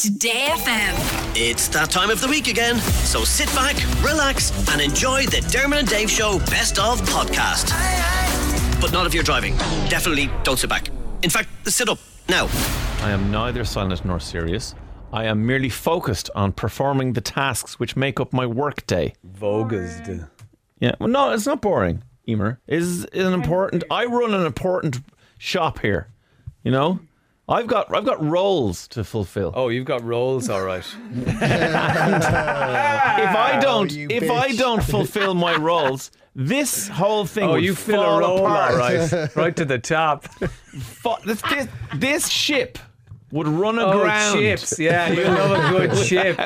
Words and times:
Today 0.00 0.46
FM. 0.52 1.36
It's 1.36 1.68
that 1.68 1.90
time 1.90 2.08
of 2.08 2.22
the 2.22 2.26
week 2.26 2.48
again, 2.48 2.78
so 2.78 3.22
sit 3.22 3.48
back, 3.48 3.76
relax, 4.02 4.50
and 4.72 4.80
enjoy 4.80 5.26
the 5.26 5.46
Dermot 5.52 5.78
and 5.80 5.88
Dave 5.88 6.10
Show 6.10 6.38
Best 6.46 6.78
of 6.78 7.02
podcast. 7.02 7.68
But 8.80 8.94
not 8.94 9.04
if 9.06 9.12
you're 9.12 9.22
driving. 9.22 9.58
Definitely 9.90 10.30
don't 10.42 10.58
sit 10.58 10.70
back. 10.70 10.88
In 11.22 11.28
fact, 11.28 11.50
sit 11.66 11.90
up 11.90 11.98
now. 12.30 12.48
I 13.02 13.10
am 13.10 13.30
neither 13.30 13.62
silent 13.62 14.02
nor 14.06 14.18
serious. 14.20 14.74
I 15.12 15.26
am 15.26 15.44
merely 15.44 15.68
focused 15.68 16.30
on 16.34 16.52
performing 16.52 17.12
the 17.12 17.20
tasks 17.20 17.78
which 17.78 17.94
make 17.94 18.20
up 18.20 18.32
my 18.32 18.46
workday. 18.46 19.12
Vogused. 19.38 20.26
Yeah, 20.78 20.92
well, 20.98 21.10
no, 21.10 21.30
it's 21.32 21.44
not 21.44 21.60
boring. 21.60 22.02
Emer 22.26 22.58
is 22.66 23.04
is 23.04 23.26
an 23.26 23.34
important. 23.34 23.84
I 23.90 24.06
run 24.06 24.32
an 24.32 24.46
important 24.46 25.00
shop 25.36 25.80
here. 25.80 26.08
You 26.62 26.70
know, 26.70 27.00
I've 27.50 27.66
got 27.66 27.92
I've 27.94 28.04
got 28.04 28.24
roles 28.24 28.86
to 28.88 29.02
fulfill. 29.04 29.52
Oh, 29.56 29.68
you've 29.68 29.84
got 29.84 30.02
roles, 30.04 30.48
all 30.48 30.62
right. 30.62 30.84
if 31.14 31.36
I 33.36 33.58
don't, 33.60 33.90
oh, 33.90 33.94
you 33.94 34.06
if 34.10 34.30
I 34.30 34.52
don't 34.54 34.82
fulfill 34.82 35.34
my 35.34 35.56
roles, 35.56 36.10
this 36.34 36.88
whole 36.88 37.26
thing 37.26 37.44
Oh, 37.48 37.52
would 37.52 37.64
you 37.64 37.74
fill 37.74 38.02
fall 38.04 38.16
a 38.18 38.20
role, 38.20 38.46
apart. 38.46 38.74
right. 38.76 39.36
right 39.36 39.56
to 39.56 39.64
the 39.64 39.78
top. 39.78 40.26
Fu- 40.28 41.14
This, 41.24 41.42
this, 41.42 41.68
this 41.96 42.28
ship 42.28 42.78
would 43.32 43.48
run 43.48 43.78
aground. 43.78 43.94
Oh, 43.96 44.00
aground. 44.02 44.38
chips. 44.38 44.78
Yeah, 44.78 45.10
you 45.10 45.24
love 45.24 45.50
a 45.82 45.88
good 45.88 46.06
chip. 46.06 46.36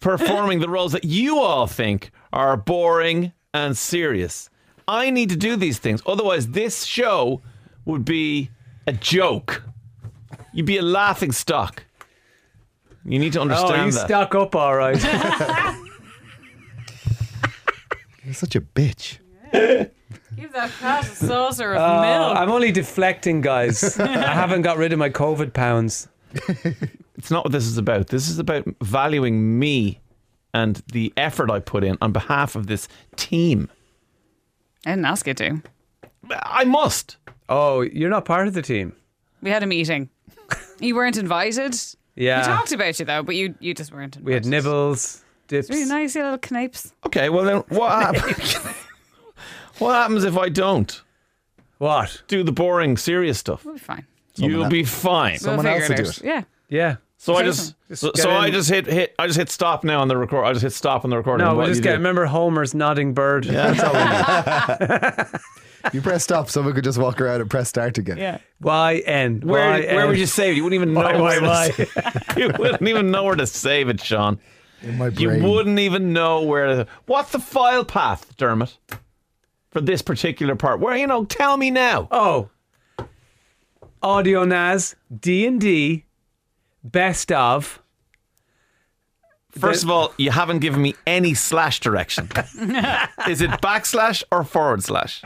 performing 0.00 0.60
the 0.60 0.68
roles 0.68 0.92
that 0.92 1.04
you 1.04 1.38
all 1.38 1.66
think 1.66 2.10
are 2.32 2.56
boring 2.56 3.32
and 3.54 3.76
serious. 3.76 4.50
I 4.88 5.10
need 5.10 5.30
to 5.30 5.36
do 5.36 5.56
these 5.56 5.78
things. 5.78 6.02
Otherwise, 6.06 6.48
this 6.48 6.84
show 6.84 7.42
would 7.86 8.04
be 8.04 8.50
a 8.86 8.92
joke. 8.92 9.62
You'd 10.52 10.66
be 10.66 10.78
a 10.78 10.82
laughing 10.82 11.32
stock. 11.32 11.84
You 13.04 13.18
need 13.18 13.32
to 13.34 13.38
Oh, 13.40 13.42
understand 13.42 13.86
you 13.86 13.92
that. 13.92 14.06
stuck 14.06 14.34
up, 14.34 14.54
all 14.56 14.74
right. 14.74 14.96
You're 18.24 18.34
such 18.34 18.56
a 18.56 18.60
bitch. 18.60 19.18
Give 19.52 20.52
that 20.52 20.70
cat 20.80 21.04
a 21.04 21.06
saucer 21.06 21.74
of 21.74 21.80
Uh, 21.80 22.02
milk. 22.02 22.36
I'm 22.36 22.50
only 22.50 22.72
deflecting, 22.72 23.40
guys. 23.40 23.98
I 23.98 24.06
haven't 24.32 24.62
got 24.62 24.76
rid 24.76 24.92
of 24.92 24.98
my 24.98 25.08
COVID 25.10 25.52
pounds. 25.52 26.08
It's 27.16 27.30
not 27.30 27.44
what 27.44 27.52
this 27.52 27.66
is 27.66 27.78
about. 27.78 28.08
This 28.08 28.28
is 28.28 28.38
about 28.38 28.64
valuing 28.82 29.58
me 29.58 30.00
and 30.52 30.82
the 30.92 31.12
effort 31.16 31.50
I 31.50 31.60
put 31.60 31.84
in 31.84 31.96
on 32.02 32.12
behalf 32.12 32.56
of 32.56 32.66
this 32.66 32.88
team. 33.14 33.70
I 34.84 34.90
didn't 34.90 35.04
ask 35.06 35.26
you 35.26 35.34
to. 35.34 35.62
I 36.30 36.64
must. 36.64 37.16
Oh, 37.48 37.80
you're 37.82 38.10
not 38.10 38.24
part 38.24 38.48
of 38.48 38.54
the 38.54 38.62
team. 38.62 38.94
We 39.42 39.50
had 39.50 39.62
a 39.62 39.66
meeting. 39.66 40.10
You 40.80 40.94
weren't 40.94 41.16
invited. 41.16 41.74
Yeah. 42.14 42.40
We 42.40 42.46
talked 42.46 42.72
about 42.72 42.98
you 42.98 43.04
though, 43.06 43.22
but 43.22 43.34
you 43.36 43.54
you 43.60 43.74
just 43.74 43.92
weren't 43.92 44.16
invited. 44.16 44.26
We 44.26 44.32
had 44.34 44.46
nibbles, 44.46 45.22
dips. 45.48 45.68
Really 45.70 45.84
nice, 45.84 46.14
you 46.14 46.22
little 46.22 46.38
knapes. 46.38 46.92
Okay, 47.06 47.28
well 47.28 47.44
then 47.44 47.58
what 47.68 47.90
happens? 47.90 48.54
what 49.78 49.94
happens 49.94 50.24
if 50.24 50.36
I 50.36 50.48
don't 50.48 51.02
What? 51.78 52.22
do 52.28 52.42
the 52.42 52.52
boring, 52.52 52.96
serious 52.96 53.38
stuff? 53.38 53.64
We'll 53.64 53.74
be 53.74 53.80
fine. 53.80 54.06
You'll 54.36 54.64
el- 54.64 54.70
be 54.70 54.84
fine. 54.84 55.38
Someone 55.38 55.64
we'll 55.64 55.74
else 55.74 55.88
figure 55.88 56.04
will 56.04 56.12
do 56.12 56.20
it. 56.20 56.24
Yeah. 56.26 56.42
Yeah. 56.68 56.96
So 57.18 57.34
I 57.34 57.38
Say 57.40 57.44
just, 57.46 57.74
so, 57.94 58.12
get 58.12 58.22
so 58.22 58.30
I 58.30 58.46
in. 58.48 58.52
just 58.52 58.68
hit 58.68 58.86
hit. 58.86 59.14
I 59.18 59.26
just 59.26 59.38
hit 59.38 59.48
stop 59.50 59.82
now 59.84 60.00
on 60.00 60.08
the 60.08 60.16
record. 60.16 60.44
I 60.44 60.52
just 60.52 60.62
hit 60.62 60.72
stop 60.72 61.04
on 61.04 61.10
the 61.10 61.16
recording. 61.16 61.46
No, 61.46 61.54
What 61.54 61.60
we 61.60 61.64
do 61.66 61.70
just 61.70 61.78
you 61.78 61.84
get. 61.84 61.90
do? 61.92 61.96
Remember 61.98 62.26
Homer's 62.26 62.74
nodding 62.74 63.14
bird? 63.14 63.44
That's 63.44 63.82
all 63.82 63.92
we 63.94 63.98
need. 64.00 65.40
You 65.92 66.00
press 66.02 66.24
stop, 66.24 66.50
someone 66.50 66.74
could 66.74 66.84
just 66.84 66.98
walk 66.98 67.20
around 67.20 67.40
and 67.40 67.50
press 67.50 67.68
start 67.68 67.98
again. 67.98 68.16
Yeah. 68.18 68.38
Y 68.60 69.02
N. 69.06 69.40
Where, 69.40 69.70
Y 69.70 69.94
where 69.94 70.06
would 70.06 70.18
you 70.18 70.26
save 70.26 70.52
it? 70.52 70.56
You 70.56 70.64
wouldn't 70.64 70.80
even 70.80 70.94
know 70.94 71.02
Why, 71.02 71.20
where 71.20 71.42
why, 71.42 71.68
to 71.70 71.86
save 71.86 72.38
You 72.38 72.52
wouldn't 72.58 72.88
even 72.88 73.10
know 73.10 73.24
where 73.24 73.34
to 73.34 73.46
save 73.46 73.88
it, 73.88 74.00
Sean. 74.00 74.38
In 74.82 74.98
my 74.98 75.10
brain. 75.10 75.42
You 75.42 75.50
wouldn't 75.50 75.78
even 75.78 76.12
know 76.12 76.42
where. 76.42 76.66
To, 76.66 76.86
what's 77.06 77.32
the 77.32 77.38
file 77.38 77.84
path, 77.84 78.36
Dermot, 78.36 78.76
for 79.70 79.80
this 79.80 80.02
particular 80.02 80.54
part? 80.56 80.80
Where 80.80 80.96
you 80.96 81.06
know? 81.06 81.24
Tell 81.24 81.56
me 81.56 81.70
now. 81.70 82.08
Oh. 82.10 82.50
Audio 84.02 84.44
NAS 84.44 84.94
D 85.20 85.46
and 85.46 85.60
D 85.60 86.04
best 86.84 87.32
of. 87.32 87.82
First 89.50 89.84
of 89.84 89.90
all, 89.90 90.12
you 90.18 90.30
haven't 90.30 90.58
given 90.58 90.82
me 90.82 90.94
any 91.06 91.32
slash 91.32 91.80
direction. 91.80 92.28
Is 93.28 93.40
it 93.40 93.50
backslash 93.62 94.22
or 94.30 94.44
forward 94.44 94.82
slash? 94.82 95.22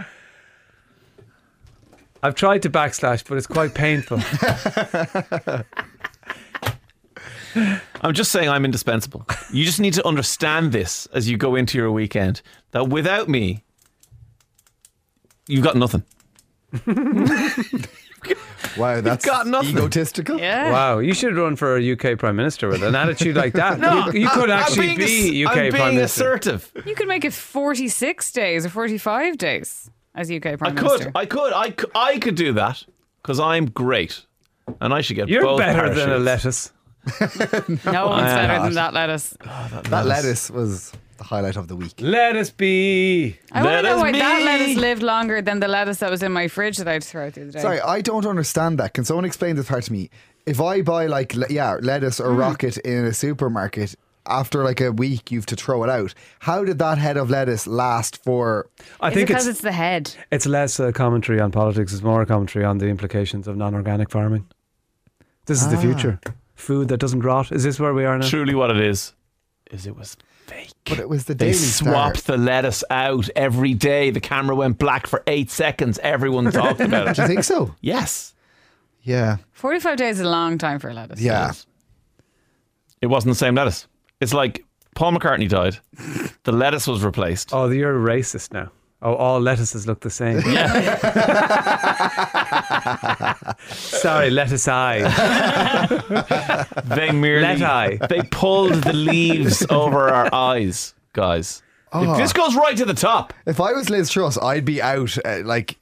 I've 2.22 2.34
tried 2.34 2.62
to 2.62 2.70
backslash, 2.70 3.26
but 3.26 3.38
it's 3.38 3.47
quite 3.47 3.75
painful. 3.75 4.20
I'm 8.03 8.14
just 8.14 8.31
saying 8.31 8.48
I'm 8.48 8.64
indispensable. 8.64 9.26
You 9.53 9.64
just 9.64 9.81
need 9.81 9.94
to 9.94 10.06
understand 10.06 10.72
this 10.72 11.06
as 11.06 11.28
you 11.28 11.36
go 11.36 11.56
into 11.56 11.78
your 11.78 11.91
weekend 11.91 12.42
that 12.72 12.88
without 12.88 13.28
me, 13.28 13.64
you've 15.47 15.64
got 15.64 15.76
nothing. 15.76 16.04
Wow, 18.76 19.00
that's 19.00 19.25
got 19.25 19.47
nothing. 19.47 19.70
egotistical. 19.76 20.38
Yeah. 20.38 20.70
wow, 20.70 20.98
you 20.98 21.14
should 21.14 21.34
run 21.37 21.56
for 21.56 21.76
a 21.76 21.92
UK 21.92 22.19
Prime 22.19 22.37
Minister 22.37 22.69
with 22.69 22.82
an 22.82 22.94
attitude 22.94 23.34
like 23.34 23.54
that. 23.54 23.81
you, 24.14 24.20
you 24.22 24.28
could 24.28 24.50
I'm 24.50 24.60
actually 24.60 24.94
being 24.94 24.98
be 24.98 25.44
ass- 25.44 25.50
UK 25.50 25.56
I'm 25.56 25.70
Prime 25.70 25.82
being 25.82 25.94
Minister. 25.97 26.34
assertive. 26.34 26.72
You 26.87 26.94
could 26.94 27.08
make 27.08 27.25
it 27.25 27.32
46 27.32 28.32
days 28.32 28.64
or 28.66 28.69
45 28.69 29.38
days 29.38 29.91
as 30.15 30.31
UK 30.31 30.47
I 30.47 30.56
Prime 30.56 30.76
could, 30.76 30.84
Minister. 30.84 31.12
I 31.15 31.26
could, 31.26 31.53
I 31.53 31.71
could, 31.71 31.91
I 31.94 32.19
could 32.19 32.34
do 32.34 32.53
that 32.54 32.84
because 33.22 33.41
I'm 33.41 33.66
great, 33.66 34.25
and 34.81 34.93
I 34.93 35.00
should 35.00 35.16
get. 35.16 35.28
You're 35.28 35.43
both 35.43 35.59
better 35.59 35.93
than 35.93 36.10
a 36.10 36.19
lettuce. 36.19 36.72
no 37.21 38.09
one's 38.09 38.32
better 38.32 38.59
not. 38.59 38.62
than 38.65 38.75
that 38.75 38.93
lettuce. 38.93 39.37
Ah, 39.47 39.81
that 39.84 40.06
lettuce 40.06 40.50
was 40.50 40.93
the 41.16 41.25
highlight 41.25 41.56
of 41.56 41.69
the 41.69 41.76
week. 41.76 41.94
Lettuce 42.00 42.50
be. 42.50 43.38
I 43.53 43.62
want 43.62 43.76
to 43.76 43.82
know 43.82 43.97
us 43.97 44.00
why 44.00 44.12
that 44.12 44.43
lettuce 44.43 44.76
lived 44.76 45.03
longer 45.03 45.41
than 45.41 45.60
the 45.60 45.69
lettuce 45.69 45.99
that 45.99 46.10
was 46.10 46.22
in 46.22 46.32
my 46.32 46.49
fridge 46.49 46.76
that 46.78 46.88
I 46.88 46.94
had 46.94 47.03
to 47.03 47.09
throw 47.09 47.26
out 47.26 47.34
the 47.34 47.43
other 47.43 47.53
day. 47.53 47.60
Sorry, 47.60 47.81
I 47.81 48.00
don't 48.00 48.26
understand 48.26 48.78
that. 48.78 48.94
Can 48.94 49.04
someone 49.04 49.25
explain 49.25 49.56
this 49.56 49.69
part 49.69 49.84
to 49.84 49.93
me? 49.93 50.10
If 50.47 50.60
I 50.60 50.82
buy 50.82 51.06
like 51.06 51.34
le- 51.34 51.47
yeah 51.49 51.78
lettuce 51.81 52.20
or 52.20 52.32
hmm. 52.32 52.38
rocket 52.38 52.76
in 52.78 53.04
a 53.06 53.12
supermarket, 53.12 53.94
after 54.26 54.64
like 54.64 54.81
a 54.81 54.92
week 54.92 55.31
you've 55.31 55.47
to 55.47 55.56
throw 55.56 55.82
it 55.84 55.91
out. 55.91 56.14
How 56.41 56.64
did 56.64 56.78
that 56.78 56.98
head 56.98 57.16
of 57.16 57.31
lettuce 57.31 57.66
last 57.66 58.22
for? 58.22 58.69
I 59.00 59.08
Is 59.08 59.12
it 59.12 59.14
think 59.16 59.28
because 59.28 59.47
it's 59.47 59.56
it's 59.58 59.62
the 59.62 59.72
head? 59.72 60.14
it's 60.31 60.47
less 60.47 60.78
a 60.81 60.92
commentary 60.92 61.41
on 61.41 61.50
politics, 61.50 61.92
it's 61.92 62.03
more 62.03 62.22
a 62.22 62.26
commentary 62.26 62.64
on 62.64 62.78
the 62.78 62.86
implications 62.86 63.48
of 63.48 63.56
non-organic 63.56 64.10
farming. 64.10 64.47
This 65.47 65.62
is 65.62 65.69
the 65.69 65.76
Ah. 65.76 65.81
future. 65.81 66.20
Food 66.54 66.88
that 66.88 66.98
doesn't 66.98 67.20
rot. 67.20 67.50
Is 67.53 67.64
this 67.64 67.81
where 67.81 67.94
we 67.94 68.04
are 68.04 68.19
now? 68.19 68.28
Truly, 68.28 68.54
what 68.54 68.70
it 68.70 68.81
is 68.81 69.14
is 69.70 69.86
it 69.86 69.97
was 69.97 70.16
fake. 70.47 70.72
But 70.84 70.98
it 70.98 71.08
was 71.08 71.25
the 71.25 71.34
Daily 71.34 71.52
They 71.52 71.58
Daily 71.58 71.66
swapped 71.70 72.19
Star. 72.19 72.37
the 72.37 72.42
lettuce 72.42 72.84
out 72.91 73.28
every 73.34 73.72
day. 73.75 74.10
The 74.10 74.20
camera 74.20 74.54
went 74.54 74.78
black 74.78 75.06
for 75.06 75.22
eight 75.26 75.50
seconds. 75.50 75.98
Everyone 76.02 76.50
talked 76.52 76.81
about 76.81 77.08
it. 77.08 77.16
Do 77.16 77.22
you 77.22 77.25
it. 77.25 77.28
think 77.28 77.44
so? 77.44 77.75
Yes. 77.81 78.34
Yeah, 79.02 79.38
45 79.52 79.97
days 79.97 80.16
is 80.20 80.26
a 80.26 80.28
long 80.28 80.58
time 80.58 80.78
for 80.78 80.91
a 80.91 80.94
lettuce. 80.94 81.20
yeah. 81.22 81.52
It 83.00 83.06
wasn't 83.06 83.31
the 83.32 83.38
same 83.38 83.54
lettuce. 83.54 83.87
It's 84.20 84.34
like 84.34 84.64
Paul 84.94 85.12
McCartney 85.12 85.48
died. 85.48 85.78
The 86.44 86.53
lettuce 86.53 86.86
was 86.86 87.04
replaced. 87.04 87.50
Oh, 87.53 87.69
you're 87.69 87.94
a 87.94 88.14
racist 88.16 88.50
now. 88.53 88.70
Oh, 89.03 89.14
all 89.14 89.41
lettuces 89.41 89.86
look 89.86 90.00
the 90.00 90.10
same. 90.10 90.41
Sorry, 93.69 94.31
lettuce 94.31 94.69
eye. 94.69 95.00
They 96.84 97.12
merely 97.12 97.58
Let 97.58 97.62
eye. 97.62 97.98
they 98.08 98.22
pulled 98.31 98.75
the 98.75 98.92
leaves 98.92 99.64
over 99.70 100.08
our 100.08 100.32
eyes, 100.34 100.94
guys. 101.12 101.62
Oh. 101.92 102.16
This 102.16 102.32
goes 102.32 102.54
right 102.56 102.76
to 102.76 102.84
the 102.84 102.94
top. 102.94 103.32
If 103.47 103.60
I 103.60 103.72
was 103.72 103.91
Liz 103.91 104.10
Truss, 104.10 104.38
I'd 104.38 104.64
be 104.64 104.81
out. 104.82 105.16
Uh, 105.25 105.41
like, 105.44 105.76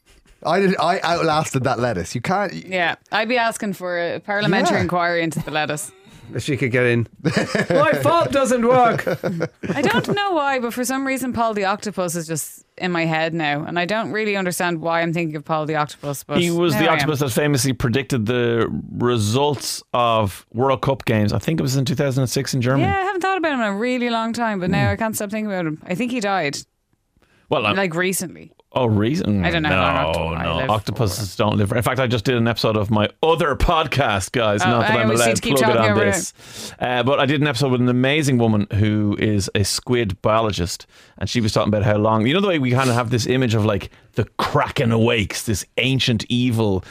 I 0.44 0.60
did. 0.60 0.76
I 0.78 1.00
outlasted 1.00 1.64
that 1.64 1.78
lettuce. 1.78 2.14
You 2.14 2.20
can't. 2.20 2.52
Yeah, 2.52 2.96
I'd 3.12 3.28
be 3.28 3.36
asking 3.38 3.74
for 3.74 3.98
a 3.98 4.18
parliamentary 4.20 4.76
Yeah. 4.78 4.82
inquiry 4.82 5.22
into 5.22 5.40
the 5.40 5.50
lettuce. 5.50 5.90
If 6.34 6.42
she 6.42 6.56
could 6.56 6.70
get 6.70 6.86
in. 6.86 7.08
My 7.22 7.92
fault 8.02 8.32
doesn't 8.32 8.66
work. 8.66 9.06
I 9.06 9.82
don't 9.82 10.08
know 10.08 10.32
why, 10.32 10.58
but 10.58 10.74
for 10.74 10.84
some 10.84 11.06
reason, 11.06 11.32
Paul 11.32 11.54
the 11.54 11.64
Octopus 11.64 12.14
is 12.14 12.26
just 12.26 12.64
in 12.80 12.92
my 12.92 13.04
head 13.04 13.34
now, 13.34 13.64
and 13.64 13.78
I 13.78 13.84
don't 13.84 14.12
really 14.12 14.36
understand 14.36 14.80
why 14.80 15.02
I'm 15.02 15.12
thinking 15.12 15.36
of 15.36 15.44
Paul 15.44 15.66
the 15.66 15.76
Octopus. 15.76 16.24
But 16.24 16.40
He 16.40 16.50
was 16.50 16.74
the 16.74 16.84
I 16.84 16.86
am. 16.86 16.92
octopus 16.94 17.20
that 17.20 17.30
famously 17.30 17.72
predicted 17.72 18.26
the 18.26 18.68
results 18.92 19.82
of 19.92 20.46
World 20.52 20.82
Cup 20.82 21.04
games. 21.04 21.32
I 21.32 21.38
think 21.38 21.60
it 21.60 21.62
was 21.62 21.76
in 21.76 21.84
2006 21.84 22.54
in 22.54 22.60
Germany. 22.60 22.84
Yeah, 22.84 22.98
I 22.98 23.04
haven't 23.04 23.20
thought 23.20 23.38
about 23.38 23.52
him 23.52 23.60
in 23.60 23.66
a 23.66 23.76
really 23.76 24.10
long 24.10 24.32
time, 24.32 24.60
but 24.60 24.70
now 24.70 24.86
hmm. 24.86 24.92
I 24.92 24.96
can't 24.96 25.14
stop 25.14 25.30
thinking 25.30 25.46
about 25.46 25.66
him. 25.66 25.82
I 25.84 25.94
think 25.94 26.12
he 26.12 26.20
died 26.20 26.58
Well, 27.48 27.66
I'm, 27.66 27.76
like 27.76 27.94
recently. 27.94 28.52
Oh, 28.72 28.86
reason? 28.86 29.44
I 29.44 29.50
don't 29.50 29.62
know 29.62 29.70
No, 29.70 29.76
how 29.76 30.12
long 30.12 30.34
octo- 30.34 30.34
I 30.34 30.66
no, 30.66 30.72
octopuses 30.72 31.36
don't 31.36 31.56
live. 31.56 31.72
In 31.72 31.82
fact, 31.82 31.98
I 32.00 32.06
just 32.06 32.24
did 32.24 32.34
an 32.36 32.46
episode 32.46 32.76
of 32.76 32.90
my 32.90 33.08
other 33.22 33.56
podcast, 33.56 34.32
guys. 34.32 34.62
Oh, 34.62 34.68
Not 34.68 34.80
that 34.88 34.98
I 34.98 35.02
I'm 35.02 35.10
allowed 35.10 35.36
to 35.36 35.42
plug 35.42 35.70
it 35.70 35.76
on 35.76 35.98
this, 35.98 36.32
uh, 36.78 37.02
but 37.02 37.18
I 37.20 37.26
did 37.26 37.40
an 37.40 37.46
episode 37.46 37.72
with 37.72 37.80
an 37.80 37.88
amazing 37.88 38.38
woman 38.38 38.66
who 38.74 39.16
is 39.18 39.50
a 39.54 39.64
squid 39.64 40.20
biologist, 40.22 40.86
and 41.18 41.28
she 41.28 41.40
was 41.40 41.52
talking 41.52 41.68
about 41.68 41.82
how 41.82 41.96
long. 41.96 42.26
You 42.26 42.34
know 42.34 42.40
the 42.40 42.48
way 42.48 42.58
we 42.58 42.70
kind 42.72 42.88
of 42.90 42.94
have 42.96 43.10
this 43.10 43.26
image 43.26 43.54
of 43.54 43.64
like 43.64 43.90
the 44.14 44.24
kraken 44.38 44.92
awakes, 44.92 45.44
this 45.46 45.64
ancient 45.78 46.24
evil 46.28 46.84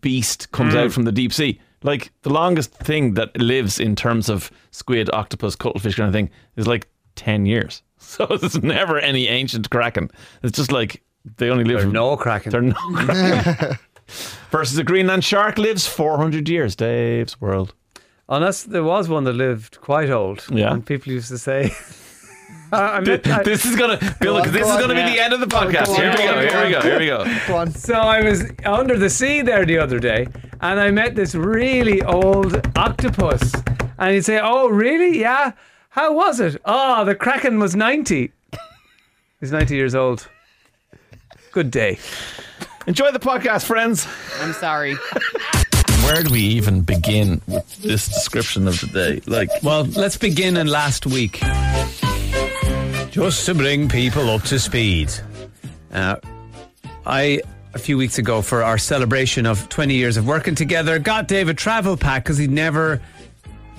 beast 0.00 0.50
comes 0.52 0.74
Mm. 0.74 0.84
out 0.86 0.92
from 0.92 1.04
the 1.04 1.12
deep 1.12 1.32
sea. 1.32 1.60
Like 1.82 2.10
the 2.22 2.30
longest 2.30 2.72
thing 2.72 3.14
that 3.14 3.36
lives 3.40 3.78
in 3.78 3.94
terms 3.96 4.28
of 4.28 4.50
squid, 4.70 5.10
octopus, 5.12 5.54
cuttlefish 5.56 5.94
kind 5.96 6.08
of 6.08 6.14
thing 6.14 6.30
is 6.56 6.66
like 6.66 6.88
ten 7.14 7.46
years. 7.46 7.82
So 7.98 8.26
there's 8.26 8.62
never 8.62 8.98
any 9.00 9.26
ancient 9.26 9.68
kraken. 9.70 10.10
It's 10.42 10.56
just 10.56 10.70
like 10.70 11.02
they 11.38 11.50
only 11.50 11.64
live. 11.64 11.80
There's 11.80 11.92
no 11.92 12.16
cracking. 12.16 12.52
They're 12.52 12.60
no 12.62 12.74
kraken. 12.94 13.78
Versus 14.50 14.78
a 14.78 14.84
Greenland 14.84 15.24
shark 15.24 15.58
lives 15.58 15.86
400 15.86 16.48
years. 16.48 16.76
Dave's 16.76 17.40
world. 17.40 17.74
Unless 18.28 18.64
there 18.64 18.84
was 18.84 19.08
one 19.08 19.24
that 19.24 19.32
lived 19.34 19.80
quite 19.80 20.10
old. 20.10 20.44
Yeah. 20.50 20.72
And 20.72 20.84
people 20.84 21.12
used 21.12 21.28
to 21.28 21.38
say. 21.38 21.72
I 22.72 23.00
met- 23.00 23.26
I- 23.28 23.42
This 23.44 23.64
is 23.64 23.76
gonna, 23.76 23.98
Bill. 24.20 24.36
on, 24.36 24.50
this 24.50 24.62
go 24.62 24.74
is 24.76 24.80
gonna 24.80 24.94
be 24.94 25.02
the 25.14 25.20
end 25.20 25.32
of 25.32 25.40
the 25.40 25.46
podcast. 25.46 25.86
Go 25.86 25.94
on, 25.94 26.00
Here 26.00 26.10
we 26.10 26.16
go 26.16 26.24
go. 26.24 26.32
on, 26.32 26.42
Here 26.42 26.50
go 26.50 26.64
we 26.64 26.70
go. 26.70 26.76
on. 26.78 26.82
Here 26.82 26.98
we 26.98 27.06
go. 27.06 27.64
Go. 27.64 27.70
So 27.72 27.94
I 27.94 28.22
was 28.22 28.42
under 28.64 28.98
the 28.98 29.08
sea 29.10 29.42
there 29.42 29.64
the 29.64 29.78
other 29.78 29.98
day, 30.00 30.26
and 30.60 30.80
I 30.80 30.90
met 30.90 31.14
this 31.14 31.34
really 31.36 32.02
old 32.02 32.60
octopus. 32.76 33.52
And 33.98 34.14
he'd 34.14 34.24
say, 34.24 34.40
"Oh, 34.42 34.68
really? 34.68 35.20
Yeah. 35.20 35.52
How 35.90 36.12
was 36.12 36.40
it? 36.40 36.60
Oh, 36.64 37.04
the 37.04 37.14
kraken 37.14 37.58
was 37.60 37.74
ninety. 37.76 38.32
He's 39.40 39.52
ninety 39.52 39.76
years 39.76 39.94
old. 39.94 40.28
Good 41.56 41.70
day. 41.70 41.98
Enjoy 42.86 43.12
the 43.12 43.18
podcast, 43.18 43.64
friends. 43.64 44.06
I'm 44.42 44.52
sorry. 44.52 44.94
Where 46.04 46.22
do 46.22 46.30
we 46.30 46.40
even 46.40 46.82
begin 46.82 47.40
with 47.46 47.78
this 47.78 48.08
description 48.08 48.68
of 48.68 48.78
the 48.78 48.86
day? 48.88 49.22
Like, 49.26 49.48
Well, 49.62 49.84
let's 49.84 50.18
begin 50.18 50.58
in 50.58 50.66
last 50.66 51.06
week. 51.06 51.40
Just 53.10 53.46
to 53.46 53.54
bring 53.54 53.88
people 53.88 54.28
up 54.28 54.42
to 54.42 54.58
speed. 54.58 55.10
Uh, 55.90 56.16
I, 57.06 57.40
a 57.72 57.78
few 57.78 57.96
weeks 57.96 58.18
ago, 58.18 58.42
for 58.42 58.62
our 58.62 58.76
celebration 58.76 59.46
of 59.46 59.66
20 59.70 59.94
years 59.94 60.18
of 60.18 60.26
working 60.26 60.56
together, 60.56 60.98
got 60.98 61.26
Dave 61.26 61.48
a 61.48 61.54
travel 61.54 61.96
pack 61.96 62.24
because 62.24 62.36
he'd 62.36 62.50
never 62.50 63.00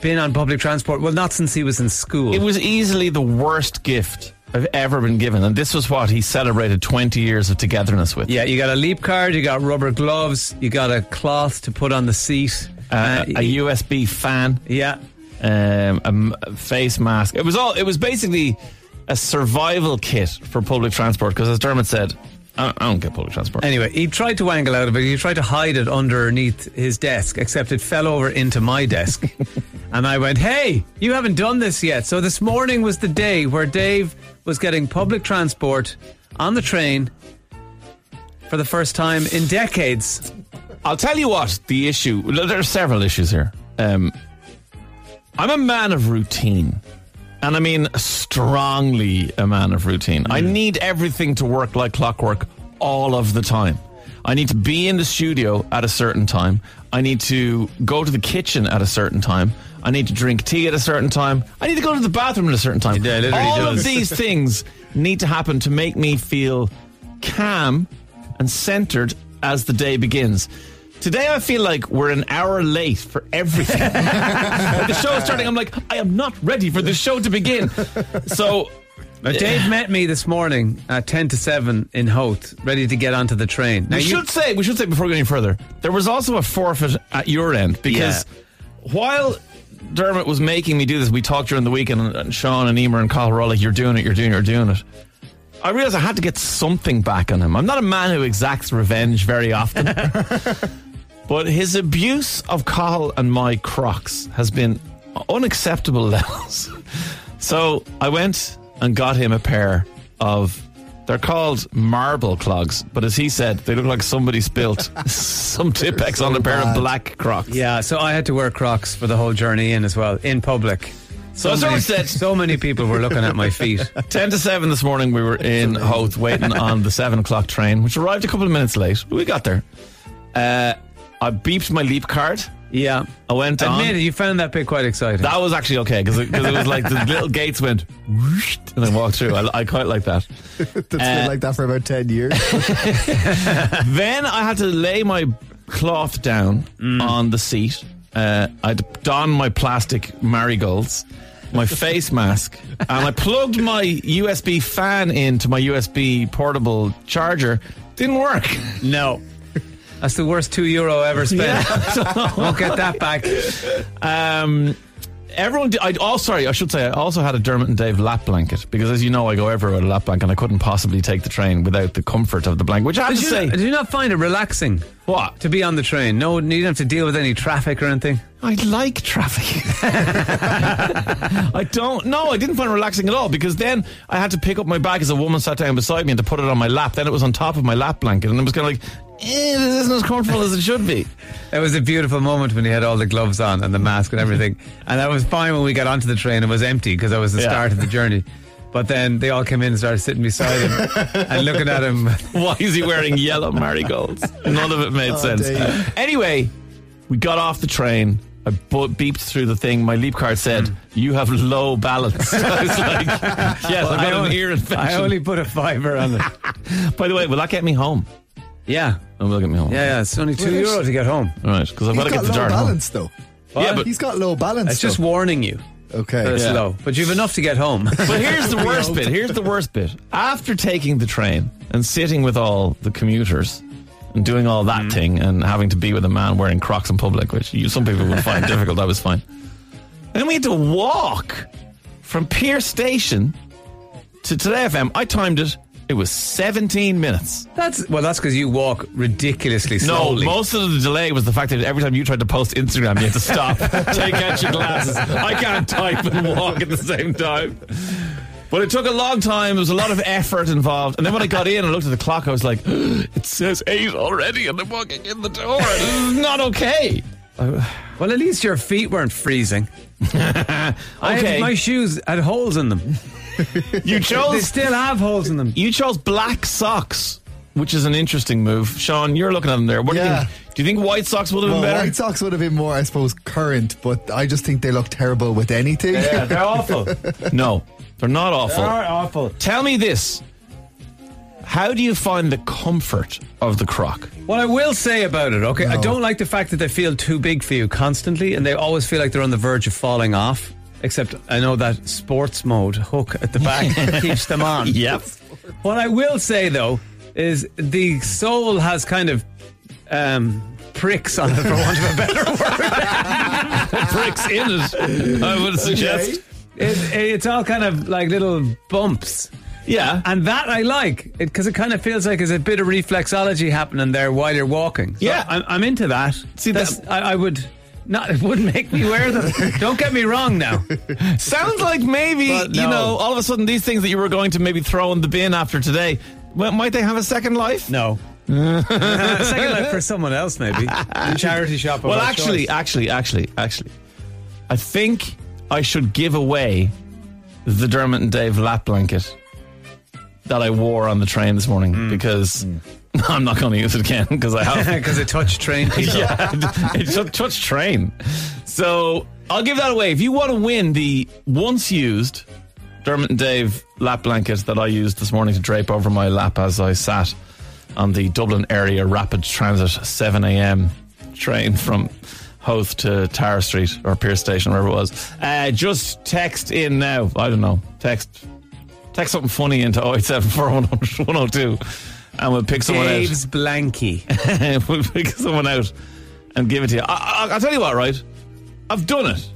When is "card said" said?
210.16-210.70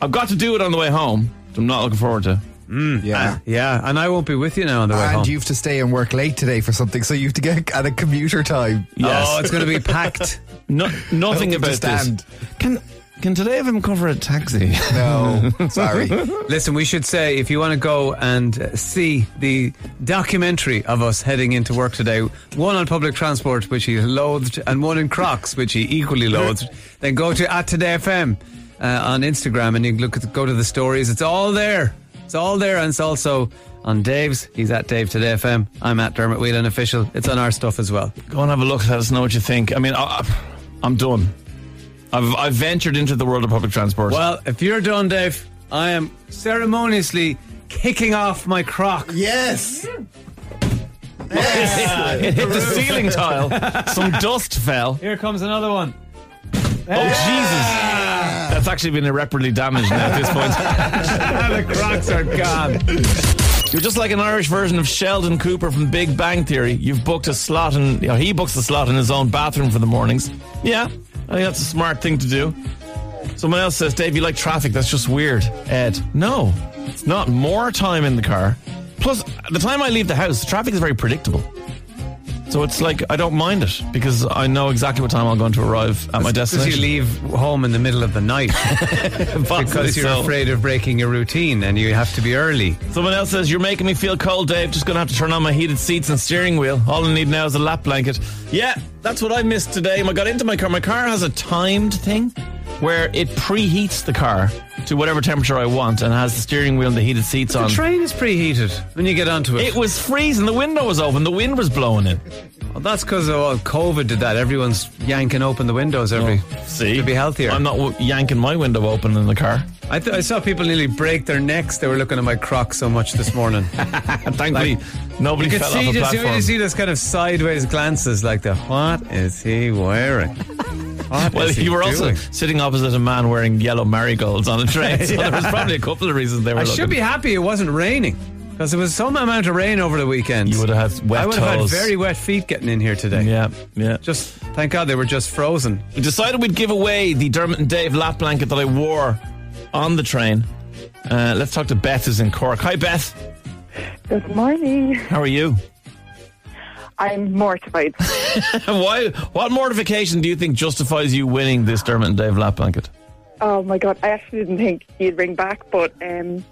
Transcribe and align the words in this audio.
I've 0.00 0.10
got 0.10 0.28
to 0.28 0.36
do 0.36 0.54
it 0.54 0.60
on 0.60 0.72
the 0.72 0.78
way 0.78 0.90
home. 0.90 1.30
I'm 1.56 1.66
not 1.66 1.82
looking 1.84 1.98
forward 1.98 2.24
to. 2.24 2.40
Mm. 2.68 3.04
Yeah. 3.04 3.36
Ah. 3.36 3.40
Yeah, 3.44 3.80
and 3.84 3.98
I 3.98 4.08
won't 4.08 4.26
be 4.26 4.34
with 4.34 4.56
you 4.56 4.64
now 4.64 4.80
on 4.80 4.88
the 4.88 4.94
way 4.94 5.02
And 5.02 5.10
home. 5.10 5.20
And 5.20 5.28
you 5.28 5.36
have 5.36 5.44
to 5.46 5.54
stay 5.54 5.80
and 5.80 5.92
work 5.92 6.12
late 6.12 6.36
today 6.36 6.60
for 6.60 6.72
something, 6.72 7.02
so 7.02 7.12
you 7.12 7.24
have 7.24 7.34
to 7.34 7.40
get 7.40 7.70
at 7.74 7.84
a 7.84 7.90
commuter 7.90 8.42
time. 8.42 8.86
Yes. 8.96 9.26
Oh, 9.28 9.40
it's 9.40 9.50
going 9.50 9.64
to 9.64 9.68
be 9.68 9.78
packed. 9.80 10.40
No, 10.68 10.88
nothing 11.10 11.54
about 11.54 11.82
understand. 11.82 12.20
this. 12.20 12.54
Can 12.58 12.80
can 13.20 13.34
today 13.34 13.56
have 13.56 13.68
him 13.68 13.80
cover 13.82 14.08
a 14.08 14.14
taxi? 14.14 14.72
No, 14.92 15.50
sorry. 15.68 16.06
Listen, 16.48 16.74
we 16.74 16.84
should 16.84 17.04
say 17.04 17.38
if 17.38 17.50
you 17.50 17.58
want 17.58 17.72
to 17.72 17.78
go 17.78 18.14
and 18.14 18.60
uh, 18.60 18.76
see 18.76 19.26
the 19.38 19.72
documentary 20.04 20.84
of 20.86 21.02
us 21.02 21.22
heading 21.22 21.52
into 21.52 21.72
work 21.74 21.92
today, 21.92 22.20
one 22.56 22.76
on 22.76 22.86
public 22.86 23.14
transport, 23.14 23.70
which 23.70 23.84
he 23.84 24.00
loathed, 24.00 24.60
and 24.66 24.82
one 24.82 24.98
in 24.98 25.08
Crocs, 25.08 25.56
which 25.56 25.72
he 25.72 25.82
equally 25.90 26.28
loathed, 26.28 26.68
then 27.00 27.14
go 27.14 27.32
to 27.32 27.50
at 27.52 27.66
Today 27.66 27.96
FM 27.96 28.36
uh, 28.80 29.02
on 29.04 29.22
Instagram 29.22 29.76
and 29.76 29.84
you 29.86 29.92
can 29.92 30.00
look 30.00 30.16
at 30.16 30.22
the, 30.22 30.28
go 30.28 30.44
to 30.44 30.52
the 30.54 30.64
stories. 30.64 31.08
It's 31.08 31.22
all 31.22 31.52
there. 31.52 31.94
It's 32.24 32.34
all 32.34 32.56
there, 32.58 32.78
and 32.78 32.88
it's 32.88 33.00
also 33.00 33.50
on 33.84 34.02
Dave's. 34.02 34.48
He's 34.54 34.70
at 34.70 34.88
Dave 34.88 35.10
Today 35.10 35.34
FM. 35.34 35.66
I'm 35.82 36.00
at 36.00 36.14
Dermot 36.14 36.38
Whelan 36.40 36.66
official. 36.66 37.10
It's 37.14 37.28
on 37.28 37.38
our 37.38 37.50
stuff 37.50 37.78
as 37.78 37.92
well. 37.92 38.12
Go 38.30 38.40
and 38.40 38.50
have 38.50 38.60
a 38.60 38.64
look. 38.64 38.86
Let 38.88 38.98
us 38.98 39.10
know 39.10 39.20
what 39.20 39.34
you 39.34 39.40
think. 39.40 39.74
I 39.74 39.78
mean, 39.78 39.94
I, 39.94 40.26
I'm 40.82 40.96
done. 40.96 41.28
I've 42.12 42.34
I've 42.34 42.54
ventured 42.54 42.96
into 42.96 43.16
the 43.16 43.24
world 43.24 43.44
of 43.44 43.50
public 43.50 43.72
transport. 43.72 44.12
Well, 44.12 44.38
if 44.44 44.60
you're 44.60 44.80
done, 44.80 45.08
Dave, 45.08 45.46
I 45.70 45.90
am 45.90 46.10
ceremoniously 46.28 47.38
kicking 47.68 48.14
off 48.14 48.46
my 48.46 48.62
Croc. 48.62 49.10
Yes. 49.14 49.86
it 51.34 52.34
hit 52.34 52.48
the 52.50 52.60
ceiling 52.60 53.08
tile. 53.08 53.48
Some 53.86 54.10
dust 54.20 54.58
fell. 54.58 54.94
Here 54.94 55.16
comes 55.16 55.40
another 55.40 55.70
one. 55.70 55.94
Oh 56.54 57.04
Jesus! 57.04 57.66
That's 58.52 58.68
actually 58.68 58.90
been 58.90 59.06
irreparably 59.06 59.50
damaged 59.52 59.88
now 59.90 60.08
at 60.10 60.18
this 60.20 60.28
point. 60.30 61.66
the 61.66 61.74
Crocs 61.74 62.10
are 62.10 62.24
gone. 62.24 62.72
You're 63.72 63.80
just 63.80 63.96
like 63.96 64.10
an 64.10 64.20
Irish 64.20 64.48
version 64.48 64.78
of 64.78 64.86
Sheldon 64.86 65.38
Cooper 65.38 65.70
from 65.70 65.90
Big 65.90 66.14
Bang 66.14 66.44
Theory. 66.44 66.72
You've 66.72 67.04
booked 67.04 67.28
a 67.28 67.34
slot 67.34 67.74
in, 67.74 68.00
you 68.02 68.08
know, 68.08 68.16
he 68.16 68.34
books 68.34 68.54
a 68.56 68.62
slot 68.62 68.90
in 68.90 68.96
his 68.96 69.10
own 69.10 69.30
bathroom 69.30 69.70
for 69.70 69.78
the 69.78 69.86
mornings. 69.86 70.30
Yeah, 70.62 70.88
I 71.32 71.36
think 71.36 71.46
that's 71.46 71.60
a 71.60 71.64
smart 71.64 72.02
thing 72.02 72.18
to 72.18 72.28
do. 72.28 72.54
Someone 73.36 73.58
else 73.58 73.74
says, 73.74 73.94
Dave, 73.94 74.14
you 74.14 74.20
like 74.20 74.36
traffic. 74.36 74.72
That's 74.72 74.90
just 74.90 75.08
weird. 75.08 75.42
Ed, 75.66 75.98
no, 76.12 76.52
it's 76.86 77.06
not. 77.06 77.28
More 77.28 77.72
time 77.72 78.04
in 78.04 78.16
the 78.16 78.22
car. 78.22 78.54
Plus, 79.00 79.24
the 79.50 79.58
time 79.58 79.80
I 79.80 79.88
leave 79.88 80.08
the 80.08 80.14
house, 80.14 80.40
the 80.40 80.46
traffic 80.46 80.74
is 80.74 80.80
very 80.80 80.94
predictable. 80.94 81.42
So 82.52 82.62
it's 82.64 82.82
like, 82.82 83.02
I 83.08 83.16
don't 83.16 83.32
mind 83.32 83.62
it 83.62 83.80
because 83.92 84.26
I 84.30 84.46
know 84.46 84.68
exactly 84.68 85.00
what 85.00 85.10
time 85.10 85.26
I'm 85.26 85.38
going 85.38 85.52
to 85.52 85.66
arrive 85.66 86.06
at 86.14 86.20
my 86.20 86.32
destination. 86.32 86.68
Because 86.68 86.76
you 86.78 87.00
leave 87.00 87.18
home 87.30 87.64
in 87.64 87.72
the 87.72 87.78
middle 87.78 88.02
of 88.02 88.12
the 88.12 88.20
night 88.20 88.48
because 89.38 89.96
you're 89.96 90.04
so. 90.04 90.20
afraid 90.20 90.50
of 90.50 90.60
breaking 90.60 90.98
your 90.98 91.08
routine 91.08 91.64
and 91.64 91.78
you 91.78 91.94
have 91.94 92.14
to 92.14 92.20
be 92.20 92.34
early. 92.34 92.76
Someone 92.90 93.14
else 93.14 93.30
says, 93.30 93.50
You're 93.50 93.58
making 93.58 93.86
me 93.86 93.94
feel 93.94 94.18
cold, 94.18 94.48
Dave. 94.48 94.70
Just 94.70 94.84
going 94.84 94.96
to 94.96 94.98
have 94.98 95.08
to 95.08 95.14
turn 95.14 95.32
on 95.32 95.42
my 95.42 95.54
heated 95.54 95.78
seats 95.78 96.10
and 96.10 96.20
steering 96.20 96.58
wheel. 96.58 96.78
All 96.86 97.02
I 97.06 97.14
need 97.14 97.28
now 97.28 97.46
is 97.46 97.54
a 97.54 97.58
lap 97.58 97.84
blanket. 97.84 98.20
Yeah, 98.50 98.74
that's 99.00 99.22
what 99.22 99.32
I 99.32 99.42
missed 99.42 99.72
today. 99.72 100.02
I 100.02 100.12
got 100.12 100.26
into 100.26 100.44
my 100.44 100.58
car. 100.58 100.68
My 100.68 100.80
car 100.80 101.06
has 101.06 101.22
a 101.22 101.30
timed 101.30 101.94
thing 101.94 102.34
where 102.82 103.10
it 103.14 103.28
preheats 103.28 104.04
the 104.04 104.12
car 104.12 104.50
to 104.86 104.96
whatever 104.96 105.20
temperature 105.20 105.56
I 105.56 105.66
want 105.66 106.02
and 106.02 106.12
has 106.12 106.34
the 106.34 106.40
steering 106.40 106.76
wheel 106.76 106.88
and 106.88 106.96
the 106.96 107.00
heated 107.00 107.24
seats 107.24 107.52
The 107.52 107.60
on. 107.60 107.68
The 107.68 107.74
train 107.74 108.02
is 108.02 108.12
preheated 108.12 108.72
when 108.96 109.06
you 109.06 109.14
get 109.14 109.28
onto 109.28 109.56
it. 109.56 109.62
It 109.68 109.76
was 109.76 109.96
freezing. 109.98 110.46
The 110.46 110.52
window 110.52 110.84
was 110.84 110.98
open. 110.98 111.22
The 111.22 111.30
wind 111.30 111.56
was 111.56 111.70
blowing 111.70 112.08
in. 112.08 112.20
Well, 112.72 112.80
that's 112.80 113.04
because 113.04 113.28
of 113.28 113.62
COVID 113.62 114.08
did 114.08 114.18
that. 114.20 114.36
Everyone's 114.36 114.90
yanking 115.00 115.42
open 115.42 115.68
the 115.68 115.74
windows 115.74 116.12
every 116.12 116.40
oh, 116.44 116.62
See? 116.66 116.96
to 116.96 117.02
be 117.04 117.14
healthier. 117.14 117.52
I'm 117.52 117.62
not 117.62 117.76
w- 117.76 117.94
yanking 118.00 118.38
my 118.38 118.56
window 118.56 118.88
open 118.88 119.16
in 119.16 119.26
the 119.26 119.36
car. 119.36 119.64
I, 119.92 119.98
th- 119.98 120.16
I 120.16 120.20
saw 120.20 120.40
people 120.40 120.64
nearly 120.64 120.86
break 120.86 121.26
their 121.26 121.38
necks. 121.38 121.76
They 121.76 121.86
were 121.86 121.96
looking 121.96 122.16
at 122.16 122.24
my 122.24 122.34
Crocs 122.34 122.78
so 122.78 122.88
much 122.88 123.12
this 123.12 123.34
morning. 123.34 123.64
And 123.76 124.34
thankfully, 124.36 124.78
nobody 125.20 125.50
You 125.50 125.58
could 125.58 125.60
fell 125.60 125.70
see 125.70 125.88
off 125.88 125.94
a 125.94 125.98
just 125.98 126.12
you 126.14 126.18
platform. 126.20 126.40
see 126.42 126.56
this 126.56 126.72
kind 126.72 126.88
of 126.88 126.98
sideways 126.98 127.66
glances, 127.66 128.24
like 128.24 128.40
the 128.40 128.54
what 128.54 129.02
is 129.12 129.42
he 129.42 129.70
wearing? 129.70 130.30
What 130.34 131.34
Well, 131.34 131.50
you 131.52 131.72
were 131.72 131.82
also 131.82 132.14
sitting 132.14 132.58
opposite 132.62 132.94
a 132.94 132.98
man 132.98 133.28
wearing 133.28 133.60
yellow 133.60 133.84
marigolds 133.84 134.48
on 134.48 134.60
a 134.60 134.66
train, 134.66 134.98
so 135.04 135.14
there 135.16 135.30
was 135.30 135.44
probably 135.48 135.74
a 135.74 135.78
couple 135.78 136.08
of 136.08 136.16
reasons 136.16 136.44
they 136.44 136.54
were 136.54 136.60
I 136.60 136.62
looking. 136.62 136.76
should 136.76 136.88
be 136.90 136.96
happy 136.96 137.34
it 137.34 137.38
wasn't 137.38 137.68
raining 137.70 138.16
Because 138.52 138.70
there 138.70 138.80
was 138.80 138.94
some 138.94 139.14
amount 139.18 139.46
of 139.46 139.54
rain 139.54 139.78
over 139.78 139.98
the 139.98 140.06
weekend. 140.06 140.48
You 140.48 140.58
would 140.60 140.70
have 140.70 140.92
had 140.92 141.10
wet 141.10 141.20
I 141.20 141.26
would 141.26 141.34
have 141.36 141.60
had 141.60 141.68
very 141.68 141.96
wet 141.98 142.16
feet 142.16 142.48
getting 142.48 142.70
in 142.70 142.80
here 142.80 142.96
today. 142.96 143.24
Yeah, 143.24 143.50
yeah. 143.74 143.98
Just 143.98 144.28
thank 144.56 144.72
God 144.72 144.88
they 144.88 144.94
were 144.94 145.04
just 145.04 145.28
frozen. 145.30 145.82
We 145.94 146.00
decided 146.00 146.40
we'd 146.40 146.54
give 146.54 146.70
away 146.70 147.12
the 147.12 147.28
Dermot 147.28 147.58
and 147.58 147.68
Dave 147.68 147.94
lap 147.94 148.18
blanket 148.18 148.48
that 148.48 148.58
I 148.58 148.64
wore 148.64 149.20
on 149.72 149.96
the 149.96 150.02
train. 150.02 150.44
Uh, 151.10 151.34
let's 151.36 151.52
talk 151.52 151.66
to 151.68 151.74
Beth 151.74 152.06
who's 152.06 152.20
in 152.20 152.30
Cork. 152.30 152.60
Hi, 152.60 152.76
Beth. 152.76 153.14
Good 154.08 154.34
morning. 154.34 154.94
How 154.94 155.20
are 155.20 155.26
you? 155.26 155.56
I'm 156.98 157.32
mortified. 157.32 157.94
Why? 158.66 159.08
What 159.32 159.50
mortification 159.50 160.20
do 160.20 160.28
you 160.28 160.36
think 160.36 160.56
justifies 160.56 161.12
you 161.12 161.26
winning 161.26 161.64
this 161.64 161.82
Dermot 161.82 162.08
and 162.08 162.16
Dave 162.16 162.36
lap 162.36 162.56
blanket? 162.56 162.88
oh 163.42 163.62
my 163.62 163.76
god, 163.76 163.98
I 164.02 164.08
actually 164.08 164.40
didn't 164.40 164.58
think 164.58 164.86
he'd 164.98 165.18
ring 165.18 165.34
back, 165.34 165.68
but 165.70 165.92
um, 166.00 166.44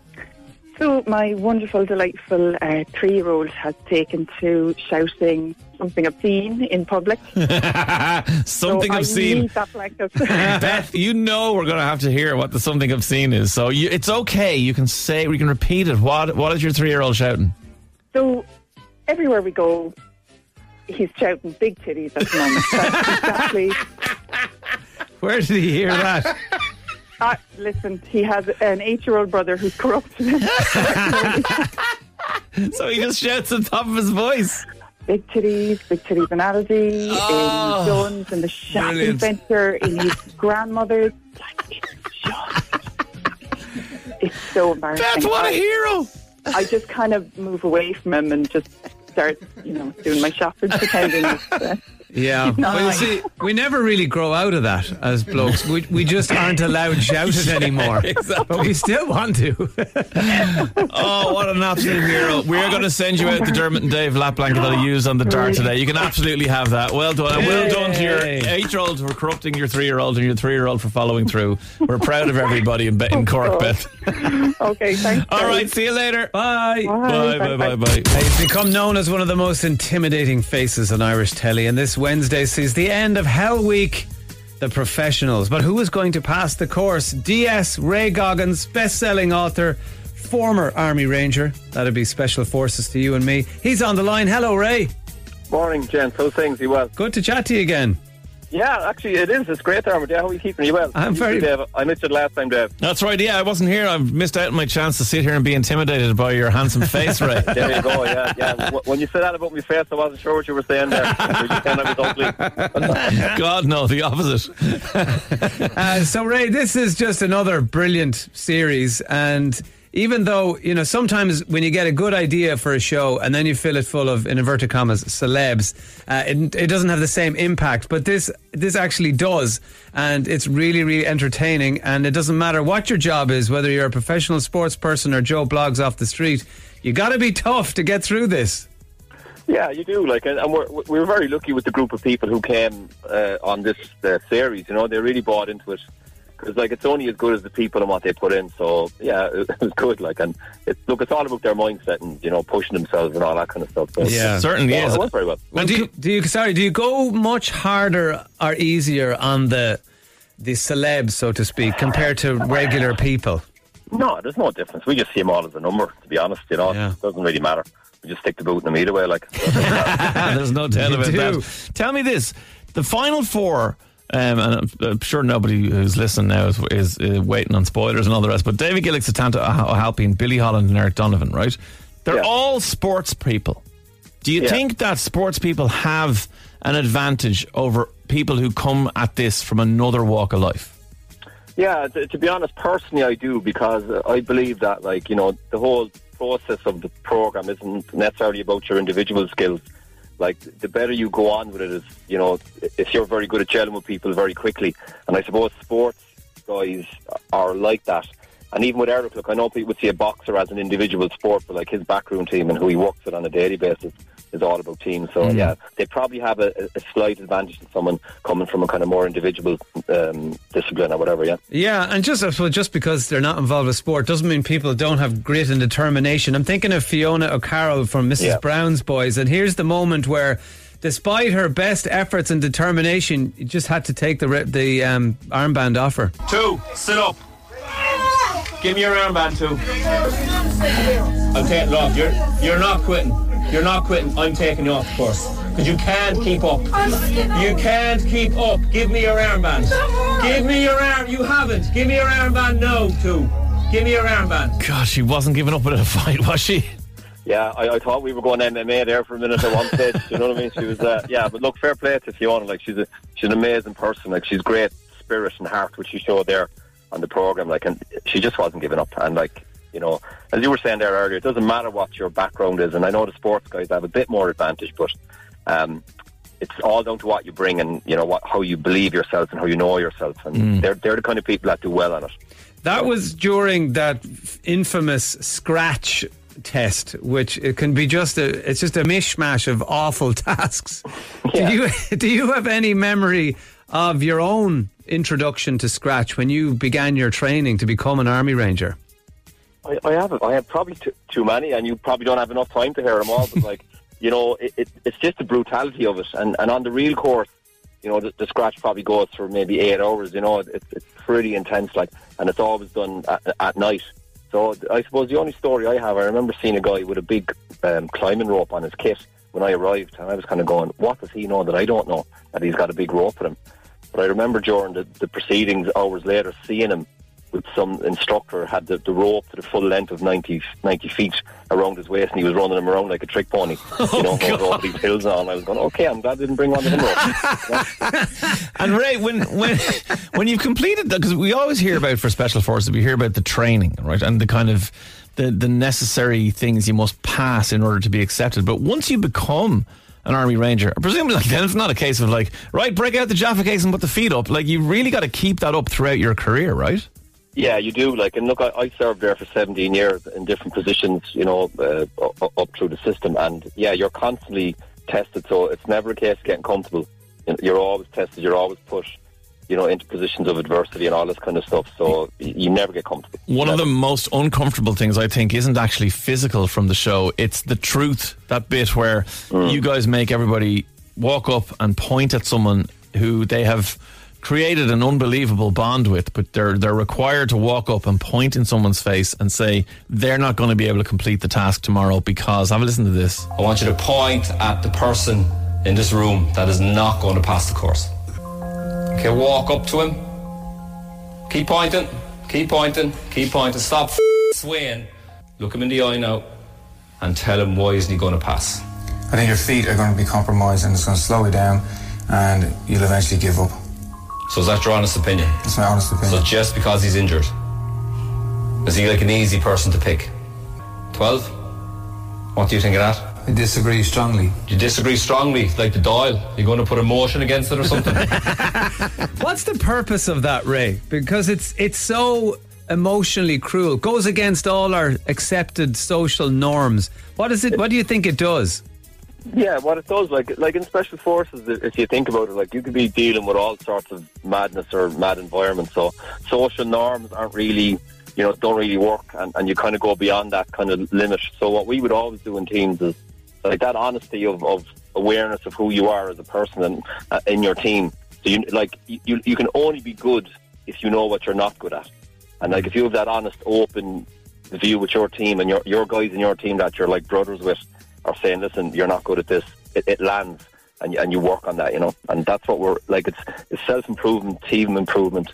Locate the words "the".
12.52-12.60, 22.28-22.38, 33.62-33.68, 38.45-38.49, 63.45-63.52, 65.19-65.25, 79.29-79.37, 82.73-82.90, 84.59-84.71, 86.54-86.66, 93.97-94.02, 113.87-114.03, 127.00-127.09, 135.96-136.07, 141.64-141.72, 147.42-147.50, 159.48-159.81, 160.38-160.53, 168.37-168.44, 172.74-172.83, 178.20-178.29, 195.51-195.59, 196.81-196.88, 200.61-200.68, 229.57-229.64, 234.19-234.45, 234.47-234.83, 267.00-267.09, 273.06-273.12, 280.96-281.02, 305.18-305.25, 306.62-306.70, 308.01-308.12, 308.16-308.27, 315.09-315.18, 324.75-324.87, 324.99-325.09, 328.66-328.79, 328.79-328.93, 329.37-329.43, 343.14-343.21, 344.21-344.27, 345.16-345.31, 345.31-345.49, 353.09-353.14, 353.81-353.88, 362.69-362.77, 373.59-373.66, 376.66-376.75, 377.43-377.55, 391.20-391.28, 394.62-394.70, 397.48-397.54, 405.68-405.83, 425.73-425.81, 429.43-429.59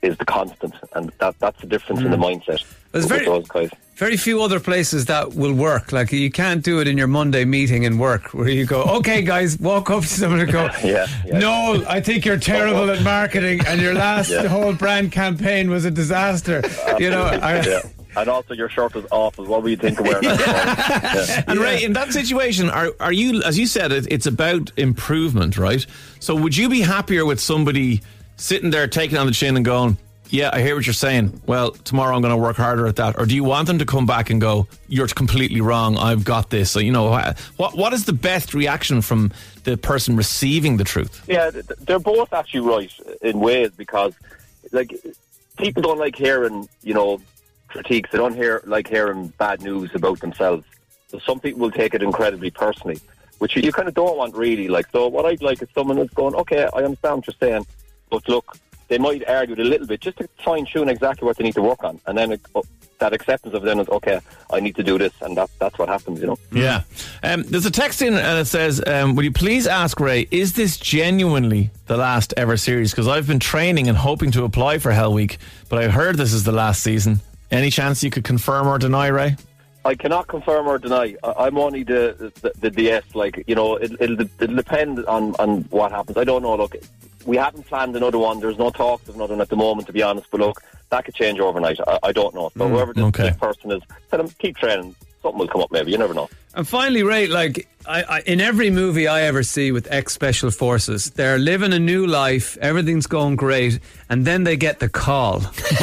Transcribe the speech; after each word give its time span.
is 0.00 0.16
the 0.16 0.24
constant, 0.24 0.74
and 0.94 1.12
that 1.18 1.38
that's 1.38 1.60
the 1.60 1.66
difference 1.66 2.00
in 2.00 2.10
the 2.10 2.16
mm. 2.16 2.40
mindset 2.42 2.64
It's 2.94 3.06
very- 3.06 3.26
those 3.26 3.46
guys. 3.48 3.70
Very 3.96 4.16
few 4.16 4.42
other 4.42 4.58
places 4.58 5.04
that 5.06 5.34
will 5.34 5.52
work. 5.52 5.92
Like 5.92 6.10
you 6.12 6.30
can't 6.30 6.64
do 6.64 6.80
it 6.80 6.88
in 6.88 6.96
your 6.96 7.06
Monday 7.06 7.44
meeting 7.44 7.82
in 7.84 7.98
work 7.98 8.32
where 8.32 8.48
you 8.48 8.64
go, 8.64 8.82
okay, 8.98 9.20
guys, 9.22 9.58
walk 9.60 9.90
up 9.90 10.02
to 10.02 10.08
someone 10.08 10.40
and 10.40 10.50
go, 10.50 10.64
Yeah, 10.84 11.06
yeah. 11.26 11.38
no, 11.38 11.84
I 11.86 12.00
think 12.00 12.24
you're 12.24 12.38
terrible 12.38 12.90
at 12.90 13.02
marketing 13.02 13.60
and 13.66 13.80
your 13.80 13.94
last 13.94 14.30
Yeah. 14.34 14.46
whole 14.48 14.72
brand 14.72 15.12
campaign 15.12 15.68
was 15.70 15.84
a 15.84 15.90
disaster. 15.90 16.62
You 16.98 17.10
know, 17.10 17.22
I. 17.22 17.82
And 18.16 18.28
also, 18.28 18.54
your 18.54 18.68
shirt 18.68 18.94
was 18.94 19.06
awful. 19.10 19.46
What 19.46 19.62
were 19.62 19.70
you 19.70 19.76
thinking 19.76 20.04
wearing? 20.04 20.22
that? 20.22 21.14
yeah. 21.28 21.44
And 21.46 21.58
Ray, 21.58 21.82
in 21.82 21.94
that 21.94 22.12
situation, 22.12 22.68
are 22.68 22.90
are 23.00 23.12
you, 23.12 23.42
as 23.42 23.58
you 23.58 23.66
said, 23.66 23.92
it, 23.92 24.06
it's 24.10 24.26
about 24.26 24.70
improvement, 24.76 25.56
right? 25.56 25.84
So 26.20 26.34
would 26.34 26.56
you 26.56 26.68
be 26.68 26.80
happier 26.80 27.24
with 27.24 27.40
somebody 27.40 28.02
sitting 28.36 28.70
there 28.70 28.86
taking 28.86 29.16
on 29.16 29.26
the 29.26 29.32
chin 29.32 29.56
and 29.56 29.64
going, 29.64 29.96
"Yeah, 30.28 30.50
I 30.52 30.60
hear 30.60 30.74
what 30.74 30.86
you're 30.86 30.92
saying. 30.92 31.40
Well, 31.46 31.70
tomorrow 31.70 32.14
I'm 32.14 32.22
going 32.22 32.32
to 32.34 32.42
work 32.42 32.56
harder 32.56 32.86
at 32.86 32.96
that," 32.96 33.18
or 33.18 33.24
do 33.24 33.34
you 33.34 33.44
want 33.44 33.66
them 33.66 33.78
to 33.78 33.86
come 33.86 34.04
back 34.04 34.28
and 34.28 34.40
go, 34.40 34.66
"You're 34.88 35.08
completely 35.08 35.62
wrong. 35.62 35.96
I've 35.96 36.24
got 36.24 36.50
this." 36.50 36.70
So 36.70 36.80
you 36.80 36.92
know, 36.92 37.10
what 37.56 37.76
what 37.76 37.92
is 37.94 38.04
the 38.04 38.12
best 38.12 38.52
reaction 38.52 39.00
from 39.00 39.32
the 39.64 39.76
person 39.76 40.16
receiving 40.16 40.76
the 40.76 40.84
truth? 40.84 41.24
Yeah, 41.26 41.50
th- 41.50 41.66
th- 41.66 41.80
they're 41.80 41.98
both 41.98 42.32
actually 42.32 42.60
right 42.60 42.92
in 43.22 43.40
ways 43.40 43.70
because, 43.76 44.12
like, 44.70 44.94
people 45.56 45.82
don't 45.82 45.98
like 45.98 46.16
hearing, 46.16 46.68
you 46.82 46.94
know, 46.94 47.20
critiques. 47.72 48.10
They 48.10 48.18
don't 48.18 48.34
hear 48.34 48.62
like 48.66 48.88
hearing 48.88 49.28
bad 49.38 49.62
news 49.62 49.90
about 49.94 50.20
themselves. 50.20 50.64
So 51.08 51.18
some 51.18 51.40
people 51.40 51.60
will 51.60 51.70
take 51.70 51.94
it 51.94 52.02
incredibly 52.02 52.50
personally, 52.50 53.00
which 53.38 53.56
you, 53.56 53.72
kind 53.72 53.88
of 53.88 53.94
don't 53.94 54.16
want 54.16 54.34
really. 54.34 54.68
Like, 54.68 54.86
so 54.92 55.08
what 55.08 55.26
I'd 55.26 55.42
like 55.42 55.60
is 55.62 55.68
someone 55.74 55.96
that's 55.96 56.14
going, 56.14 56.34
okay, 56.34 56.68
I 56.72 56.78
understand 56.84 57.16
what 57.16 57.26
you're 57.26 57.34
saying, 57.40 57.66
but 58.10 58.28
look, 58.28 58.56
they 58.88 58.98
might 58.98 59.26
argue 59.28 59.54
it 59.54 59.60
a 59.60 59.64
little 59.64 59.86
bit 59.86 60.00
just 60.00 60.18
to 60.18 60.28
fine 60.44 60.66
tune 60.66 60.88
exactly 60.88 61.26
what 61.26 61.36
they 61.36 61.44
need 61.44 61.54
to 61.54 61.62
work 61.62 61.82
on, 61.84 62.00
and 62.06 62.16
then 62.16 62.32
it, 62.32 62.40
oh, 62.54 62.62
that 62.98 63.12
acceptance 63.12 63.54
of 63.54 63.62
them 63.62 63.80
is 63.80 63.88
okay. 63.88 64.20
I 64.50 64.60
need 64.60 64.76
to 64.76 64.82
do 64.82 64.96
this, 64.96 65.12
and 65.20 65.36
that, 65.36 65.50
that's 65.58 65.78
what 65.78 65.88
happens, 65.88 66.20
you 66.20 66.28
know. 66.28 66.38
Yeah. 66.52 66.82
Um, 67.22 67.42
there's 67.42 67.66
a 67.66 67.70
text 67.70 68.00
in 68.00 68.14
and 68.14 68.38
it 68.38 68.46
says, 68.46 68.82
um, 68.86 69.16
Will 69.16 69.24
you 69.24 69.32
please 69.32 69.66
ask 69.66 69.98
Ray, 69.98 70.28
is 70.30 70.52
this 70.54 70.76
genuinely 70.76 71.70
the 71.86 71.96
last 71.96 72.32
ever 72.36 72.56
series? 72.56 72.92
Because 72.92 73.08
I've 73.08 73.26
been 73.26 73.40
training 73.40 73.88
and 73.88 73.98
hoping 73.98 74.30
to 74.32 74.44
apply 74.44 74.78
for 74.78 74.92
Hell 74.92 75.12
Week, 75.12 75.38
but 75.68 75.82
I 75.82 75.88
heard 75.88 76.16
this 76.16 76.32
is 76.32 76.44
the 76.44 76.52
last 76.52 76.82
season. 76.82 77.20
Any 77.52 77.70
chance 77.70 78.02
you 78.02 78.10
could 78.10 78.24
confirm 78.24 78.66
or 78.66 78.78
deny, 78.78 79.08
Ray? 79.08 79.36
I 79.84 79.94
cannot 79.94 80.26
confirm 80.26 80.66
or 80.66 80.78
deny. 80.78 81.16
I- 81.22 81.46
I'm 81.46 81.58
only 81.58 81.82
the 81.82 82.32
the, 82.40 82.52
the 82.58 82.70
DS. 82.70 83.14
Like 83.14 83.44
you 83.46 83.54
know, 83.54 83.76
it, 83.76 83.92
it'll, 84.00 84.20
it'll 84.40 84.56
depend 84.56 85.04
on, 85.06 85.34
on 85.38 85.62
what 85.64 85.92
happens. 85.92 86.16
I 86.16 86.24
don't 86.24 86.42
know. 86.42 86.56
Look, 86.56 86.76
we 87.26 87.36
haven't 87.36 87.66
planned 87.66 87.94
another 87.94 88.18
one. 88.18 88.40
There's 88.40 88.58
no 88.58 88.70
talks 88.70 89.08
of 89.08 89.16
another 89.16 89.34
one 89.34 89.42
at 89.42 89.50
the 89.50 89.56
moment, 89.56 89.86
to 89.88 89.92
be 89.92 90.02
honest. 90.02 90.28
But 90.30 90.40
look, 90.40 90.62
that 90.88 91.04
could 91.04 91.14
change 91.14 91.40
overnight. 91.40 91.78
I, 91.86 91.98
I 92.04 92.12
don't 92.12 92.34
know. 92.34 92.50
So 92.56 92.64
mm, 92.64 92.70
whoever 92.70 92.94
this, 92.94 93.04
okay. 93.04 93.24
this 93.24 93.36
person 93.36 93.70
is, 93.70 93.82
tell 94.10 94.18
them 94.22 94.30
keep 94.38 94.56
training. 94.56 94.96
Something 95.22 95.38
will 95.38 95.48
come 95.48 95.62
up. 95.62 95.70
Maybe 95.70 95.92
you 95.92 95.98
never 95.98 96.14
know. 96.14 96.28
And 96.54 96.68
finally, 96.68 97.02
Ray, 97.02 97.28
like 97.28 97.68
I, 97.86 98.02
I, 98.02 98.20
in 98.22 98.40
every 98.40 98.70
movie 98.70 99.06
I 99.08 99.22
ever 99.22 99.42
see 99.42 99.72
with 99.72 99.86
ex 99.90 100.12
special 100.12 100.50
forces, 100.50 101.10
they're 101.10 101.38
living 101.38 101.72
a 101.72 101.78
new 101.78 102.06
life, 102.06 102.58
everything's 102.58 103.06
going 103.06 103.36
great, 103.36 103.80
and 104.10 104.26
then 104.26 104.44
they 104.44 104.56
get 104.56 104.78
the 104.78 104.88
call, 104.88 105.36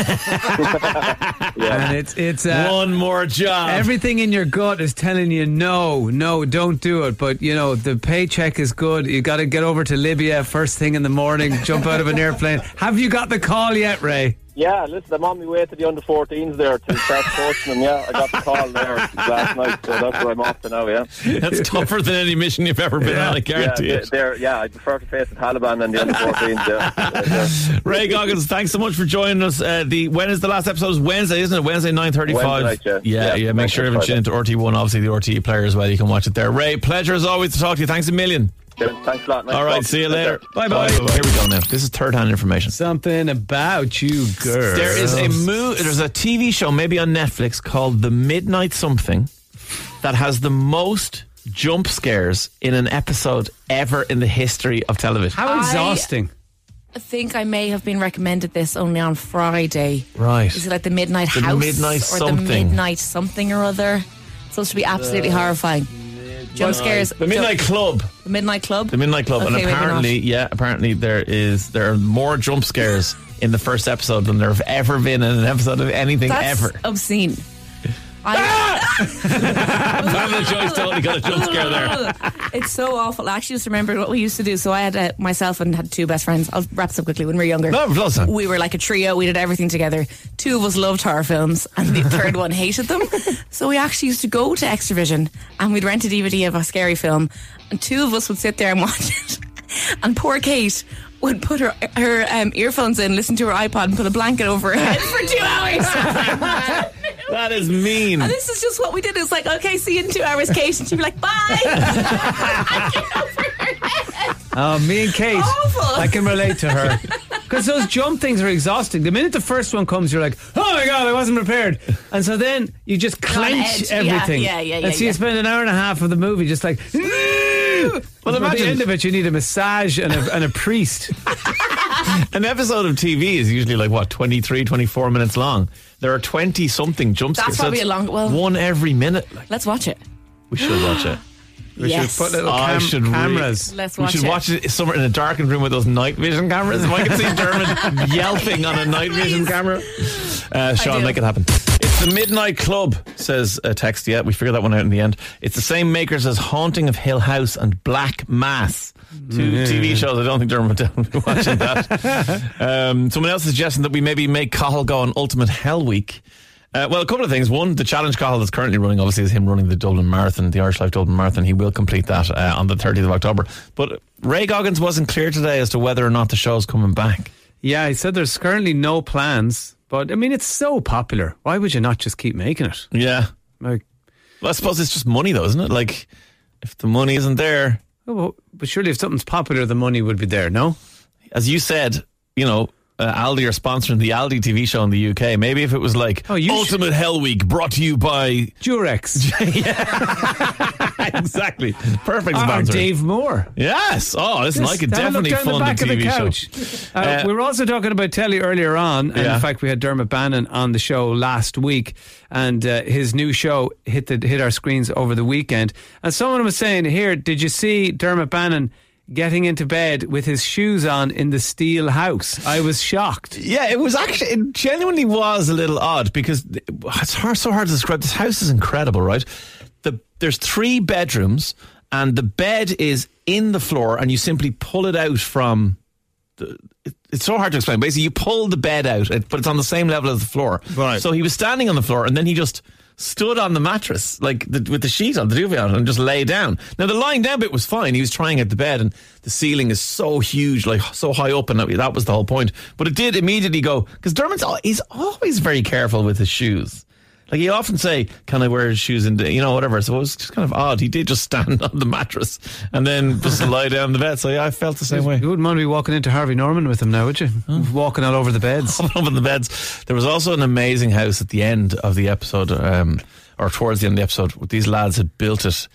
and 1.57 1.95
it's 1.95 2.15
it's 2.17 2.45
uh, 2.45 2.67
One 2.69 2.93
more 2.93 3.25
job. 3.25 3.71
Everything 3.71 4.19
in 4.19 4.31
your 4.31 4.45
gut 4.45 4.79
is 4.79 4.93
telling 4.93 5.31
you 5.31 5.45
no, 5.45 6.09
no, 6.09 6.45
don't 6.45 6.79
do 6.79 7.03
it. 7.03 7.17
But 7.17 7.41
you 7.41 7.55
know 7.55 7.75
the 7.75 7.95
paycheck 7.95 8.59
is 8.59 8.71
good. 8.73 9.07
You 9.07 9.21
got 9.21 9.37
to 9.37 9.45
get 9.45 9.63
over 9.63 9.83
to 9.85 9.97
Libya 9.97 10.43
first 10.43 10.77
thing 10.77 10.95
in 10.95 11.03
the 11.03 11.09
morning. 11.09 11.53
jump 11.63 11.85
out 11.87 11.99
of 11.99 12.07
an 12.07 12.19
airplane. 12.19 12.59
Have 12.75 12.99
you 12.99 13.09
got 13.09 13.29
the 13.29 13.39
call 13.39 13.75
yet, 13.75 14.01
Ray? 14.01 14.37
Yeah, 14.59 14.85
listen, 14.87 15.13
I'm 15.13 15.23
on 15.23 15.39
my 15.39 15.45
way 15.45 15.65
to 15.65 15.73
the 15.73 15.87
under 15.87 16.01
14s 16.01 16.57
there 16.57 16.77
to 16.79 16.97
start 16.97 17.23
coaching 17.27 17.75
them. 17.75 17.81
Yeah, 17.83 18.05
I 18.09 18.11
got 18.11 18.29
the 18.29 18.37
call 18.41 18.67
there 18.67 18.95
last 19.15 19.55
night, 19.55 19.85
so 19.85 19.91
that's 19.93 20.21
where 20.23 20.33
I'm 20.33 20.41
off 20.41 20.59
to 20.63 20.69
now. 20.69 20.85
Yeah, 20.85 21.05
That's 21.39 21.61
tougher 21.61 22.01
than 22.01 22.15
any 22.15 22.35
mission 22.35 22.65
you've 22.65 22.79
ever 22.81 22.99
been 22.99 23.17
on, 23.17 23.33
I 23.33 23.35
yeah, 23.35 23.39
guarantee 23.39 23.87
they- 23.87 23.93
it. 23.93 24.09
they're, 24.11 24.35
yeah. 24.35 24.59
I 24.59 24.67
prefer 24.67 24.99
to 24.99 25.05
face 25.05 25.29
the 25.29 25.35
Taliban 25.35 25.79
than 25.79 25.91
the 25.91 26.01
under 26.01 26.13
14s. 26.13 26.67
Yeah. 26.67 26.91
Yeah, 26.97 27.69
yeah. 27.73 27.79
Ray 27.85 28.09
Goggins, 28.09 28.47
thanks 28.47 28.71
so 28.73 28.79
much 28.79 28.95
for 28.95 29.05
joining 29.05 29.41
us. 29.43 29.61
Uh, 29.61 29.85
the 29.87 30.09
when 30.09 30.29
is 30.29 30.41
the 30.41 30.49
last 30.49 30.67
episode? 30.67 30.89
It's 30.89 30.99
Wednesday, 30.99 31.39
isn't 31.39 31.57
it? 31.57 31.63
Wednesday 31.63 31.93
nine 31.93 32.11
thirty 32.11 32.33
five. 32.33 32.63
Wednesday 32.65 32.91
night, 32.91 33.03
yeah, 33.05 33.15
yeah. 33.21 33.27
yeah. 33.27 33.35
Yeah, 33.45 33.51
Make 33.53 33.69
sure 33.69 33.85
you 33.85 33.97
it 33.97 34.09
into 34.09 34.31
RTÉ 34.31 34.57
One. 34.57 34.75
Obviously, 34.75 34.99
the 34.99 35.07
RTE 35.07 35.41
player 35.43 35.63
as 35.63 35.75
well. 35.75 35.87
You 35.89 35.97
can 35.97 36.09
watch 36.09 36.27
it 36.27 36.33
there. 36.33 36.51
Ray, 36.51 36.75
pleasure 36.75 37.13
as 37.13 37.23
always 37.25 37.53
to 37.53 37.59
talk 37.59 37.75
to 37.75 37.81
you. 37.81 37.87
Thanks 37.87 38.09
a 38.09 38.11
million. 38.11 38.51
Thanks 38.79 39.27
a 39.27 39.29
lot. 39.29 39.45
Nice 39.45 39.55
All 39.55 39.63
right, 39.65 39.71
talking 39.71 39.83
see 39.83 40.01
you 40.01 40.09
later. 40.09 40.39
Bye 40.55 40.67
bye. 40.67 40.89
Here 40.89 41.01
we 41.01 41.31
go 41.33 41.47
now. 41.47 41.59
This 41.59 41.83
is 41.83 41.89
third 41.89 42.15
hand 42.15 42.29
information. 42.29 42.71
Something 42.71 43.29
about 43.29 44.01
you, 44.01 44.27
girl. 44.41 44.75
There 44.77 44.97
is 44.97 45.13
a 45.13 45.27
mo- 45.27 45.73
There's 45.73 45.99
a 45.99 46.09
TV 46.09 46.53
show, 46.53 46.71
maybe 46.71 46.97
on 46.97 47.09
Netflix, 47.13 47.61
called 47.61 48.01
The 48.01 48.11
Midnight 48.11 48.73
Something, 48.73 49.29
that 50.01 50.15
has 50.15 50.39
the 50.39 50.49
most 50.49 51.25
jump 51.47 51.87
scares 51.87 52.49
in 52.61 52.73
an 52.73 52.87
episode 52.87 53.49
ever 53.69 54.03
in 54.03 54.19
the 54.19 54.27
history 54.27 54.85
of 54.85 54.97
television. 54.97 55.37
How 55.37 55.57
exhausting. 55.59 56.29
I 56.95 56.99
think 56.99 57.35
I 57.35 57.43
may 57.43 57.69
have 57.69 57.85
been 57.85 57.99
recommended 57.99 58.53
this 58.53 58.75
only 58.75 58.99
on 58.99 59.13
Friday. 59.15 60.05
Right. 60.15 60.47
Is 60.55 60.65
it 60.65 60.69
like 60.69 60.83
the 60.83 60.89
Midnight 60.89 61.29
The 61.33 61.41
House 61.41 61.59
Midnight 61.59 61.97
or 61.97 62.17
something. 62.17 62.45
the 62.47 62.65
Midnight 62.65 62.97
something 62.97 63.51
or 63.51 63.63
other? 63.63 64.03
It's 64.45 64.55
supposed 64.55 64.71
to 64.71 64.75
be 64.75 64.85
absolutely 64.85 65.29
uh, 65.29 65.37
horrifying. 65.37 65.87
Jump 66.55 66.75
scares. 66.75 67.09
The 67.09 67.27
Midnight 67.27 67.59
Club. 67.59 68.03
The 68.23 68.29
Midnight 68.29 68.63
Club. 68.63 68.89
The 68.89 68.97
Midnight 68.97 69.25
Club, 69.27 69.41
and 69.43 69.55
Okay, 69.55 69.65
maybe 69.65 69.71
apparently, 69.77 70.19
yeah, 70.19 70.47
apparently 70.51 70.93
there 70.93 71.21
is 71.21 71.69
there 71.71 71.91
are 71.91 71.97
more 71.97 72.37
jump 72.37 72.63
scares 72.65 73.15
in 73.41 73.51
the 73.51 73.59
first 73.59 73.87
episode 73.87 74.25
than 74.25 74.37
there 74.37 74.49
have 74.49 74.61
ever 74.67 74.99
been 74.99 75.23
in 75.23 75.37
an 75.39 75.45
episode 75.45 75.79
of 75.79 75.89
anything 75.89 76.29
That's 76.29 76.61
ever. 76.63 76.79
obscene. 76.83 77.37
I, 78.25 78.79
Pamela 80.11 80.43
Joyce 80.43 80.73
totally 80.73 81.01
got 81.01 81.17
a 81.17 81.21
jump 81.21 81.43
scare 81.45 81.69
there. 81.69 82.13
it's 82.53 82.71
so 82.71 82.95
awful. 82.97 83.29
I 83.29 83.37
actually 83.37 83.55
just 83.55 83.65
remembered 83.65 83.97
what 83.97 84.09
we 84.09 84.19
used 84.19 84.37
to 84.37 84.43
do. 84.43 84.57
So 84.57 84.71
I 84.71 84.81
had 84.81 84.95
uh, 84.95 85.11
myself 85.17 85.59
and 85.61 85.73
had 85.75 85.91
two 85.91 86.05
best 86.05 86.25
friends. 86.25 86.49
I'll 86.51 86.65
wrap 86.73 86.89
this 86.89 86.99
up 86.99 87.05
quickly. 87.05 87.25
When 87.25 87.37
we 87.37 87.45
were 87.45 87.47
younger, 87.49 87.71
No, 87.71 87.87
plus 87.93 88.17
time. 88.17 88.27
we 88.31 88.45
were 88.47 88.59
like 88.59 88.73
a 88.73 88.77
trio. 88.77 89.15
We 89.15 89.25
did 89.25 89.37
everything 89.37 89.69
together. 89.69 90.05
Two 90.37 90.57
of 90.57 90.63
us 90.63 90.75
loved 90.75 91.01
horror 91.01 91.23
films, 91.23 91.65
and 91.77 91.89
the 91.95 92.03
third 92.03 92.35
one 92.35 92.51
hated 92.51 92.87
them. 92.87 93.01
So 93.51 93.67
we 93.67 93.77
actually 93.77 94.07
used 94.09 94.21
to 94.21 94.27
go 94.27 94.53
to 94.55 94.65
Xtravision, 94.65 95.29
and 95.59 95.73
we'd 95.73 95.83
rent 95.83 96.05
a 96.05 96.07
DVD 96.07 96.47
of 96.47 96.55
a 96.55 96.63
scary 96.63 96.95
film, 96.95 97.29
and 97.71 97.81
two 97.81 98.03
of 98.03 98.13
us 98.13 98.29
would 98.29 98.37
sit 98.37 98.57
there 98.57 98.71
and 98.71 98.79
watch 98.79 99.09
it. 99.23 99.39
And 100.03 100.15
poor 100.15 100.39
Kate 100.39 100.83
would 101.21 101.41
put 101.41 101.59
her 101.59 101.73
her 101.97 102.25
um, 102.29 102.51
earphones 102.55 102.99
in, 102.99 103.15
listen 103.15 103.35
to 103.37 103.47
her 103.47 103.53
iPod, 103.53 103.85
and 103.85 103.97
put 103.97 104.05
a 104.05 104.11
blanket 104.11 104.45
over 104.47 104.69
her 104.73 104.79
head 104.79 104.99
for 104.99 105.19
two 105.27 105.43
hours. 105.43 106.93
That 107.39 107.53
is 107.53 107.69
mean. 107.69 108.21
And 108.21 108.29
this 108.29 108.49
is 108.49 108.59
just 108.61 108.81
what 108.81 108.91
we 108.93 108.99
did. 108.99 109.15
It's 109.15 109.31
like, 109.31 109.47
okay, 109.47 109.77
see 109.77 109.97
you 109.97 110.03
in 110.03 110.11
two 110.11 110.21
hours, 110.21 110.49
Kate. 110.49 110.77
And 110.77 110.89
she'd 110.89 110.97
be 110.97 111.03
like, 111.03 111.19
bye. 111.21 111.59
Oh, 114.61 114.77
me 114.79 115.05
and 115.05 115.13
Kate. 115.13 115.37
Awful. 115.37 116.01
I 116.01 116.07
can 116.07 116.25
relate 116.25 116.57
to 116.59 116.69
her. 116.69 116.99
Because 117.49 117.65
those 117.65 117.87
jump 117.87 118.21
things 118.21 118.43
are 118.43 118.47
exhausting. 118.47 119.01
The 119.01 119.09
minute 119.09 119.31
the 119.31 119.41
first 119.41 119.73
one 119.73 119.87
comes, 119.87 120.13
you're 120.13 120.21
like, 120.21 120.37
oh 120.55 120.73
my 120.75 120.85
God, 120.85 121.07
I 121.07 121.13
wasn't 121.13 121.35
prepared. 121.35 121.79
And 122.11 122.23
so 122.23 122.37
then 122.37 122.71
you 122.85 122.95
just 122.95 123.23
clench 123.23 123.89
edge. 123.91 124.05
Yeah, 124.05 124.13
everything. 124.13 124.43
yeah, 124.43 124.59
yeah, 124.59 124.75
And 124.75 124.85
yeah, 124.85 124.91
so 124.91 124.99
you 124.99 125.05
yeah. 125.07 125.11
spend 125.13 125.37
an 125.39 125.47
hour 125.47 125.61
and 125.61 125.69
a 125.69 125.73
half 125.73 126.03
of 126.03 126.11
the 126.11 126.15
movie 126.15 126.47
just 126.47 126.63
like, 126.63 126.77
well, 126.93 128.43
at 128.45 128.55
the 128.55 128.65
end 128.67 128.81
of 128.81 128.89
it, 128.91 129.03
you 129.03 129.11
need 129.11 129.25
a 129.25 129.31
massage 129.31 129.97
and 129.97 130.13
a, 130.13 130.35
and 130.35 130.43
a 130.43 130.49
priest. 130.49 131.09
An 132.33 132.45
episode 132.45 132.85
of 132.85 132.95
TV 132.97 133.35
is 133.37 133.51
usually 133.51 133.75
like 133.75 133.89
what 133.89 134.11
23, 134.11 134.63
24 134.63 135.09
minutes 135.09 135.35
long. 135.35 135.69
There 135.99 136.13
are 136.13 136.19
twenty 136.19 136.67
something 136.67 137.13
jump 137.13 137.35
That's 137.35 137.55
scares. 137.55 137.57
So 137.57 137.63
probably 137.63 137.79
it's 137.79 137.85
a 137.85 137.89
long- 137.89 138.07
well- 138.07 138.29
one 138.29 138.55
every 138.55 138.93
minute. 138.93 139.27
Like, 139.35 139.49
Let's 139.49 139.65
watch 139.65 139.87
it. 139.87 139.97
we 140.49 140.57
should 140.57 140.81
watch 140.83 141.05
it. 141.05 141.19
We 141.77 141.89
Yes. 141.89 142.11
should 142.15 142.23
put 142.25 142.31
little 142.33 142.51
I 142.51 142.71
cam- 142.71 142.79
should 142.81 143.03
re- 143.07 143.11
cameras. 143.13 143.73
Let's 143.73 143.97
we 143.97 144.07
should 144.07 144.23
it. 144.25 144.27
watch 144.27 144.49
it 144.49 144.69
somewhere 144.69 144.97
in 144.97 145.01
a 145.03 145.09
darkened 145.09 145.49
room 145.49 145.61
with 145.61 145.71
those 145.71 145.85
night 145.85 146.15
vision 146.17 146.49
cameras. 146.49 146.83
If 146.83 146.91
I 146.91 147.05
can 147.07 147.17
see 147.17 147.35
Dermot 147.35 148.09
yelping 148.13 148.65
on 148.65 148.77
a 148.79 148.85
night 148.85 149.11
vision 149.13 149.45
camera, 149.45 149.81
uh, 150.51 150.75
Sean, 150.75 150.99
do. 150.99 151.05
make 151.05 151.17
it 151.17 151.23
happen. 151.23 151.45
The 151.99 152.11
Midnight 152.13 152.57
Club, 152.57 152.95
says 153.17 153.59
a 153.65 153.73
text. 153.73 154.07
Yeah, 154.07 154.21
we 154.21 154.31
figured 154.31 154.55
that 154.55 154.61
one 154.61 154.73
out 154.73 154.79
in 154.79 154.89
the 154.89 155.01
end. 155.01 155.17
It's 155.41 155.55
the 155.55 155.61
same 155.61 155.91
makers 155.91 156.25
as 156.25 156.37
Haunting 156.37 156.87
of 156.87 156.95
Hill 156.95 157.19
House 157.19 157.57
and 157.57 157.83
Black 157.83 158.27
Mass. 158.29 158.93
Two 159.29 159.51
TV 159.65 159.97
shows. 159.97 160.17
I 160.17 160.23
don't 160.23 160.39
think 160.39 160.49
Dermot 160.49 160.79
will 160.95 161.03
be 161.03 161.19
watching 161.27 161.57
that. 161.57 162.53
um, 162.61 163.09
someone 163.09 163.29
else 163.29 163.43
is 163.43 163.51
suggesting 163.51 163.83
that 163.83 163.91
we 163.91 163.99
maybe 163.99 164.27
make 164.27 164.53
Cahill 164.53 164.85
go 164.85 164.99
on 164.99 165.11
Ultimate 165.17 165.49
Hell 165.49 165.83
Week. 165.83 166.21
Uh, 166.73 166.87
well, 166.89 167.01
a 167.01 167.05
couple 167.05 167.25
of 167.25 167.31
things. 167.31 167.49
One, 167.49 167.75
the 167.75 167.83
challenge 167.83 168.17
Cahill 168.17 168.39
that's 168.39 168.51
currently 168.51 168.77
running, 168.77 169.01
obviously, 169.01 169.23
is 169.23 169.31
him 169.31 169.45
running 169.45 169.67
the 169.67 169.75
Dublin 169.75 170.09
Marathon, 170.09 170.51
the 170.51 170.61
Irish 170.61 170.79
Life 170.79 170.91
Dublin 170.91 171.17
Marathon. 171.17 171.43
He 171.43 171.51
will 171.51 171.71
complete 171.71 172.05
that 172.05 172.31
uh, 172.31 172.55
on 172.57 172.67
the 172.67 172.75
30th 172.75 173.05
of 173.05 173.11
October. 173.11 173.45
But 173.75 174.01
Ray 174.21 174.45
Goggins 174.45 174.79
wasn't 174.79 175.09
clear 175.09 175.31
today 175.31 175.59
as 175.59 175.71
to 175.71 175.79
whether 175.79 176.05
or 176.05 176.11
not 176.11 176.29
the 176.29 176.37
show's 176.37 176.65
coming 176.65 176.93
back. 176.93 177.31
Yeah, 177.61 177.89
he 177.89 177.93
said 177.93 178.13
there's 178.13 178.37
currently 178.37 178.73
no 178.73 179.01
plans. 179.01 179.75
But 179.89 180.11
I 180.11 180.15
mean, 180.15 180.31
it's 180.31 180.45
so 180.45 180.79
popular. 180.79 181.35
Why 181.43 181.57
would 181.57 181.73
you 181.73 181.81
not 181.81 181.97
just 181.97 182.17
keep 182.17 182.35
making 182.35 182.67
it? 182.67 182.87
Yeah. 182.91 183.27
Like, 183.59 183.85
Well, 184.41 184.49
I 184.49 184.53
suppose 184.53 184.79
it's 184.79 184.93
just 184.93 185.05
money, 185.05 185.31
though, 185.33 185.43
isn't 185.45 185.59
it? 185.59 185.69
Like, 185.71 186.07
if 186.61 186.77
the 186.77 186.87
money 186.87 187.15
isn't 187.15 187.35
there, 187.35 187.81
oh, 188.07 188.13
well, 188.13 188.35
but 188.53 188.69
surely 188.69 188.91
if 188.91 188.97
something's 188.97 189.23
popular, 189.25 189.65
the 189.65 189.75
money 189.75 190.01
would 190.01 190.17
be 190.17 190.25
there, 190.25 190.49
no? 190.49 190.75
as 191.31 191.47
you 191.49 191.59
said, 191.59 192.03
you 192.35 192.45
know, 192.45 192.69
uh, 192.99 193.13
Aldi 193.13 193.47
are 193.47 193.51
sponsoring 193.51 193.97
the 193.97 194.09
Aldi 194.11 194.41
TV 194.41 194.67
show 194.67 194.83
in 194.83 194.89
the 194.89 195.09
UK. 195.09 195.39
Maybe 195.39 195.63
if 195.63 195.73
it 195.73 195.79
was 195.79 195.95
like 195.95 196.29
Oh, 196.29 196.35
you 196.35 196.51
Ultimate 196.53 196.93
Hell 196.93 197.21
Week 197.21 197.45
brought 197.45 197.71
to 197.73 197.83
you 197.83 197.97
by. 197.97 198.51
Durex. 198.61 199.31
exactly. 201.15 201.73
Perfect 201.73 202.37
or 202.37 202.41
sponsor. 202.41 202.73
Dave 202.73 203.01
Moore. 203.03 203.47
Yes. 203.55 204.15
Oh, 204.17 204.41
listen, 204.41 204.65
I 204.65 204.77
could 204.77 204.91
have 204.91 205.15
a 205.15 205.19
look 205.21 205.29
definitely 205.29 205.59
fund 205.59 205.79
a 205.79 205.83
TV 205.85 206.91
show. 206.91 206.99
Uh, 206.99 207.03
Uh, 207.03 207.23
we 207.25 207.33
were 207.33 207.41
also 207.41 207.65
talking 207.65 207.91
about 207.91 208.11
telly 208.11 208.39
earlier 208.39 208.75
on, 208.75 209.11
and 209.11 209.17
Yeah. 209.25 209.35
in 209.35 209.41
fact, 209.41 209.61
we 209.61 209.69
had 209.69 209.79
Dermot 209.79 210.09
Bannon 210.09 210.47
on 210.47 210.71
the 210.73 210.79
show 210.79 211.11
last 211.11 211.57
week, 211.57 211.95
and 212.29 212.65
uh, 212.65 212.83
his 212.83 213.15
new 213.15 213.31
show 213.33 213.71
hit 213.85 214.07
the 214.07 214.19
hit 214.27 214.41
our 214.41 214.51
screens 214.51 214.91
over 214.95 215.15
the 215.15 215.25
weekend. 215.25 215.73
And 216.03 216.13
someone 216.13 216.43
was 216.43 216.55
saying, 216.57 216.85
"Here, 216.85 217.15
did 217.15 217.41
you 217.41 217.49
see 217.49 217.91
Dermot 217.91 218.29
Bannon?" 218.29 218.71
Getting 219.11 219.45
into 219.45 219.65
bed 219.65 220.03
with 220.03 220.25
his 220.25 220.43
shoes 220.43 220.85
on 220.85 221.09
in 221.09 221.31
the 221.31 221.39
steel 221.39 221.89
house. 221.89 222.45
I 222.45 222.61
was 222.61 222.79
shocked. 222.79 223.39
Yeah, 223.39 223.71
it 223.71 223.79
was 223.79 223.95
actually, 223.95 224.31
it 224.31 224.53
genuinely 224.53 225.05
was 225.05 225.49
a 225.49 225.53
little 225.53 225.79
odd 225.79 226.13
because 226.13 226.45
it's 226.45 227.13
hard, 227.15 227.37
so 227.37 227.51
hard 227.51 227.67
to 227.67 227.73
describe. 227.73 228.01
This 228.01 228.13
house 228.13 228.43
is 228.43 228.51
incredible, 228.51 229.01
right? 229.01 229.25
The, 229.81 229.99
there's 230.19 230.37
three 230.37 230.79
bedrooms 230.79 231.55
and 231.91 232.15
the 232.15 232.23
bed 232.23 232.75
is 232.77 233.07
in 233.25 233.51
the 233.51 233.59
floor 233.59 233.97
and 233.97 234.11
you 234.11 234.17
simply 234.17 234.51
pull 234.51 234.85
it 234.85 234.95
out 234.95 235.19
from 235.19 235.77
the, 236.35 236.57
it, 236.85 236.93
it's 237.11 237.25
so 237.25 237.37
hard 237.37 237.53
to 237.53 237.57
explain. 237.57 237.79
Basically, 237.79 238.03
you 238.03 238.11
pull 238.11 238.47
the 238.47 238.57
bed 238.57 238.85
out, 238.85 239.09
but 239.09 239.39
it's 239.39 239.47
on 239.47 239.57
the 239.57 239.63
same 239.63 239.87
level 239.87 240.11
as 240.11 240.19
the 240.19 240.27
floor. 240.27 240.61
Right. 240.75 241.01
So 241.01 241.13
he 241.13 241.23
was 241.23 241.33
standing 241.33 241.67
on 241.67 241.75
the 241.75 241.81
floor 241.81 242.05
and 242.05 242.15
then 242.15 242.27
he 242.27 242.35
just 242.35 242.61
stood 242.99 243.39
on 243.39 243.53
the 243.53 243.59
mattress, 243.59 244.21
like 244.21 244.45
the, 244.49 244.69
with 244.69 244.81
the 244.81 244.89
sheet 244.89 245.17
on, 245.17 245.29
the 245.29 245.35
duvet 245.35 245.57
on, 245.57 245.73
and 245.73 245.87
just 245.87 245.99
lay 245.99 246.23
down. 246.23 246.59
Now, 246.77 246.85
the 246.85 246.93
lying 246.93 247.21
down 247.21 247.39
bit 247.39 247.51
was 247.51 247.65
fine. 247.65 247.95
He 247.95 248.01
was 248.01 248.11
trying 248.11 248.39
at 248.39 248.49
the 248.49 248.55
bed 248.55 248.81
and 248.81 248.93
the 249.21 249.29
ceiling 249.29 249.71
is 249.71 249.79
so 249.79 250.19
huge, 250.19 250.65
like 250.65 250.81
so 250.93 251.13
high 251.13 251.31
up, 251.31 251.49
and 251.49 251.59
that, 251.59 251.93
was 251.93 252.05
the 252.05 252.13
whole 252.13 252.25
point. 252.25 252.51
But 252.77 252.87
it 252.87 252.95
did 252.95 253.15
immediately 253.15 253.61
go, 253.61 253.81
because 253.81 254.13
Dermot's, 254.13 254.43
he's 254.63 254.81
always 254.91 255.39
very 255.39 255.61
careful 255.61 256.03
with 256.03 256.17
his 256.17 256.29
shoes. 256.29 256.85
Like 257.31 257.39
he 257.39 257.49
often 257.49 257.77
say, 257.77 258.07
"Can 258.25 258.41
I 258.41 258.47
wear 258.47 258.69
his 258.69 258.79
shoes?" 258.79 259.05
And 259.05 259.19
you 259.21 259.41
know, 259.41 259.53
whatever. 259.53 259.81
So 259.81 259.95
it 259.95 259.99
was 259.99 260.15
just 260.15 260.33
kind 260.33 260.43
of 260.43 260.53
odd. 260.53 260.79
He 260.79 260.87
did 260.87 261.07
just 261.07 261.23
stand 261.23 261.61
on 261.61 261.77
the 261.77 261.85
mattress 261.85 262.39
and 262.73 262.85
then 262.85 263.21
just 263.21 263.41
lie 263.45 263.69
down 263.69 263.85
on 263.85 263.93
the 263.93 263.99
bed. 263.99 264.19
So 264.19 264.29
yeah, 264.29 264.43
I 264.43 264.51
felt 264.51 264.77
the 264.77 264.85
same 264.85 265.03
way. 265.03 265.17
You 265.17 265.29
wouldn't 265.29 265.47
to 265.47 265.55
be 265.55 265.65
walking 265.65 265.93
into 265.93 266.11
Harvey 266.11 266.35
Norman 266.35 266.67
with 266.67 266.81
him 266.81 266.91
now, 266.91 267.05
would 267.05 267.19
you? 267.19 267.29
Walking 267.73 268.03
all 268.03 268.15
over 268.15 268.31
the 268.31 268.39
beds. 268.39 268.79
up 268.95 269.07
in 269.07 269.13
the 269.13 269.21
beds. 269.21 269.83
There 269.85 269.95
was 269.95 270.05
also 270.05 270.33
an 270.33 270.41
amazing 270.41 270.91
house 270.91 271.21
at 271.21 271.29
the 271.29 271.43
end 271.43 271.75
of 271.75 271.95
the 271.95 272.09
episode, 272.09 272.51
um, 272.51 272.99
or 273.37 273.49
towards 273.49 273.81
the 273.81 273.87
end 273.87 273.93
of 273.93 273.97
the 273.97 274.03
episode. 274.03 274.49
These 274.49 274.67
lads 274.67 274.97
had 274.97 275.17
built 275.17 275.45
it 275.45 275.67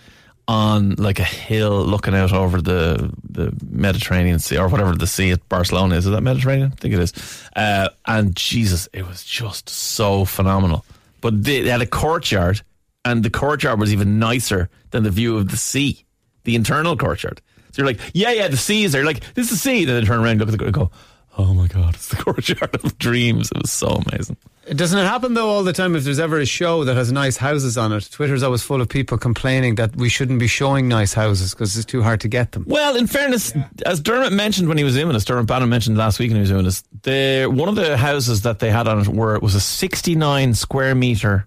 on 0.47 0.95
like 0.97 1.19
a 1.19 1.25
hill 1.25 1.85
looking 1.85 2.15
out 2.15 2.33
over 2.33 2.61
the 2.61 3.11
the 3.29 3.53
Mediterranean 3.71 4.39
Sea 4.39 4.59
or 4.59 4.69
whatever 4.69 4.95
the 4.95 5.07
sea 5.07 5.31
at 5.31 5.49
Barcelona 5.49 5.97
is. 5.97 6.07
Is 6.07 6.13
that 6.13 6.21
Mediterranean? 6.21 6.73
I 6.73 6.77
think 6.77 6.95
it 6.95 7.01
is. 7.01 7.13
Uh, 7.57 7.89
and 8.07 8.37
Jesus, 8.37 8.89
it 8.93 9.07
was 9.07 9.25
just 9.25 9.69
so 9.69 10.25
phenomenal. 10.25 10.85
But 11.25 11.43
they, 11.43 11.63
they 11.63 11.71
had 11.71 11.81
a 11.81 11.87
courtyard, 11.87 12.61
and 13.03 13.23
the 13.23 13.31
courtyard 13.31 13.81
was 13.81 13.95
even 13.95 14.19
nicer 14.19 14.69
than 14.91 15.05
the 15.05 15.11
view 15.11 15.39
of 15.39 15.49
the 15.49 15.57
sea, 15.57 16.05
the 16.43 16.55
internal 16.55 16.99
courtyard. 16.99 17.41
So 17.73 17.81
you're 17.81 17.87
like, 17.87 17.99
yeah, 18.13 18.33
yeah, 18.33 18.49
the 18.49 18.59
sea 18.59 18.85
is 18.85 18.93
there. 18.93 19.01
You're 19.01 19.11
like, 19.11 19.33
this 19.33 19.47
is 19.47 19.53
the 19.53 19.57
sea. 19.57 19.87
Then 19.87 19.99
they 19.99 20.07
turn 20.07 20.21
around 20.21 20.39
look 20.41 20.53
at 20.53 20.59
the 20.59 20.71
go, 20.71 20.91
oh 21.39 21.55
my 21.55 21.67
God, 21.67 21.95
it's 21.95 22.09
the 22.09 22.17
courtyard 22.17 22.75
of 22.85 22.99
dreams. 22.99 23.51
It 23.55 23.63
was 23.63 23.73
so 23.73 24.01
amazing. 24.11 24.37
Doesn't 24.75 24.99
it 24.99 25.05
happen 25.05 25.35
though 25.35 25.51
all 25.51 25.63
the 25.63 25.75
time 25.75 25.95
if 25.95 26.05
there's 26.05 26.19
ever 26.19 26.39
a 26.39 26.47
show 26.47 26.85
that 26.85 26.95
has 26.97 27.13
nice 27.13 27.37
houses 27.37 27.77
on 27.77 27.93
it? 27.93 28.09
Twitter's 28.11 28.43
always 28.43 28.63
full 28.63 28.81
of 28.81 28.89
people 28.89 29.19
complaining 29.19 29.75
that 29.75 29.95
we 29.97 30.09
shouldn't 30.09 30.39
be 30.39 30.47
showing 30.47 30.89
nice 30.89 31.13
houses 31.13 31.53
because 31.53 31.77
it's 31.77 31.85
too 31.85 32.03
hard 32.03 32.23
to 32.23 32.29
get 32.29 32.53
them. 32.53 32.65
Well, 32.67 32.97
in 32.97 33.07
fairness, 33.07 33.53
as 33.85 34.01
Dermot 34.01 34.33
mentioned 34.33 34.69
when 34.69 34.79
he 34.79 34.85
was 34.85 34.97
in 34.97 35.07
with 35.07 35.17
us, 35.17 35.25
Dermot 35.27 35.47
Bannon 35.47 35.69
mentioned 35.69 35.99
last 35.99 36.19
week 36.19 36.31
when 36.31 36.37
he 36.37 36.41
was 36.41 36.49
doing 36.49 36.65
this, 36.65 36.83
the, 37.03 37.47
one 37.53 37.69
of 37.69 37.75
the 37.75 37.99
houses 37.99 38.41
that 38.43 38.61
they 38.61 38.71
had 38.71 38.89
on 38.89 39.01
it 39.01 39.09
were, 39.09 39.39
was 39.41 39.55
a 39.55 39.61
69 39.61 40.55
square 40.55 40.95
metre 40.95 41.47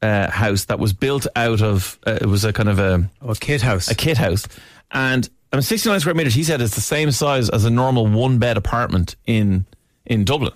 uh, 0.00 0.30
house 0.30 0.64
that 0.64 0.78
was 0.78 0.94
built 0.94 1.26
out 1.36 1.60
of, 1.60 1.98
uh, 2.06 2.16
it 2.22 2.26
was 2.26 2.46
a 2.46 2.54
kind 2.54 2.70
of 2.70 2.78
a, 2.78 3.06
Oh, 3.20 3.32
a 3.32 3.36
kit 3.36 3.60
house. 3.60 3.90
a 3.90 3.94
kit 3.94 4.16
house. 4.16 4.46
And 4.92 5.28
I 5.52 5.56
mean, 5.56 5.62
69 5.62 6.00
square 6.00 6.14
meters, 6.14 6.34
he 6.34 6.44
said, 6.44 6.60
is 6.60 6.74
the 6.74 6.80
same 6.80 7.10
size 7.10 7.50
as 7.50 7.64
a 7.64 7.70
normal 7.70 8.06
one 8.06 8.38
bed 8.38 8.56
apartment 8.56 9.16
in 9.26 9.66
in 10.06 10.24
Dublin. 10.24 10.52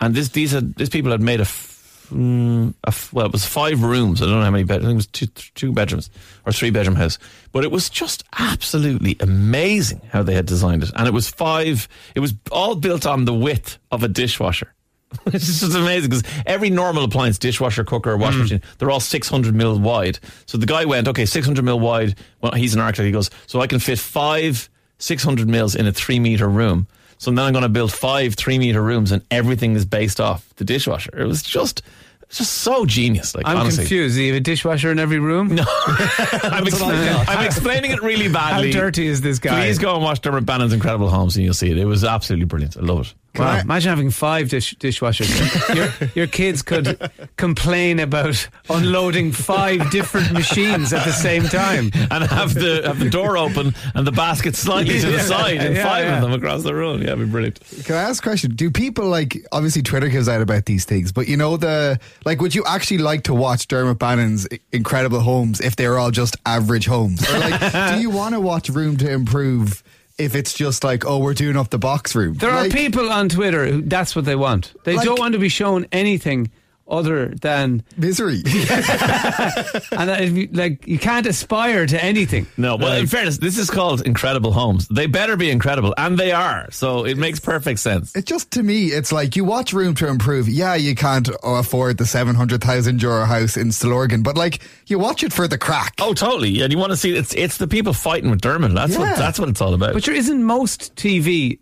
And 0.00 0.14
this 0.14 0.28
these 0.30 0.52
had, 0.52 0.74
these 0.76 0.88
people 0.90 1.10
had 1.10 1.20
made 1.20 1.40
a, 1.40 1.42
f- 1.42 2.08
mm, 2.12 2.72
a 2.84 2.88
f- 2.88 3.12
well, 3.12 3.26
it 3.26 3.32
was 3.32 3.44
five 3.44 3.82
rooms. 3.82 4.20
I 4.22 4.26
don't 4.26 4.34
know 4.34 4.44
how 4.44 4.50
many 4.50 4.64
bed. 4.64 4.82
I 4.82 4.84
think 4.84 4.92
it 4.92 4.96
was 4.96 5.06
two 5.06 5.26
two 5.26 5.72
bedrooms 5.72 6.10
or 6.44 6.52
three 6.52 6.70
bedroom 6.70 6.96
house. 6.96 7.18
But 7.52 7.64
it 7.64 7.70
was 7.70 7.88
just 7.90 8.22
absolutely 8.38 9.16
amazing 9.20 10.00
how 10.12 10.22
they 10.22 10.34
had 10.34 10.46
designed 10.46 10.82
it. 10.84 10.90
And 10.94 11.08
it 11.08 11.14
was 11.14 11.28
five. 11.28 11.88
It 12.14 12.20
was 12.20 12.34
all 12.52 12.76
built 12.76 13.06
on 13.06 13.24
the 13.24 13.34
width 13.34 13.78
of 13.90 14.02
a 14.02 14.08
dishwasher. 14.08 14.72
It's 15.26 15.60
just 15.60 15.74
amazing 15.74 16.10
because 16.10 16.24
every 16.46 16.70
normal 16.70 17.04
appliance, 17.04 17.38
dishwasher, 17.38 17.84
cooker, 17.84 18.16
washing 18.16 18.38
hmm. 18.38 18.42
machine, 18.42 18.62
they're 18.78 18.90
all 18.90 19.00
600 19.00 19.54
mil 19.54 19.78
wide. 19.78 20.18
So 20.46 20.58
the 20.58 20.66
guy 20.66 20.84
went, 20.84 21.08
okay, 21.08 21.26
600 21.26 21.64
mil 21.64 21.80
wide. 21.80 22.16
Well, 22.40 22.52
he's 22.52 22.74
an 22.74 22.80
architect. 22.80 23.06
He 23.06 23.12
goes, 23.12 23.30
so 23.46 23.60
I 23.60 23.66
can 23.66 23.78
fit 23.78 23.98
five 23.98 24.68
600 24.98 25.48
mils 25.48 25.74
in 25.74 25.86
a 25.86 25.92
three 25.92 26.18
meter 26.18 26.48
room. 26.48 26.86
So 27.18 27.30
then 27.30 27.44
I'm 27.44 27.52
going 27.52 27.62
to 27.62 27.68
build 27.68 27.92
five 27.92 28.34
three 28.34 28.58
meter 28.58 28.82
rooms 28.82 29.12
and 29.12 29.22
everything 29.30 29.74
is 29.74 29.84
based 29.84 30.20
off 30.20 30.54
the 30.56 30.64
dishwasher. 30.64 31.18
It 31.18 31.24
was 31.24 31.42
just, 31.42 31.82
it's 32.22 32.38
just 32.38 32.52
so 32.54 32.84
genius. 32.84 33.34
Like, 33.34 33.46
I'm 33.46 33.56
honestly. 33.56 33.84
confused. 33.84 34.16
Do 34.16 34.22
you 34.22 34.32
have 34.32 34.40
a 34.40 34.44
dishwasher 34.44 34.90
in 34.90 34.98
every 34.98 35.18
room? 35.18 35.54
No. 35.54 35.62
I'm, 35.86 36.64
expla- 36.64 37.24
I'm 37.28 37.46
explaining 37.46 37.92
it 37.92 38.02
really 38.02 38.28
badly. 38.28 38.72
How 38.72 38.80
dirty 38.80 39.06
is 39.06 39.20
this 39.20 39.38
guy? 39.38 39.64
Please 39.64 39.78
go 39.78 39.94
and 39.94 40.02
watch 40.02 40.20
Dermot 40.20 40.44
Bannon's 40.44 40.72
Incredible 40.72 41.08
Homes 41.08 41.36
and 41.36 41.44
you'll 41.44 41.54
see 41.54 41.70
it. 41.70 41.78
It 41.78 41.86
was 41.86 42.04
absolutely 42.04 42.46
brilliant. 42.46 42.76
I 42.76 42.80
love 42.80 43.06
it. 43.06 43.14
Wow, 43.38 43.58
imagine 43.58 43.90
having 43.90 44.10
five 44.10 44.48
dish- 44.48 44.76
dishwashers. 44.76 45.74
your, 45.74 46.10
your 46.14 46.26
kids 46.26 46.62
could 46.62 47.10
complain 47.36 48.00
about 48.00 48.48
unloading 48.70 49.32
five 49.32 49.90
different 49.90 50.32
machines 50.32 50.92
at 50.92 51.04
the 51.04 51.12
same 51.12 51.44
time. 51.44 51.90
and 52.10 52.24
have 52.24 52.54
the 52.54 52.82
have 52.84 52.98
the 52.98 53.10
door 53.10 53.36
open 53.36 53.74
and 53.94 54.06
the 54.06 54.12
basket 54.12 54.56
slightly 54.56 55.00
to 55.00 55.10
the 55.10 55.20
side 55.34 55.58
and 55.58 55.74
yeah, 55.74 55.84
five 55.84 56.06
yeah. 56.06 56.16
of 56.16 56.22
them 56.22 56.32
across 56.32 56.62
the 56.62 56.74
room. 56.74 57.00
Yeah, 57.00 57.12
it'd 57.12 57.18
be 57.18 57.24
brilliant. 57.26 57.60
Can 57.84 57.94
I 57.94 58.02
ask 58.02 58.22
a 58.22 58.28
question? 58.28 58.54
Do 58.54 58.70
people 58.70 59.08
like 59.08 59.36
obviously 59.52 59.82
Twitter 59.82 60.08
gives 60.08 60.28
out 60.28 60.40
about 60.40 60.64
these 60.66 60.84
things, 60.84 61.12
but 61.12 61.28
you 61.28 61.36
know 61.36 61.56
the 61.56 61.98
like 62.24 62.40
would 62.40 62.54
you 62.54 62.64
actually 62.66 62.98
like 62.98 63.24
to 63.24 63.34
watch 63.34 63.68
Dermot 63.68 63.98
Bannon's 63.98 64.46
Incredible 64.72 65.20
Homes 65.20 65.60
if 65.60 65.76
they 65.76 65.88
were 65.88 65.98
all 65.98 66.10
just 66.10 66.36
average 66.46 66.86
homes? 66.86 67.28
Or 67.28 67.38
like 67.38 67.94
do 67.94 68.00
you 68.00 68.10
want 68.16 68.34
to 68.34 68.40
watch 68.40 68.68
Room 68.68 68.96
to 68.98 69.10
Improve 69.10 69.82
if 70.18 70.34
it's 70.34 70.54
just 70.54 70.82
like, 70.84 71.04
oh, 71.04 71.18
we're 71.18 71.34
doing 71.34 71.56
up 71.56 71.70
the 71.70 71.78
box 71.78 72.14
room? 72.14 72.34
There 72.34 72.50
Like, 72.50 72.70
are 72.70 72.74
people 72.74 73.10
on 73.12 73.28
Twitter 73.28 73.66
who 73.66 73.82
that's 73.82 74.16
what 74.16 74.24
they 74.24 74.36
want. 74.36 74.72
They 74.84 74.96
Like- 74.96 75.04
don't 75.04 75.18
want 75.18 75.32
to 75.34 75.38
be 75.38 75.48
shown 75.48 75.86
anything 75.92 76.50
other 76.88 77.28
than 77.40 77.82
misery. 77.96 78.36
and 78.46 80.08
that 80.08 80.28
you, 80.32 80.48
like 80.52 80.86
you 80.86 80.98
can't 80.98 81.26
aspire 81.26 81.86
to 81.86 82.02
anything. 82.02 82.46
No, 82.56 82.76
well, 82.76 82.92
uh, 82.92 82.98
in 82.98 83.06
fairness, 83.06 83.38
this 83.38 83.58
is 83.58 83.70
called 83.70 84.02
Incredible 84.06 84.52
Homes. 84.52 84.86
They 84.88 85.06
better 85.06 85.36
be 85.36 85.50
incredible, 85.50 85.94
and 85.96 86.18
they 86.18 86.32
are. 86.32 86.70
So 86.70 87.04
it 87.04 87.16
makes 87.18 87.40
perfect 87.40 87.80
sense. 87.80 88.14
It 88.14 88.24
just 88.26 88.50
to 88.52 88.62
me, 88.62 88.86
it's 88.86 89.12
like 89.12 89.36
you 89.36 89.44
watch 89.44 89.72
Room 89.72 89.94
to 89.96 90.08
Improve. 90.08 90.48
Yeah, 90.48 90.74
you 90.74 90.94
can't 90.94 91.28
afford 91.42 91.98
the 91.98 92.06
seven 92.06 92.34
hundred 92.34 92.62
thousand 92.62 93.02
euro 93.02 93.24
house 93.24 93.56
in 93.56 93.68
Stillorgan, 93.68 94.22
but 94.22 94.36
like 94.36 94.60
you 94.86 94.98
watch 94.98 95.22
it 95.22 95.32
for 95.32 95.48
the 95.48 95.58
crack. 95.58 95.94
Oh, 96.00 96.14
totally. 96.14 96.60
And 96.62 96.72
you 96.72 96.78
want 96.78 96.92
to 96.92 96.96
see 96.96 97.14
it's 97.14 97.34
it's 97.34 97.56
the 97.58 97.68
people 97.68 97.92
fighting 97.92 98.30
with 98.30 98.40
Dermot. 98.40 98.74
That's 98.74 98.92
Yeah. 98.92 99.00
what 99.00 99.16
that's 99.16 99.38
what 99.38 99.48
it's 99.48 99.60
all 99.60 99.74
about. 99.74 99.92
But 99.94 100.04
there 100.04 100.14
isn't 100.14 100.42
most 100.42 100.94
TV 100.96 101.60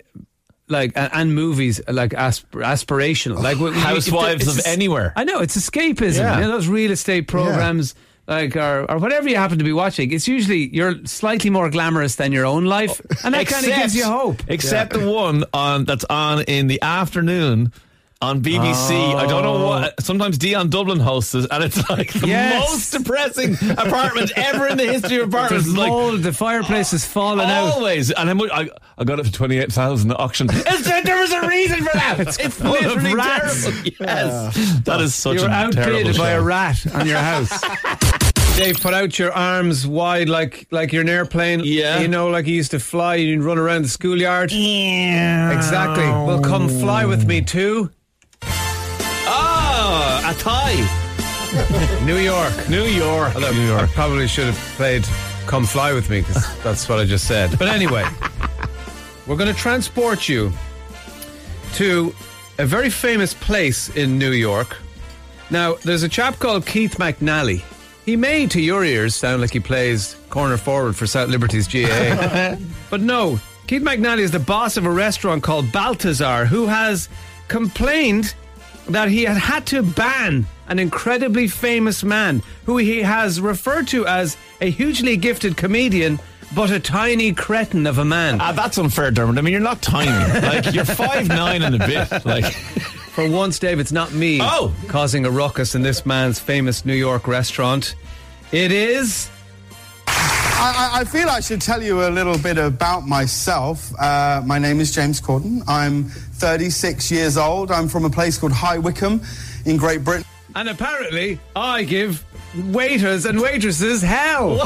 like 0.69 0.93
and, 0.97 1.11
and 1.13 1.35
movies 1.35 1.81
like 1.89 2.15
asp- 2.15 2.51
aspirational 2.53 3.43
like 3.43 3.59
we- 3.59 3.71
we- 3.71 3.77
Housewives 3.79 4.47
it's 4.49 4.59
of 4.59 4.65
a- 4.65 4.69
anywhere. 4.69 5.13
I 5.17 5.25
know 5.25 5.41
it's 5.41 5.57
escapism. 5.57 6.17
Yeah. 6.17 6.37
You 6.37 6.41
know 6.47 6.53
those 6.53 6.69
real 6.69 6.91
estate 6.91 7.29
programs. 7.29 7.95
Like 8.27 8.57
or, 8.57 8.91
or 8.91 8.97
whatever 8.97 9.29
you 9.29 9.37
happen 9.37 9.59
to 9.59 9.65
be 9.65 9.75
watching, 9.75 10.11
it's 10.11 10.27
usually 10.27 10.75
you're 10.75 10.95
slightly 11.05 11.51
more 11.51 11.69
glamorous 11.69 12.17
than 12.17 12.33
your 12.33 12.47
own 12.47 12.65
life, 12.65 12.99
and 13.23 13.35
that 13.35 13.47
kind 13.47 13.67
of 13.67 13.75
gives 13.77 13.95
you 13.95 14.05
hope. 14.07 14.43
Except 14.49 14.95
the 14.95 15.07
one 15.11 15.45
on 15.53 15.85
that's 15.85 16.07
on 16.07 16.41
in 16.45 16.67
the 16.67 16.81
afternoon 16.81 17.71
on 18.25 18.41
BBC. 18.43 19.15
I 19.15 19.27
don't 19.27 19.43
know 19.43 19.67
what. 19.67 19.93
Oh. 19.99 20.03
Sometimes 20.03 20.39
Dion 20.39 20.69
Dublin 20.71 20.99
hosts 21.01 21.35
it, 21.35 21.47
and 21.51 21.63
it's 21.63 21.89
like 21.91 22.13
the 22.13 22.27
Yes. 22.27 22.69
most 22.71 22.91
depressing 22.93 23.55
apartment 23.73 24.33
ever 24.37 24.67
in 24.69 24.77
the 24.79 24.87
history 24.93 25.19
of 25.21 25.29
apartments. 25.29 25.67
There's 25.67 25.77
It's 25.79 25.91
like 26.15 26.23
the 26.23 26.33
fireplace 26.33 26.91
has 26.93 27.05
fallen 27.07 27.41
out. 27.49 27.73
always, 27.75 28.11
and 28.11 28.29
I'm, 28.31 28.41
I 28.43 28.69
I 28.99 29.05
got 29.05 29.19
it 29.21 29.27
for 29.27 29.33
twenty 29.33 29.59
eight 29.59 29.73
thousand 29.73 30.11
at 30.11 30.19
auction. 30.21 30.49
It's- 30.51 31.03
there 31.05 31.19
was 31.21 31.33
a 31.33 31.47
reason 31.47 31.79
for 31.79 31.91
that. 31.93 32.15
It's, 32.25 32.57
full 32.57 32.75
of 32.75 32.81
literally 32.81 33.15
rats. 33.15 33.65
terrible. 33.65 33.91
Yes, 34.01 34.81
that 34.85 35.01
is 35.01 35.15
such 35.15 35.37
You're 35.37 35.47
a 35.51 35.71
terrible 35.71 35.97
outbid 35.99 36.17
by 36.17 36.31
show. 36.33 36.39
a 36.39 36.43
rat 36.43 36.95
on 36.95 37.07
your 37.07 37.19
house. 37.19 37.61
Dave, 38.57 38.81
put 38.81 38.95
out 38.95 39.19
your 39.19 39.33
arms 39.33 39.85
wide 39.87 40.29
like 40.29 40.69
like 40.71 40.93
you're 40.93 41.03
an 41.03 41.09
airplane. 41.09 41.61
Yeah. 41.65 41.99
You 42.01 42.07
know, 42.09 42.29
like 42.29 42.47
you 42.47 42.55
used 42.55 42.71
to 42.71 42.79
fly, 42.79 43.17
you'd 43.17 43.43
run 43.43 43.59
around 43.59 43.83
the 43.83 43.89
schoolyard. 43.89 44.53
Yeah. 44.53 45.51
Exactly. 45.57 46.05
Well, 46.07 46.41
come 46.41 46.69
fly 46.69 47.05
with 47.05 47.27
me 47.27 47.43
too. 47.43 47.91
A 50.27 50.33
tie. 50.35 52.01
New 52.05 52.17
York. 52.17 52.69
New 52.71 52.85
York. 52.85 53.35
Although 53.35 53.53
New 53.53 53.75
I 53.75 53.79
York. 53.81 53.91
probably 53.91 54.27
should 54.27 54.47
have 54.47 54.57
played 54.77 55.07
Come 55.47 55.67
Fly 55.67 55.93
With 55.93 56.09
Me 56.09 56.21
because 56.23 56.45
that's 56.65 56.89
what 56.89 56.99
I 56.99 57.05
just 57.05 57.27
said. 57.29 57.59
But 57.59 57.69
anyway, 57.69 58.07
we're 59.27 59.37
going 59.37 59.53
to 59.53 59.59
transport 59.59 60.29
you 60.29 60.51
to 61.75 62.15
a 62.59 62.65
very 62.65 62.89
famous 62.89 63.35
place 63.35 63.95
in 63.97 64.19
New 64.19 64.33
York. 64.33 64.77
Now, 65.51 65.75
there's 65.85 66.03
a 66.05 66.09
chap 66.09 66.39
called 66.39 66.65
Keith 66.65 66.97
McNally. 66.97 67.63
He 68.07 68.17
may, 68.17 68.47
to 68.47 68.61
your 68.61 68.85
ears, 68.85 69.15
sound 69.15 69.43
like 69.43 69.53
he 69.53 69.61
plays 69.61 70.17
corner 70.31 70.57
forward 70.57 70.97
for 70.97 71.07
South 71.07 71.29
Liberties 71.29 71.67
GA. 71.67 72.57
but 72.91 73.01
no, 73.01 73.39
Keith 73.67 73.83
McNally 73.83 74.21
is 74.21 74.31
the 74.31 74.39
boss 74.39 74.77
of 74.77 74.87
a 74.87 74.91
restaurant 74.91 75.43
called 75.43 75.71
Balthazar 75.71 76.47
who 76.47 76.67
has 76.67 77.09
complained 77.49 78.35
that 78.89 79.09
he 79.09 79.25
had 79.25 79.37
had 79.37 79.67
to 79.67 79.83
ban 79.83 80.47
an 80.69 80.79
incredibly 80.79 81.49
famous 81.49 82.03
man 82.05 82.43
who 82.67 82.77
he 82.77 83.03
has 83.03 83.41
referred 83.41 83.87
to 83.89 84.07
as 84.07 84.37
a 84.61 84.71
hugely 84.71 85.17
gifted 85.17 85.57
comedian 85.57 86.19
but 86.55 86.71
a 86.71 86.79
tiny 86.79 87.33
cretin 87.33 87.87
of 87.87 87.99
a 87.99 88.05
man. 88.05 88.41
Ah, 88.41 88.53
that's 88.53 88.79
unfair, 88.79 89.11
Dermot. 89.11 89.39
I 89.39 89.41
mean, 89.41 89.53
you're 89.53 89.61
not 89.61 89.83
tiny. 89.83 90.11
Like 90.47 90.73
you're 90.73 90.85
five 90.85 91.27
nine 91.27 91.63
and 91.63 91.75
a 91.75 91.79
bit. 91.87 92.25
Like 92.25 92.45
For 93.15 93.29
once, 93.29 93.59
Dave, 93.59 93.79
it's 93.81 93.93
not 93.93 94.13
me 94.13 94.39
Oh. 94.43 94.73
causing 94.89 95.25
a 95.25 95.31
ruckus 95.31 95.75
in 95.75 95.83
this 95.83 96.05
man's 96.07 96.39
famous 96.39 96.85
New 96.85 96.95
York 96.95 97.27
restaurant. 97.27 97.95
It 98.53 98.71
is 98.73 99.31
I, 100.07 100.91
I- 100.95 101.01
I 101.01 101.05
feel 101.05 101.29
I 101.29 101.41
should 101.41 101.61
tell 101.61 101.83
you 101.83 102.07
a 102.07 102.11
little 102.11 102.39
bit 102.39 102.59
about 102.59 103.07
myself. 103.07 103.93
Uh, 103.99 104.43
my 104.47 104.59
name 104.59 104.81
is 104.81 104.93
James 104.95 105.21
Corden. 105.21 105.63
I'm 105.67 106.11
36 106.35 107.11
years 107.11 107.37
old. 107.37 107.71
I'm 107.71 107.89
from 107.89 108.05
a 108.05 108.11
place 108.11 108.39
called 108.39 108.53
High 108.53 108.79
Wycombe 108.79 109.21
in 109.65 109.77
Great 109.77 110.05
Britain. 110.05 110.25
And 110.55 110.69
apparently, 110.69 111.41
I 111.57 111.85
give 111.85 112.25
waiters 112.57 113.27
and 113.27 113.41
waitresses 113.41 114.03
hell. 114.03 114.57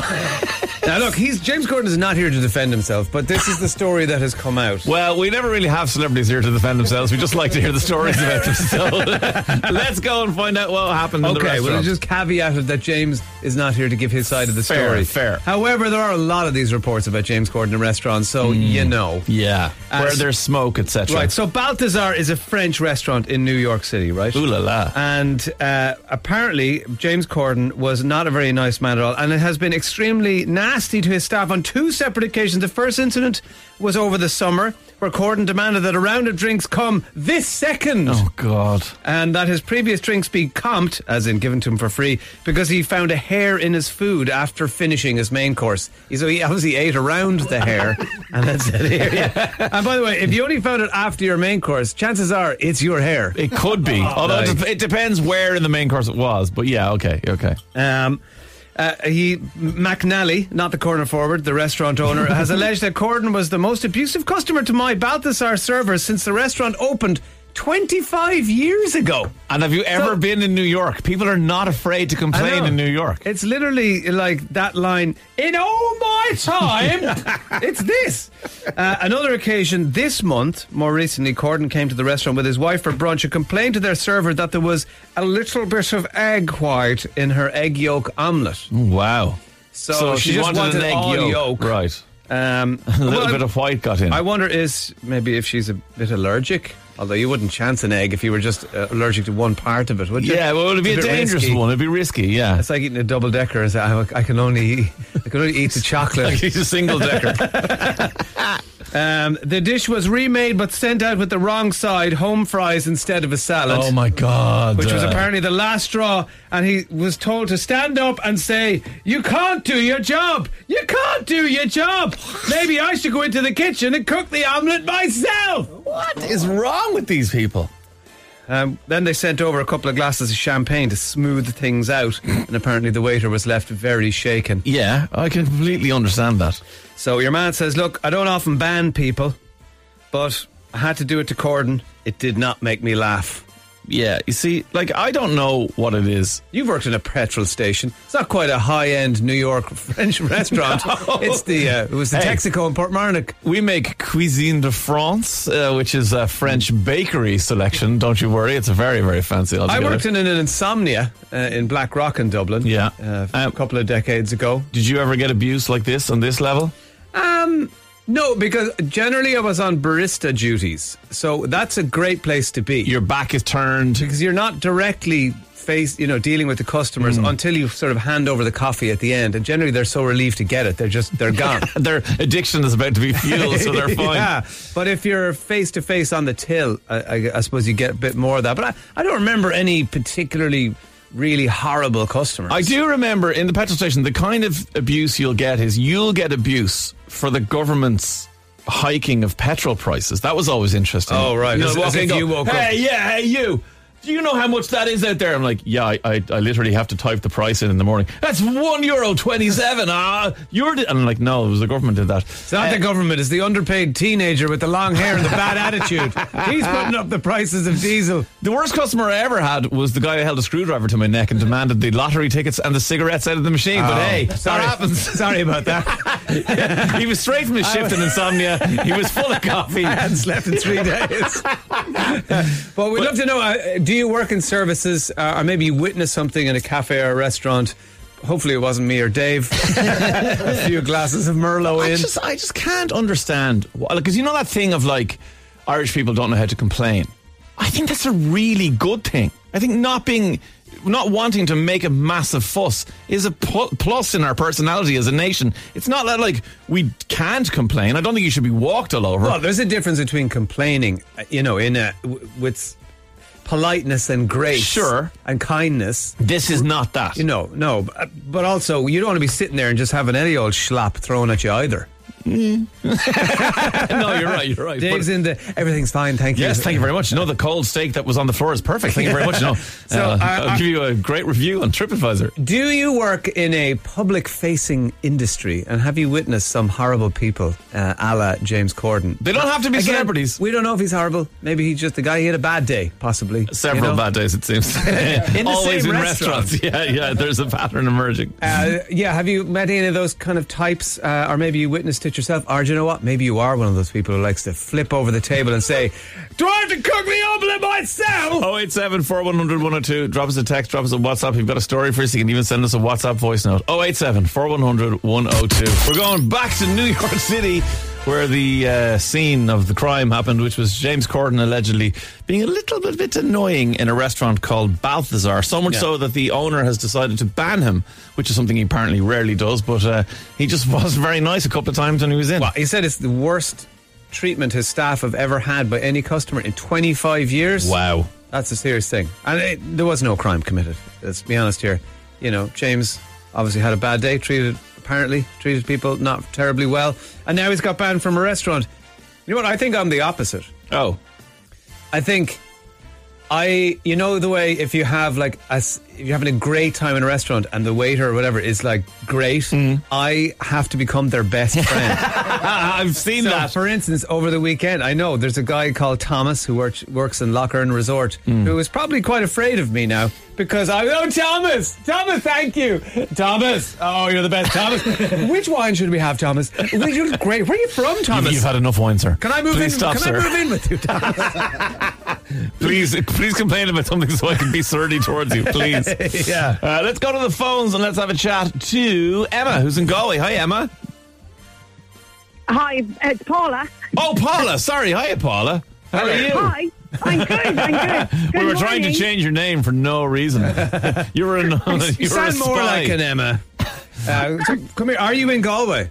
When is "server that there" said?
83.97-84.61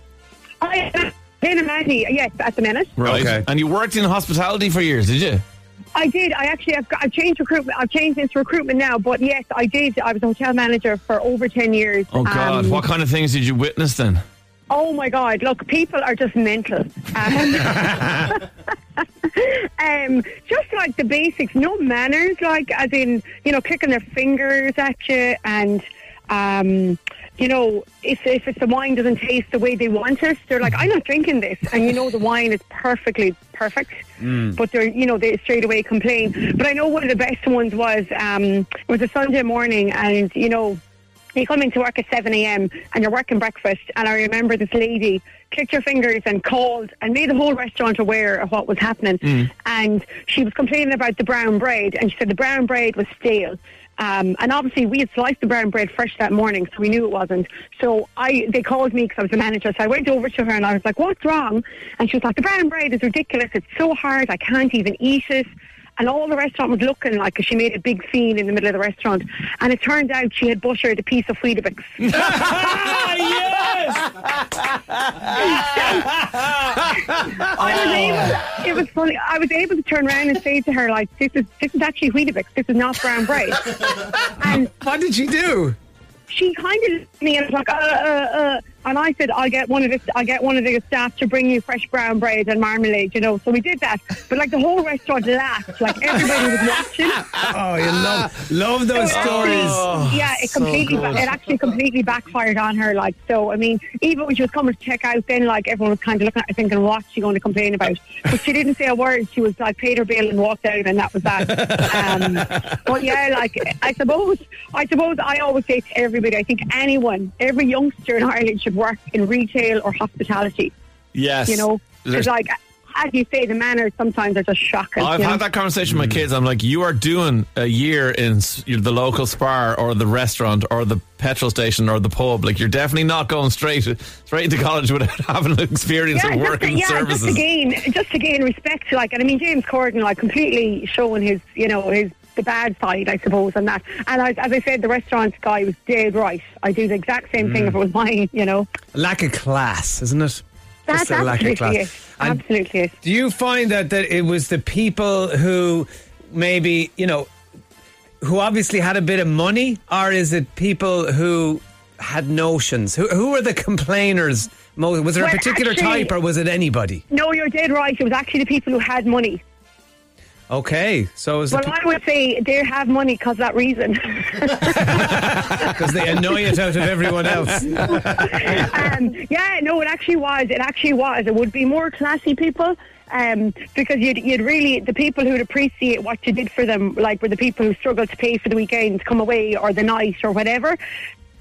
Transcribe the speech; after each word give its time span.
I 0.62 0.92
am 0.94 1.12
in 1.42 1.60
Amati, 1.60 2.06
yes, 2.10 2.32
at 2.40 2.56
the 2.56 2.62
minute. 2.62 2.88
Right. 2.96 3.22
Okay. 3.22 3.44
And 3.48 3.60
you 3.60 3.68
worked 3.68 3.96
in 3.96 4.04
hospitality 4.04 4.70
for 4.70 4.82
years, 4.82 5.08
did 5.08 5.22
you? 5.22 5.42
I 5.98 6.08
did. 6.08 6.32
I 6.34 6.46
actually, 6.46 6.76
I've, 6.76 6.86
I've 7.02 7.12
changed 7.12 7.40
recruitment. 7.40 7.78
I've 7.80 7.90
changed 7.90 8.20
into 8.20 8.38
recruitment 8.38 8.78
now, 8.78 9.00
but 9.00 9.20
yes, 9.20 9.44
I 9.56 9.66
did. 9.66 9.98
I 10.00 10.14
was 10.14 10.22
a 10.22 10.28
hotel 10.28 10.54
manager 10.54 10.96
for 10.96 11.20
over 11.22 11.50
10 11.50 11.74
years. 11.74 12.06
Oh, 12.14 12.24
God. 12.24 12.66
Um, 12.66 12.72
what 12.72 12.84
kind 12.84 13.02
of 13.02 13.10
things 13.10 13.34
did 13.34 13.44
you 13.44 13.56
witness 13.56 13.98
then? 13.98 14.22
Oh 14.70 14.92
my 14.92 15.08
God! 15.08 15.44
Look, 15.44 15.66
people 15.68 16.04
are 16.04 16.14
just 16.14 16.36
mental. 16.36 16.82
Um, 17.16 17.56
um, 19.80 20.24
just 20.46 20.74
like 20.74 20.94
the 20.98 21.06
basics, 21.06 21.56
no 21.56 21.78
manners. 21.78 22.36
Like 22.42 22.70
as 22.72 22.92
in, 22.92 23.24
you 23.46 23.54
know, 23.54 23.62
clicking 23.62 23.92
their 23.92 24.02
fingers 24.02 24.74
at 24.76 24.98
you, 25.08 25.38
and 25.46 25.82
um, 26.30 27.00
you 27.38 27.48
know, 27.48 27.84
if 28.04 28.26
if 28.26 28.48
it's 28.48 28.60
the 28.60 28.68
wine 28.68 28.96
doesn't 28.96 29.18
taste 29.18 29.52
the 29.52 29.60
way 29.60 29.76
they 29.76 29.90
want 29.90 30.24
it, 30.24 30.38
they're 30.48 30.60
like, 30.60 30.74
"I'm 30.76 30.90
not 30.90 31.04
drinking 31.04 31.42
this," 31.42 31.60
and 31.72 31.86
you 31.86 31.94
know 31.94 32.10
the 32.10 32.18
wine 32.18 32.52
is 32.52 32.62
perfectly 32.70 33.36
perfect, 33.54 33.92
but 34.56 34.72
they're 34.72 34.84
you 34.88 35.06
know 35.06 35.18
they 35.18 35.38
straight 35.38 35.64
away 35.64 35.84
complain. 35.84 36.54
But 36.58 36.68
I 36.68 36.74
know 36.74 36.88
one 36.88 37.04
of 37.04 37.10
the 37.10 37.16
best 37.16 37.46
ones 37.48 37.74
was 37.76 38.06
um, 38.18 38.44
it 38.44 38.68
was 38.88 39.02
a 39.02 39.08
Sunday 39.08 39.44
morning, 39.44 39.92
and 39.92 40.32
you 40.36 40.50
know 40.50 40.80
you 41.36 41.46
come 41.46 41.62
into 41.62 41.80
work 41.80 42.00
at 42.00 42.06
7 42.12 42.34
a.m. 42.34 42.70
and 42.94 43.04
you're 43.04 43.12
working 43.12 43.38
breakfast. 43.38 43.82
And 43.96 44.08
I 44.08 44.16
remember 44.16 44.58
this 44.58 44.74
lady 44.74 45.22
clicked 45.52 45.72
her 45.72 45.82
fingers 45.82 46.24
and 46.26 46.44
called 46.44 46.92
and 47.02 47.14
made 47.14 47.30
the 47.30 47.36
whole 47.36 47.54
restaurant 47.54 48.00
aware 48.00 48.38
of 48.38 48.52
what 48.52 48.68
was 48.68 48.80
happening. 48.80 49.20
And 49.68 50.04
she 50.26 50.44
was 50.44 50.54
complaining 50.54 50.94
about 50.94 51.18
the 51.18 51.24
brown 51.24 51.60
bread. 51.60 51.96
And 52.00 52.12
she 52.12 52.18
said 52.18 52.30
the 52.30 52.36
brown 52.36 52.66
bread 52.66 52.96
was 52.96 53.06
stale. 53.20 53.58
Um, 54.00 54.36
and 54.40 54.52
obviously, 54.52 54.86
we 54.86 55.00
had 55.00 55.10
sliced 55.16 55.42
the 55.42 55.48
brown 55.48 55.70
bread 55.70 55.90
fresh 55.92 56.16
that 56.20 56.32
morning, 56.32 56.68
so 56.68 56.80
we 56.80 56.90
knew 56.90 57.06
it 57.06 57.12
wasn't. 57.12 57.48
So 57.82 58.08
I, 58.16 58.48
they 58.50 58.62
called 58.62 58.94
me 58.94 59.04
because 59.04 59.18
I 59.20 59.22
was 59.24 59.32
the 59.32 59.38
manager. 59.38 59.74
So 59.78 59.84
I 59.84 59.88
went 59.88 60.08
over 60.08 60.30
to 60.30 60.46
her 60.46 60.52
and 60.52 60.66
I 60.66 60.74
was 60.74 60.86
like, 60.86 61.00
"What's 61.00 61.24
wrong?" 61.26 61.64
And 62.00 62.10
she 62.10 62.18
was 62.18 62.24
like, 62.24 62.36
"The 62.36 62.42
brown 62.44 62.70
bread 62.70 62.94
is 62.94 63.02
ridiculous. 63.02 63.50
It's 63.54 63.66
so 63.78 63.94
hard. 63.94 64.30
I 64.30 64.38
can't 64.38 64.74
even 64.74 64.96
eat 65.00 65.26
it." 65.30 65.48
And 66.00 66.08
all 66.08 66.28
the 66.28 66.36
restaurant 66.38 66.72
was 66.72 66.82
looking 66.82 67.18
like 67.18 67.42
she 67.42 67.56
made 67.56 67.76
a 67.76 67.80
big 67.80 68.08
scene 68.12 68.38
in 68.38 68.46
the 68.46 68.54
middle 68.54 68.68
of 68.68 68.74
the 68.74 68.80
restaurant. 68.80 69.24
And 69.62 69.74
it 69.74 69.82
turned 69.82 70.12
out 70.12 70.34
she 70.34 70.48
had 70.50 70.62
butchered 70.62 71.00
a 71.00 71.04
piece 71.04 71.26
of 71.30 71.38
Weetabix. 71.38 71.84
I 77.60 77.74
was 77.86 77.94
able. 77.94 78.70
It 78.70 78.76
was 78.76 78.90
funny. 78.90 79.18
I 79.18 79.38
was 79.40 79.52
able 79.52 79.76
to 79.76 79.82
turn 79.82 80.08
around 80.08 80.30
and 80.30 80.42
say 80.42 80.62
to 80.62 80.74
her, 80.74 80.90
like, 80.90 81.10
"This 81.18 81.32
is 81.34 81.46
this 81.62 81.74
is 81.74 81.82
actually 81.82 82.12
Weetabix. 82.12 82.46
This 82.56 82.66
is 82.68 82.76
not 82.76 83.00
brown 83.02 83.26
bread." 83.26 83.50
and 84.44 84.70
What 84.84 85.02
did 85.02 85.16
she 85.16 85.28
do? 85.28 85.76
she 86.30 86.54
kind 86.54 86.84
of 86.84 86.92
looked 86.92 87.16
at 87.16 87.22
me 87.22 87.38
and 87.38 87.46
was 87.48 87.54
like, 87.54 87.70
uh, 87.70 87.74
uh, 87.74 87.78
uh. 87.78 88.62
And 88.86 88.98
I 88.98 89.12
said, 89.14 89.30
I'll 89.32 89.50
get 89.50 89.68
one 89.68 89.84
of 89.84 89.92
the, 89.92 90.00
I'll 90.16 90.26
get 90.26 90.42
one 90.42 90.56
of 90.56 90.64
the 90.64 90.80
staff 90.88 91.16
to 91.18 91.28
bring 91.28 91.50
you 91.50 91.60
fresh 91.60 91.86
brown 91.90 92.20
bread 92.20 92.48
and 92.48 92.62
marmalade, 92.62 93.14
you 93.14 93.20
know. 93.20 93.38
So 93.40 93.52
we 93.52 93.60
did 93.60 93.80
that. 93.82 93.98
But 94.30 94.38
like 94.38 94.50
the 94.50 94.60
whole 94.60 94.82
restaurant 94.84 95.26
laughed, 95.28 95.82
like 95.82 96.02
everybody 96.02 96.52
was 96.52 96.70
watching. 96.70 97.12
Oh, 97.60 97.76
you 97.76 97.86
love 97.92 98.52
love 98.52 98.88
those 98.88 99.12
So 99.12 99.22
stories. 99.22 99.56
actually- 99.66 100.18
yeah, 100.18 100.36
it 100.42 100.52
completely, 100.54 100.98
it 100.98 101.28
actually 101.28 101.58
completely 101.58 102.02
backfired 102.04 102.58
on 102.58 102.76
her. 102.78 102.94
Like, 102.94 103.16
so 103.28 103.52
I 103.52 103.56
mean, 103.58 103.80
even 104.02 104.26
when 104.26 104.36
she 104.36 104.42
was 104.44 104.52
coming 104.52 104.74
to 104.74 104.80
check 104.80 105.04
out, 105.04 105.26
then 105.28 105.46
like 105.46 105.68
everyone 105.68 105.92
was 105.92 106.00
kind 106.00 106.22
of 106.22 106.26
looking 106.26 106.42
at 106.44 106.50
her 106.50 106.54
thinking, 106.54 106.82
what's 106.82 107.10
she 107.12 107.20
going 107.22 107.34
to 107.36 107.40
complain 107.42 107.74
about? 107.74 107.98
But 108.24 108.40
she 108.42 108.54
didn't 108.54 108.76
say 108.76 108.88
a 108.88 108.96
word. 108.96 109.28
She 109.32 109.42
was 109.42 109.60
like, 109.60 109.78
paid 109.78 109.98
her 109.98 110.06
bill 110.06 110.30
and 110.30 110.40
walked 110.40 110.66
out, 110.66 110.86
and 110.86 110.98
that 110.98 111.14
was 111.14 111.24
that. 111.24 111.50
um, 111.94 112.34
but 112.86 113.04
yeah, 113.04 113.30
like 113.38 113.56
I 113.82 113.92
suppose, 113.94 114.38
I 114.74 114.86
suppose 114.86 115.18
I 115.22 115.40
always 115.40 115.66
say 115.66 115.82
to 115.82 115.98
everybody, 115.98 116.38
I 116.38 116.44
think 116.44 116.62
anyone, 116.74 117.32
every 117.40 117.66
youngster 117.66 118.18
in 118.18 118.24
Ireland 118.24 118.62
should 118.62 118.76
work 118.78 118.98
in 119.14 119.28
retail 119.28 119.82
or 119.84 119.92
hospitality. 119.92 120.72
Yes. 121.14 121.50
You 121.50 121.58
know, 121.58 121.82
because 122.04 122.28
like. 122.28 122.48
As 123.00 123.14
you 123.14 123.28
say, 123.32 123.46
the 123.46 123.54
manners 123.54 123.92
sometimes 123.96 124.36
are 124.38 124.42
just 124.42 124.60
shocking. 124.60 125.04
I've 125.04 125.20
you 125.20 125.26
know? 125.26 125.30
had 125.30 125.42
that 125.42 125.54
conversation 125.54 126.00
with 126.00 126.10
my 126.10 126.12
kids. 126.12 126.34
I'm 126.34 126.44
like, 126.44 126.64
you 126.64 126.82
are 126.82 126.94
doing 126.94 127.46
a 127.56 127.68
year 127.68 128.10
in 128.10 128.40
the 128.66 128.92
local 128.92 129.28
spa 129.28 129.76
or 129.78 129.94
the 129.94 130.08
restaurant 130.08 130.66
or 130.72 130.84
the 130.84 131.00
petrol 131.20 131.52
station 131.52 131.90
or 131.90 132.00
the 132.00 132.10
pub. 132.10 132.44
Like, 132.44 132.58
you're 132.58 132.68
definitely 132.70 133.04
not 133.04 133.30
going 133.30 133.52
straight 133.52 133.84
straight 134.26 134.46
into 134.52 134.58
college 134.58 134.90
without 134.92 135.12
having 135.28 135.52
an 135.52 135.60
experience 135.60 136.24
of 136.24 136.38
working 136.38 136.70
to, 136.70 136.80
yeah, 136.80 136.88
services. 136.88 137.22
just 137.22 137.36
to 137.36 137.40
gain, 137.40 137.92
just 137.92 138.10
to 138.10 138.18
gain 138.18 138.42
respect. 138.44 138.92
Like, 138.92 139.14
and 139.14 139.22
I 139.22 139.28
mean, 139.28 139.38
James 139.38 139.64
Corden, 139.66 140.02
like, 140.02 140.18
completely 140.18 140.88
showing 140.88 141.22
his, 141.22 141.40
you 141.54 141.68
know, 141.68 141.92
his 141.92 142.12
the 142.38 142.44
bad 142.44 142.76
side, 142.80 143.10
I 143.10 143.18
suppose, 143.18 143.54
and 143.56 143.68
that. 143.68 143.82
And 144.08 144.22
I, 144.22 144.30
as 144.38 144.52
I 144.54 144.62
said, 144.62 144.82
the 144.82 144.88
restaurant 144.88 145.36
guy 145.42 145.66
was 145.66 145.76
dead 145.86 146.16
right. 146.16 146.42
I 146.64 146.72
do 146.72 146.88
the 146.88 146.94
exact 146.96 147.32
same 147.34 147.50
Mm. 147.50 147.54
thing 147.54 147.68
if 147.68 147.76
it 147.76 147.78
was 147.78 147.94
mine, 147.94 148.30
you 148.32 148.46
know. 148.46 148.68
Lack 148.94 149.22
of 149.24 149.34
class, 149.34 150.02
isn't 150.02 150.22
it? 150.22 150.42
That's 150.86 151.10
Just 151.10 151.12
a 151.12 151.24
lack 151.24 151.42
of 151.42 151.48
absolutely 151.48 151.78
it. 151.82 151.92
And 152.22 152.40
Absolutely 152.40 152.80
it. 152.80 152.92
Do 153.02 153.12
you 153.12 153.30
find 153.30 153.70
that, 153.72 153.90
that 153.90 154.06
it 154.06 154.22
was 154.22 154.48
the 154.48 154.58
people 154.60 155.28
who 155.36 155.86
maybe, 156.32 156.90
you 156.96 157.06
know, 157.08 157.28
who 158.24 158.40
obviously 158.40 158.80
had 158.80 158.96
a 158.98 159.02
bit 159.02 159.20
of 159.20 159.28
money, 159.28 159.78
or 159.92 160.12
is 160.12 160.32
it 160.34 160.56
people 160.56 161.12
who 161.12 161.62
had 162.00 162.30
notions? 162.30 162.96
Who, 162.96 163.08
who 163.10 163.32
were 163.32 163.42
the 163.42 163.54
complainers? 163.54 164.50
Was 164.78 165.16
there 165.16 165.26
a 165.26 165.30
particular 165.30 165.72
actually- 165.72 166.04
type, 166.06 166.12
or 166.12 166.20
was 166.20 166.38
it 166.38 166.48
anybody? 166.48 167.04
No, 167.10 167.34
you're 167.34 167.50
dead 167.50 167.72
right. 167.72 167.96
It 168.00 168.04
was 168.04 168.14
actually 168.14 168.40
the 168.42 168.46
people 168.46 168.72
who 168.74 168.80
had 168.80 169.06
money. 169.06 169.44
Okay, 170.50 171.10
so 171.14 171.38
it 171.38 171.40
was 171.40 171.52
Well, 171.54 171.64
I 171.66 171.86
would 171.86 172.04
say 172.04 172.40
they 172.40 172.64
have 172.64 172.88
money 172.88 173.16
because 173.18 173.36
that 173.38 173.54
reason. 173.54 173.94
because 174.32 175.92
they 175.92 176.08
annoy 176.08 176.44
it 176.44 176.58
out 176.58 176.70
of 176.70 176.78
everyone 176.78 177.26
else. 177.26 177.64
um, 177.64 179.14
yeah, 179.30 179.60
no, 179.62 179.82
it 179.82 179.88
actually 179.88 180.16
was. 180.16 180.50
It 180.50 180.60
actually 180.60 180.94
was. 180.94 181.28
It 181.28 181.36
would 181.36 181.52
be 181.52 181.66
more 181.66 181.92
classy 181.92 182.34
people. 182.34 182.78
Um, 183.10 183.54
because 183.74 184.00
you'd, 184.00 184.18
you'd 184.18 184.42
really, 184.42 184.82
the 184.82 184.94
people 184.94 185.24
who'd 185.24 185.40
appreciate 185.40 186.04
what 186.04 186.26
you 186.28 186.34
did 186.34 186.52
for 186.52 186.66
them, 186.66 186.94
like 186.96 187.22
were 187.22 187.30
the 187.30 187.38
people 187.38 187.66
who 187.66 187.74
struggled 187.76 188.10
to 188.10 188.18
pay 188.18 188.38
for 188.38 188.50
the 188.50 188.56
weekend, 188.56 189.06
come 189.06 189.22
away, 189.22 189.56
or 189.56 189.72
the 189.72 189.84
night, 189.84 190.18
or 190.24 190.34
whatever, 190.34 190.78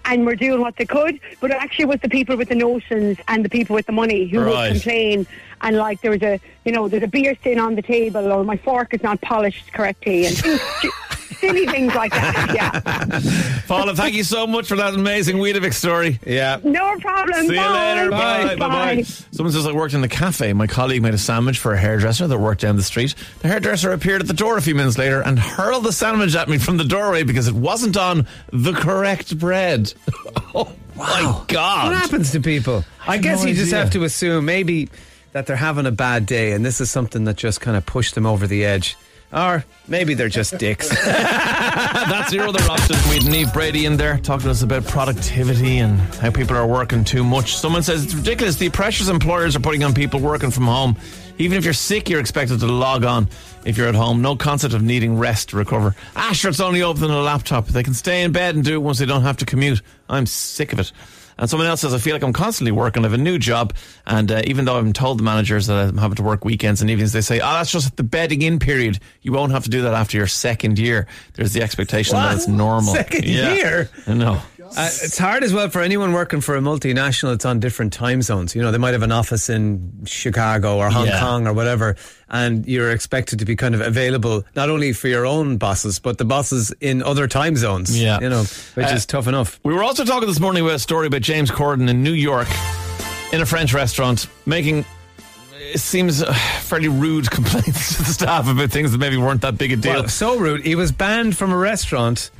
and 0.07 0.24
were 0.24 0.36
doing 0.36 0.61
what 0.61 0.76
they 0.76 0.86
could. 0.86 1.20
But 1.40 1.50
it 1.50 1.57
actually 1.59 1.86
was 1.86 2.00
the 2.00 2.09
people 2.09 2.36
with 2.36 2.48
the 2.48 2.54
notions 2.54 3.18
and 3.28 3.44
the 3.44 3.48
people 3.48 3.74
with 3.74 3.86
the 3.86 3.92
money 3.92 4.26
who 4.26 4.40
Right. 4.40 4.68
would 4.68 4.72
complain. 4.72 5.26
And 5.62 5.76
like 5.76 6.00
there 6.02 6.11
was 6.11 6.22
a, 6.22 6.40
you 6.64 6.72
know, 6.72 6.86
there's 6.88 7.02
a 7.02 7.09
beer 7.09 7.34
stain 7.40 7.59
on 7.59 7.74
the 7.76 7.82
table, 7.82 8.30
or 8.32 8.44
my 8.44 8.57
fork 8.59 8.92
is 8.94 9.02
not 9.02 9.20
polished 9.22 9.72
correctly, 9.72 10.26
and 10.26 10.36
silly 11.41 11.66
things 11.66 11.95
like 11.95 12.12
that. 12.12 12.53
Yeah. 12.55 13.61
Paula, 13.68 13.95
thank 13.95 14.14
you 14.14 14.24
so 14.24 14.47
much 14.47 14.68
for 14.68 14.76
that 14.76 14.95
amazing 14.95 15.37
Weetabix 15.37 15.74
story. 15.74 16.18
Yeah. 16.26 16.61
No 16.62 16.99
problem. 16.99 17.47
See 17.47 17.55
you 17.55 17.61
Bye. 17.61 17.95
later. 17.95 18.11
Bye. 18.11 18.45
Bye. 18.45 18.57
Bye. 18.57 18.95
Bye. 18.97 19.03
Someone 19.03 19.53
says 19.53 19.66
I 19.66 19.72
worked 19.72 19.95
in 19.95 20.03
a 20.05 20.09
cafe. 20.09 20.53
My 20.53 20.66
colleague 20.66 21.03
made 21.03 21.14
a 21.14 21.18
sandwich 21.18 21.59
for 21.59 21.72
a 21.72 21.78
hairdresser 21.78 22.26
that 22.26 22.39
worked 22.39 22.61
down 22.61 22.76
the 22.76 22.82
street. 22.82 23.14
The 23.41 23.49
hairdresser 23.49 23.93
appeared 23.93 24.22
at 24.22 24.28
the 24.28 24.34
door 24.34 24.57
a 24.57 24.62
few 24.62 24.74
minutes 24.74 24.99
later 24.99 25.20
and 25.22 25.39
hurled 25.39 25.84
the 25.84 25.93
sandwich 25.93 26.34
at 26.34 26.49
me 26.49 26.59
from 26.59 26.76
the 26.76 26.84
doorway 26.84 27.22
because 27.22 27.49
it 27.49 27.55
wasn't 27.55 27.97
on 27.97 28.26
the 28.53 28.72
correct 28.72 29.39
bread. 29.39 29.93
oh 30.55 30.72
my 30.97 31.45
God. 31.49 31.93
What 31.93 31.97
happens 32.01 32.32
to 32.32 32.41
people? 32.41 32.84
I, 33.07 33.14
have 33.14 33.22
guess 33.22 33.43
no 33.43 33.49
you 33.49 33.55
just 33.55 33.72
have 33.72 33.91
to 33.91 34.05
assume 34.05 34.45
maybe 34.47 34.89
that 35.32 35.47
they're 35.47 35.57
having 35.57 35.87
a 35.87 35.93
bad 35.93 36.26
day 36.26 36.53
and 36.53 36.64
this 36.64 36.80
is 36.80 36.91
something 36.91 37.24
that 37.24 37.37
just 37.37 37.61
kind 37.61 37.76
of 37.76 37.84
pushed 37.84 38.14
them 38.14 38.26
over 38.26 38.47
the 38.47 38.64
edge. 38.64 38.97
Or 39.32 39.64
maybe 39.88 40.14
they're 40.14 40.28
just 40.28 40.56
dicks. 40.58 40.88
That's 41.04 42.32
your 42.32 42.46
other 42.48 42.62
option. 42.70 42.96
We 43.10 43.16
had 43.16 43.26
Neve 43.26 43.52
Brady 43.52 43.84
in 43.84 43.96
there 43.96 44.18
talking 44.18 44.44
to 44.44 44.50
us 44.50 44.62
about 44.62 44.84
productivity 44.86 45.78
and 45.78 45.98
how 46.16 46.30
people 46.30 46.56
are 46.56 46.66
working 46.66 47.04
too 47.04 47.24
much. 47.24 47.56
Someone 47.56 47.82
says 47.82 48.04
it's 48.04 48.14
ridiculous 48.14 48.56
the 48.56 48.70
pressures 48.70 49.08
employers 49.08 49.56
are 49.56 49.60
putting 49.60 49.82
on 49.84 49.94
people 49.94 50.20
working 50.20 50.50
from 50.50 50.64
home. 50.64 50.96
Even 51.38 51.58
if 51.58 51.64
you're 51.64 51.74
sick, 51.74 52.08
you're 52.08 52.20
expected 52.20 52.60
to 52.60 52.66
log 52.66 53.04
on 53.04 53.28
if 53.64 53.76
you're 53.76 53.88
at 53.88 53.94
home. 53.94 54.22
No 54.22 54.36
concept 54.36 54.72
of 54.72 54.82
needing 54.82 55.18
rest 55.18 55.50
to 55.50 55.56
recover. 55.56 55.94
Ah, 56.14 56.30
sure, 56.32 56.48
it's 56.48 56.60
only 56.60 56.82
open 56.82 57.04
on 57.04 57.10
a 57.10 57.20
laptop. 57.20 57.66
They 57.66 57.82
can 57.82 57.94
stay 57.94 58.22
in 58.22 58.32
bed 58.32 58.54
and 58.54 58.64
do 58.64 58.74
it 58.74 58.78
once 58.78 58.98
they 58.98 59.06
don't 59.06 59.22
have 59.22 59.36
to 59.38 59.44
commute. 59.44 59.82
I'm 60.08 60.24
sick 60.24 60.72
of 60.72 60.78
it. 60.78 60.92
And 61.39 61.51
someone 61.51 61.68
else 61.68 61.82
says, 61.82 61.93
I 61.93 61.99
feel 61.99 62.14
like 62.14 62.22
I'm 62.22 62.32
constantly 62.32 62.72
working. 62.72 63.05
I 63.05 63.09
have 63.09 63.12
a 63.12 63.18
new 63.22 63.39
job. 63.39 63.74
And 64.07 64.32
uh, 64.32 64.43
even 64.47 64.64
though 64.64 64.78
I've 64.78 64.93
told 64.95 65.18
the 65.18 65.22
managers 65.22 65.66
that 65.66 65.76
I'm 65.89 65.99
having 65.99 66.16
to 66.16 66.22
work 66.22 66.45
weekends 66.45 66.80
and 66.80 66.91
evenings, 66.91 67.12
they 67.12 67.20
say, 67.20 67.41
oh, 67.41 67.53
that's 67.53 67.70
just 67.70 67.97
the 67.97 68.03
bedding 68.03 68.41
in 68.43 68.59
period. 68.59 68.99
You 69.22 69.32
won't 69.32 69.53
have 69.53 69.64
to 69.64 69.70
do 69.70 69.82
that 69.82 69.93
after 69.95 70.16
your 70.16 70.26
second 70.28 70.78
year. 70.78 71.07
There's 71.34 71.53
the 71.53 71.62
expectation 71.62 72.14
that 72.16 72.34
it's 72.37 72.49
normal. 72.49 72.95
Second 72.95 73.24
Yeah. 73.26 73.53
year? 73.55 73.91
Know. 74.07 74.41
Uh, 74.76 74.88
it's 75.02 75.18
hard 75.18 75.42
as 75.44 75.52
well 75.52 75.68
for 75.68 75.80
anyone 75.82 76.12
working 76.12 76.40
for 76.40 76.56
a 76.56 76.60
multinational. 76.60 77.32
It's 77.34 77.44
on 77.44 77.60
different 77.60 77.92
time 77.92 78.22
zones. 78.22 78.54
You 78.54 78.62
know, 78.62 78.72
they 78.72 78.78
might 78.78 78.92
have 78.94 79.02
an 79.02 79.12
office 79.12 79.48
in 79.50 79.92
Chicago 80.06 80.78
or 80.78 80.88
Hong 80.90 81.06
Yeah. 81.06 81.20
Kong 81.20 81.46
or 81.46 81.52
whatever, 81.52 81.96
and 82.28 82.66
you're 82.66 82.90
expected 82.90 83.38
to 83.40 83.44
be 83.44 83.56
kind 83.56 83.74
of 83.74 83.80
available 83.80 84.44
not 84.54 84.70
only 84.70 84.92
for 84.92 85.08
your 85.08 85.26
own 85.26 85.56
bosses, 85.58 85.98
but 85.98 86.18
the 86.18 86.24
bosses 86.24 86.72
in 86.80 87.02
other 87.02 87.28
time 87.28 87.56
zones. 87.56 88.00
Yeah. 88.00 88.20
you 88.20 88.28
know, 88.28 88.44
which 88.74 88.86
Uh, 88.86 88.94
is 88.94 89.06
tough 89.06 89.26
enough. 89.28 89.60
We 89.62 89.74
were 89.74 89.82
also 89.84 90.04
talking 90.04 90.28
this 90.28 90.40
morning 90.40 90.62
about 90.64 90.74
a 90.76 90.78
story 90.80 91.06
about 91.06 91.22
James 91.22 91.50
Corden 91.50 91.88
in 91.88 92.02
New 92.02 92.12
York 92.12 92.48
in 93.32 93.40
a 93.42 93.46
French 93.46 93.74
restaurant 93.74 94.26
making 94.46 94.84
it 95.72 95.80
seems 95.80 96.22
uh, 96.22 96.32
fairly 96.32 96.86
rude 96.88 97.28
complaints 97.38 97.96
to 97.96 98.02
the 98.04 98.12
staff 98.12 98.48
about 98.48 98.70
things 98.70 98.92
that 98.92 98.98
maybe 98.98 99.16
weren't 99.16 99.40
that 99.42 99.58
big 99.58 99.72
a 99.72 99.76
deal. 99.76 99.94
Well, 99.94 100.08
so 100.08 100.38
rude. 100.38 100.64
He 100.64 100.76
was 100.76 100.92
banned 100.92 101.36
from 101.36 101.50
a 101.50 101.56
restaurant 101.56 102.30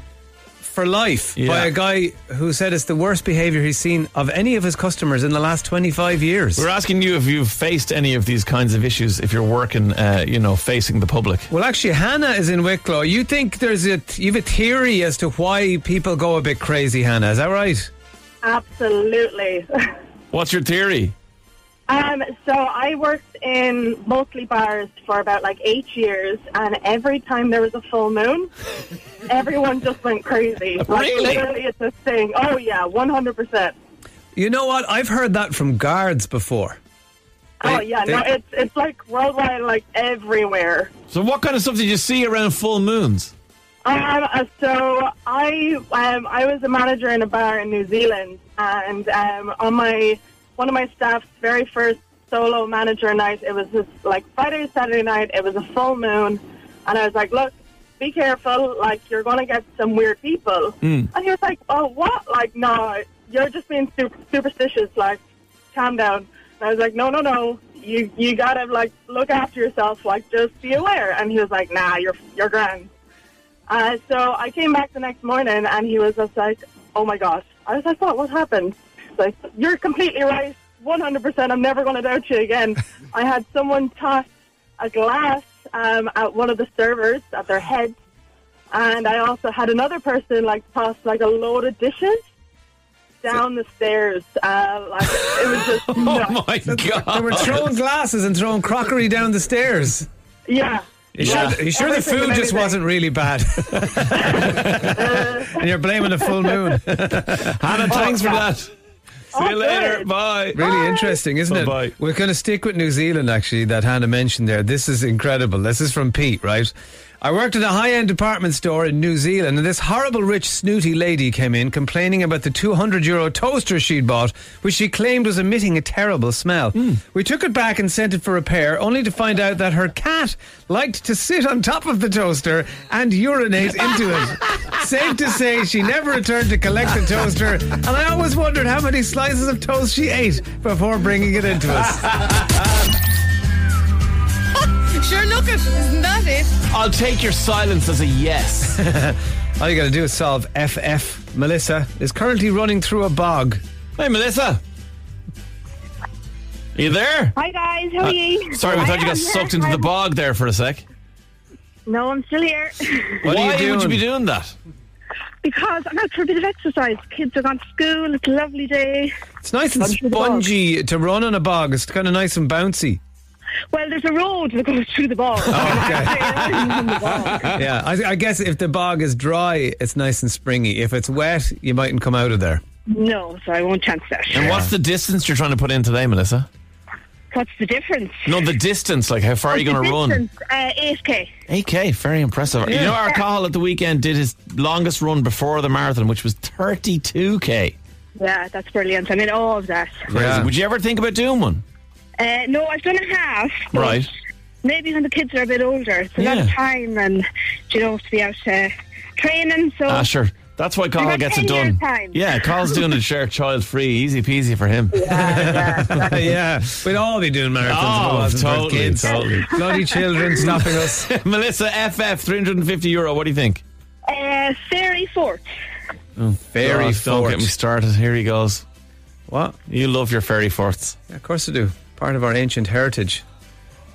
for 0.77 0.85
life 0.85 1.35
by 1.37 1.65
a 1.65 1.71
guy 1.71 2.09
who 2.37 2.53
said 2.53 2.75
it's 2.75 2.85
the 2.85 2.95
worst 2.95 3.25
behavior 3.25 3.63
he's 3.63 3.79
seen 3.79 4.07
of 4.15 4.29
any 4.29 4.57
of 4.57 4.63
his 4.63 4.77
customers 4.77 5.25
in 5.25 5.31
the 5.33 5.41
last 5.41 5.65
25 5.65 6.23
years. 6.23 6.59
We're 6.59 6.69
asking 6.69 7.01
you 7.01 7.17
if 7.17 7.25
you've 7.25 7.51
faced 7.51 7.95
any 7.95 8.15
of 8.15 8.27
these 8.27 8.45
kinds 8.45 8.75
of 8.75 8.85
issues 8.85 9.19
if 9.19 9.33
you're 9.33 9.43
working, 9.43 9.95
uh, 9.95 10.27
you 10.29 10.39
know, 10.39 10.55
facing 10.55 11.01
the 11.01 11.07
public. 11.07 11.41
Well, 11.51 11.65
actually, 11.65 11.95
Hannah 11.95 12.33
is 12.33 12.51
in 12.51 12.63
Wicklow. 12.63 13.01
You 13.01 13.25
think 13.25 13.59
there's 13.59 13.87
a 13.87 14.03
you 14.17 14.31
have 14.33 14.37
a 14.37 14.43
theory 14.43 15.03
as 15.03 15.17
to 15.19 15.31
why 15.31 15.79
people 15.79 16.15
go 16.15 16.37
a 16.37 16.43
bit 16.43 16.61
crazy, 16.61 17.03
Hannah? 17.03 17.31
Is 17.31 17.39
that 17.39 17.47
right? 17.47 17.91
Absolutely. 18.43 19.67
What's 20.31 20.53
your 20.53 20.63
theory? 20.63 21.15
Um, 21.89 22.23
so 22.45 22.53
I 22.53 22.97
worked 22.97 23.37
in 23.43 24.03
mostly 24.07 24.45
bars 24.45 24.89
for 25.05 25.21
about 25.21 25.43
like 25.45 25.59
eight 25.65 25.97
years, 25.97 26.39
and 26.55 26.77
every 26.83 27.21
time 27.21 27.51
there 27.51 27.61
was 27.61 27.75
a 27.75 27.83
full 27.83 28.11
moon, 28.11 28.51
everyone 29.31 29.81
just 29.81 30.03
went 30.03 30.25
crazy. 30.25 30.77
Like, 30.89 31.01
Really? 31.03 31.37
Literally, 31.37 31.65
it's 31.65 31.81
a 31.81 31.91
thing. 31.91 32.33
Oh 32.35 32.57
yeah, 32.59 32.85
one 32.87 33.09
hundred 33.09 33.37
percent. 33.37 33.77
You 34.35 34.51
know 34.51 34.67
what? 34.67 34.89
I've 34.91 35.09
heard 35.09 35.35
that 35.35 35.55
from 35.55 35.77
guards 35.77 36.27
before. 36.27 36.77
Oh 37.63 37.79
They- 37.79 37.85
yeah, 37.87 38.05
no, 38.05 38.19
it's 38.27 38.47
it's 38.53 38.75
like 38.77 39.07
worldwide, 39.09 39.63
like 39.63 39.85
everywhere. 39.95 40.91
So, 41.09 41.23
what 41.23 41.41
kind 41.41 41.55
of 41.55 41.63
stuff 41.63 41.77
did 41.77 41.87
you 41.87 41.97
see 41.97 42.27
around 42.27 42.51
full 42.51 42.81
moons? 42.81 43.33
Um, 43.85 44.01
uh, 44.33 44.45
so 44.59 45.09
I 45.25 45.77
um, 45.93 46.27
I 46.27 46.45
was 46.47 46.61
a 46.65 46.69
manager 46.69 47.09
in 47.11 47.23
a 47.23 47.27
bar 47.27 47.61
in 47.61 47.71
New 47.71 47.87
Zealand, 47.87 48.41
and 48.59 49.09
um, 49.09 49.55
on 49.61 49.75
my 49.75 50.19
one 50.57 50.69
of 50.69 50.75
my 50.75 50.89
staff's 50.97 51.27
very 51.41 51.65
first 51.65 52.01
solo 52.29 52.67
manager 52.67 53.15
night, 53.15 53.43
it 53.43 53.53
was 53.53 53.69
this 53.69 53.87
like 54.03 54.25
Friday 54.35 54.69
Saturday 54.75 55.03
night. 55.03 55.31
It 55.33 55.45
was 55.45 55.55
a 55.55 55.63
full 55.63 55.97
moon, 55.97 56.41
and 56.87 56.99
I 56.99 57.05
was 57.05 57.15
like, 57.15 57.31
"Look, 57.31 57.53
be 57.99 58.13
careful! 58.13 58.77
Like 58.79 59.09
you're 59.11 59.23
going 59.23 59.39
to 59.39 59.47
get 59.47 59.65
some 59.77 59.95
weird 59.95 60.21
people." 60.21 60.73
Mm. 60.83 61.09
And 61.15 61.25
he 61.25 61.31
was 61.31 61.43
like, 61.43 61.61
"Oh, 61.69 61.87
what? 61.89 62.29
Like 62.31 62.57
no, 62.57 63.03
you're 63.31 63.49
just 63.49 63.69
being 63.69 63.91
super, 63.99 64.19
superstitious. 64.33 64.91
Like 64.97 65.21
calm 65.75 65.97
down." 65.97 66.27
And 66.61 66.69
I 66.69 66.71
was 66.71 66.79
like, 66.79 66.95
"No, 66.95 67.11
no, 67.11 67.21
no." 67.21 67.61
You, 67.75 68.11
you 68.17 68.35
gotta 68.35 68.65
like 68.65 68.93
look 69.07 69.31
after 69.31 69.61
yourself, 69.61 70.05
like 70.05 70.29
just 70.31 70.61
be 70.61 70.73
aware. 70.73 71.13
And 71.13 71.31
he 71.31 71.39
was 71.39 71.51
like, 71.51 71.71
"Nah, 71.71 71.97
you're 71.99 72.17
you're 72.37 72.49
grand." 72.49 72.89
Uh, 73.69 73.97
so 74.09 74.35
I 74.37 74.51
came 74.51 74.73
back 74.73 74.93
the 74.93 75.01
next 75.01 75.25
morning 75.25 75.67
and 75.67 75.87
he 75.87 75.99
was 75.99 76.15
just 76.15 76.37
like, 76.37 76.63
oh 76.95 77.05
my 77.05 77.19
gosh. 77.19 77.45
I 77.67 77.77
was 77.77 77.85
like, 77.85 78.01
what? 78.01 78.17
What 78.17 78.31
happened? 78.31 78.75
He's 79.17 79.19
like, 79.43 79.53
you're 79.57 79.77
completely 79.77 80.23
right. 80.23 80.55
100%. 80.85 81.51
I'm 81.51 81.61
never 81.63 81.83
going 81.85 81.97
to 81.97 82.03
doubt 82.03 82.29
you 82.31 82.39
again. 82.39 82.77
I 83.15 83.25
had 83.25 83.45
someone 83.53 83.89
toss 83.91 84.27
a 84.79 84.89
glass 84.91 85.43
um, 85.73 86.11
at 86.15 86.35
one 86.35 86.51
of 86.51 86.59
the 86.59 86.69
servers 86.77 87.23
at 87.33 87.47
their 87.47 87.61
head. 87.61 87.95
And 88.73 89.09
I 89.09 89.19
also 89.19 89.51
had 89.51 89.71
another 89.71 89.99
person 90.01 90.45
like 90.45 90.63
toss 90.75 90.97
like 91.05 91.21
a 91.23 91.27
load 91.27 91.65
of 91.65 91.79
dishes 91.79 92.19
down 93.23 93.55
the 93.55 93.65
stairs. 93.77 94.23
Uh, 94.43 94.87
like 94.91 95.03
it 95.03 95.49
was 95.49 95.67
just 95.67 95.89
nuts. 95.97 96.27
Oh 96.31 96.45
my 96.47 96.59
god! 96.59 97.15
They 97.15 97.21
were 97.21 97.33
throwing 97.33 97.75
glasses 97.75 98.25
and 98.25 98.37
throwing 98.37 98.61
crockery 98.63 99.09
down 99.09 99.31
the 99.31 99.41
stairs. 99.41 100.09
Yeah. 100.47 100.83
You 101.15 101.25
sure, 101.25 101.37
Yeah. 101.37 101.61
you 101.61 101.71
sure 101.71 101.95
the 101.95 102.03
food 102.03 102.35
just 102.35 102.53
wasn't 102.53 102.85
really 102.85 103.09
bad? 103.09 103.43
and 105.57 105.69
you're 105.69 105.79
blaming 105.79 106.11
the 106.11 106.19
full 106.19 106.43
moon. 106.43 106.73
Hannah, 107.61 107.89
thanks 107.89 108.21
for 108.21 108.29
that. 108.29 108.71
See 109.39 109.45
you 109.45 109.57
oh, 109.57 109.59
later. 109.59 110.05
Bye. 110.05 110.53
Really 110.57 110.87
interesting, 110.89 111.37
isn't 111.39 111.55
Bye-bye. 111.55 111.85
it? 111.85 111.95
We're 111.99 112.13
going 112.13 112.29
to 112.29 112.35
stick 112.35 112.65
with 112.65 112.77
New 112.77 112.91
Zealand, 112.91 113.29
actually, 113.29 113.65
that 113.67 113.85
Hannah 113.85 114.07
mentioned 114.07 114.49
there. 114.49 114.63
This 114.63 114.89
is 114.89 115.03
incredible. 115.03 115.59
This 115.61 115.81
is 115.81 115.93
from 115.93 116.13
Pete, 116.13 116.43
right? 116.43 116.73
I 117.27 117.33
worked 117.33 117.57
at 117.57 117.63
a 117.63 117.69
high 117.69 117.91
end 117.91 118.07
department 118.07 118.55
store 118.55 118.87
in 118.87 119.01
New 119.01 119.17
Zealand, 119.17 119.59
and 119.59 119.67
this 119.67 119.81
horrible, 119.81 120.23
rich, 120.23 120.49
snooty 120.49 120.95
lady 120.95 121.33
came 121.33 121.57
in 121.57 121.73
complaining 121.73 122.23
about 122.23 122.43
the 122.43 122.53
200 122.53 123.05
euro 123.05 123.31
toaster 123.31 123.81
she'd 123.81 124.07
bought, 124.07 124.31
which 124.63 124.75
she 124.75 124.89
claimed 124.89 125.27
was 125.27 125.37
emitting 125.37 125.77
a 125.77 125.81
terrible 125.81 126.31
smell. 126.31 126.71
Hmm. 126.71 126.93
We 127.15 127.25
took 127.25 127.43
it 127.43 127.53
back 127.53 127.81
and 127.81 127.91
sent 127.91 128.15
it 128.15 128.23
for 128.23 128.33
repair, 128.33 128.79
only 128.79 129.03
to 129.03 129.11
find 129.11 129.41
out 129.41 129.59
that 129.59 129.73
her 129.73 129.89
cat 129.89 130.37
liked 130.69 131.05
to 131.07 131.17
sit 131.17 131.49
on 131.49 131.63
top 131.63 131.87
of 131.87 131.99
the 131.99 132.09
toaster 132.09 132.65
and 132.93 133.13
urinate 133.13 133.75
into 133.75 134.17
it. 134.17 134.83
Safe 134.85 135.17
to 135.17 135.29
say, 135.29 135.65
she 135.65 135.83
never 135.83 136.13
returned 136.13 136.51
to 136.51 136.59
collect 136.59 136.95
the 136.95 137.05
toaster, 137.07 137.55
and 137.55 137.89
I 137.89 138.09
always 138.09 138.37
wondered 138.37 138.67
how 138.69 138.81
many 138.81 139.03
slices 139.03 139.49
of 139.49 139.59
toast 139.59 139.93
she 139.93 140.11
ate 140.11 140.43
before 140.63 140.97
bringing 141.01 141.35
it 141.35 141.45
into 141.45 141.75
us. 141.75 143.17
Sure, 145.09 145.25
look 145.27 145.45
it. 145.47 145.55
Isn't 145.55 146.03
that 146.03 146.25
it? 146.27 146.45
I'll 146.75 146.91
take 146.91 147.23
your 147.23 147.33
silence 147.33 147.89
as 147.89 148.01
a 148.01 148.07
yes. 148.07 148.79
All 149.61 149.69
you 149.71 149.77
got 149.77 149.85
to 149.85 149.91
do 149.91 150.03
is 150.05 150.13
solve 150.13 150.47
FF. 150.57 151.37
Melissa 151.37 151.87
is 152.01 152.11
currently 152.13 152.51
running 152.51 152.81
through 152.81 153.05
a 153.05 153.09
bog. 153.11 153.57
Hey, 153.97 154.09
Melissa. 154.09 154.61
Are 156.03 156.83
you 156.83 156.91
there? 156.91 157.33
Hi 157.37 157.51
guys, 157.53 157.91
how 157.93 158.01
are 158.01 158.07
Uh, 158.07 158.11
you? 158.11 158.55
sorry, 158.55 158.77
we 158.77 158.83
I 158.83 158.87
thought 158.87 158.99
you 158.99 159.05
got 159.07 159.11
am. 159.13 159.17
sucked 159.17 159.55
into 159.55 159.71
the 159.71 159.79
bog 159.79 160.15
there 160.15 160.35
for 160.35 160.47
a 160.47 160.53
sec. 160.53 160.85
No, 161.87 162.11
I'm 162.11 162.23
still 162.25 162.43
here. 162.43 162.71
What 163.23 163.37
are 163.37 163.37
Why 163.37 163.43
you 163.43 163.47
would 163.51 163.61
you 163.61 163.67
doing? 163.79 163.89
be 163.91 163.99
doing 163.99 164.25
that? 164.27 164.55
because 165.43 165.85
I'm 165.87 165.97
out 166.01 166.13
for 166.13 166.23
a 166.23 166.27
bit 166.27 166.39
of 166.39 166.43
exercise. 166.45 166.97
Kids 167.17 167.31
are 167.37 167.43
gone 167.43 167.59
to 167.61 167.65
school. 167.73 168.13
It's 168.17 168.27
a 168.27 168.33
lovely 168.33 168.67
day. 168.67 169.13
It's 169.39 169.53
nice 169.53 169.77
and 169.77 169.85
Run 169.85 169.97
the 170.03 170.11
bog. 170.11 170.25
spongy 170.25 170.83
to 170.83 170.99
run 170.99 171.23
on 171.23 171.37
a 171.37 171.41
bog. 171.41 171.73
It's 171.73 171.87
kind 171.87 172.09
of 172.09 172.13
nice 172.13 172.37
and 172.37 172.51
bouncy. 172.51 172.99
Well, 173.73 173.89
there's 173.89 174.05
a 174.05 174.13
road 174.13 174.53
that 174.53 174.65
goes 174.67 174.87
through 174.95 175.09
the 175.09 175.17
bog. 175.17 175.39
Yeah, 177.61 177.83
I, 177.85 178.11
I 178.11 178.15
guess 178.15 178.41
if 178.41 178.59
the 178.59 178.69
bog 178.69 179.03
is 179.03 179.15
dry, 179.15 179.73
it's 179.81 179.97
nice 179.97 180.23
and 180.23 180.31
springy. 180.31 180.81
If 180.81 180.93
it's 180.93 181.09
wet, 181.09 181.53
you 181.63 181.75
mightn't 181.75 182.01
come 182.03 182.15
out 182.15 182.33
of 182.33 182.41
there. 182.41 182.61
no, 182.87 183.39
so 183.45 183.53
I 183.53 183.63
won't 183.63 183.83
chance 183.83 184.03
that. 184.11 184.27
And 184.35 184.49
what's 184.51 184.71
the 184.71 184.79
distance 184.79 185.29
you're 185.29 185.37
trying 185.37 185.51
to 185.51 185.57
put 185.57 185.71
in 185.71 185.83
today, 185.83 186.07
Melissa? 186.07 186.49
What's 187.33 187.51
the 187.59 187.67
difference? 187.67 188.13
No, 188.27 188.41
the 188.41 188.55
distance. 188.55 189.11
Like, 189.11 189.23
how 189.23 189.35
far 189.35 189.53
are 189.53 189.59
you 189.59 189.65
going 189.71 189.85
to 189.85 189.91
run? 189.91 190.09
Distance, 190.09 190.31
Uh, 190.51 190.71
8k. 190.81 191.29
8K, 191.49 191.95
very 191.95 192.21
impressive. 192.23 192.67
You 192.71 192.77
know, 192.77 192.93
our 192.95 193.13
Carl 193.13 193.45
at 193.45 193.53
the 193.53 193.61
weekend 193.61 194.01
did 194.03 194.17
his 194.17 194.35
longest 194.55 195.03
run 195.03 195.23
before 195.23 195.61
the 195.61 195.69
marathon, 195.69 196.07
which 196.09 196.25
was 196.25 196.35
32K. 196.35 197.75
Yeah, 198.19 198.49
that's 198.49 198.71
brilliant. 198.71 199.11
I'm 199.11 199.21
in 199.21 199.29
awe 199.29 199.59
of 199.59 199.67
that. 199.67 199.89
Crazy. 200.07 200.43
Would 200.45 200.57
you 200.57 200.65
ever 200.65 200.79
think 200.79 200.99
about 200.99 201.13
doing 201.13 201.41
one? 201.41 201.63
Uh, 202.19 202.45
no, 202.49 202.67
I've 202.67 202.83
done 202.83 202.97
a 202.99 203.15
half. 203.15 203.51
Right. 203.73 204.09
Maybe 204.63 204.93
when 204.95 205.03
the 205.03 205.11
kids 205.11 205.33
are 205.35 205.43
a 205.43 205.47
bit 205.47 205.63
older, 205.63 205.93
it's 206.01 206.17
a 206.19 206.23
lot 206.23 206.39
of 206.39 206.49
time 206.49 206.97
and, 206.99 207.25
you 207.71 207.81
know, 207.81 207.99
to 207.99 208.11
be 208.11 208.23
out 208.23 208.35
uh, 208.47 208.69
training. 209.17 209.73
So 209.79 209.87
Ah, 209.87 210.03
sure. 210.03 210.31
That's 210.57 210.79
why 210.79 210.89
Carl 210.89 211.19
gets 211.19 211.37
it 211.37 211.47
done. 211.49 211.79
time. 211.79 212.13
Yeah, 212.15 212.39
Carl's 212.39 212.73
doing 212.73 212.91
it 212.95 213.03
share 213.03 213.27
child 213.27 213.63
free, 213.63 213.89
easy 213.89 214.23
peasy 214.23 214.57
for 214.57 214.67
him. 214.67 214.91
yeah, 214.95 216.63
we'd 216.85 216.97
all 216.97 217.21
be 217.21 217.29
doing 217.29 217.53
marathons. 217.53 218.29
if 218.29 218.35
it 218.35 218.45
Oh, 218.47 218.55
totally, 218.55 218.71
kids. 218.71 219.03
totally. 219.03 219.45
Bloody 219.51 219.85
children 219.85 220.35
stopping 220.37 220.75
us. 220.77 221.09
Melissa, 221.27 221.69
FF, 221.91 222.21
350 222.25 222.89
euro. 222.89 223.13
What 223.15 223.25
do 223.25 223.31
you 223.31 223.35
think? 223.37 223.63
uh, 224.09 224.55
Fairy 224.71 225.05
Fort. 225.13 225.43
Fairy 226.53 226.85
God, 226.93 227.05
Don't 227.05 227.29
get 227.29 227.39
me 227.39 227.45
started. 227.45 227.91
Here 227.93 228.15
he 228.15 228.25
goes. 228.25 228.65
What? 229.27 229.55
You 229.69 229.89
love 229.89 230.11
your 230.11 230.23
fairy 230.23 230.49
forts. 230.49 230.97
Yeah, 231.11 231.17
of 231.17 231.23
course 231.23 231.49
I 231.49 231.53
do. 231.53 231.71
Part 231.97 232.17
of 232.17 232.23
our 232.25 232.35
ancient 232.35 232.67
heritage. 232.69 233.23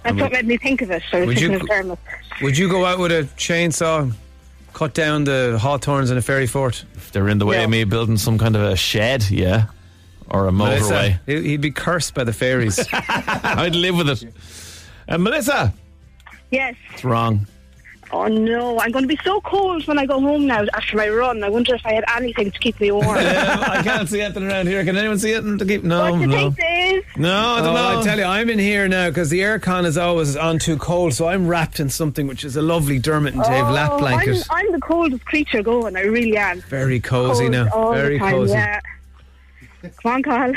That's 0.03 0.17
what 0.19 0.31
made 0.31 0.47
me 0.47 0.57
think 0.57 0.81
of 0.81 0.89
it. 0.89 1.03
So 1.11 1.17
I 1.17 1.19
was 1.21 1.27
Would 1.27 1.37
thinking 1.37 1.67
you- 1.67 1.91
of 1.91 1.99
Would 2.41 2.57
you 2.57 2.67
go 2.69 2.85
out 2.85 2.97
with 2.99 3.11
a 3.11 3.23
chainsaw, 3.37 4.11
cut 4.73 4.93
down 4.95 5.25
the 5.25 5.59
hawthorns 5.61 6.09
in 6.09 6.17
a 6.17 6.21
fairy 6.21 6.47
fort? 6.47 6.83
If 6.95 7.11
they're 7.11 7.27
in 7.29 7.37
the 7.37 7.45
way 7.45 7.57
Yeah. 7.57 7.63
of 7.65 7.69
me 7.69 7.83
building 7.83 8.17
some 8.17 8.37
kind 8.39 8.55
of 8.55 8.63
a 8.63 8.75
shed, 8.75 9.29
yeah, 9.29 9.65
or 10.29 10.47
a 10.47 10.51
Melissa, 10.51 10.93
motorway, 10.93 11.19
he- 11.43 11.49
he'd 11.49 11.61
be 11.61 11.69
cursed 11.71 12.15
by 12.15 12.23
the 12.23 12.33
fairies. 12.33 12.79
I'd 12.93 13.75
live 13.75 13.95
with 13.95 14.09
it. 14.09 14.33
And 15.07 15.23
Melissa, 15.23 15.71
Yes. 16.49 16.73
it's 16.93 17.03
wrong. 17.03 17.45
Oh 18.13 18.27
no, 18.27 18.77
I'm 18.79 18.91
going 18.91 19.03
to 19.03 19.07
be 19.07 19.17
so 19.23 19.39
cold 19.41 19.87
when 19.87 19.97
I 19.97 20.05
go 20.05 20.19
home 20.19 20.45
now 20.45 20.65
after 20.73 20.97
my 20.97 21.07
run. 21.07 21.43
I 21.43 21.49
wonder 21.49 21.75
if 21.75 21.85
I 21.85 21.93
had 21.93 22.03
anything 22.17 22.51
to 22.51 22.59
keep 22.59 22.79
me 22.81 22.91
warm. 22.91 23.07
I 23.17 23.81
can't 23.83 24.09
see 24.09 24.21
anything 24.21 24.43
around 24.43 24.67
here. 24.67 24.83
Can 24.83 24.97
anyone 24.97 25.17
see 25.17 25.31
it? 25.31 25.41
To 25.41 25.65
keep 25.65 25.83
no, 25.83 26.11
what 26.11 26.19
do 26.19 26.27
no, 26.27 26.51
think, 26.51 27.05
no. 27.17 27.33
I 27.33 27.57
don't 27.59 27.67
Oh, 27.67 27.73
know. 27.73 27.87
I 27.87 27.95
oh. 27.95 28.03
tell 28.03 28.17
you, 28.17 28.25
I'm 28.25 28.49
in 28.49 28.59
here 28.59 28.87
now 28.89 29.09
because 29.09 29.29
the 29.29 29.39
aircon 29.39 29.85
is 29.85 29.97
always 29.97 30.35
on 30.35 30.59
too 30.59 30.77
cold, 30.77 31.13
so 31.13 31.27
I'm 31.27 31.47
wrapped 31.47 31.79
in 31.79 31.89
something 31.89 32.27
which 32.27 32.43
is 32.43 32.57
a 32.57 32.61
lovely 32.61 32.99
Dermot 32.99 33.33
and 33.33 33.43
Dave 33.43 33.69
lap 33.69 33.91
Oh, 33.93 33.99
blanket. 33.99 34.45
I'm, 34.49 34.65
I'm 34.67 34.71
the 34.73 34.81
coldest 34.81 35.23
creature 35.25 35.63
going. 35.63 35.95
I 35.95 36.01
really 36.01 36.35
am. 36.35 36.59
Very 36.61 36.99
cozy 36.99 37.43
Cold 37.43 37.51
now. 37.53 37.69
all 37.73 37.93
Very 37.93 38.15
the 38.15 38.19
time, 38.19 38.31
cozy. 38.33 38.53
Yeah. 38.53 38.79
Come 39.81 40.11
on, 40.13 40.23
Carl. 40.23 40.53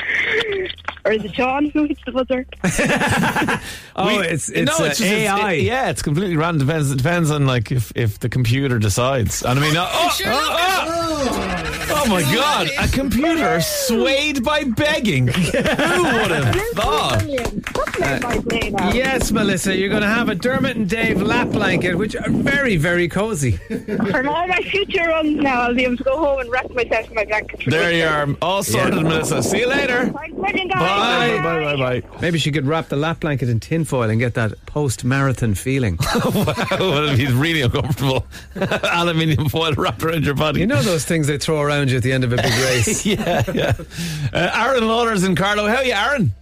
or 1.05 1.13
is 1.13 1.25
it 1.25 1.35
Sean 1.35 1.71
who 1.71 1.85
hits 1.85 2.01
the 2.05 2.13
buzzer? 2.13 2.47
Oh, 3.97 4.07
We- 4.19 4.27
it's 4.27 4.49
it's, 4.49 4.67
no, 4.79 4.85
uh, 4.85 4.89
it's 4.89 4.99
just, 4.99 5.11
AI. 5.11 5.53
It- 5.53 5.63
yeah, 5.63 5.89
it's 5.91 6.03
completely 6.03 6.37
random. 6.37 6.67
Depends. 6.67 6.91
It 6.91 6.97
depends 6.97 7.31
on 7.31 7.47
like 7.47 7.71
if, 7.71 7.93
if 7.95 8.19
the 8.19 8.29
computer 8.29 8.79
decides. 8.81 9.43
And 9.45 9.59
I 9.59 9.63
mean, 9.63 9.77
uh, 9.77 9.89
oh, 9.93 10.19
oh, 10.27 10.85
oh, 10.89 11.84
oh 12.05 12.09
my 12.09 12.23
god, 12.23 12.69
a 12.79 12.89
computer 12.89 13.61
swayed 13.61 14.45
by 14.45 14.65
begging. 14.65 15.29
Who 15.29 15.43
would 15.43 16.31
have 16.31 16.57
thought? 16.75 17.25
That's 17.99 17.99
made 17.99 18.23
my 18.23 18.37
uh, 18.37 18.41
day 18.43 18.71
now. 18.71 18.93
Yes, 18.93 19.31
Melissa, 19.33 19.77
you're 19.77 19.89
going 19.89 20.03
to 20.03 20.09
have 20.09 20.29
a 20.29 20.35
Dermot 20.35 20.77
and 20.77 20.89
Dave 20.89 21.23
lap 21.23 21.49
blanket, 21.49 21.95
which 21.97 22.15
are 22.17 22.29
very, 22.31 22.77
very 22.77 23.09
cozy. 23.09 23.53
From 23.53 24.29
all 24.29 24.47
my 24.49 24.61
future 24.63 25.09
runs 25.09 25.37
now, 25.37 25.63
I'll 25.63 25.75
be 25.75 25.85
able 25.85 25.97
to 25.97 26.05
go 26.05 26.17
home 26.19 26.41
and 26.41 26.51
wrap 26.51 26.71
myself 26.71 27.09
in 27.09 27.15
my 27.15 27.25
blanket. 27.25 27.63
There 27.67 27.93
you 27.93 28.05
are, 28.05 28.29
all 28.43 28.63
sorted, 28.63 28.95
Yeah. 28.95 29.03
Melissa. 29.03 29.43
See 29.43 29.61
you 29.61 29.69
later. 29.69 30.07
Bye. 30.11 30.29
guys. 30.29 31.41
Bye. 31.43 31.77
Bye. 31.77 32.01
Bye. 32.01 32.21
Maybe 32.21 32.39
she 32.39 32.53
could 32.53 32.67
wrap 32.67 32.89
the 32.89 32.97
lap 32.97 33.21
blanket 33.21 33.49
in 33.49 33.61
tinfoil 33.61 34.11
and 34.11 34.19
get 34.19 34.35
that 34.35 34.53
post 34.67 35.05
marathon 35.05 35.55
feeling. 35.55 35.99
well, 36.79 37.09
he's 37.15 37.33
really 37.33 37.63
uncomfortable. 37.63 38.27
Aluminium 38.57 39.49
foil 39.49 39.73
wrapped 39.75 40.03
around 40.03 40.25
your 40.25 40.35
body. 40.35 40.61
You 40.61 40.67
know 40.67 40.83
those 40.83 41.05
things 41.05 41.27
they 41.27 41.39
throw 41.39 41.61
around 41.61 41.91
you 41.91 41.94
at 41.95 42.03
the 42.03 42.13
end 42.13 42.25
of 42.25 42.33
a 42.33 42.37
big 42.37 42.45
race? 42.47 43.05
yeah, 43.07 43.43
yeah. 43.53 43.73
Uh, 44.33 44.51
Aaron 44.55 44.87
Lawler's 44.87 45.25
in 45.25 45.35
Carlow. 45.37 45.67
How 45.67 45.77
are 45.77 45.85
you, 45.85 45.93
Aaron? 45.93 46.33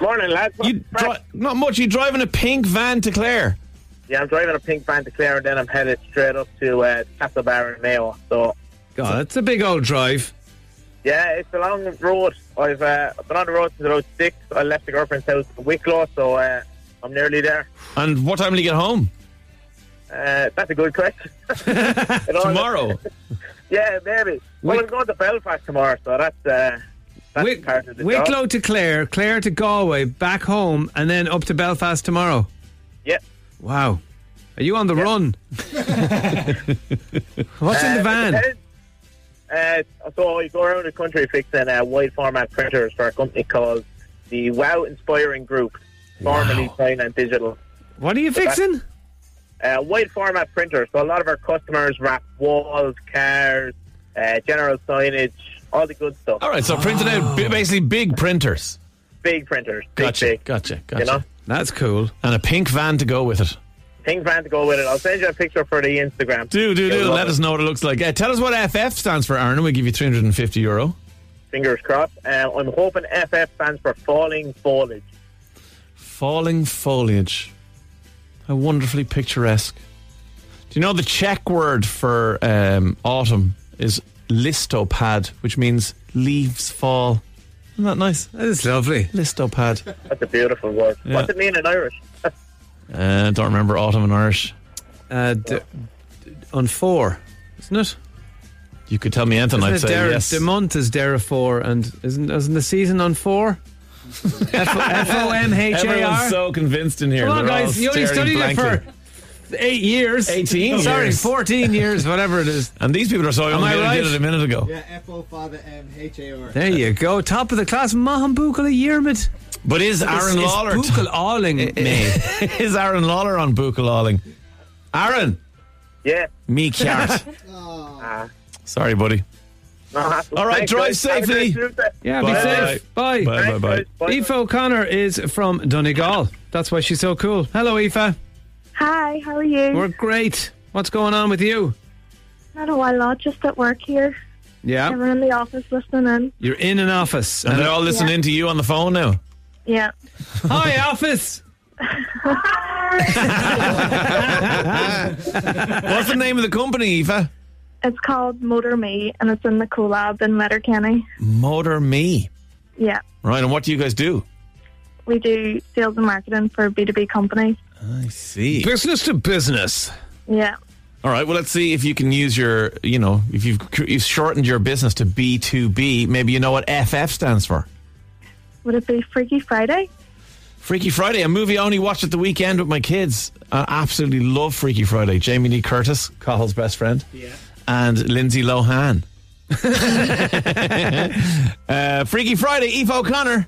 Morning, 0.00 0.30
lads. 0.30 0.54
You 0.62 0.84
dri- 0.96 1.16
not 1.34 1.56
much. 1.56 1.78
You 1.78 1.86
driving 1.86 2.22
a 2.22 2.26
pink 2.26 2.66
van 2.66 3.00
to 3.02 3.10
Clare? 3.10 3.56
Yeah, 4.08 4.22
I'm 4.22 4.28
driving 4.28 4.54
a 4.54 4.58
pink 4.60 4.84
van 4.84 5.04
to 5.04 5.10
Clare 5.10 5.36
and 5.38 5.46
then 5.46 5.58
I'm 5.58 5.66
headed 5.66 5.98
straight 6.10 6.36
up 6.36 6.48
to 6.60 6.82
uh, 6.82 7.04
Castlebar 7.20 7.76
in 7.76 7.82
Mayo. 7.82 8.16
So, 8.28 8.54
God, 8.94 9.20
it's 9.22 9.36
a 9.36 9.42
big 9.42 9.62
old 9.62 9.84
drive. 9.84 10.32
yeah, 11.04 11.30
it's 11.32 11.52
a 11.54 11.58
long 11.58 11.84
road. 12.00 12.34
I've 12.58 12.82
uh, 12.82 13.12
been 13.26 13.36
on 13.36 13.46
the 13.46 13.52
road 13.52 13.72
since 13.76 13.86
about 13.86 14.04
six. 14.18 14.36
I 14.54 14.62
left 14.62 14.86
the 14.86 14.92
girlfriend's 14.92 15.26
house 15.26 15.46
in 15.56 15.64
Wicklow, 15.64 16.06
so 16.14 16.34
uh, 16.34 16.62
I'm 17.02 17.14
nearly 17.14 17.40
there. 17.40 17.68
And 17.96 18.24
what 18.26 18.38
time 18.38 18.52
will 18.52 18.58
you 18.58 18.64
get 18.64 18.74
home? 18.74 19.10
Uh, 20.12 20.50
that's 20.54 20.70
a 20.70 20.74
good 20.74 20.92
question. 20.94 21.30
Tomorrow. 22.42 22.98
yeah, 23.72 23.98
maybe. 24.04 24.40
Well, 24.62 24.76
Wick- 24.76 24.84
I'm 24.86 24.90
going 24.90 25.06
to 25.06 25.14
Belfast 25.14 25.64
tomorrow, 25.66 25.96
so 26.04 26.16
that's, 26.18 26.46
uh, 26.46 26.78
that's 27.34 27.44
Wick- 27.44 27.64
part 27.64 27.88
of 27.88 27.96
the 27.96 28.04
Wicklow 28.04 28.42
job. 28.42 28.50
to 28.50 28.60
Clare, 28.60 29.06
Clare 29.06 29.40
to 29.40 29.50
Galway, 29.50 30.04
back 30.04 30.42
home, 30.42 30.90
and 30.94 31.08
then 31.10 31.26
up 31.26 31.44
to 31.46 31.54
Belfast 31.54 32.04
tomorrow. 32.04 32.46
Yeah. 33.04 33.18
Wow. 33.60 33.98
Are 34.58 34.62
you 34.62 34.76
on 34.76 34.86
the 34.86 34.94
run? 34.94 35.34
What's 37.58 37.82
in 37.82 37.94
the 37.94 38.00
Uh, 38.00 38.02
van? 38.02 38.34
it 38.34 38.36
depends. 38.36 38.58
Uh, 39.50 40.10
so 40.16 40.38
I 40.40 40.48
go 40.48 40.62
around 40.62 40.84
the 40.84 40.92
country 40.92 41.26
fixing 41.26 41.68
uh, 41.68 41.84
wide 41.84 42.12
format 42.14 42.50
printers 42.50 42.92
for 42.94 43.06
a 43.08 43.12
company 43.12 43.42
called 43.44 43.84
the 44.30 44.50
Wow 44.50 44.84
Inspiring 44.84 45.44
Group, 45.44 45.76
formerly 46.22 46.70
Finance 46.76 47.14
Digital. 47.14 47.58
What 47.98 48.16
are 48.16 48.20
you 48.20 48.32
fixing? 48.32 48.80
Uh, 49.62 49.80
wide 49.82 50.10
format 50.10 50.52
printers. 50.54 50.88
So 50.92 51.02
a 51.02 51.04
lot 51.06 51.20
of 51.20 51.28
our 51.28 51.36
customers 51.36 51.98
wrap 52.00 52.22
walls, 52.38 52.96
cars, 53.12 53.74
uh, 54.16 54.40
general 54.46 54.76
signage, 54.88 55.32
all 55.72 55.86
the 55.86 55.94
good 55.94 56.16
stuff. 56.16 56.38
All 56.42 56.50
right, 56.50 56.64
so 56.64 56.76
printing 56.76 57.08
out 57.08 57.36
basically 57.36 57.80
big 57.80 58.16
printers. 58.16 58.78
Big 59.22 59.46
printers. 59.46 59.84
Big, 59.94 60.04
Gotcha, 60.06 60.24
big. 60.26 60.44
gotcha, 60.44 60.82
gotcha. 60.88 61.04
You 61.04 61.10
know? 61.10 61.22
That's 61.46 61.70
cool. 61.70 62.10
And 62.24 62.34
a 62.34 62.38
pink 62.40 62.68
van 62.68 62.98
to 62.98 63.04
go 63.04 63.22
with 63.24 63.40
it. 63.40 63.56
Pink 64.02 64.24
van 64.24 64.42
to 64.42 64.48
go 64.48 64.66
with 64.66 64.80
it. 64.80 64.86
I'll 64.86 64.98
send 64.98 65.20
you 65.20 65.28
a 65.28 65.32
picture 65.32 65.64
for 65.64 65.80
the 65.80 65.98
Instagram. 65.98 66.50
Do, 66.50 66.74
do, 66.74 66.86
You'll 66.88 67.04
do. 67.04 67.10
Let 67.12 67.28
it. 67.28 67.30
us 67.30 67.38
know 67.38 67.52
what 67.52 67.60
it 67.60 67.64
looks 67.64 67.84
like. 67.84 68.02
Uh, 68.02 68.10
tell 68.10 68.32
us 68.32 68.40
what 68.40 68.52
FF 68.70 68.98
stands 68.98 69.26
for, 69.26 69.36
Aaron, 69.38 69.52
and 69.52 69.62
we'll 69.62 69.72
give 69.72 69.86
you 69.86 69.92
350 69.92 70.58
euro. 70.58 70.96
Fingers 71.52 71.80
crossed. 71.82 72.12
Uh, 72.24 72.50
I'm 72.56 72.72
hoping 72.72 73.04
FF 73.04 73.54
stands 73.54 73.80
for 73.80 73.94
falling 73.94 74.52
foliage. 74.54 75.04
Falling 75.94 76.64
foliage. 76.64 77.52
How 78.52 78.56
wonderfully 78.56 79.04
picturesque. 79.04 79.74
Do 80.68 80.78
you 80.78 80.82
know 80.82 80.92
the 80.92 81.02
Czech 81.02 81.48
word 81.48 81.86
for 81.86 82.38
um, 82.42 82.98
autumn 83.02 83.54
is 83.78 84.02
listopad, 84.28 85.28
which 85.40 85.56
means 85.56 85.94
leaves 86.12 86.70
fall? 86.70 87.22
Isn't 87.72 87.84
that 87.84 87.96
nice? 87.96 88.26
That 88.26 88.42
is 88.44 88.62
lovely. 88.66 89.04
Listopad. 89.14 89.82
That's 90.06 90.20
a 90.20 90.26
beautiful 90.26 90.70
word. 90.70 90.98
Yeah. 91.02 91.14
What's 91.14 91.30
it 91.30 91.38
mean 91.38 91.56
in 91.56 91.64
Irish? 91.66 91.98
Uh, 92.92 93.30
don't 93.30 93.46
remember 93.46 93.78
autumn 93.78 94.04
in 94.04 94.12
Irish. 94.12 94.52
Uh, 95.10 95.32
d- 95.32 95.60
d- 96.24 96.32
on 96.52 96.66
four, 96.66 97.18
isn't 97.58 97.76
it? 97.76 97.96
You 98.88 98.98
could 98.98 99.14
tell 99.14 99.24
me 99.24 99.38
anything, 99.38 99.60
Isn't 99.60 99.72
I'd 99.72 99.80
say 99.80 99.88
Der- 99.88 100.10
yes. 100.10 100.28
The 100.28 100.40
month 100.40 100.76
is 100.76 100.90
Dara 100.90 101.18
four, 101.18 101.60
and 101.60 101.90
isn't 102.02 102.30
isn't 102.30 102.52
the 102.52 102.60
season 102.60 103.00
on 103.00 103.14
four? 103.14 103.58
F 104.52 105.10
O 105.10 105.30
M 105.30 105.52
H 105.52 105.76
A 105.84 105.88
Everyone's 105.88 106.28
so 106.30 106.52
convinced 106.52 107.02
in 107.02 107.10
here. 107.10 107.26
Come 107.26 107.38
on, 107.38 107.44
They're 107.46 107.54
all 107.54 107.60
guys! 107.66 107.80
You 107.80 107.90
only 107.90 108.06
staring 108.06 108.14
studied 108.30 108.36
blankly. 108.36 108.64
it 108.64 108.82
for 108.82 109.56
eight 109.58 109.82
years. 109.82 110.28
18 110.30 110.80
Sorry, 110.80 111.04
years. 111.06 111.22
fourteen 111.22 111.72
years, 111.74 112.06
whatever 112.06 112.40
it 112.40 112.48
is. 112.48 112.72
And 112.80 112.94
these 112.94 113.08
people 113.10 113.26
are 113.28 113.32
so 113.32 113.48
young 113.48 113.62
I 113.62 113.70
they 113.72 113.76
only 113.76 113.86
right? 113.88 113.96
did 114.02 114.06
it 114.12 114.16
a 114.16 114.20
minute 114.20 114.42
ago. 114.42 114.66
Yeah, 114.68 114.82
F 114.90 115.08
O 115.10 115.22
father 115.22 115.60
M 115.66 115.88
H 115.98 116.18
A 116.18 116.40
R. 116.40 116.48
There 116.50 116.70
you 116.70 116.92
go, 116.92 117.20
top 117.20 117.52
of 117.52 117.58
the 117.58 117.66
class, 117.66 117.92
Mahan 117.94 118.34
Bukal 118.34 118.64
Yermid. 118.72 119.28
But 119.64 119.80
is 119.82 120.02
Aaron 120.02 120.40
Lawler 120.42 120.72
Bukal 120.74 121.06
Alling 121.12 121.56
made? 121.76 122.20
is 122.58 122.74
Aaron 122.74 123.04
Lawler 123.04 123.38
on 123.38 123.54
Buchel 123.54 123.88
Alling? 123.88 124.20
Aaron, 124.94 125.38
Yeah. 126.04 126.26
me 126.48 126.70
cart. 126.70 127.22
Ah. 128.04 128.28
Sorry, 128.64 128.94
buddy. 128.94 129.22
No 129.94 130.00
hassle. 130.00 130.38
All 130.38 130.46
right, 130.46 130.56
Thanks, 130.58 130.70
drive 130.72 130.86
guys. 130.88 131.02
Have 131.02 131.22
a 131.22 131.26
great 131.26 131.54
safely. 131.54 131.92
Yeah, 132.02 132.22
Bye. 132.22 132.32
be 132.34 132.40
safe. 132.40 132.94
Bye. 132.94 133.24
Bye, 133.24 133.24
bye, 133.24 133.42
Thanks, 133.42 133.60
bye. 133.60 133.76
guys. 133.76 133.86
Bye. 133.98 134.06
Aoife 134.12 134.30
O'Connor 134.30 134.84
is 134.84 135.18
from 135.28 135.58
Donegal. 135.68 136.28
That's 136.50 136.72
why 136.72 136.80
she's 136.80 137.00
so 137.00 137.14
cool. 137.14 137.44
Hello, 137.44 137.76
Aoife. 137.78 138.16
Hi, 138.74 139.20
how 139.24 139.36
are 139.36 139.44
you? 139.44 139.72
We're 139.74 139.88
great. 139.88 140.50
What's 140.72 140.88
going 140.90 141.12
on 141.14 141.28
with 141.30 141.40
you? 141.42 141.74
Not 142.54 142.68
a 142.70 142.76
while 142.76 142.96
lot, 142.98 143.18
just 143.18 143.44
at 143.44 143.56
work 143.58 143.80
here. 143.82 144.16
Yeah, 144.64 144.90
Everyone 144.90 145.10
in 145.10 145.20
the 145.20 145.32
office 145.32 145.64
listening 145.70 146.06
in. 146.06 146.32
you're 146.38 146.54
in 146.54 146.78
an 146.78 146.88
office. 146.88 147.44
And 147.44 147.58
they're 147.58 147.68
all 147.68 147.80
listening 147.80 148.16
Yeah. 148.16 148.22
to 148.22 148.30
you 148.30 148.48
on 148.48 148.56
the 148.56 148.62
phone 148.62 148.92
now. 148.92 149.20
Yeah. 149.66 149.90
Hi, 150.44 150.76
office. 150.88 151.42
What's 155.82 156.08
the 156.08 156.14
name 156.16 156.36
of 156.36 156.42
the 156.42 156.48
company, 156.50 156.86
Eva? 156.86 157.30
It's 157.84 157.98
called 158.00 158.40
Motor 158.42 158.76
Me 158.76 159.12
and 159.20 159.30
it's 159.30 159.44
in 159.44 159.58
the 159.58 159.66
CoLab 159.66 160.22
in 160.22 160.38
Letterkenny. 160.38 161.06
Motor 161.18 161.80
Me. 161.80 162.30
Yeah. 162.76 163.00
Right, 163.22 163.42
and 163.42 163.50
what 163.50 163.64
do 163.64 163.72
you 163.72 163.78
guys 163.78 163.94
do? 163.94 164.24
We 165.04 165.18
do 165.18 165.60
sales 165.74 165.96
and 165.96 166.06
marketing 166.06 166.48
for 166.50 166.70
B2B 166.70 167.08
companies. 167.08 167.56
I 167.82 168.08
see. 168.08 168.64
Business 168.64 169.04
to 169.04 169.14
business. 169.14 169.90
Yeah. 170.28 170.56
All 171.04 171.10
right, 171.10 171.26
well, 171.26 171.34
let's 171.34 171.50
see 171.50 171.72
if 171.72 171.82
you 171.82 171.94
can 171.94 172.12
use 172.12 172.36
your, 172.36 172.72
you 172.84 173.00
know, 173.00 173.22
if 173.32 173.44
you've, 173.44 173.60
you've 173.78 174.02
shortened 174.02 174.46
your 174.46 174.60
business 174.60 174.94
to 174.94 175.06
B2B, 175.06 176.06
maybe 176.06 176.32
you 176.32 176.38
know 176.38 176.52
what 176.52 176.70
FF 176.70 177.10
stands 177.10 177.44
for. 177.44 177.66
Would 178.62 178.76
it 178.76 178.86
be 178.86 179.02
Freaky 179.02 179.40
Friday? 179.40 179.90
Freaky 180.58 180.90
Friday, 180.90 181.22
a 181.22 181.28
movie 181.28 181.58
I 181.58 181.64
only 181.64 181.80
watched 181.80 182.04
at 182.04 182.12
the 182.12 182.18
weekend 182.18 182.60
with 182.60 182.68
my 182.68 182.78
kids. 182.78 183.32
I 183.50 183.64
absolutely 183.66 184.20
love 184.20 184.54
Freaky 184.54 184.84
Friday. 184.84 185.18
Jamie 185.18 185.48
Lee 185.48 185.60
Curtis, 185.60 186.08
Carl's 186.20 186.52
best 186.52 186.76
friend. 186.76 187.04
Yeah. 187.12 187.30
And 187.68 188.08
Lindsay 188.08 188.42
Lohan. 188.42 189.02
uh, 191.68 192.04
Freaky 192.04 192.34
Friday, 192.36 192.80
Aoife 192.80 192.90
O'Connor 192.90 193.46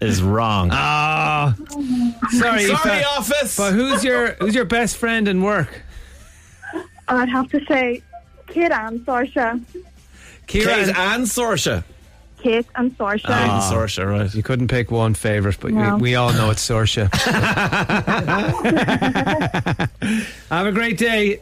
is 0.00 0.22
wrong. 0.22 0.70
Ah, 0.72 1.54
sorry, 2.30 2.64
Sorry, 2.66 3.00
Aoife. 3.00 3.06
office. 3.18 3.56
But 3.56 3.72
who's 3.74 4.02
your 4.04 4.32
who's 4.34 4.54
your 4.54 4.64
best 4.64 4.96
friend 4.96 5.28
in 5.28 5.42
work? 5.42 5.82
I'd 7.08 7.28
have 7.28 7.48
to 7.50 7.64
say 7.66 8.02
Kate 8.48 8.72
and 8.72 9.00
Saoirse. 9.06 9.60
Kate 10.46 10.64
Kieran. 10.64 10.90
and 10.96 11.24
Saoirse. 11.26 11.82
Kate 12.42 12.66
and 12.76 12.96
Saoirse. 12.96 13.22
Kate 13.22 13.30
and 13.30 13.62
Saoirse, 13.62 14.06
right. 14.06 14.32
You 14.34 14.42
couldn't 14.42 14.68
pick 14.68 14.90
one 14.90 15.14
favourite, 15.14 15.58
but 15.60 15.72
No. 15.72 15.96
we, 15.96 16.02
we 16.02 16.14
all 16.14 16.32
know 16.32 16.50
it's 16.50 16.66
Saoirse. 16.68 17.08
Have 20.50 20.66
a 20.66 20.72
great 20.72 20.98
day. 20.98 21.40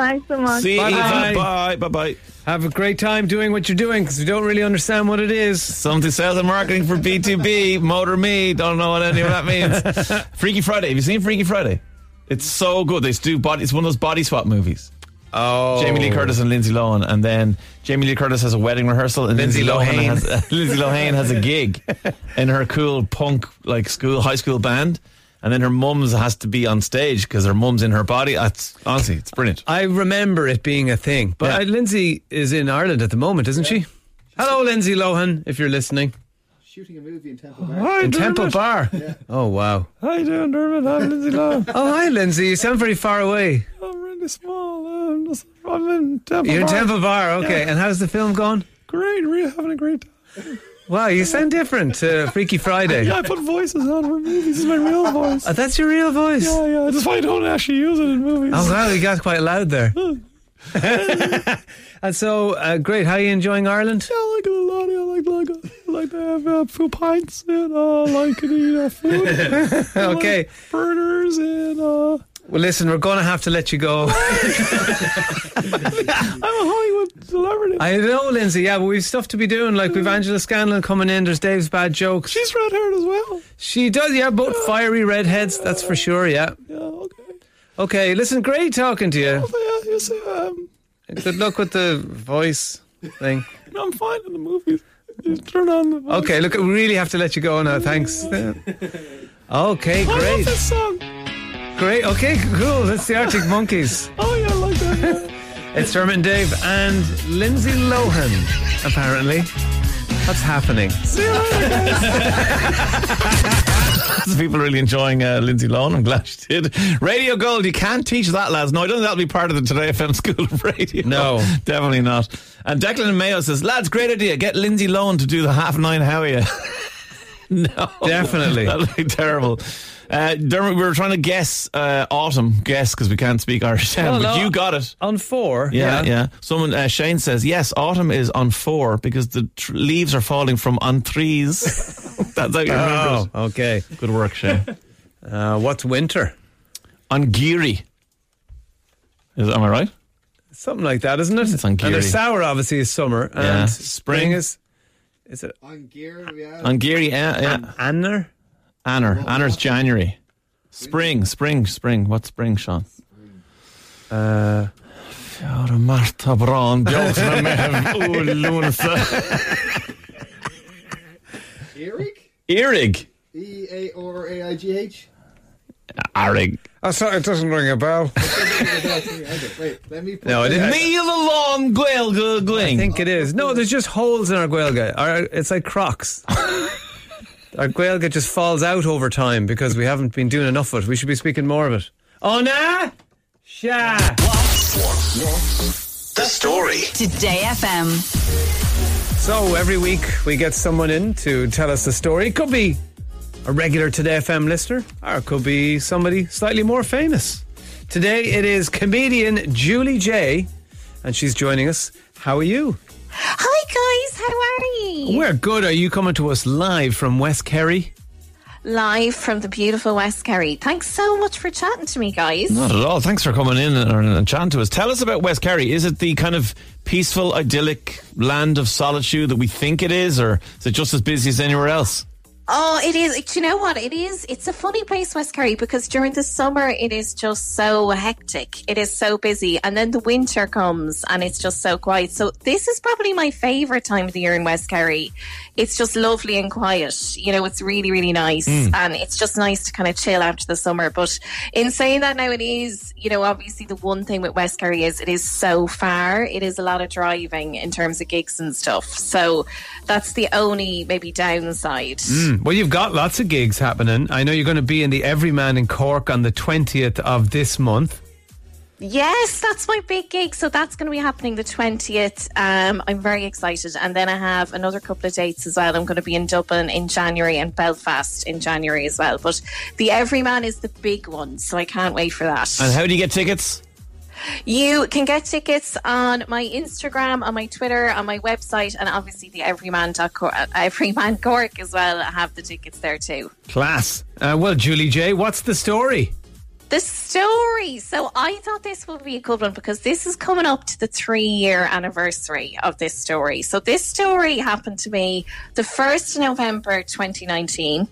Thanks 0.00 0.28
so 0.28 0.40
much. 0.40 0.62
See 0.62 0.76
you, 0.76 0.80
Bye-bye. 0.80 1.34
Bye. 1.34 1.76
Bye. 1.76 1.88
Bye. 1.88 2.16
Have 2.46 2.64
a 2.64 2.70
great 2.70 2.98
time 2.98 3.26
doing 3.26 3.52
what 3.52 3.68
you're 3.68 3.76
doing 3.76 4.02
because 4.02 4.18
we 4.18 4.24
don't 4.24 4.44
really 4.44 4.62
understand 4.62 5.08
what 5.08 5.20
it 5.20 5.30
is. 5.30 5.62
Something 5.62 6.10
sales 6.10 6.38
and 6.38 6.48
marketing 6.48 6.84
for 6.84 6.96
B2B. 6.96 7.82
Motor 7.82 8.16
me. 8.16 8.54
Don't 8.54 8.78
know 8.78 8.90
what 8.92 9.02
any 9.02 9.20
of 9.20 9.28
that 9.28 9.44
means. 9.44 10.10
Freaky 10.38 10.62
Friday. 10.62 10.88
Have 10.88 10.96
you 10.96 11.02
seen 11.02 11.20
Freaky 11.20 11.44
Friday? 11.44 11.82
It's 12.28 12.46
so 12.46 12.84
good. 12.84 13.02
They 13.02 13.12
do 13.12 13.38
body. 13.38 13.62
It's 13.62 13.74
one 13.74 13.84
of 13.84 13.88
those 13.88 13.98
body 13.98 14.22
swap 14.22 14.46
movies. 14.46 14.90
Oh, 15.32 15.80
Jamie 15.82 16.00
Lee 16.00 16.10
Curtis 16.10 16.40
and 16.40 16.48
Lindsay 16.48 16.72
Lohan, 16.72 17.06
and 17.06 17.22
then 17.22 17.56
Jamie 17.84 18.06
Lee 18.06 18.16
Curtis 18.16 18.42
has 18.42 18.52
a 18.52 18.58
wedding 18.58 18.88
rehearsal, 18.88 19.28
and 19.28 19.36
Lindsay 19.36 19.62
Lindsay, 19.62 19.92
Lohan 19.92 19.98
Lohan. 19.98 20.08
has 20.08 20.24
Lindsay 20.52 20.76
Lohan 20.76 21.14
has 21.14 21.30
a 21.30 21.40
gig 21.40 21.82
in 22.36 22.48
her 22.48 22.66
cool 22.66 23.06
punk 23.06 23.46
like 23.64 23.88
school 23.88 24.20
high 24.22 24.34
school 24.34 24.58
band, 24.58 24.98
and 25.42 25.52
then 25.52 25.60
her 25.60 25.70
mum's 25.70 26.12
has 26.12 26.36
to 26.36 26.48
be 26.48 26.66
on 26.66 26.80
stage 26.80 27.22
because 27.22 27.44
her 27.46 27.54
mum's 27.54 27.82
in 27.82 27.90
her 27.92 28.04
body. 28.04 28.34
It's 28.34 28.74
honestly, 28.86 29.16
it's 29.16 29.30
brilliant. 29.30 29.62
I 29.66 29.82
remember 29.82 30.46
it 30.48 30.62
being 30.62 30.90
a 30.90 30.96
thing, 30.96 31.34
but 31.38 31.46
Yeah. 31.50 31.58
uh, 31.58 31.70
Lindsay 31.70 32.22
is 32.30 32.52
in 32.52 32.68
Ireland 32.68 33.02
at 33.02 33.10
the 33.10 33.16
moment, 33.16 33.48
isn't 33.48 33.64
she? 33.64 33.86
Hello, 34.38 34.62
Lindsay 34.62 34.94
Lohan, 34.94 35.42
if 35.46 35.58
you're 35.58 35.68
listening. 35.68 36.14
Shooting 36.64 36.98
a 36.98 37.00
movie 37.00 37.30
in 37.30 37.36
Temple 37.36 37.64
Bar. 37.66 37.76
Hi, 37.78 38.02
in 38.04 38.12
Temple 38.12 38.50
Bar. 38.50 38.90
Oh 39.28 39.48
wow. 39.48 39.86
Hi, 40.00 40.22
doing 40.22 40.52
Dermot. 40.52 40.84
Hi, 40.84 40.98
Lindsay 41.06 41.30
Lohan. 41.30 41.68
Oh 41.74 41.92
hi, 41.92 42.08
Lindsay. 42.08 42.46
You 42.48 42.56
sound 42.56 42.78
very 42.78 42.94
far 42.94 43.20
away. 43.20 43.66
I'm 43.82 44.00
really 44.00 44.28
small. 44.28 44.86
I'm, 45.10 45.26
just, 45.26 45.46
I'm 45.68 45.88
in 45.88 46.20
Temple. 46.20 46.44
Bar. 46.44 46.52
You're 46.52 46.60
in 46.62 46.68
Temple 46.68 47.00
Bar, 47.00 47.30
okay. 47.44 47.62
And 47.64 47.78
how's 47.78 47.98
the 47.98 48.06
film 48.08 48.32
going? 48.34 48.64
Great, 48.86 49.22
really 49.24 49.50
having 49.50 49.72
a 49.72 49.76
great 49.76 50.04
time. 50.36 50.58
Wow, 50.90 51.06
you 51.06 51.24
sound 51.24 51.52
different 51.52 51.94
to 52.02 52.28
Freaky 52.32 52.58
Friday. 52.58 53.04
Yeah, 53.06 53.18
I 53.18 53.22
put 53.22 53.38
voices 53.38 53.88
on 53.88 54.02
for 54.02 54.18
movies. 54.18 54.44
This 54.44 54.58
is 54.58 54.64
my 54.66 54.74
real 54.74 55.12
voice. 55.12 55.46
Oh, 55.46 55.52
that's 55.52 55.78
your 55.78 55.86
real 55.86 56.10
voice. 56.10 56.44
Yeah, 56.44 56.66
yeah. 56.66 56.90
That's 56.90 57.06
why 57.06 57.18
I 57.18 57.20
don't 57.20 57.46
actually 57.46 57.78
use 57.78 58.00
it 58.00 58.08
in 58.08 58.20
movies. 58.24 58.52
Oh 58.56 58.68
wow, 58.68 58.88
you 58.88 59.00
got 59.00 59.22
quite 59.22 59.40
loud 59.40 59.70
there. 59.70 59.94
and 62.02 62.14
so, 62.16 62.54
uh, 62.54 62.78
great. 62.78 63.06
How 63.06 63.14
are 63.14 63.20
you 63.20 63.30
enjoying 63.30 63.68
Ireland? 63.68 64.04
Yeah, 64.10 64.16
I 64.16 64.34
like 64.34 64.46
it 64.46 64.52
a 64.52 64.62
lot. 64.62 64.86
Yeah, 64.90 64.98
I 64.98 65.04
like 65.04 65.26
like 65.48 65.50
I 65.88 65.92
like 65.92 66.10
to 66.10 66.16
have 66.18 66.46
uh, 66.48 66.64
few 66.64 66.88
pints 66.88 67.44
and 67.46 67.72
uh, 67.72 68.02
I 68.02 68.10
like 68.10 68.36
to 68.38 68.46
eat 68.52 68.76
uh, 68.84 68.88
food. 68.88 69.28
I 69.94 70.06
like 70.06 70.16
Okay. 70.16 70.48
burgers 70.72 71.38
and 71.38 71.80
uh, 71.80 72.18
Well, 72.50 72.60
listen, 72.60 72.88
we're 72.90 72.98
going 72.98 73.18
to 73.18 73.22
have 73.24 73.42
to 73.42 73.50
let 73.50 73.70
you 73.70 73.78
go. 73.78 74.02
I'm 74.10 74.12
a 75.72 76.40
Hollywood 76.42 77.24
celebrity. 77.24 77.76
I 77.78 77.96
know, 77.96 78.28
Lindsay. 78.30 78.62
Yeah, 78.62 78.78
but 78.78 78.86
we've 78.86 79.04
stuff 79.04 79.28
to 79.28 79.36
be 79.36 79.46
doing. 79.46 79.76
Like 79.76 79.94
we've 79.94 80.06
Angela 80.06 80.40
Scanlon 80.40 80.82
coming 80.82 81.08
in. 81.08 81.22
There's 81.24 81.38
Dave's 81.38 81.68
bad 81.68 81.92
jokes. 81.92 82.32
She's 82.32 82.52
red 82.52 82.72
haired 82.72 82.94
as 82.94 83.04
well. 83.04 83.40
She 83.56 83.88
does. 83.88 84.12
Yeah, 84.12 84.30
both 84.30 84.56
fiery 84.66 85.04
redheads. 85.04 85.60
That's 85.60 85.80
for 85.80 85.94
sure. 85.94 86.26
Yeah. 86.26 86.54
Yeah, 86.68 86.76
okay. 86.76 87.22
Okay. 87.78 88.14
Listen, 88.16 88.42
great 88.42 88.74
talking 88.74 89.12
to 89.12 89.20
you. 89.20 89.42
Oh, 89.44 89.80
yeah, 89.84 89.92
you 89.92 90.00
see, 90.00 90.20
um, 90.26 90.68
Good 91.22 91.36
luck 91.36 91.56
with 91.56 91.70
the 91.70 92.02
voice 92.04 92.80
thing. 93.20 93.44
no, 93.72 93.84
I'm 93.84 93.92
fine 93.92 94.20
in 94.26 94.32
the 94.32 94.38
movies. 94.40 94.82
Just 95.22 95.46
turn 95.46 95.68
on 95.68 95.90
the. 95.90 96.12
Okay. 96.16 96.40
Look, 96.40 96.54
we 96.54 96.62
really 96.62 96.96
have 96.96 97.10
to 97.10 97.18
let 97.18 97.36
you 97.36 97.42
go 97.42 97.62
now. 97.62 97.78
Thanks. 97.78 98.24
Okay. 98.24 100.02
I 100.02 100.06
love 100.06 100.18
Great. 100.18 100.46
this 100.46 100.68
song. 100.68 101.19
Great. 101.80 102.04
Okay. 102.04 102.36
Cool. 102.54 102.82
That's 102.84 103.06
the 103.06 103.16
Arctic 103.16 103.46
Monkeys. 103.46 104.10
Oh 104.18 104.34
yeah, 104.36 104.48
I 104.50 104.54
like 104.54 104.76
that. 104.78 104.98
Yeah. 104.98 105.26
It's 105.72 105.94
Herman 105.94 106.20
Dave 106.20 106.52
and 106.64 107.04
Lindsay 107.28 107.70
Lohan. 107.70 108.32
Apparently, 108.84 109.38
what's 110.26 110.42
happening? 110.42 110.90
See 110.90 111.22
you 111.22 111.30
later, 111.32 111.68
guys. 111.68 112.00
People 114.36 114.56
are 114.56 114.62
really 114.64 114.80
enjoying 114.80 115.22
uh, 115.22 115.38
Lindsay 115.40 115.68
Lohan. 115.68 115.94
I'm 115.94 116.02
glad 116.02 116.26
she 116.26 116.60
did. 116.60 116.76
Radio 117.00 117.36
Gold, 117.36 117.64
you 117.64 117.70
can't 117.72 118.04
teach 118.04 118.26
that, 118.28 118.50
lads. 118.50 118.72
No, 118.72 118.82
I 118.82 118.88
don't 118.88 118.96
think 118.96 119.02
that'll 119.02 119.16
be 119.16 119.26
part 119.26 119.50
of 119.52 119.56
the 119.56 119.62
Today 119.62 119.90
FM 119.92 120.12
School 120.14 120.44
of 120.44 120.64
Radio. 120.64 121.06
No. 121.06 121.38
definitely 121.64 122.00
not. 122.02 122.28
And 122.64 122.80
Declan 122.82 123.14
Mayo 123.16 123.40
says, 123.40 123.62
lads, 123.62 123.88
great 123.88 124.10
idea. 124.10 124.36
Get 124.36 124.56
Lindsay 124.56 124.88
Lohan 124.88 125.18
to 125.20 125.26
do 125.26 125.42
the 125.42 125.52
half 125.52 125.78
nine 125.78 126.00
Howie. 126.00 126.42
no, 127.48 127.90
Definitely. 128.04 128.64
that'll 128.66 128.92
be 128.96 129.04
terrible. 129.04 129.60
Uh, 130.10 130.34
Dermot, 130.34 130.74
we 130.76 130.82
were 130.82 130.92
trying 130.92 131.12
to 131.12 131.16
guess 131.16 131.70
uh, 131.72 132.04
autumn, 132.10 132.54
guess 132.64 132.94
because 132.96 133.08
we 133.08 133.16
can't 133.16 133.40
speak 133.40 133.62
Irish, 133.62 133.96
Well, 133.96 134.20
but 134.20 134.36
no. 134.36 134.42
you 134.42 134.50
got 134.50 134.74
it. 134.74 134.96
On 135.00 135.16
four. 135.18 135.70
Yeah, 135.72 136.02
yeah. 136.02 136.26
Someone, 136.40 136.74
uh, 136.74 136.88
Shane 136.88 137.20
says, 137.20 137.44
yes, 137.46 137.72
autumn 137.76 138.10
is 138.10 138.28
on 138.30 138.50
four 138.50 138.98
because 138.98 139.28
the 139.28 139.48
tr- 139.54 139.72
leaves 139.74 140.12
are 140.14 140.20
falling 140.20 140.56
from 140.56 140.78
on 140.82 141.02
trees. 141.02 141.60
That's 142.34 142.54
how 142.54 142.60
you 142.60 142.72
remember 142.72 143.30
Oh, 143.34 143.44
okay. 143.44 143.82
Good 143.98 144.10
work, 144.10 144.34
Shane. 144.34 144.64
Uh, 145.22 145.60
what's 145.60 145.84
winter? 145.84 146.34
on 147.10 147.30
Geary. 147.30 147.82
Is, 149.36 149.50
am 149.50 149.62
I 149.62 149.68
right? 149.68 149.90
Something 150.52 150.82
like 150.84 151.02
that, 151.02 151.20
isn't 151.20 151.38
it? 151.38 151.52
It's 151.52 151.62
on 151.64 151.72
And 151.72 151.78
Geary. 151.78 151.92
there's 151.92 152.10
sour, 152.10 152.42
obviously, 152.42 152.78
is 152.78 152.90
summer. 152.90 153.24
And 153.34 153.44
Yeah. 153.44 153.66
spring 153.66 153.84
Spring. 153.86 154.32
is. 154.32 154.58
Is 155.26 155.44
it 155.44 155.54
On 155.62 155.86
gear, 155.88 156.26
yeah. 156.34 156.62
On 156.64 156.78
Geary, 156.78 157.12
uh, 157.12 157.40
yeah. 157.40 157.72
Anner? 157.78 158.28
Anner. 158.84 159.22
Anner's 159.26 159.56
January. 159.56 160.18
Spring, 160.70 161.24
spring, 161.24 161.66
spring. 161.66 162.08
What's 162.08 162.28
spring, 162.28 162.56
Sean? 162.56 162.84
Uh, 164.10 164.68
Fiora 165.10 165.78
Marta 165.78 166.36
Braun, 166.36 166.84
Bjorn 166.84 167.12
Mev, 167.12 167.84
Ulunsa. 167.94 168.96
Eric? 171.76 172.32
Erig. 172.48 173.06
E 173.34 173.66
A 173.70 173.92
R 173.96 174.26
A 174.28 174.42
I 174.42 174.56
G 174.56 174.76
H. 174.76 175.08
Arig. 176.14 176.58
oh, 176.82 176.90
sorry, 176.90 177.16
it 177.16 177.24
doesn't 177.24 177.48
ring 177.48 177.70
a 177.70 177.76
bell. 177.76 178.12
Wait, 179.58 179.80
let 179.90 180.04
me. 180.04 180.16
Put 180.16 180.22
it 180.22 180.26
in. 180.26 180.28
No, 180.28 180.44
it 180.44 180.52
is. 180.52 180.74
Neil 180.74 181.02
Alon 181.02 181.74
Gael 181.74 182.58
I 182.58 182.76
think 182.76 183.00
it 183.00 183.08
is. 183.08 183.34
No, 183.34 183.54
there's 183.54 183.70
just 183.70 183.86
holes 183.86 184.30
in 184.30 184.36
our 184.36 184.46
Gaeilge. 184.48 184.94
Our, 184.96 185.18
it's 185.32 185.50
like 185.50 185.64
Crocs. 185.64 186.24
our 187.58 187.68
Gaeilge 187.68 188.10
just 188.10 188.28
falls 188.28 188.62
out 188.62 188.86
over 188.86 189.10
time 189.10 189.46
because 189.46 189.76
we 189.76 189.84
haven't 189.84 190.14
been 190.14 190.28
doing 190.28 190.48
enough 190.48 190.72
of 190.72 190.84
it. 190.84 190.88
We 190.88 190.96
should 190.96 191.08
be 191.08 191.14
speaking 191.14 191.46
more 191.46 191.66
of 191.66 191.72
it. 191.72 191.90
Oh, 192.22 192.40
nah? 192.40 192.90
Sha. 193.44 193.96
The 196.14 196.24
story. 196.24 196.80
Today 196.94 197.42
FM. 197.44 197.90
So 199.18 199.54
every 199.54 199.76
week 199.78 200.00
we 200.24 200.36
get 200.36 200.54
someone 200.54 200.90
in 200.90 201.14
to 201.14 201.48
tell 201.48 201.70
us 201.70 201.84
the 201.84 201.92
story. 201.92 202.28
It 202.28 202.36
could 202.36 202.50
be 202.50 202.76
a 203.46 203.52
regular 203.52 203.90
Today 203.90 204.18
FM 204.18 204.46
listener, 204.48 204.84
or 205.02 205.16
it 205.16 205.26
could 205.26 205.42
be 205.42 205.78
somebody 205.78 206.26
slightly 206.26 206.62
more 206.62 206.82
famous. 206.82 207.44
Today 207.88 208.24
it 208.24 208.44
is 208.44 208.68
comedian 208.68 209.52
Julie 209.52 209.98
Jay, 209.98 210.46
and 211.02 211.16
she's 211.16 211.34
joining 211.34 211.68
us. 211.68 211.90
How 212.16 212.38
are 212.38 212.44
you? 212.44 212.76
Hi 213.12 214.08
guys, 214.08 214.18
how 214.18 214.26
are 214.26 215.10
you? 215.10 215.18
We're 215.18 215.32
good. 215.32 215.64
Are 215.64 215.72
you 215.72 215.90
coming 215.90 216.14
to 216.14 216.30
us 216.30 216.46
live 216.46 216.96
from 216.96 217.18
West 217.18 217.44
Kerry? 217.44 217.92
Live 218.62 219.14
from 219.14 219.40
the 219.40 219.48
beautiful 219.48 219.94
West 219.94 220.24
Kerry. 220.24 220.56
Thanks 220.56 220.86
so 220.86 221.16
much 221.18 221.38
for 221.38 221.50
chatting 221.50 221.86
to 221.86 221.98
me, 221.98 222.12
guys. 222.12 222.50
Not 222.50 222.70
at 222.70 222.84
all. 222.84 223.00
Thanks 223.00 223.22
for 223.24 223.32
coming 223.32 223.56
in 223.56 223.74
and, 223.74 223.90
and 223.90 224.28
chatting 224.28 224.50
to 224.50 224.60
us. 224.60 224.68
Tell 224.68 224.90
us 224.90 225.00
about 225.00 225.22
West 225.22 225.40
Kerry. 225.40 225.72
Is 225.72 225.86
it 225.86 225.98
the 225.98 226.14
kind 226.14 226.34
of 226.34 226.54
peaceful, 226.84 227.32
idyllic 227.34 228.02
land 228.16 228.58
of 228.58 228.68
solitude 228.68 229.30
that 229.30 229.36
we 229.36 229.46
think 229.46 229.82
it 229.82 229.90
is, 229.90 230.20
or 230.20 230.40
is 230.58 230.66
it 230.66 230.72
just 230.72 230.92
as 230.92 231.00
busy 231.00 231.30
as 231.30 231.40
anywhere 231.40 231.68
else? 231.68 232.04
Oh, 232.52 232.80
it 232.82 232.96
is. 232.96 233.16
Do 233.26 233.38
you 233.38 233.46
know 233.46 233.58
what? 233.58 233.76
It 233.76 233.92
is. 233.92 234.26
It's 234.28 234.48
a 234.48 234.52
funny 234.52 234.82
place, 234.82 235.14
West 235.14 235.32
Kerry, 235.32 235.54
because 235.54 235.86
during 235.86 236.12
the 236.12 236.24
summer 236.24 236.68
it 236.68 236.92
is 236.92 237.14
just 237.14 237.54
so 237.54 237.90
hectic. 237.90 238.68
It 238.68 238.76
is 238.76 238.92
so 238.92 239.18
busy. 239.18 239.60
And 239.62 239.76
then 239.76 239.92
the 239.92 240.00
winter 240.00 240.48
comes 240.48 241.04
and 241.08 241.22
it's 241.22 241.38
just 241.38 241.62
so 241.62 241.78
quiet. 241.78 242.10
So 242.10 242.32
this 242.42 242.66
is 242.66 242.80
probably 242.80 243.12
my 243.12 243.30
favourite 243.30 243.84
time 243.84 244.06
of 244.06 244.14
the 244.14 244.20
year 244.20 244.34
in 244.34 244.42
West 244.42 244.68
Kerry. 244.68 245.12
It's 245.56 245.76
just 245.76 245.94
lovely 245.94 246.38
and 246.38 246.50
quiet. 246.50 247.16
You 247.16 247.30
know, 247.32 247.44
it's 247.44 247.62
really, 247.62 247.92
really 247.92 248.12
nice. 248.12 248.48
Mm. 248.48 248.74
And 248.74 248.94
it's 248.94 249.16
just 249.16 249.36
nice 249.36 249.64
to 249.66 249.72
kind 249.72 249.88
of 249.88 249.94
chill 249.94 250.20
after 250.20 250.44
the 250.44 250.56
summer. 250.56 250.90
But 250.90 251.20
in 251.52 251.70
saying 251.70 252.00
that 252.00 252.16
now 252.16 252.32
it 252.32 252.40
is, 252.40 252.92
you 252.96 253.10
know, 253.10 253.22
obviously 253.22 253.66
the 253.66 253.76
one 253.76 254.04
thing 254.04 254.22
with 254.22 254.34
West 254.34 254.58
Kerry 254.58 254.82
is 254.82 255.00
it 255.00 255.08
is 255.08 255.22
so 255.22 255.68
far. 255.68 256.24
It 256.24 256.42
is 256.42 256.58
a 256.58 256.62
lot 256.62 256.80
of 256.80 256.88
driving 256.88 257.54
in 257.54 257.70
terms 257.70 258.00
of 258.00 258.08
gigs 258.08 258.40
and 258.40 258.56
stuff. 258.56 258.86
So 258.86 259.46
that's 259.86 260.14
the 260.14 260.28
only 260.32 260.84
maybe 260.84 261.12
downside. 261.12 261.98
Mm. 261.98 262.39
Well, 262.42 262.54
you've 262.54 262.70
got 262.70 262.94
lots 262.94 263.20
of 263.20 263.28
gigs 263.28 263.58
happening. 263.58 264.06
I 264.10 264.24
know 264.24 264.32
you're 264.32 264.46
going 264.46 264.56
to 264.56 264.62
be 264.62 264.82
in 264.82 264.88
the 264.88 265.04
Everyman 265.04 265.58
in 265.58 265.66
Cork 265.66 266.08
on 266.08 266.22
the 266.22 266.32
20th 266.32 266.98
of 267.00 267.30
this 267.30 267.58
month. 267.58 268.00
Yes, 268.78 269.40
that's 269.40 269.68
my 269.68 269.82
big 269.86 270.08
gig. 270.08 270.34
So 270.34 270.48
that's 270.48 270.74
going 270.74 270.86
to 270.86 270.90
be 270.90 270.96
happening 270.96 271.34
the 271.34 271.44
20th. 271.44 272.28
Um, 272.36 272.82
I'm 272.88 272.98
very 272.98 273.26
excited. 273.26 273.76
And 273.78 273.94
then 273.94 274.08
I 274.08 274.16
have 274.16 274.54
another 274.54 274.80
couple 274.80 275.06
of 275.06 275.12
dates 275.12 275.46
as 275.46 275.58
well. 275.58 275.76
I'm 275.76 275.84
going 275.84 275.96
to 275.96 276.02
be 276.02 276.14
in 276.14 276.24
Dublin 276.24 276.70
in 276.70 276.88
January 276.88 277.36
and 277.36 277.54
Belfast 277.54 278.26
in 278.26 278.40
January 278.40 278.86
as 278.86 278.96
well. 278.96 279.18
But 279.18 279.42
the 279.76 279.90
Everyman 279.90 280.44
is 280.44 280.60
the 280.60 280.70
big 280.80 281.08
one. 281.08 281.38
So 281.38 281.58
I 281.58 281.66
can't 281.66 281.94
wait 281.94 282.08
for 282.08 282.24
that. 282.24 282.58
And 282.58 282.72
how 282.72 282.86
do 282.86 282.94
you 282.94 282.98
get 282.98 283.10
tickets? 283.10 283.62
You 284.44 284.86
can 284.88 285.04
get 285.04 285.24
tickets 285.24 285.76
on 285.84 286.24
my 286.28 286.44
Instagram, 286.44 287.22
on 287.22 287.34
my 287.34 287.46
Twitter, 287.46 287.90
on 287.90 288.06
my 288.06 288.18
website, 288.20 288.76
and 288.78 288.88
obviously 288.88 289.30
the 289.30 289.42
Everyman, 289.42 289.94
Everyman 290.54 291.18
Cork 291.18 291.58
as 291.58 291.72
well. 291.72 292.00
I 292.00 292.10
have 292.10 292.34
the 292.34 292.42
tickets 292.42 292.78
there 292.78 292.98
too. 292.98 293.30
Class. 293.48 294.04
Uh, 294.20 294.36
well, 294.38 294.54
Julie 294.54 294.88
Jay, 294.88 295.12
what's 295.12 295.42
the 295.42 295.54
story? 295.54 296.12
The 296.70 296.78
story. 296.78 297.80
So 297.80 298.12
I 298.14 298.36
thought 298.44 298.62
this 298.62 298.86
would 298.86 299.02
be 299.02 299.16
a 299.16 299.20
good 299.20 299.40
one 299.40 299.52
because 299.52 299.80
this 299.80 300.06
is 300.06 300.14
coming 300.14 300.46
up 300.46 300.62
to 300.66 300.78
the 300.78 300.86
three 300.86 301.24
year 301.24 301.66
anniversary 301.68 302.56
of 302.62 302.78
this 302.78 302.94
story. 302.94 303.42
So 303.42 303.58
this 303.58 303.84
story 303.84 304.38
happened 304.38 304.78
to 304.80 304.90
me 304.90 305.26
the 305.54 305.62
1st 305.62 306.14
of 306.14 306.22
November 306.22 306.84
2019. 306.84 307.88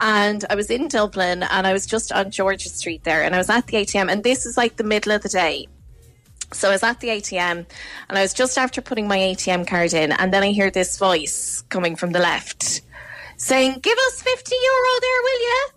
And 0.00 0.44
I 0.48 0.54
was 0.54 0.70
in 0.70 0.86
Dublin 0.86 1.42
and 1.42 1.66
I 1.66 1.72
was 1.72 1.84
just 1.84 2.12
on 2.12 2.30
George's 2.30 2.74
Street 2.74 3.02
there 3.02 3.24
and 3.24 3.34
I 3.34 3.38
was 3.38 3.50
at 3.50 3.66
the 3.66 3.78
ATM 3.78 4.08
and 4.08 4.22
this 4.22 4.46
is 4.46 4.56
like 4.56 4.76
the 4.76 4.84
middle 4.84 5.10
of 5.10 5.22
the 5.22 5.28
day. 5.28 5.66
So 6.52 6.68
I 6.68 6.72
was 6.72 6.84
at 6.84 7.00
the 7.00 7.08
ATM 7.08 7.66
and 8.08 8.18
I 8.18 8.22
was 8.22 8.32
just 8.32 8.56
after 8.56 8.80
putting 8.80 9.08
my 9.08 9.18
ATM 9.18 9.66
card 9.66 9.94
in 9.94 10.12
and 10.12 10.32
then 10.32 10.44
I 10.44 10.52
hear 10.52 10.70
this 10.70 10.96
voice 10.96 11.64
coming 11.70 11.96
from 11.96 12.12
the 12.12 12.20
left 12.20 12.82
saying, 13.42 13.80
Give 13.82 13.98
us 13.98 14.22
50 14.22 14.54
euro 14.54 15.00
there, 15.00 15.22
will 15.22 15.40
you? 15.40 15.68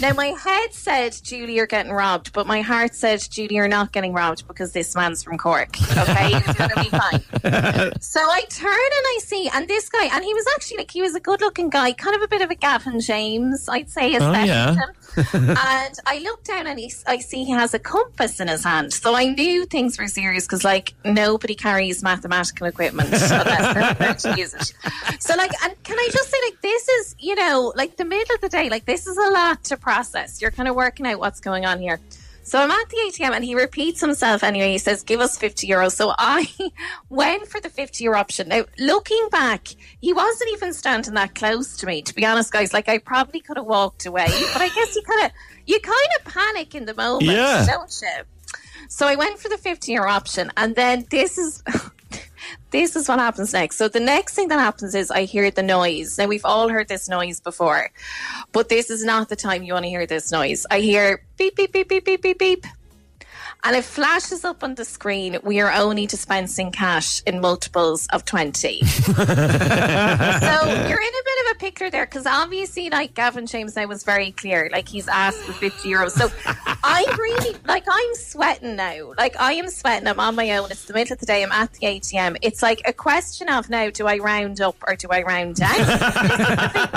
Now, 0.00 0.12
my 0.12 0.26
head 0.28 0.72
said, 0.74 1.16
Julie, 1.22 1.54
you're 1.54 1.66
getting 1.66 1.92
robbed, 1.92 2.32
but 2.32 2.46
my 2.46 2.60
heart 2.60 2.94
said, 2.94 3.20
Julie, 3.30 3.54
you're 3.56 3.68
not 3.68 3.92
getting 3.92 4.12
robbed 4.12 4.46
because 4.46 4.72
this 4.72 4.94
man's 4.94 5.22
from 5.22 5.38
Cork. 5.38 5.80
Okay, 5.96 6.30
it's 6.34 6.54
going 6.54 6.70
to 6.70 6.82
be 6.82 6.90
fine. 6.90 7.92
So 8.00 8.20
I 8.20 8.42
turn 8.48 8.68
and 8.68 8.72
I 8.72 9.18
see, 9.22 9.48
and 9.52 9.66
this 9.68 9.88
guy, 9.88 10.04
and 10.04 10.24
he 10.24 10.32
was 10.34 10.44
actually 10.54 10.78
like, 10.78 10.90
he 10.90 11.02
was 11.02 11.14
a 11.14 11.20
good 11.20 11.40
looking 11.40 11.70
guy, 11.70 11.92
kind 11.92 12.14
of 12.16 12.22
a 12.22 12.28
bit 12.28 12.42
of 12.42 12.50
a 12.50 12.54
Gavin 12.54 13.00
James, 13.00 13.68
I'd 13.68 13.90
say, 13.90 14.16
Oh, 14.16 14.32
yeah. 14.32 14.76
and 15.32 15.98
I 16.06 16.20
look 16.22 16.44
down 16.44 16.66
and 16.66 16.78
he, 16.78 16.92
I 17.06 17.18
see 17.18 17.44
he 17.44 17.52
has 17.52 17.74
a 17.74 17.78
compass 17.78 18.40
in 18.40 18.48
his 18.48 18.64
hand. 18.64 18.92
So 18.92 19.14
I 19.14 19.26
knew 19.26 19.64
things 19.66 19.98
were 19.98 20.08
serious 20.08 20.44
because, 20.44 20.64
like, 20.64 20.94
nobody 21.04 21.54
carries 21.54 22.02
mathematical 22.02 22.66
equipment 22.66 23.08
unless 23.12 23.98
they're 23.98 24.32
to 24.34 24.38
use 24.38 24.54
it. 24.54 24.72
So, 25.20 25.34
like, 25.36 25.52
and 25.62 25.82
can 25.82 25.98
I 25.98 26.08
just 26.12 26.30
say, 26.30 26.38
like, 26.44 26.60
this 26.62 26.88
is, 26.88 27.16
you 27.18 27.34
know, 27.34 27.72
like 27.76 27.96
the 27.96 28.04
middle 28.04 28.34
of 28.34 28.40
the 28.40 28.48
day, 28.48 28.68
like, 28.70 28.84
this 28.84 29.06
is 29.06 29.16
a 29.16 29.30
lot 29.30 29.53
to 29.64 29.76
process. 29.76 30.42
You're 30.42 30.50
kind 30.50 30.68
of 30.68 30.74
working 30.74 31.06
out 31.06 31.18
what's 31.20 31.40
going 31.40 31.64
on 31.64 31.78
here. 31.80 32.00
So 32.42 32.58
I'm 32.60 32.70
at 32.70 32.88
the 32.90 32.96
ATM 32.96 33.30
and 33.30 33.42
he 33.42 33.54
repeats 33.54 34.02
himself 34.02 34.42
anyway. 34.44 34.72
He 34.72 34.76
says, 34.78 35.02
give 35.02 35.20
us 35.20 35.38
50 35.38 35.66
euros. 35.66 35.92
So 35.92 36.12
I 36.18 36.46
went 37.08 37.48
for 37.48 37.58
the 37.58 37.70
50 37.70 38.04
euro 38.04 38.18
option. 38.18 38.48
Now, 38.48 38.66
looking 38.78 39.28
back, 39.30 39.68
he 40.02 40.12
wasn't 40.12 40.50
even 40.52 40.74
standing 40.74 41.14
that 41.14 41.34
close 41.34 41.78
to 41.78 41.86
me, 41.86 42.02
to 42.02 42.14
be 42.14 42.26
honest, 42.26 42.52
guys. 42.52 42.74
Like, 42.74 42.86
I 42.86 42.98
probably 42.98 43.40
could 43.40 43.56
have 43.56 43.64
walked 43.64 44.04
away, 44.04 44.26
but 44.52 44.60
I 44.60 44.68
guess 44.68 44.94
you 44.94 45.02
kind 45.02 45.24
of, 45.24 45.30
you 45.66 45.80
kind 45.80 46.08
of 46.18 46.32
panic 46.34 46.74
in 46.74 46.84
the 46.84 46.92
moment, 46.94 47.30
Yeah. 47.30 47.64
don't 47.66 47.98
you? 48.02 48.24
So 48.90 49.06
I 49.06 49.14
went 49.14 49.38
for 49.38 49.48
the 49.48 49.56
50 49.56 49.92
euro 49.92 50.10
option. 50.10 50.52
And 50.58 50.74
then 50.76 51.06
this 51.10 51.38
is. 51.38 51.62
This 52.70 52.96
is 52.96 53.08
what 53.08 53.18
happens 53.18 53.52
next. 53.52 53.76
So 53.76 53.88
the 53.88 54.00
next 54.00 54.34
thing 54.34 54.48
that 54.48 54.58
happens 54.58 54.94
is 54.94 55.10
I 55.10 55.24
hear 55.24 55.50
the 55.50 55.62
noise. 55.62 56.18
Now 56.18 56.26
we've 56.26 56.44
all 56.44 56.68
heard 56.68 56.88
this 56.88 57.08
noise 57.08 57.40
before, 57.40 57.90
but 58.52 58.68
this 58.68 58.90
is 58.90 59.04
not 59.04 59.28
the 59.28 59.36
time 59.36 59.62
you 59.62 59.74
want 59.74 59.84
to 59.84 59.90
hear 59.90 60.06
this 60.06 60.32
noise. 60.32 60.66
I 60.70 60.80
hear 60.80 61.24
beep 61.36 61.56
beep 61.56 61.72
beep 61.72 61.88
beep 61.88 62.04
beep 62.04 62.22
beep 62.22 62.38
beep. 62.38 62.66
And 63.66 63.74
it 63.74 63.84
flashes 63.84 64.44
up 64.44 64.62
on 64.62 64.74
the 64.74 64.84
screen. 64.84 65.38
We 65.42 65.58
are 65.60 65.72
only 65.72 66.06
dispensing 66.06 66.70
cash 66.70 67.22
in 67.26 67.40
multiples 67.40 68.06
of 68.08 68.26
20. 68.26 68.84
so 68.84 69.22
you're 69.22 69.24
in 69.24 71.14
a 71.14 71.24
bit 71.24 71.40
of 71.40 71.52
a 71.52 71.54
pickle 71.58 71.90
there 71.90 72.04
because 72.04 72.26
obviously, 72.26 72.90
like 72.90 73.14
Gavin 73.14 73.46
James 73.46 73.74
now 73.74 73.86
was 73.86 74.04
very 74.04 74.32
clear. 74.32 74.68
Like 74.70 74.86
he's 74.86 75.08
asked 75.08 75.38
for 75.38 75.52
50 75.52 75.88
euros. 75.88 76.10
So 76.10 76.30
I'm 76.84 77.18
really, 77.18 77.56
like, 77.66 77.84
I'm 77.90 78.14
sweating 78.16 78.76
now. 78.76 79.14
Like, 79.16 79.40
I 79.40 79.54
am 79.54 79.70
sweating. 79.70 80.08
I'm 80.08 80.20
on 80.20 80.34
my 80.34 80.58
own. 80.58 80.70
It's 80.70 80.84
the 80.84 80.92
middle 80.92 81.14
of 81.14 81.20
the 81.20 81.26
day. 81.26 81.42
I'm 81.42 81.50
at 81.50 81.72
the 81.72 81.86
ATM. 81.86 82.36
It's 82.42 82.62
like 82.62 82.82
a 82.86 82.92
question 82.92 83.48
of 83.48 83.70
now 83.70 83.88
do 83.88 84.06
I 84.06 84.18
round 84.18 84.60
up 84.60 84.76
or 84.86 84.94
do 84.94 85.08
I 85.10 85.22
round 85.22 85.56
down? 85.56 85.80
is 85.80 85.86
the 85.86 86.70
big 86.74 86.90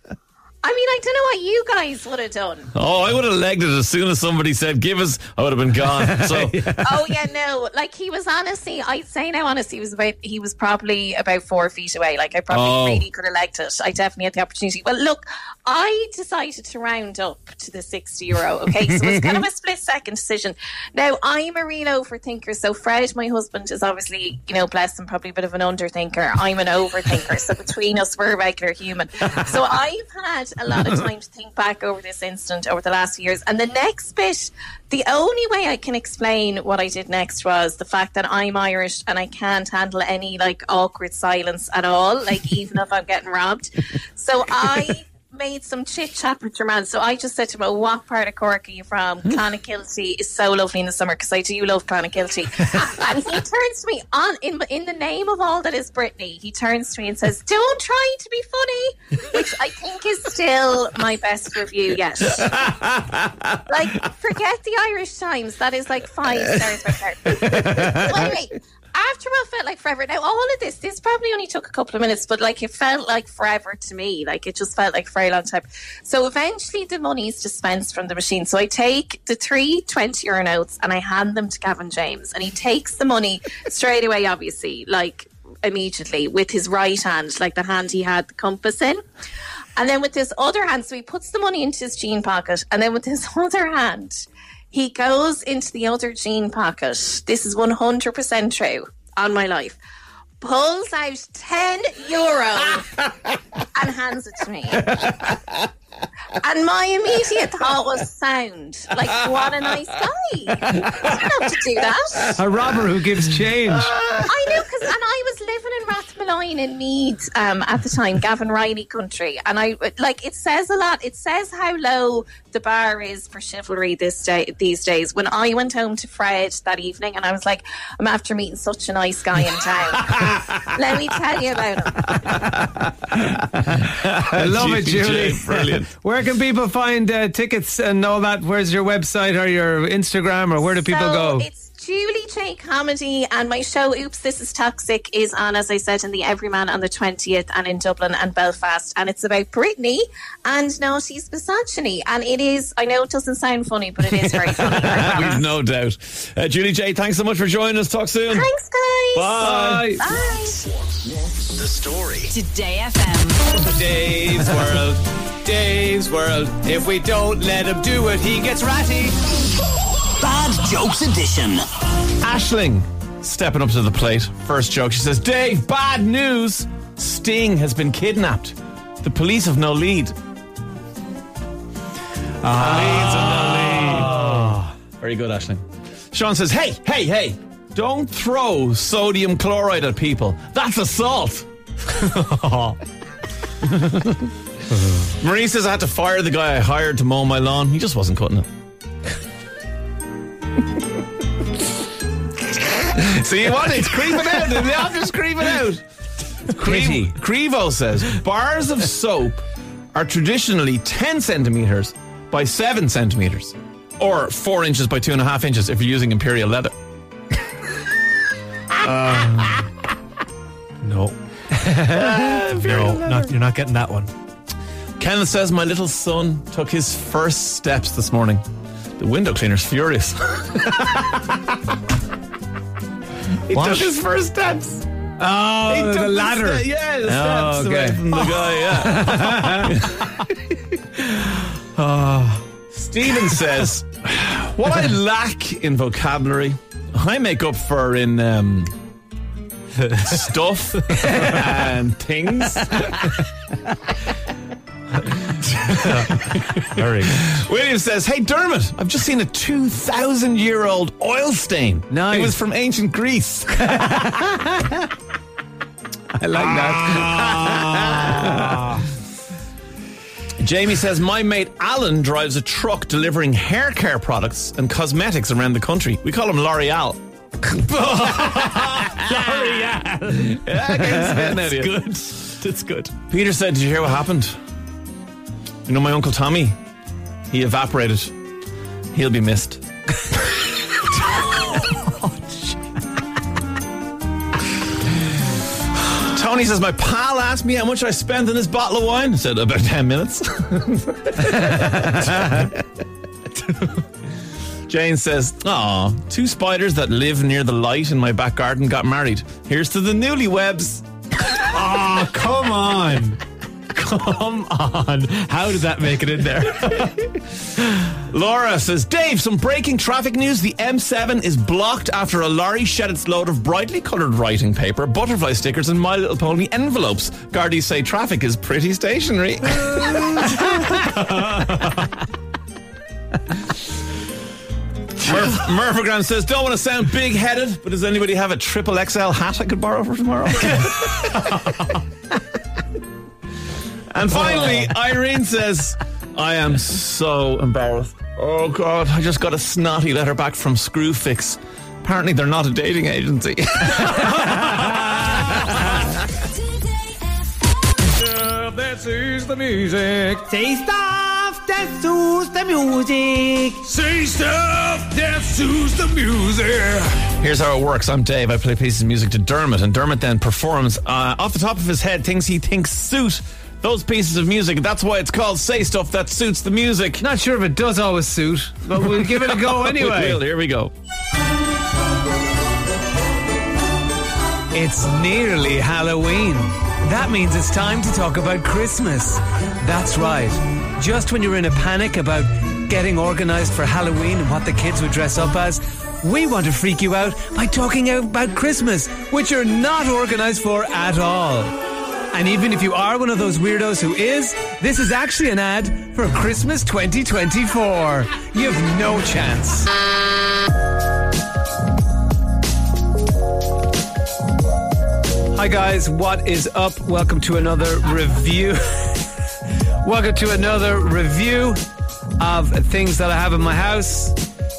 question. 0.00 0.18
I 0.66 0.68
mean, 0.68 0.88
I 0.88 0.98
don't 1.02 1.14
know 1.14 1.22
what 1.22 1.40
you 1.42 1.64
guys 1.68 2.06
would 2.06 2.18
have 2.20 2.30
done. 2.30 2.70
Oh, 2.74 3.02
I 3.02 3.12
would 3.12 3.24
have 3.24 3.34
legged 3.34 3.64
it 3.64 3.68
as 3.68 3.86
soon 3.86 4.08
as 4.08 4.18
somebody 4.18 4.54
said, 4.54 4.80
give 4.80 4.98
us, 4.98 5.18
I 5.36 5.42
would 5.42 5.52
have 5.52 5.58
been 5.58 5.72
gone. 5.74 6.08
So, 6.24 6.50
oh 6.90 7.06
yeah, 7.08 7.26
no. 7.34 7.68
Like 7.74 7.94
he 7.94 8.08
was 8.08 8.26
honestly, 8.26 8.80
I'd 8.80 9.06
say 9.06 9.30
now 9.30 9.44
honestly, 9.46 9.76
he 9.76 9.80
was 9.80 9.92
about 9.92 10.14
he 10.22 10.40
was 10.40 10.54
probably 10.54 11.12
about 11.14 11.42
four 11.42 11.68
feet 11.68 11.94
away. 11.96 12.16
Like 12.16 12.34
I 12.34 12.40
probably 12.40 12.64
Oh. 12.64 12.86
really 12.86 13.10
could 13.10 13.26
have 13.26 13.34
legged 13.34 13.60
it. 13.60 13.78
I 13.84 13.90
definitely 13.92 14.24
had 14.24 14.32
the 14.34 14.40
opportunity. 14.40 14.82
Well, 14.86 14.96
look, 14.96 15.26
I 15.66 16.08
decided 16.14 16.64
to 16.64 16.78
round 16.78 17.20
up 17.20 17.44
to 17.58 17.70
the 17.70 17.82
sixty 17.82 18.26
euro. 18.26 18.60
Okay, 18.60 18.86
so 18.88 19.06
it's 19.06 19.24
kind 19.24 19.36
of 19.36 19.44
a 19.44 19.50
split 19.50 19.78
second 19.78 20.14
decision. 20.14 20.54
Now 20.94 21.18
I'm 21.22 21.56
a 21.56 21.66
real 21.66 21.88
overthinker. 21.88 22.54
So 22.56 22.72
Fred, 22.72 23.14
my 23.14 23.28
husband, 23.28 23.70
is 23.70 23.82
obviously 23.82 24.40
you 24.48 24.54
know 24.54 24.66
blessed 24.66 24.98
and 24.98 25.06
probably 25.06 25.30
a 25.30 25.34
bit 25.34 25.44
of 25.44 25.52
an 25.52 25.60
underthinker. 25.60 26.32
I'm 26.36 26.58
an 26.58 26.68
overthinker. 26.68 27.38
So 27.38 27.54
between 27.54 27.98
us, 27.98 28.16
we're 28.16 28.32
a 28.32 28.36
regular 28.36 28.72
human. 28.72 29.10
So 29.46 29.62
I've 29.70 30.10
had 30.24 30.52
a 30.58 30.66
lot 30.66 30.86
of 30.90 30.98
time 30.98 31.20
to 31.20 31.28
think 31.28 31.54
back 31.54 31.82
over 31.82 32.00
this 32.00 32.22
incident 32.22 32.66
over 32.66 32.80
the 32.80 32.90
last 32.90 33.16
few 33.16 33.24
years. 33.24 33.42
And 33.46 33.58
the 33.58 33.66
next 33.66 34.12
bit, 34.12 34.50
the 34.90 35.04
only 35.08 35.46
way 35.50 35.68
I 35.68 35.76
can 35.76 35.94
explain 35.94 36.58
what 36.58 36.80
I 36.80 36.88
did 36.88 37.08
next 37.08 37.44
was 37.44 37.76
the 37.76 37.84
fact 37.84 38.14
that 38.14 38.30
I'm 38.30 38.56
Irish 38.56 39.02
and 39.06 39.18
I 39.18 39.26
can't 39.26 39.68
handle 39.68 40.00
any 40.02 40.38
like 40.38 40.62
awkward 40.68 41.14
silence 41.14 41.68
at 41.74 41.84
all, 41.84 42.22
like 42.24 42.52
even 42.52 42.78
if 42.78 42.92
I'm 42.92 43.04
getting 43.04 43.28
robbed. 43.28 43.70
So 44.14 44.44
I 44.48 45.04
made 45.36 45.64
some 45.64 45.84
chit 45.84 46.12
chat 46.12 46.42
with 46.42 46.58
your 46.58 46.66
man. 46.66 46.84
So 46.86 47.00
I 47.00 47.16
just 47.16 47.34
said 47.34 47.48
to 47.50 47.58
him, 47.58 47.62
oh, 47.62 47.72
what 47.72 48.06
part 48.06 48.28
of 48.28 48.34
Cork 48.34 48.68
are 48.68 48.70
you 48.70 48.84
from? 48.84 49.20
Hmm. 49.20 49.30
Clonakilty 49.30 50.20
is 50.20 50.30
so 50.30 50.52
lovely 50.52 50.80
in 50.80 50.86
the 50.86 50.92
summer 50.92 51.14
because 51.14 51.32
I 51.32 51.42
do 51.42 51.64
love 51.64 51.86
Clonakilty. 51.86 52.44
and 53.14 53.18
he 53.18 53.30
turns 53.30 53.82
to 53.82 53.86
me 53.86 54.02
on 54.12 54.36
in 54.42 54.60
in 54.70 54.84
the 54.84 54.92
name 54.92 55.28
of 55.28 55.40
all 55.40 55.62
that 55.62 55.74
is 55.74 55.90
Britney. 55.90 56.40
He 56.40 56.52
turns 56.52 56.94
to 56.94 57.02
me 57.02 57.08
and 57.08 57.18
says, 57.18 57.42
"Don't 57.42 57.80
try 57.80 58.16
to 58.18 58.30
be 58.30 58.42
funny," 58.42 59.20
which 59.34 59.54
I 59.60 59.68
think 59.70 60.06
is 60.06 60.22
still 60.24 60.90
my 60.98 61.16
best 61.16 61.56
review 61.56 61.94
yet. 61.96 62.20
like, 62.20 63.90
forget 64.14 64.62
the 64.64 64.76
Irish 64.90 65.18
Times. 65.18 65.56
That 65.56 65.74
is 65.74 65.90
like 65.90 66.06
five 66.06 66.40
stars 66.46 66.84
right 67.02 67.16
there. 67.24 68.10
Anyway, 68.14 68.60
after 68.94 69.28
what 69.28 69.48
felt 69.48 69.64
like 69.64 69.78
forever. 69.78 70.06
Now, 70.06 70.22
all 70.22 70.44
of 70.54 70.60
this, 70.60 70.76
this 70.76 71.00
probably 71.00 71.32
only 71.32 71.46
took 71.46 71.66
a 71.66 71.70
couple 71.70 71.96
of 71.96 72.00
minutes, 72.00 72.26
but 72.26 72.40
like 72.40 72.62
it 72.62 72.70
felt 72.70 73.08
like 73.08 73.28
forever 73.28 73.74
to 73.74 73.94
me. 73.94 74.24
Like 74.24 74.46
it 74.46 74.56
just 74.56 74.76
felt 74.76 74.94
like 74.94 75.08
for 75.08 75.18
a 75.18 75.22
very 75.22 75.30
long 75.30 75.42
time. 75.42 75.62
So 76.02 76.26
eventually 76.26 76.84
the 76.84 76.98
money 76.98 77.28
is 77.28 77.42
dispensed 77.42 77.94
from 77.94 78.08
the 78.08 78.14
machine. 78.14 78.44
So 78.44 78.58
I 78.58 78.66
take 78.66 79.24
the 79.26 79.34
three 79.34 79.82
20 79.82 80.26
euro 80.26 80.42
notes 80.42 80.78
and 80.82 80.92
I 80.92 80.98
hand 80.98 81.36
them 81.36 81.48
to 81.48 81.58
Gavin 81.58 81.90
James 81.90 82.32
and 82.32 82.42
he 82.42 82.50
takes 82.50 82.96
the 82.96 83.04
money 83.04 83.40
straight 83.68 84.04
away, 84.04 84.26
obviously, 84.26 84.84
like 84.86 85.28
immediately 85.62 86.28
with 86.28 86.50
his 86.50 86.68
right 86.68 87.02
hand, 87.02 87.38
like 87.40 87.54
the 87.54 87.62
hand 87.62 87.90
he 87.90 88.02
had 88.02 88.28
the 88.28 88.34
compass 88.34 88.80
in. 88.80 88.96
And 89.76 89.88
then 89.88 90.00
with 90.00 90.14
his 90.14 90.32
other 90.38 90.64
hand, 90.64 90.84
so 90.84 90.94
he 90.94 91.02
puts 91.02 91.30
the 91.30 91.40
money 91.40 91.62
into 91.62 91.80
his 91.80 91.96
jean 91.96 92.22
pocket, 92.22 92.64
and 92.70 92.80
then 92.80 92.92
with 92.92 93.04
his 93.04 93.26
other 93.36 93.66
hand, 93.66 94.26
he 94.74 94.88
goes 94.88 95.40
into 95.44 95.70
the 95.70 95.86
other 95.86 96.12
jean 96.12 96.50
pocket. 96.50 97.22
This 97.26 97.46
is 97.46 97.54
100% 97.54 98.52
true 98.52 98.84
on 99.16 99.32
my 99.32 99.46
life. 99.46 99.78
Pulls 100.40 100.92
out 100.92 101.24
10 101.32 101.80
euro 102.08 102.58
and 103.80 103.90
hands 103.94 104.26
it 104.26 104.34
to 104.42 104.50
me. 104.50 104.64
And 106.44 106.64
my 106.66 106.84
immediate 106.86 107.52
thought 107.52 107.84
was 107.84 108.10
sound. 108.10 108.86
Like, 108.96 109.08
what 109.30 109.54
a 109.54 109.60
nice 109.60 109.86
guy. 109.86 110.08
You 110.32 110.46
don't 110.46 110.60
have 110.60 111.52
to 111.52 111.56
do 111.64 111.74
that. 111.76 112.34
A 112.38 112.48
robber 112.48 112.86
who 112.88 113.00
gives 113.00 113.28
change. 113.36 113.70
I 113.72 114.46
know 114.50 114.62
because, 114.62 114.82
and 114.82 114.90
I 114.92 115.22
was 115.30 115.40
living 115.40 115.72
in 115.80 115.86
Rathmolyon 115.86 116.58
in 116.58 116.76
Meath 116.78 117.28
um, 117.36 117.62
at 117.62 117.82
the 117.82 117.88
time, 117.88 118.18
Gavin 118.18 118.48
Riley 118.48 118.84
country, 118.84 119.38
and 119.46 119.58
I 119.60 119.76
like 119.98 120.24
it 120.26 120.34
says 120.34 120.70
a 120.70 120.76
lot. 120.76 121.04
It 121.04 121.14
says 121.14 121.52
how 121.52 121.76
low 121.76 122.24
the 122.50 122.58
bar 122.60 123.00
is 123.00 123.28
for 123.28 123.40
chivalry 123.40 123.94
this 123.94 124.20
day 124.24 124.52
these 124.58 124.84
days. 124.84 125.14
When 125.14 125.28
I 125.28 125.54
went 125.54 125.72
home 125.72 125.94
to 125.96 126.08
Fred 126.08 126.52
that 126.64 126.80
evening, 126.80 127.14
and 127.16 127.24
I 127.24 127.30
was 127.32 127.46
like, 127.46 127.62
I'm 128.00 128.06
after 128.08 128.34
meeting 128.34 128.56
such 128.56 128.88
a 128.88 128.92
nice 128.92 129.22
guy 129.22 129.42
in 129.42 129.54
town. 129.54 129.92
Let 130.80 130.98
me 130.98 131.06
tell 131.08 131.40
you 131.40 131.52
about 131.52 131.78
him. 131.78 131.84
I 134.32 134.44
love 134.46 134.72
it, 134.72 134.84
Julie 134.84 135.32
Julie. 135.32 135.83
Jay, 135.84 135.90
brilliant. 136.02 136.04
where 136.04 136.22
can 136.22 136.38
people 136.38 136.68
find 136.68 137.10
uh, 137.10 137.28
tickets 137.28 137.78
and 137.78 138.04
all 138.04 138.20
that? 138.20 138.42
Where's 138.42 138.72
your 138.72 138.84
website 138.84 139.40
or 139.42 139.46
your 139.46 139.88
Instagram 139.88 140.52
or 140.54 140.60
where 140.60 140.74
do 140.74 140.82
people 140.82 141.00
so 141.00 141.12
go? 141.12 141.38
It's 141.42 141.70
Julie 141.84 142.26
Jay 142.34 142.54
Comedy 142.54 143.26
and 143.30 143.48
my 143.50 143.60
show 143.60 143.94
Oops 143.94 144.18
This 144.20 144.40
Is 144.40 144.54
Toxic 144.54 145.10
is 145.12 145.34
on, 145.34 145.54
as 145.54 145.70
I 145.70 145.76
said, 145.76 146.02
in 146.02 146.12
the 146.12 146.22
Everyman 146.24 146.70
on 146.70 146.80
the 146.80 146.88
20th 146.88 147.50
and 147.54 147.66
in 147.66 147.78
Dublin 147.78 148.14
and 148.14 148.34
Belfast. 148.34 148.94
And 148.96 149.10
it's 149.10 149.22
about 149.22 149.50
Britney 149.50 149.98
and 150.46 150.70
Noughties 150.70 151.30
misogyny. 151.30 152.02
And 152.06 152.22
it 152.24 152.40
is, 152.40 152.72
I 152.78 152.86
know 152.86 153.02
it 153.02 153.10
doesn't 153.10 153.34
sound 153.34 153.66
funny, 153.66 153.90
but 153.90 154.06
it 154.10 154.14
is 154.14 154.32
very 154.32 154.50
funny. 154.54 154.76
We've 155.26 155.40
no 155.40 155.60
doubt. 155.60 155.98
Uh, 156.36 156.48
Julie 156.48 156.72
Jay, 156.72 156.94
thanks 156.94 157.18
so 157.18 157.24
much 157.24 157.36
for 157.36 157.46
joining 157.46 157.76
us. 157.76 157.88
Talk 157.90 158.08
soon. 158.08 158.38
Thanks, 158.38 158.68
guys. 158.70 159.16
Bye. 159.16 159.96
Bye. 159.98 160.14
The 161.58 161.66
story. 161.68 162.20
Today 162.30 162.78
FM. 162.80 163.78
Dave's 163.78 164.48
World. 164.48 165.33
Dave's 165.44 166.10
World. 166.10 166.48
If 166.64 166.86
we 166.86 166.98
don't 166.98 167.40
let 167.40 167.66
him 167.66 167.80
do 167.82 168.08
it, 168.08 168.20
he 168.20 168.40
gets 168.40 168.62
ratty. 168.62 169.08
Bad 170.20 170.68
Jokes 170.70 171.02
Edition. 171.02 171.56
Aisling 172.20 172.82
stepping 173.24 173.62
up 173.62 173.70
to 173.70 173.82
the 173.82 173.90
plate. 173.90 174.22
First 174.46 174.72
joke. 174.72 174.92
She 174.92 175.00
says, 175.00 175.18
Dave, 175.18 175.66
bad 175.66 176.02
news. 176.02 176.66
Sting 176.96 177.56
has 177.56 177.74
been 177.74 177.92
kidnapped. 177.92 178.54
The 179.02 179.10
police 179.10 179.44
have 179.46 179.58
no 179.58 179.72
lead. 179.72 180.12
Ah. 182.42 182.80
Leads 184.72 184.90
no 184.90 184.92
lead. 184.92 185.00
Very 185.00 185.16
good, 185.16 185.30
Aisling. 185.30 185.58
Sean 186.14 186.34
says, 186.34 186.50
Hey, 186.50 186.72
hey, 186.86 187.04
hey, 187.04 187.36
don't 187.74 188.08
throw 188.08 188.72
sodium 188.72 189.36
chloride 189.36 189.84
at 189.84 189.96
people. 189.96 190.34
That's 190.54 190.78
assault. 190.78 191.44
Marie 195.24 195.46
says, 195.46 195.66
I 195.66 195.72
had 195.72 195.80
to 195.80 195.86
fire 195.86 196.22
the 196.22 196.30
guy 196.30 196.56
I 196.56 196.60
hired 196.60 196.98
to 196.98 197.04
mow 197.04 197.24
my 197.24 197.38
lawn. 197.38 197.68
He 197.68 197.78
just 197.78 197.96
wasn't 197.96 198.18
cutting 198.18 198.38
it. 198.38 198.44
See 203.24 203.48
what? 203.50 203.70
It's 203.76 203.88
creeping 203.88 204.26
out. 204.26 204.48
The 204.48 204.74
office 204.76 205.10
creeping 205.10 205.46
out. 205.46 205.82
Cre- 206.56 207.08
Crevo 207.20 207.72
says 207.72 208.04
bars 208.20 208.70
of 208.70 208.82
soap 208.82 209.32
are 209.94 210.04
traditionally 210.04 210.78
10 210.78 211.20
centimeters 211.20 211.94
by 212.30 212.44
7 212.44 212.88
centimeters, 212.88 213.54
or 214.00 214.30
4 214.30 214.64
inches 214.64 214.86
by 214.86 215.00
2.5 215.00 215.44
inches 215.44 215.68
if 215.70 215.80
you're 215.80 215.90
using 215.90 216.12
imperial 216.12 216.48
leather. 216.48 216.70
Um, 218.86 219.36
no. 220.88 221.10
no, 221.66 222.98
not, 223.08 223.30
you're 223.30 223.40
not 223.40 223.54
getting 223.54 223.72
that 223.72 223.88
one. 223.90 224.04
Kenneth 225.04 225.28
says 225.28 225.52
my 225.52 225.64
little 225.64 225.86
son 225.88 226.42
took 226.52 226.70
his 226.70 226.96
first 226.96 227.56
steps 227.56 227.90
this 227.92 228.10
morning. 228.10 228.38
The 228.98 229.06
window 229.06 229.34
cleaner's 229.34 229.64
furious. 229.64 230.12
he 233.48 233.54
What? 233.54 233.68
took 233.68 233.76
his 233.78 234.00
first 234.00 234.28
steps. 234.28 234.86
Oh, 235.20 235.74
He 235.74 235.82
took 235.82 235.94
the 236.02 236.08
ladder. 236.08 236.56
ste- 236.58 236.66
yeah, 236.66 236.98
the 237.00 237.06
Oh, 237.06 237.10
steps 237.10 237.66
okay. 237.66 237.84
away 237.84 237.88
from 237.96 238.10
the 238.10 238.16
guy. 238.16 238.54
Yeah. 238.58 239.84
oh. 241.78 242.40
Stephen 242.70 243.28
says, 243.28 243.84
"What 244.56 244.72
I 244.72 244.86
lack 244.86 245.52
in 245.64 245.76
vocabulary, 245.76 246.54
I 246.94 247.18
make 247.18 247.42
up 247.42 247.56
for 247.56 247.94
in 247.94 248.18
um, 248.20 248.64
stuff 250.06 250.74
and 251.04 251.94
things." 251.98 252.56
Very 256.74 257.02
William 257.50 257.78
says, 257.78 258.06
"Hey 258.06 258.20
Dermot, 258.20 258.72
I've 258.78 258.88
just 258.88 259.04
seen 259.04 259.20
a 259.20 259.24
two 259.24 259.68
thousand 259.68 260.38
year 260.38 260.64
old 260.66 260.92
oil 261.02 261.32
stain. 261.32 261.82
Nice. 261.90 262.18
It 262.18 262.22
was 262.22 262.36
from 262.36 262.52
ancient 262.52 262.92
Greece." 262.92 263.44
I 263.48 264.88
like 266.26 266.44
that. 266.44 266.74
Ah. 266.76 268.80
Jamie 270.44 270.76
says, 270.76 271.00
My 271.00 271.22
mate 271.22 271.48
Alan 271.58 272.02
drives 272.02 272.36
a 272.36 272.42
truck 272.42 272.86
delivering 272.86 273.32
hair 273.32 273.70
care 273.72 273.98
products 273.98 274.52
and 274.58 274.68
cosmetics 274.70 275.30
around 275.30 275.54
the 275.54 275.60
country. 275.60 275.98
We 276.04 276.12
call 276.12 276.28
him 276.28 276.38
L'Oreal. 276.38 276.94
L'Oreal. 277.32 277.70
Yeah, 280.46 280.66
I 280.68 280.76
can 280.76 281.16
say 281.16 281.30
it 281.30 281.34
That's 281.34 281.52
you? 281.52 281.62
good. 281.62 281.94
That's 282.44 282.62
good. 282.62 282.90
Peter 283.10 283.32
said, 283.32 283.54
Did 283.54 283.62
you 283.62 283.70
hear 283.70 283.80
what 283.80 283.88
happened? 283.90 284.28
You 285.66 285.72
know, 285.72 285.80
my 285.80 285.92
Uncle 285.92 286.12
Tommy, 286.12 286.52
he 287.32 287.42
evaporated. 287.42 287.98
He'll 288.94 289.10
be 289.10 289.20
missed. 289.20 289.62
Tony 296.18 296.44
says, 296.44 296.60
My 296.60 296.72
pal 296.72 297.18
asked 297.18 297.44
me 297.44 297.54
how 297.54 297.64
much 297.64 297.82
I 297.82 297.90
spent 297.90 298.28
on 298.28 298.34
this 298.34 298.46
bottle 298.46 298.78
of 298.78 298.84
wine. 298.84 299.14
I 299.14 299.16
said, 299.16 299.38
About 299.38 299.60
10 299.60 299.88
minutes. 299.88 300.20
Jane 304.68 304.96
says, 304.96 305.34
Aw, 305.46 305.92
two 306.10 306.26
spiders 306.26 306.74
that 306.74 306.90
live 306.90 307.22
near 307.22 307.44
the 307.44 307.52
light 307.52 307.90
in 307.90 307.98
my 307.98 308.12
back 308.12 308.34
garden 308.34 308.68
got 308.68 308.84
married. 308.84 309.22
Here's 309.46 309.68
to 309.70 309.80
the 309.80 309.92
newlywebs. 309.92 310.82
Oh, 311.12 312.08
come 312.12 312.50
on. 312.50 313.16
Come 313.74 314.46
on. 314.50 315.02
How 315.28 315.50
did 315.50 315.60
that 315.60 315.80
make 315.80 316.02
it 316.02 316.10
in 316.10 316.22
there? 316.22 316.42
Laura 318.12 318.58
says, 318.58 318.84
Dave, 318.84 319.20
some 319.20 319.36
breaking 319.36 319.78
traffic 319.78 320.14
news. 320.14 320.40
The 320.40 320.54
M7 320.54 321.24
is 321.24 321.36
blocked 321.36 321.90
after 321.92 322.20
a 322.22 322.28
lorry 322.28 322.64
shed 322.64 322.90
its 322.90 323.08
load 323.08 323.28
of 323.28 323.42
brightly 323.42 323.80
coloured 323.80 324.14
writing 324.14 324.54
paper, 324.54 324.86
butterfly 324.86 325.32
stickers, 325.32 325.68
and 325.68 325.80
My 325.80 325.96
Little 325.96 326.16
Pony 326.16 326.48
envelopes. 326.52 327.10
Gardaí 327.10 327.62
say 327.62 327.82
traffic 327.82 328.22
is 328.22 328.36
pretty 328.36 328.72
stationary. 328.72 329.38
Murph, 335.12 335.34
Murphagram 335.48 336.04
says, 336.04 336.24
Don't 336.24 336.42
want 336.42 336.52
to 336.52 336.58
sound 336.58 336.90
big 336.90 337.14
headed, 337.14 337.60
but 337.62 337.70
does 337.70 337.84
anybody 337.84 338.14
have 338.14 338.30
a 338.30 338.36
triple 338.36 338.74
XL 338.76 339.10
hat 339.10 339.40
I 339.40 339.44
could 339.44 339.60
borrow 339.60 339.84
for 339.84 339.96
tomorrow? 339.96 340.26
and 343.94 344.10
finally, 344.10 344.66
Irene 344.76 345.24
says, 345.24 345.76
I 346.16 346.34
am 346.34 346.58
so 346.58 347.38
embarrassed. 347.40 347.96
Oh, 348.18 348.48
God, 348.48 348.88
I 348.88 349.00
just 349.00 349.20
got 349.20 349.34
a 349.34 349.38
snotty 349.38 349.92
letter 349.92 350.14
back 350.14 350.34
from 350.34 350.54
Screwfix. 350.54 351.38
Apparently, 351.82 352.12
they're 352.12 352.26
not 352.26 352.46
a 352.46 352.50
dating 352.50 352.86
agency. 352.86 353.34
that 358.56 358.78
suits 358.80 359.24
the 359.26 359.36
music. 359.36 360.18
Say 360.28 360.54
stuff 360.56 361.46
that 361.46 361.78
suits 361.82 362.30
the 362.30 362.44
music. 362.44 363.64
Say 363.64 364.04
stuff 364.04 364.94
that 364.94 365.22
suits 365.22 365.76
the 365.76 365.86
music. 365.88 366.82
Here's 367.22 367.40
how 367.40 367.58
it 367.58 367.64
works. 367.64 367.88
I'm 367.88 368.02
Dave. 368.02 368.30
I 368.30 368.36
play 368.36 368.54
pieces 368.54 368.82
of 368.82 368.88
music 368.88 369.10
to 369.10 369.18
Dermot, 369.18 369.62
and 369.62 369.72
Dermot 369.72 370.00
then 370.00 370.18
performs 370.18 370.78
uh, 370.78 371.16
off 371.18 371.32
the 371.32 371.38
top 371.38 371.56
of 371.56 371.64
his 371.64 371.82
head 371.82 372.04
things 372.04 372.26
he 372.26 372.38
thinks 372.38 372.70
suit 372.70 373.20
those 373.64 373.82
pieces 373.82 374.18
of 374.18 374.28
music. 374.28 374.60
That's 374.60 374.84
why 374.84 374.98
it's 374.98 375.10
called 375.10 375.38
Say 375.38 375.64
Stuff 375.64 375.90
That 375.92 376.10
Suits 376.10 376.42
the 376.42 376.50
Music. 376.50 377.00
Not 377.00 377.18
sure 377.18 377.34
if 377.34 377.42
it 377.42 377.54
does 377.54 377.78
always 377.78 378.06
suit, 378.06 378.52
but 378.68 378.80
we'll 378.82 379.04
give 379.04 379.22
it 379.22 379.30
a 379.30 379.40
go 379.40 379.62
anyway. 379.64 380.08
We 380.08 380.12
will. 380.12 380.20
Here 380.20 380.36
we 380.36 380.46
go. 380.46 380.70
It's 384.52 384.84
nearly 385.00 385.56
Halloween. 385.56 386.34
That 386.92 387.08
means 387.10 387.34
it's 387.34 387.50
time 387.50 387.80
to 387.80 387.92
talk 387.94 388.18
about 388.18 388.44
Christmas. 388.44 389.16
That's 389.66 389.96
right. 389.96 390.28
Just 390.82 391.10
when 391.12 391.22
you're 391.22 391.36
in 391.36 391.46
a 391.46 391.50
panic 391.52 391.96
about 391.96 392.24
getting 392.68 392.98
organized 392.98 393.54
for 393.54 393.64
Halloween 393.64 394.18
and 394.18 394.30
what 394.30 394.44
the 394.44 394.52
kids 394.52 394.82
would 394.82 394.92
dress 394.92 395.16
up 395.16 395.34
as, 395.36 395.62
we 396.04 396.26
want 396.26 396.44
to 396.44 396.52
freak 396.52 396.82
you 396.82 396.94
out 396.94 397.14
by 397.34 397.46
talking 397.46 397.88
about 397.88 398.34
Christmas, 398.34 398.88
which 399.10 399.30
you're 399.30 399.42
not 399.42 399.86
organized 399.88 400.42
for 400.42 400.64
at 400.64 400.98
all. 400.98 401.73
And 402.14 402.28
even 402.28 402.52
if 402.52 402.62
you 402.62 402.72
are 402.74 402.96
one 402.96 403.10
of 403.10 403.18
those 403.18 403.38
weirdos 403.38 403.82
who 403.82 403.92
is, 403.92 404.36
this 404.62 404.78
is 404.78 404.92
actually 404.92 405.30
an 405.30 405.40
ad 405.40 405.66
for 405.96 406.06
Christmas 406.10 406.62
2024. 406.62 408.06
You 408.34 408.52
have 408.52 408.78
no 408.78 409.02
chance. 409.02 409.64
Hi 415.36 415.48
guys, 415.48 415.90
what 415.90 416.28
is 416.28 416.48
up? 416.54 416.78
Welcome 416.82 417.20
to 417.22 417.36
another 417.36 417.80
review. 417.88 418.50
Welcome 419.84 420.14
to 420.14 420.30
another 420.30 420.78
review 420.78 421.52
of 422.20 422.48
things 422.66 422.96
that 422.98 423.10
I 423.10 423.18
have 423.18 423.32
in 423.32 423.40
my 423.40 423.56
house. 423.56 424.14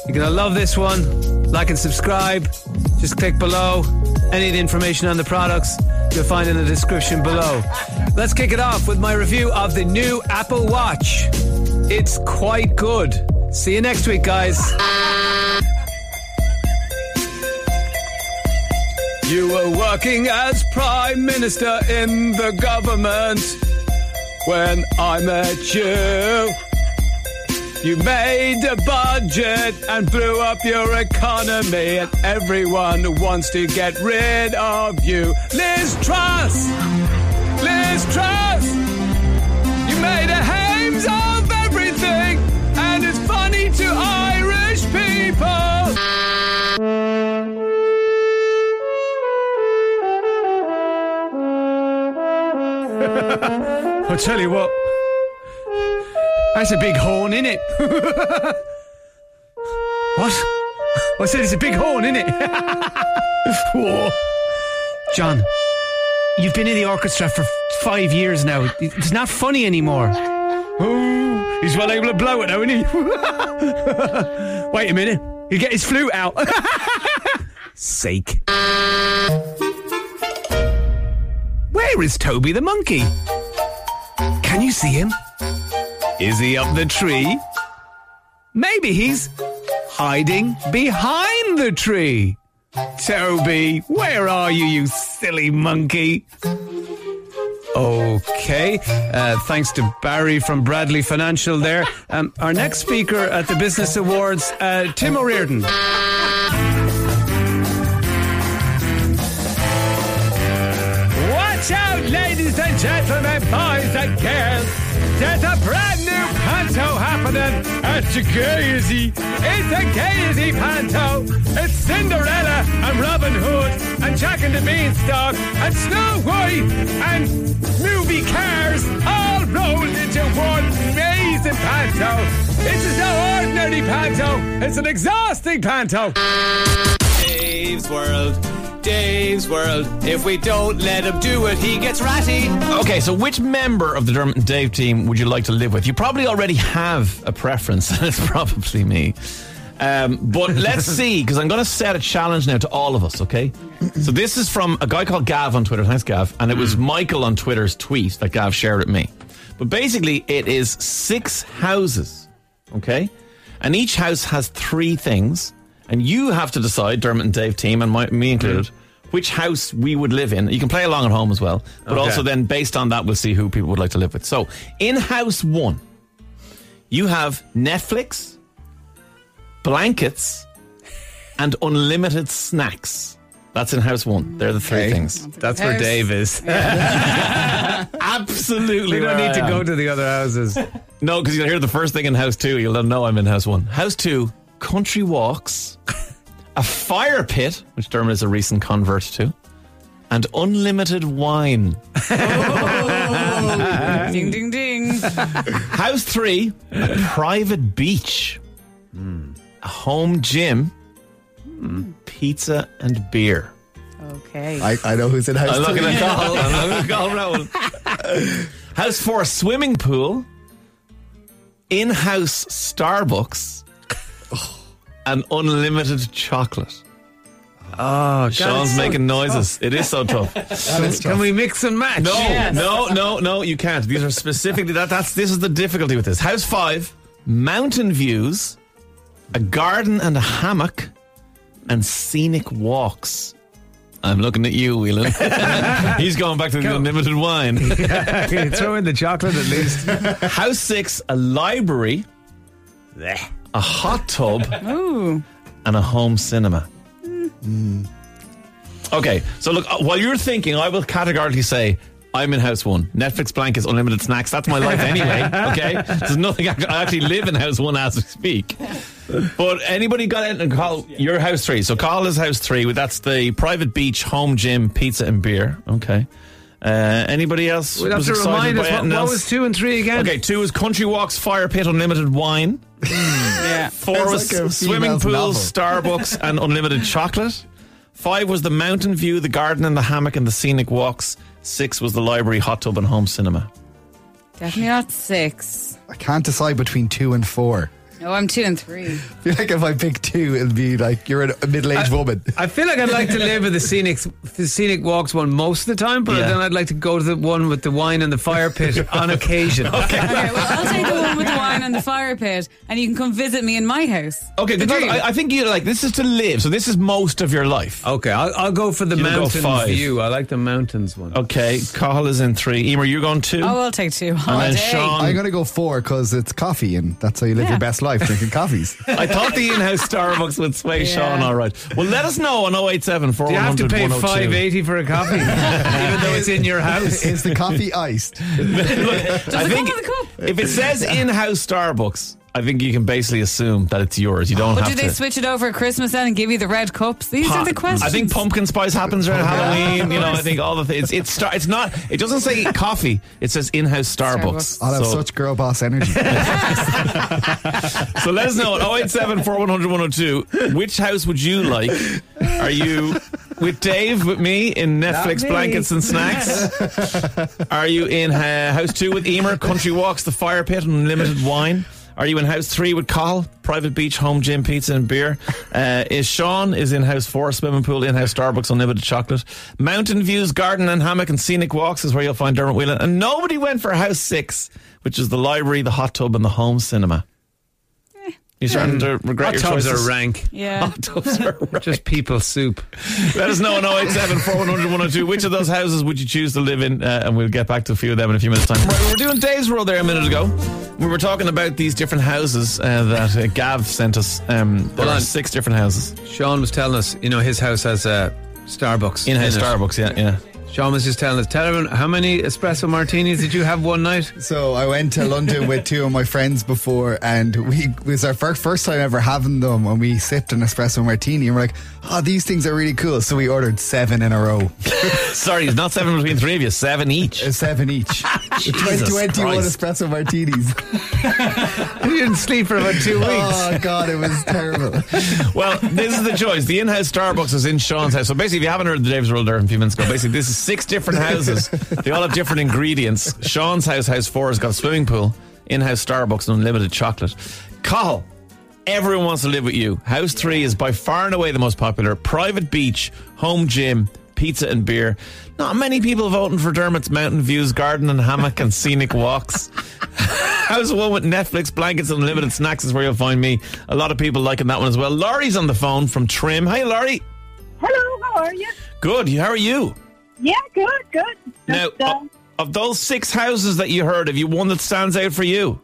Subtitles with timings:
[0.06, 1.50] You're gonna love this one.
[1.50, 2.52] Like and subscribe.
[3.00, 3.82] Just click below.
[4.30, 5.74] Any of the information on the products
[6.16, 7.62] you'll find in the description below.
[8.16, 11.28] Let's kick it off with my review of the new Apple Watch.
[11.90, 13.14] It's quite good.
[13.54, 14.58] See you next week, guys.
[19.28, 23.40] You were working as Prime Minister in the government
[24.46, 26.65] when I met you.
[27.86, 34.56] You made a budget and blew up your economy, and everyone wants to get rid
[34.56, 35.32] of you.
[35.54, 36.68] Liz Truss!
[37.62, 38.74] Liz Truss!
[39.88, 42.38] You made a hames of everything,
[42.76, 45.46] and it's funny to Irish people.
[54.10, 54.85] I'll tell you what.
[56.56, 57.60] That's a big horn, isn't it?
[60.16, 60.32] what?
[61.20, 62.24] I said it's a big horn, isn't it?
[65.14, 65.44] John,
[66.38, 67.44] you've been in the orchestra for
[67.82, 68.70] five years now.
[68.80, 70.10] It's not funny anymore.
[70.80, 72.84] Oh, he's well able to blow it, though, isn't he?
[74.72, 75.20] Wait a minute.
[75.50, 76.38] He'll get his flute out.
[77.74, 78.40] Sake.
[81.70, 83.02] Where is Toby the monkey?
[84.42, 85.12] Can you see him?
[86.18, 87.38] Is he up the tree?
[88.54, 89.28] Maybe he's
[89.90, 92.38] hiding behind the tree.
[93.04, 96.24] Toby, where are you, you silly monkey?
[97.76, 98.78] Okay,
[99.12, 101.84] uh, thanks to Barry from Bradley Financial there.
[102.08, 105.60] Um, our next speaker at the Business Awards, uh, Tim O'Riordan.
[105.60, 105.70] Watch
[111.72, 114.66] out, ladies and gentlemen, boys and girls.
[115.18, 116.04] There's a brand
[116.66, 119.12] panto happening at Gaiety.
[119.16, 121.22] It's a Gaiety panto.
[121.60, 126.64] It's Cinderella and Robin Hood and Jack and the Beanstalk and Snow White
[127.12, 127.28] and
[127.80, 132.16] movie cars all rolled into one amazing panto.
[132.62, 134.64] This is no ordinary panto.
[134.64, 136.12] It's an exhausting panto.
[137.22, 138.34] Dave's World.
[138.86, 139.88] Dave's World.
[140.04, 142.48] If we don't let him do it, he gets ratty.
[142.78, 145.72] Okay, so which member of the Dermot and Dave team would you like to live
[145.72, 145.88] with?
[145.88, 149.14] You probably already have a preference, and it's probably me.
[149.80, 153.02] Um, but let's see, because I'm going to set a challenge now to all of
[153.02, 153.50] us, okay?
[154.02, 155.84] So this is from a guy called Gav on Twitter.
[155.84, 156.32] Thanks, Gav.
[156.38, 159.10] And it was Michael on Twitter's tweet that Gav shared with me.
[159.58, 162.28] But basically, it is six houses,
[162.76, 163.10] okay?
[163.62, 165.54] And each house has three things.
[165.88, 168.70] And you have to decide, Dermot and Dave team, and my, me included, mm.
[169.12, 170.48] which house we would live in.
[170.48, 171.62] You can play along at home as well.
[171.84, 172.00] But Okay.
[172.00, 174.24] also then, based on that, we'll see who people would like to live with.
[174.24, 174.48] So,
[174.80, 175.80] in house one,
[176.88, 178.36] you have Netflix,
[179.62, 180.44] blankets,
[181.38, 183.16] and unlimited snacks.
[183.52, 184.36] That's in house one.
[184.36, 185.26] They're the three things.
[185.38, 186.42] That's where Dave is.
[188.00, 189.00] Absolutely.
[189.00, 190.58] We don't need to go to the other houses.
[191.00, 192.58] No, because you'll hear the first thing in house two.
[192.58, 193.62] You'll know I'm in house one.
[193.62, 195.78] House two, country walks,
[196.56, 199.32] a fire pit, which Dermot is a recent convert to,
[200.10, 201.76] and unlimited wine.
[202.10, 204.08] Oh.
[204.12, 204.98] ding, ding, ding.
[205.00, 208.40] House three, a private beach,
[208.92, 209.32] hmm.
[209.62, 210.70] a home gym,
[211.44, 211.92] hmm.
[212.04, 213.50] pizza and beer.
[214.02, 214.60] Okay.
[214.60, 215.72] I, I know who's in house I'm two.
[215.72, 216.36] looking at Carl.
[216.36, 217.46] I'm looking at Carl Rowell.
[218.76, 220.24] House four, swimming pool,
[221.70, 223.64] in-house Starbucks,
[225.06, 226.82] and unlimited chocolate.
[227.78, 229.58] Oh, Sean's so making noises.
[229.60, 230.34] It is so tough.
[231.02, 232.02] Can we mix and match?
[232.02, 233.84] No, no, no, no, you can't.
[233.84, 234.88] These are specifically that.
[234.88, 236.18] That's this is the difficulty with this.
[236.20, 236.94] House five,
[237.26, 238.56] mountain views,
[239.34, 240.88] a garden and a hammock,
[241.68, 243.34] and scenic walks.
[244.02, 245.12] I'm looking at you, Whelan.
[245.98, 247.58] He's going back to the unlimited wine.
[247.58, 249.86] Throw in the chocolate at least.
[250.32, 252.04] House six, a library,
[253.56, 255.22] a hot tub, Ooh.
[255.64, 256.68] and a home cinema.
[258.92, 261.78] Okay, so look, uh, while you're thinking, I will categorically say
[262.12, 262.84] I'm in house one.
[262.94, 264.30] Netflix, blank is unlimited snacks.
[264.30, 265.22] That's my life anyway.
[265.52, 266.48] Okay, there's nothing.
[266.48, 268.56] I actually live in house one as we speak.
[269.38, 271.62] But anybody got it and Carl your house three?
[271.62, 272.70] So Carl is house three.
[272.72, 275.58] That's the private beach, home gym, pizza and beer.
[275.66, 276.06] Okay.
[276.66, 277.80] Uh, anybody else?
[277.80, 279.10] We'll have was to excited remind by us what, anything what else?
[279.10, 280.00] was two and three again.
[280.00, 282.60] Okay, two is country walks, fire pit, unlimited wine.
[283.46, 283.70] Yeah.
[283.70, 285.04] Four Sounds was like a swimming female's
[285.50, 285.98] pools, novel.
[286.00, 287.46] Starbucks, and unlimited chocolate.
[287.92, 291.16] Five was the mountain view, the garden and the hammock and the scenic walks.
[291.42, 293.50] Six was the library, hot tub, and home cinema.
[294.38, 295.78] Definitely not six.
[295.88, 297.70] I can't decide between two and four.
[298.00, 298.86] No, I'm two and three.
[298.86, 302.22] I feel like if I pick two, it'll be like you're a middle-aged woman.
[302.36, 303.98] I feel like I'd like to live with the scenic,
[304.36, 306.28] the scenic walks one most of the time, but Yeah.
[306.28, 308.86] then I'd like to go to the one with the wine and the fire pit
[308.94, 309.66] on occasion.
[309.66, 312.88] Okay, well, I'll take the one with the wine and the fire pit, and you
[312.88, 314.22] can come visit me in my house.
[314.38, 317.22] Okay, because I, I think you like this is to live, so this is most
[317.22, 317.86] of your life.
[317.86, 319.68] Okay, I'll, I'll go for the You'll go mountain five.
[319.68, 320.00] view.
[320.02, 321.16] I like the mountains one.
[321.16, 322.60] Okay, Cahill is in three.
[322.72, 323.40] Emer, you're going two.
[323.42, 324.16] Oh, I'll take two.
[324.28, 324.60] all then day.
[324.60, 327.50] Sean- I'm gonna go four because it's coffee, and that's how you live Yeah.
[327.52, 328.76] your best life, drinking coffees.
[328.88, 330.94] I thought the in-house Starbucks would sway Yeah.
[330.94, 331.22] Sean.
[331.22, 331.54] All right.
[331.76, 334.76] Well, let us know on 087 Do you have to pay oh five eighty for
[334.76, 337.04] a coffee, even though it's in your house?
[337.04, 338.20] Is the coffee iced?
[338.20, 340.28] I it come think with a cup?
[340.28, 344.30] if it says in-house Starbucks, I think you can basically assume that it's yours.
[344.30, 344.94] You don't But have do they to.
[344.94, 347.08] switch it over at Christmas then and give you the red cups?
[347.08, 347.82] These are the questions.
[347.82, 349.90] I think pumpkin spice happens around Halloween.
[349.90, 350.92] You know, I think all the things.
[350.92, 351.72] It's star- It's not.
[351.90, 353.00] It doesn't say coffee.
[353.20, 354.58] It says in-house Starbucks.
[354.62, 355.92] I'll have So- such girl boss energy.
[358.02, 361.70] So let us know at 087 4100 102 which house would you like?
[362.20, 362.96] Are you
[363.40, 365.30] with Dave, with me in Netflix me.
[365.30, 366.48] blankets and snacks?
[367.50, 371.24] Are you in uh, house two with Emer, country walks, the fire pit, and unlimited
[371.24, 371.64] wine?
[371.96, 373.26] Are you in house three with Carl?
[373.42, 375.18] private beach, home gym, pizza and beer?
[375.52, 379.24] Uh, is Sean is in house four, swimming pool, in house Starbucks, unlimited chocolate,
[379.58, 382.78] mountain views, garden and hammock, and scenic walks is where you'll find Dermot Whelan.
[382.78, 384.50] And nobody went for house six,
[384.82, 387.06] which is the library, the hot tub, and the home cinema.
[388.40, 389.86] You starting to regret Hot your tubs choices?
[389.86, 390.26] are rank.
[390.30, 390.66] Yeah.
[390.66, 391.62] Hot tubs are rank.
[391.62, 392.62] Just people soup.
[393.16, 396.60] Let us know on 087 102 which of those houses would you choose to live
[396.60, 398.46] in, uh, and we'll get back to a few of them in a few minutes'
[398.46, 398.58] time.
[398.68, 400.26] Right, we were doing Dave's World there a minute ago.
[400.78, 404.20] We were talking about these different houses uh, that uh, Gav sent us.
[404.28, 405.00] Um, there Hold are on.
[405.00, 405.94] six different houses.
[406.06, 408.14] Sean was telling us, you know, his house has a
[408.44, 409.08] Starbucks.
[409.08, 409.42] In house it.
[409.42, 410.18] Starbucks, yeah, yeah.
[410.52, 413.82] Sean was just telling us, tell everyone, how many espresso martinis did you have one
[413.82, 414.10] night?
[414.26, 418.04] So I went to London with two of my friends before, and we it was
[418.04, 421.42] our first first time ever having them, and we sipped an espresso martini, and we're
[421.42, 421.54] like,
[421.84, 424.50] "Oh, these things are really cool." So we ordered seven in a row,
[425.12, 427.22] Sorry, it's not seven between three of you, seven each.
[427.22, 428.02] Uh, seven each,
[428.40, 429.60] Jesus twenty-one Christ.
[429.60, 430.54] espresso martinis.
[431.84, 433.10] You didn't sleep for about two weeks.
[433.10, 434.72] Oh God, it was terrible.
[435.34, 436.46] Well, this is the choice.
[436.46, 438.08] The in-house Starbucks is in Sean's house.
[438.08, 440.12] So basically, if you haven't heard the Dave's World there a few minutes ago, basically
[440.12, 441.48] this is six different houses.
[441.48, 443.14] They all have different ingredients.
[443.26, 445.14] Sean's house, house four, has got a swimming pool,
[445.46, 447.14] in-house Starbucks, and unlimited chocolate.
[447.62, 448.04] Cahill,
[448.66, 449.76] everyone wants to live with you.
[449.84, 451.94] House three is by far and away the most popular.
[451.94, 454.96] Private beach, home gym, pizza and beer.
[455.38, 459.50] Not many people voting for Dermot's mountain views, garden and hammock, and scenic walks.
[460.46, 463.40] House one with Netflix, blankets, and unlimited snacks is where you'll find me.
[463.68, 464.90] A lot of people liking that one as well.
[464.90, 466.46] Laurie's on the phone from Trim.
[466.46, 467.02] Hey, Laurie.
[467.60, 468.50] Hello, how are you?
[468.80, 469.08] Good.
[469.10, 469.74] How are you?
[470.20, 471.16] Yeah, good, good.
[471.46, 472.08] Now, Just, uh, of,
[472.48, 475.60] of those six houses that you heard, have you one that stands out for you?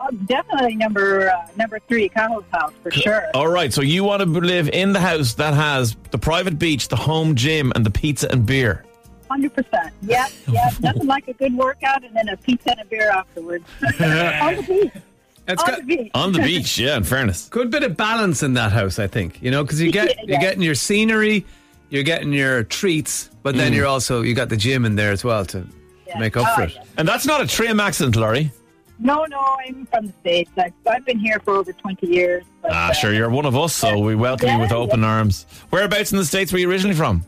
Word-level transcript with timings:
uh, 0.00 0.10
definitely 0.26 0.74
number 0.76 1.30
uh, 1.30 1.46
number 1.56 1.78
three, 1.88 2.08
Cahill's 2.08 2.44
house 2.52 2.72
for 2.82 2.90
sure. 2.90 3.26
All 3.32 3.48
right. 3.48 3.72
So 3.72 3.80
you 3.80 4.04
want 4.04 4.20
to 4.22 4.26
live 4.28 4.68
in 4.68 4.92
the 4.92 5.00
house 5.00 5.34
that 5.34 5.54
has 5.54 5.96
the 6.10 6.18
private 6.18 6.58
beach, 6.58 6.88
the 6.88 6.96
home 6.96 7.34
gym, 7.36 7.72
and 7.74 7.86
the 7.86 7.90
pizza 7.90 8.28
and 8.30 8.44
beer. 8.44 8.84
Hundred 9.30 9.54
percent. 9.54 9.94
Yeah, 10.02 10.26
yeah. 10.48 10.70
Nothing 10.80 11.06
like 11.06 11.26
a 11.28 11.32
good 11.32 11.54
workout 11.56 12.04
and 12.04 12.14
then 12.14 12.28
a 12.28 12.36
pizza 12.36 12.72
and 12.72 12.80
a 12.80 12.84
beer 12.84 13.08
afterwards. 13.10 13.64
On 13.82 14.56
the 14.56 14.64
beach. 14.68 15.02
It's 15.48 15.62
On 15.62 15.68
got- 15.70 15.78
the 15.78 15.84
beach. 15.96 16.10
On 16.14 16.32
the 16.32 16.38
beach, 16.40 16.78
yeah, 16.78 16.96
in 16.96 17.04
fairness. 17.04 17.48
Good 17.48 17.70
bit 17.70 17.82
of 17.82 17.96
balance 17.96 18.42
in 18.42 18.54
that 18.54 18.72
house, 18.72 18.98
I 18.98 19.06
think. 19.06 19.40
You 19.42 19.50
know, 19.50 19.62
because 19.64 19.80
you 19.80 19.90
get 19.92 20.08
Yeah. 20.16 20.22
you're 20.26 20.40
getting 20.40 20.62
your 20.62 20.74
scenery, 20.74 21.46
you're 21.90 22.02
getting 22.02 22.32
your 22.32 22.62
treats, 22.64 23.30
but 23.42 23.56
then 23.56 23.72
Mm. 23.72 23.76
you're 23.76 23.86
also 23.86 24.22
you 24.22 24.34
got 24.34 24.48
the 24.48 24.56
gym 24.56 24.84
in 24.84 24.96
there 24.96 25.12
as 25.12 25.24
well 25.24 25.44
to, 25.46 25.60
to 25.62 26.18
make 26.18 26.36
up 26.36 26.46
Oh, 26.48 26.54
for 26.56 26.62
it. 26.62 26.76
And 26.96 27.06
that's 27.08 27.26
not 27.26 27.40
a 27.40 27.46
Trim 27.46 27.80
accident, 27.80 28.16
Laurie. 28.16 28.50
No, 28.98 29.24
no, 29.24 29.56
I'm 29.66 29.86
from 29.86 30.06
the 30.06 30.12
States. 30.20 30.50
I've, 30.56 30.72
I've 30.88 31.04
been 31.04 31.18
here 31.18 31.40
for 31.44 31.54
over 31.54 31.72
20 31.72 32.06
years. 32.06 32.44
But, 32.62 32.70
Ah, 32.72 32.90
uh, 32.90 32.92
sure. 32.92 33.12
You're 33.12 33.28
one 33.28 33.44
of 33.44 33.56
us, 33.56 33.74
so 33.74 33.98
we 33.98 34.14
welcome 34.14 34.48
you 34.50 34.58
with 34.60 34.70
Yeah, 34.70 34.76
open 34.76 35.02
arms. 35.02 35.46
Whereabouts 35.70 36.12
in 36.12 36.18
the 36.18 36.24
States 36.24 36.52
were 36.52 36.58
you 36.60 36.70
originally 36.70 36.94
from? 36.94 37.24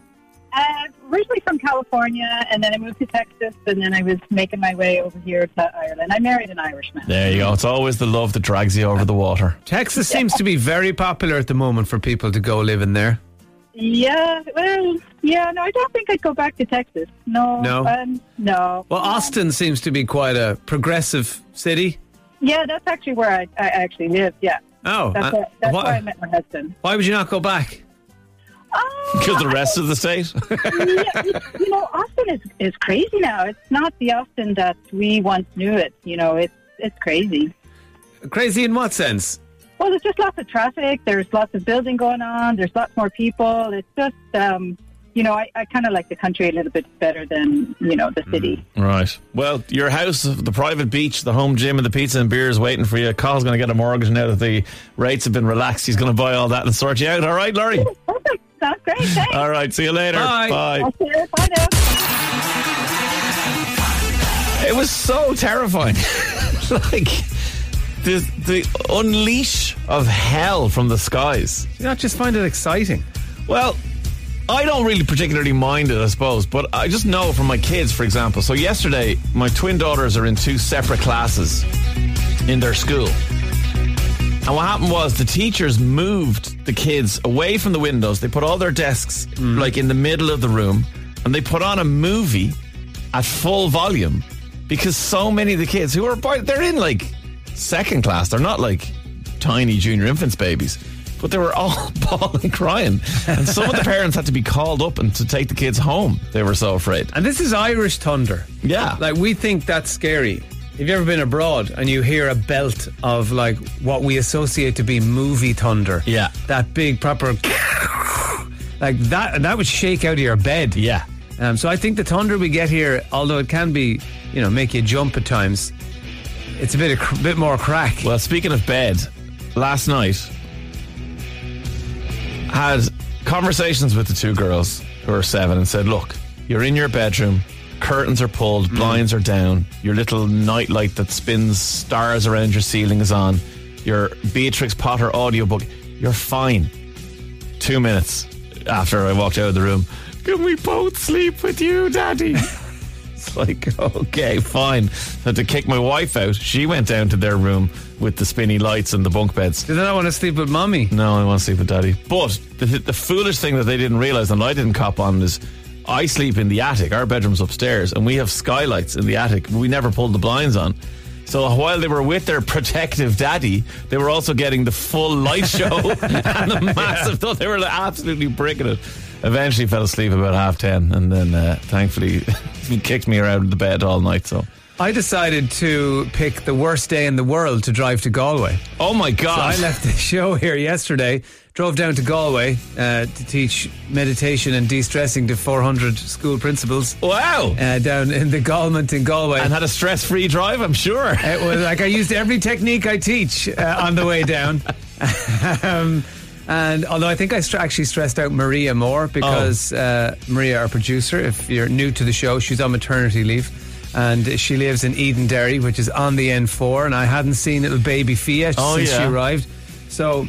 Uh, 0.52 0.62
originally 1.10 1.40
from 1.44 1.58
California, 1.58 2.46
and 2.50 2.62
then 2.62 2.72
I 2.72 2.78
moved 2.78 2.98
to 3.00 3.06
Texas, 3.06 3.52
and 3.66 3.82
then 3.82 3.92
I 3.92 4.02
was 4.02 4.16
making 4.30 4.60
my 4.60 4.74
way 4.76 5.02
over 5.02 5.18
here 5.18 5.46
to 5.46 5.76
Ireland. 5.76 6.12
I 6.12 6.18
married 6.20 6.48
an 6.50 6.58
Irishman. 6.60 7.02
There 7.08 7.30
you 7.32 7.38
go. 7.38 7.52
It's 7.52 7.64
always 7.64 7.98
the 7.98 8.06
love 8.06 8.32
that 8.34 8.40
drags 8.40 8.76
you 8.76 8.84
over 8.84 9.04
the 9.04 9.12
water. 9.12 9.56
Texas 9.64 10.08
seems 10.08 10.32
to 10.34 10.44
be 10.44 10.54
very 10.56 10.92
popular 10.92 11.36
at 11.36 11.48
the 11.48 11.54
moment 11.54 11.88
for 11.88 11.98
people 11.98 12.30
to 12.32 12.40
go 12.40 12.60
live 12.60 12.80
in 12.80 12.92
there. 12.94 13.20
Yeah, 13.78 14.40
well, 14.54 14.96
yeah, 15.20 15.50
no, 15.50 15.60
I 15.62 15.70
don't 15.70 15.92
think 15.92 16.08
I'd 16.08 16.22
go 16.22 16.32
back 16.32 16.56
to 16.56 16.64
Texas. 16.64 17.08
No, 17.26 17.60
No? 17.60 17.86
um, 17.86 18.20
no. 18.38 18.86
Well, 18.88 19.00
Austin 19.00 19.52
seems 19.52 19.82
to 19.82 19.90
be 19.90 20.02
quite 20.04 20.34
a 20.34 20.58
progressive 20.64 21.42
city. 21.52 21.98
Yeah, 22.40 22.64
that's 22.66 22.86
actually 22.86 23.12
where 23.14 23.30
I, 23.30 23.46
I 23.58 23.68
actually 23.68 24.08
live. 24.08 24.32
Yeah. 24.40 24.58
Oh, 24.86 25.10
that's, 25.12 25.26
uh, 25.26 25.36
where, 25.36 25.46
that's 25.60 25.74
why- 25.74 25.84
where 25.84 25.92
I 25.94 26.00
met 26.00 26.18
my 26.22 26.28
husband. 26.28 26.74
Why 26.80 26.96
would 26.96 27.04
you 27.04 27.12
not 27.12 27.28
go 27.28 27.38
back? 27.38 27.82
Kill 29.22 29.38
the 29.38 29.48
rest 29.48 29.78
of 29.78 29.86
the 29.88 29.96
state. 29.96 30.32
yeah, 30.50 31.22
you, 31.22 31.32
you 31.60 31.70
know, 31.70 31.88
Austin 31.94 32.28
is 32.28 32.40
is 32.58 32.76
crazy 32.78 33.18
now. 33.20 33.44
It's 33.46 33.70
not 33.70 33.94
the 34.00 34.12
Austin 34.12 34.52
that 34.54 34.76
we 34.92 35.20
once 35.22 35.46
knew 35.56 35.72
it. 35.72 35.94
You 36.04 36.16
know, 36.18 36.36
it's 36.36 36.52
it's 36.78 36.98
crazy. 36.98 37.54
Crazy 38.30 38.64
in 38.64 38.74
what 38.74 38.92
sense? 38.92 39.40
Well, 39.78 39.90
there's 39.90 40.02
just 40.02 40.18
lots 40.18 40.38
of 40.38 40.48
traffic. 40.48 41.00
There's 41.04 41.30
lots 41.32 41.54
of 41.54 41.64
building 41.64 41.96
going 41.96 42.22
on. 42.22 42.56
There's 42.56 42.74
lots 42.74 42.96
more 42.96 43.10
people. 43.10 43.72
It's 43.72 43.88
just, 43.96 44.14
um, 44.34 44.78
you 45.14 45.22
know, 45.22 45.32
I, 45.32 45.50
I 45.54 45.64
kind 45.64 45.86
of 45.86 45.92
like 45.92 46.08
the 46.08 46.16
country 46.16 46.48
a 46.48 46.52
little 46.52 46.70
bit 46.70 46.86
better 46.98 47.24
than 47.24 47.74
you 47.80 47.96
know 47.96 48.10
the 48.10 48.22
city. 48.30 48.64
Right. 48.76 49.16
Well, 49.34 49.62
your 49.68 49.88
house, 49.88 50.22
the 50.22 50.52
private 50.52 50.90
beach, 50.90 51.22
the 51.22 51.32
home 51.32 51.56
gym, 51.56 51.78
and 51.78 51.86
the 51.86 51.90
pizza 51.90 52.20
and 52.20 52.28
beer 52.28 52.50
is 52.50 52.60
waiting 52.60 52.84
for 52.84 52.98
you. 52.98 53.12
Carl's 53.14 53.42
going 53.42 53.54
to 53.54 53.58
get 53.58 53.70
a 53.70 53.74
mortgage 53.74 54.10
now 54.10 54.26
that 54.28 54.38
the 54.38 54.64
rates 54.96 55.24
have 55.24 55.32
been 55.32 55.46
relaxed. 55.46 55.86
He's 55.86 55.96
going 55.96 56.10
to 56.10 56.16
buy 56.16 56.34
all 56.34 56.48
that 56.48 56.66
and 56.66 56.74
sort 56.74 57.00
you 57.00 57.08
out. 57.08 57.24
All 57.24 57.34
right, 57.34 57.54
Laurie? 57.54 57.84
Perfect. 58.06 58.42
Sounds 58.60 58.80
great. 58.84 58.98
Thanks. 58.98 59.34
All 59.34 59.48
right. 59.50 59.72
See 59.72 59.84
you 59.84 59.92
later. 59.92 60.18
Bye. 60.18 60.50
Bye. 60.50 60.82
Okay, 60.82 61.26
bye 61.36 61.48
now. 61.56 61.66
It 64.68 64.74
was 64.74 64.90
so 64.90 65.34
terrifying. 65.34 65.96
like 66.92 67.08
the 68.06 68.20
the 68.46 68.84
unleash 68.88 69.76
of 69.88 70.06
hell 70.06 70.68
from 70.68 70.86
the 70.86 70.96
skies. 70.96 71.64
Do 71.64 71.82
you 71.82 71.88
not 71.88 71.98
just 71.98 72.16
find 72.16 72.36
it 72.36 72.44
exciting? 72.44 73.02
Well, 73.48 73.76
I 74.48 74.64
don't 74.64 74.86
really 74.86 75.04
particularly 75.04 75.52
mind 75.52 75.90
it, 75.90 75.98
I 75.98 76.06
suppose, 76.06 76.46
but 76.46 76.72
I 76.72 76.86
just 76.86 77.04
know 77.04 77.32
from 77.32 77.46
my 77.46 77.58
kids, 77.58 77.90
for 77.90 78.04
example. 78.04 78.42
So 78.42 78.52
yesterday, 78.52 79.18
my 79.34 79.48
twin 79.48 79.76
daughters 79.76 80.16
are 80.16 80.24
in 80.24 80.36
two 80.36 80.56
separate 80.56 81.00
classes 81.00 81.64
in 82.48 82.60
their 82.60 82.74
school. 82.74 83.08
And 83.08 84.54
what 84.54 84.68
happened 84.68 84.92
was 84.92 85.18
the 85.18 85.24
teachers 85.24 85.80
moved 85.80 86.64
the 86.64 86.72
kids 86.72 87.20
away 87.24 87.58
from 87.58 87.72
the 87.72 87.80
windows. 87.80 88.20
They 88.20 88.28
put 88.28 88.44
all 88.44 88.56
their 88.56 88.70
desks 88.70 89.26
mm. 89.26 89.58
like 89.58 89.76
in 89.76 89.88
the 89.88 89.94
middle 89.94 90.30
of 90.30 90.40
the 90.40 90.48
room 90.48 90.86
and 91.24 91.34
they 91.34 91.40
put 91.40 91.60
on 91.60 91.80
a 91.80 91.84
movie 91.84 92.52
at 93.12 93.24
full 93.24 93.66
volume 93.66 94.22
because 94.68 94.96
so 94.96 95.28
many 95.32 95.54
of 95.54 95.58
the 95.58 95.66
kids 95.66 95.92
who 95.92 96.04
are 96.04 96.14
they're 96.14 96.62
in 96.62 96.76
like 96.76 97.12
second 97.56 98.02
class, 98.02 98.28
they're 98.28 98.40
not 98.40 98.60
like 98.60 98.90
tiny 99.40 99.78
junior 99.78 100.06
infants 100.06 100.34
babies. 100.36 100.78
But 101.20 101.30
they 101.30 101.38
were 101.38 101.54
all 101.56 101.90
bawling, 102.00 102.50
crying, 102.50 103.00
and 103.26 103.48
some 103.48 103.70
of 103.70 103.76
the 103.76 103.82
parents 103.84 104.16
had 104.16 104.26
to 104.26 104.32
be 104.32 104.42
called 104.42 104.82
up 104.82 104.98
and 104.98 105.14
to 105.14 105.24
take 105.26 105.48
the 105.48 105.54
kids 105.54 105.78
home. 105.78 106.20
They 106.32 106.42
were 106.42 106.54
so 106.54 106.74
afraid. 106.74 107.10
And 107.14 107.24
this 107.24 107.40
is 107.40 107.52
Irish 107.52 107.98
thunder. 107.98 108.44
Yeah. 108.62 108.96
Like 109.00 109.14
we 109.14 109.34
think 109.34 109.64
that's 109.64 109.90
scary. 109.90 110.42
Have 110.78 110.86
you 110.86 110.94
ever 110.94 111.06
been 111.06 111.20
abroad 111.20 111.70
and 111.70 111.88
you 111.88 112.02
hear 112.02 112.28
a 112.28 112.34
belt 112.34 112.88
of 113.02 113.32
like 113.32 113.56
what 113.80 114.02
we 114.02 114.18
associate 114.18 114.76
to 114.76 114.82
be 114.82 115.00
movie 115.00 115.54
thunder? 115.54 116.02
Yeah. 116.04 116.28
That 116.48 116.74
big 116.74 117.00
proper 117.00 117.28
like 118.80 118.98
that 119.08 119.40
that 119.40 119.56
would 119.56 119.66
shake 119.66 120.04
out 120.04 120.14
of 120.14 120.18
your 120.18 120.36
bed. 120.36 120.76
Yeah. 120.76 121.06
Um, 121.38 121.56
so 121.56 121.68
I 121.70 121.76
think 121.76 121.96
the 121.96 122.04
thunder 122.04 122.36
we 122.36 122.50
get 122.50 122.68
here, 122.68 123.02
although 123.10 123.38
it 123.38 123.48
can 123.48 123.72
be, 123.72 124.00
you 124.32 124.42
know, 124.42 124.50
make 124.50 124.74
you 124.74 124.82
jump 124.82 125.16
at 125.16 125.24
times, 125.24 125.72
it's 126.58 126.74
a 126.74 126.78
bit 126.78 126.98
a 126.98 127.22
bit 127.22 127.36
more 127.36 127.58
crack. 127.58 128.02
Well, 128.04 128.18
speaking 128.18 128.52
of 128.52 128.66
bed, 128.66 128.96
last 129.54 129.88
night 129.88 130.16
had 132.48 132.80
conversations 133.24 133.94
with 133.94 134.06
the 134.06 134.14
two 134.14 134.34
girls 134.34 134.82
who 135.04 135.12
are 135.12 135.22
seven 135.22 135.58
and 135.58 135.68
said, 135.68 135.86
"Look, 135.86 136.14
you're 136.48 136.62
in 136.62 136.76
your 136.76 136.88
bedroom, 136.88 137.40
curtains 137.80 138.22
are 138.22 138.28
pulled, 138.28 138.70
mm. 138.70 138.76
blinds 138.76 139.12
are 139.12 139.20
down, 139.20 139.66
your 139.82 139.94
little 139.94 140.26
nightlight 140.26 140.96
that 140.96 141.10
spins 141.10 141.60
stars 141.60 142.26
around 142.26 142.52
your 142.52 142.62
ceiling 142.62 143.00
is 143.00 143.12
on, 143.12 143.40
your 143.84 144.10
Beatrix 144.32 144.74
Potter 144.74 145.14
audiobook, 145.14 145.62
you're 145.98 146.12
fine." 146.12 146.70
Two 147.58 147.80
minutes 147.80 148.26
after 148.66 149.06
I 149.06 149.12
walked 149.12 149.38
out 149.38 149.48
of 149.48 149.54
the 149.54 149.62
room, 149.62 149.86
can 150.24 150.42
we 150.42 150.56
both 150.56 150.96
sleep 150.96 151.42
with 151.42 151.60
you, 151.60 151.90
Daddy? 151.90 152.36
It's 153.26 153.36
like, 153.78 153.78
okay, 153.78 154.40
fine. 154.40 154.88
Had 155.24 155.36
to 155.36 155.44
kick 155.44 155.66
my 155.66 155.78
wife 155.78 156.16
out. 156.16 156.36
She 156.36 156.66
went 156.66 156.86
down 156.86 157.08
to 157.10 157.16
their 157.16 157.36
room 157.36 157.70
with 158.00 158.16
the 158.16 158.24
spinny 158.24 158.58
lights 158.58 158.92
and 158.92 159.04
the 159.04 159.10
bunk 159.10 159.34
beds. 159.34 159.64
Did 159.64 159.74
they 159.74 159.82
not 159.82 159.94
want 159.94 160.06
to 160.06 160.12
sleep 160.12 160.36
with 160.36 160.48
mommy? 160.48 160.88
No, 160.90 161.16
I 161.16 161.24
want 161.24 161.40
to 161.40 161.44
sleep 161.44 161.58
with 161.58 161.68
daddy. 161.68 161.96
But 162.08 162.38
the, 162.58 162.66
the 162.66 162.92
foolish 162.92 163.38
thing 163.38 163.56
that 163.56 163.64
they 163.64 163.76
didn't 163.76 163.98
realize 163.98 164.30
and 164.30 164.42
I 164.42 164.52
didn't 164.52 164.74
cop 164.74 165.00
on 165.00 165.20
is 165.22 165.40
I 165.86 166.06
sleep 166.06 166.36
in 166.38 166.48
the 166.48 166.60
attic. 166.60 166.92
Our 166.92 167.06
bedroom's 167.06 167.40
upstairs 167.40 167.92
and 167.92 168.04
we 168.04 168.16
have 168.16 168.30
skylights 168.30 168.96
in 168.96 169.06
the 169.06 169.16
attic. 169.16 169.48
We 169.50 169.68
never 169.68 169.90
pulled 169.90 170.12
the 170.12 170.18
blinds 170.18 170.56
on. 170.56 170.74
So 171.26 171.52
while 171.56 171.80
they 171.80 171.88
were 171.88 172.02
with 172.02 172.24
their 172.24 172.40
protective 172.40 173.16
daddy, 173.16 173.64
they 173.88 173.96
were 173.96 174.08
also 174.08 174.32
getting 174.32 174.64
the 174.64 174.70
full 174.70 175.14
light 175.14 175.46
show 175.46 175.90
and 176.02 176.50
the 176.50 176.72
massive. 176.76 177.18
Though 177.20 177.34
they 177.34 177.48
were 177.48 177.58
absolutely 177.64 178.28
bricking 178.28 178.68
it. 178.68 178.78
Eventually 179.22 179.66
fell 179.66 179.82
asleep 179.82 180.12
about 180.12 180.34
half 180.34 180.58
ten, 180.58 180.92
and 180.92 181.10
then 181.10 181.34
uh, 181.34 181.58
thankfully 181.62 182.20
he 182.62 182.78
kicked 182.78 183.08
me 183.08 183.18
out 183.18 183.38
of 183.38 183.50
the 183.50 183.56
bed 183.56 183.82
all 183.82 184.00
night. 184.00 184.26
So 184.26 184.44
I 184.78 184.92
decided 184.92 185.50
to 185.52 186.06
pick 186.12 186.42
the 186.42 186.54
worst 186.54 186.90
day 186.90 187.06
in 187.06 187.16
the 187.16 187.24
world 187.24 187.64
to 187.64 187.72
drive 187.72 188.02
to 188.02 188.10
Galway. 188.10 188.58
Oh 188.78 188.92
my 188.92 189.10
God. 189.10 189.54
So 189.54 189.62
I 189.62 189.66
left 189.66 189.82
the 189.82 189.90
show 190.12 190.34
here 190.34 190.54
yesterday, 190.54 191.22
drove 191.54 191.76
down 191.76 191.94
to 191.94 192.02
Galway 192.02 192.58
uh, 192.76 193.06
to 193.06 193.26
teach 193.26 193.70
meditation 193.88 194.52
and 194.52 194.68
de 194.68 194.82
stressing 194.82 195.28
to 195.28 195.36
400 195.36 195.96
school 195.96 196.38
principals. 196.38 196.94
Wow. 197.00 197.56
Uh, 197.58 197.78
down 197.78 198.10
in 198.10 198.30
the 198.30 198.40
Galmont 198.40 198.92
in 198.92 199.02
Galway. 199.04 199.40
and 199.40 199.50
had 199.50 199.62
a 199.62 199.68
stress 199.68 200.04
free 200.04 200.28
drive, 200.28 200.60
I'm 200.60 200.74
sure. 200.74 201.14
It 201.18 201.40
was 201.42 201.62
like 201.62 201.80
I 201.80 201.86
used 201.86 202.12
every 202.12 202.38
technique 202.38 202.86
I 202.86 202.98
teach 202.98 203.48
uh, 203.48 203.80
on 203.82 203.94
the 203.94 204.04
way 204.04 204.24
down. 204.24 204.60
um, 205.62 206.04
and 206.48 206.84
although 206.86 207.08
I 207.08 207.14
think 207.16 207.32
I 207.32 207.40
st- 207.40 207.60
actually 207.62 207.84
stressed 207.86 208.18
out 208.18 208.30
Maria 208.32 208.74
more 208.74 209.08
because 209.08 209.72
uh, 209.72 210.14
Maria, 210.28 210.60
our 210.60 210.68
producer, 210.68 211.18
if 211.18 211.48
you're 211.50 211.68
new 211.68 211.90
to 211.92 212.04
the 212.04 212.12
show, 212.12 212.38
she's 212.38 212.60
on 212.60 212.70
maternity 212.72 213.24
leave. 213.24 213.50
And 213.94 214.38
she 214.38 214.58
lives 214.58 214.84
in 214.84 214.92
Edenderry, 214.92 215.62
which 215.62 215.78
is 215.78 215.88
on 215.88 216.16
the 216.16 216.28
N4. 216.28 216.84
And 216.84 216.94
I 216.94 217.06
hadn't 217.06 217.34
seen 217.34 217.62
little 217.62 217.78
baby 217.78 218.14
Fia 218.14 218.52
Oh, 218.58 218.76
since 218.76 218.90
she 218.90 219.02
arrived. 219.02 219.46
So 219.88 220.26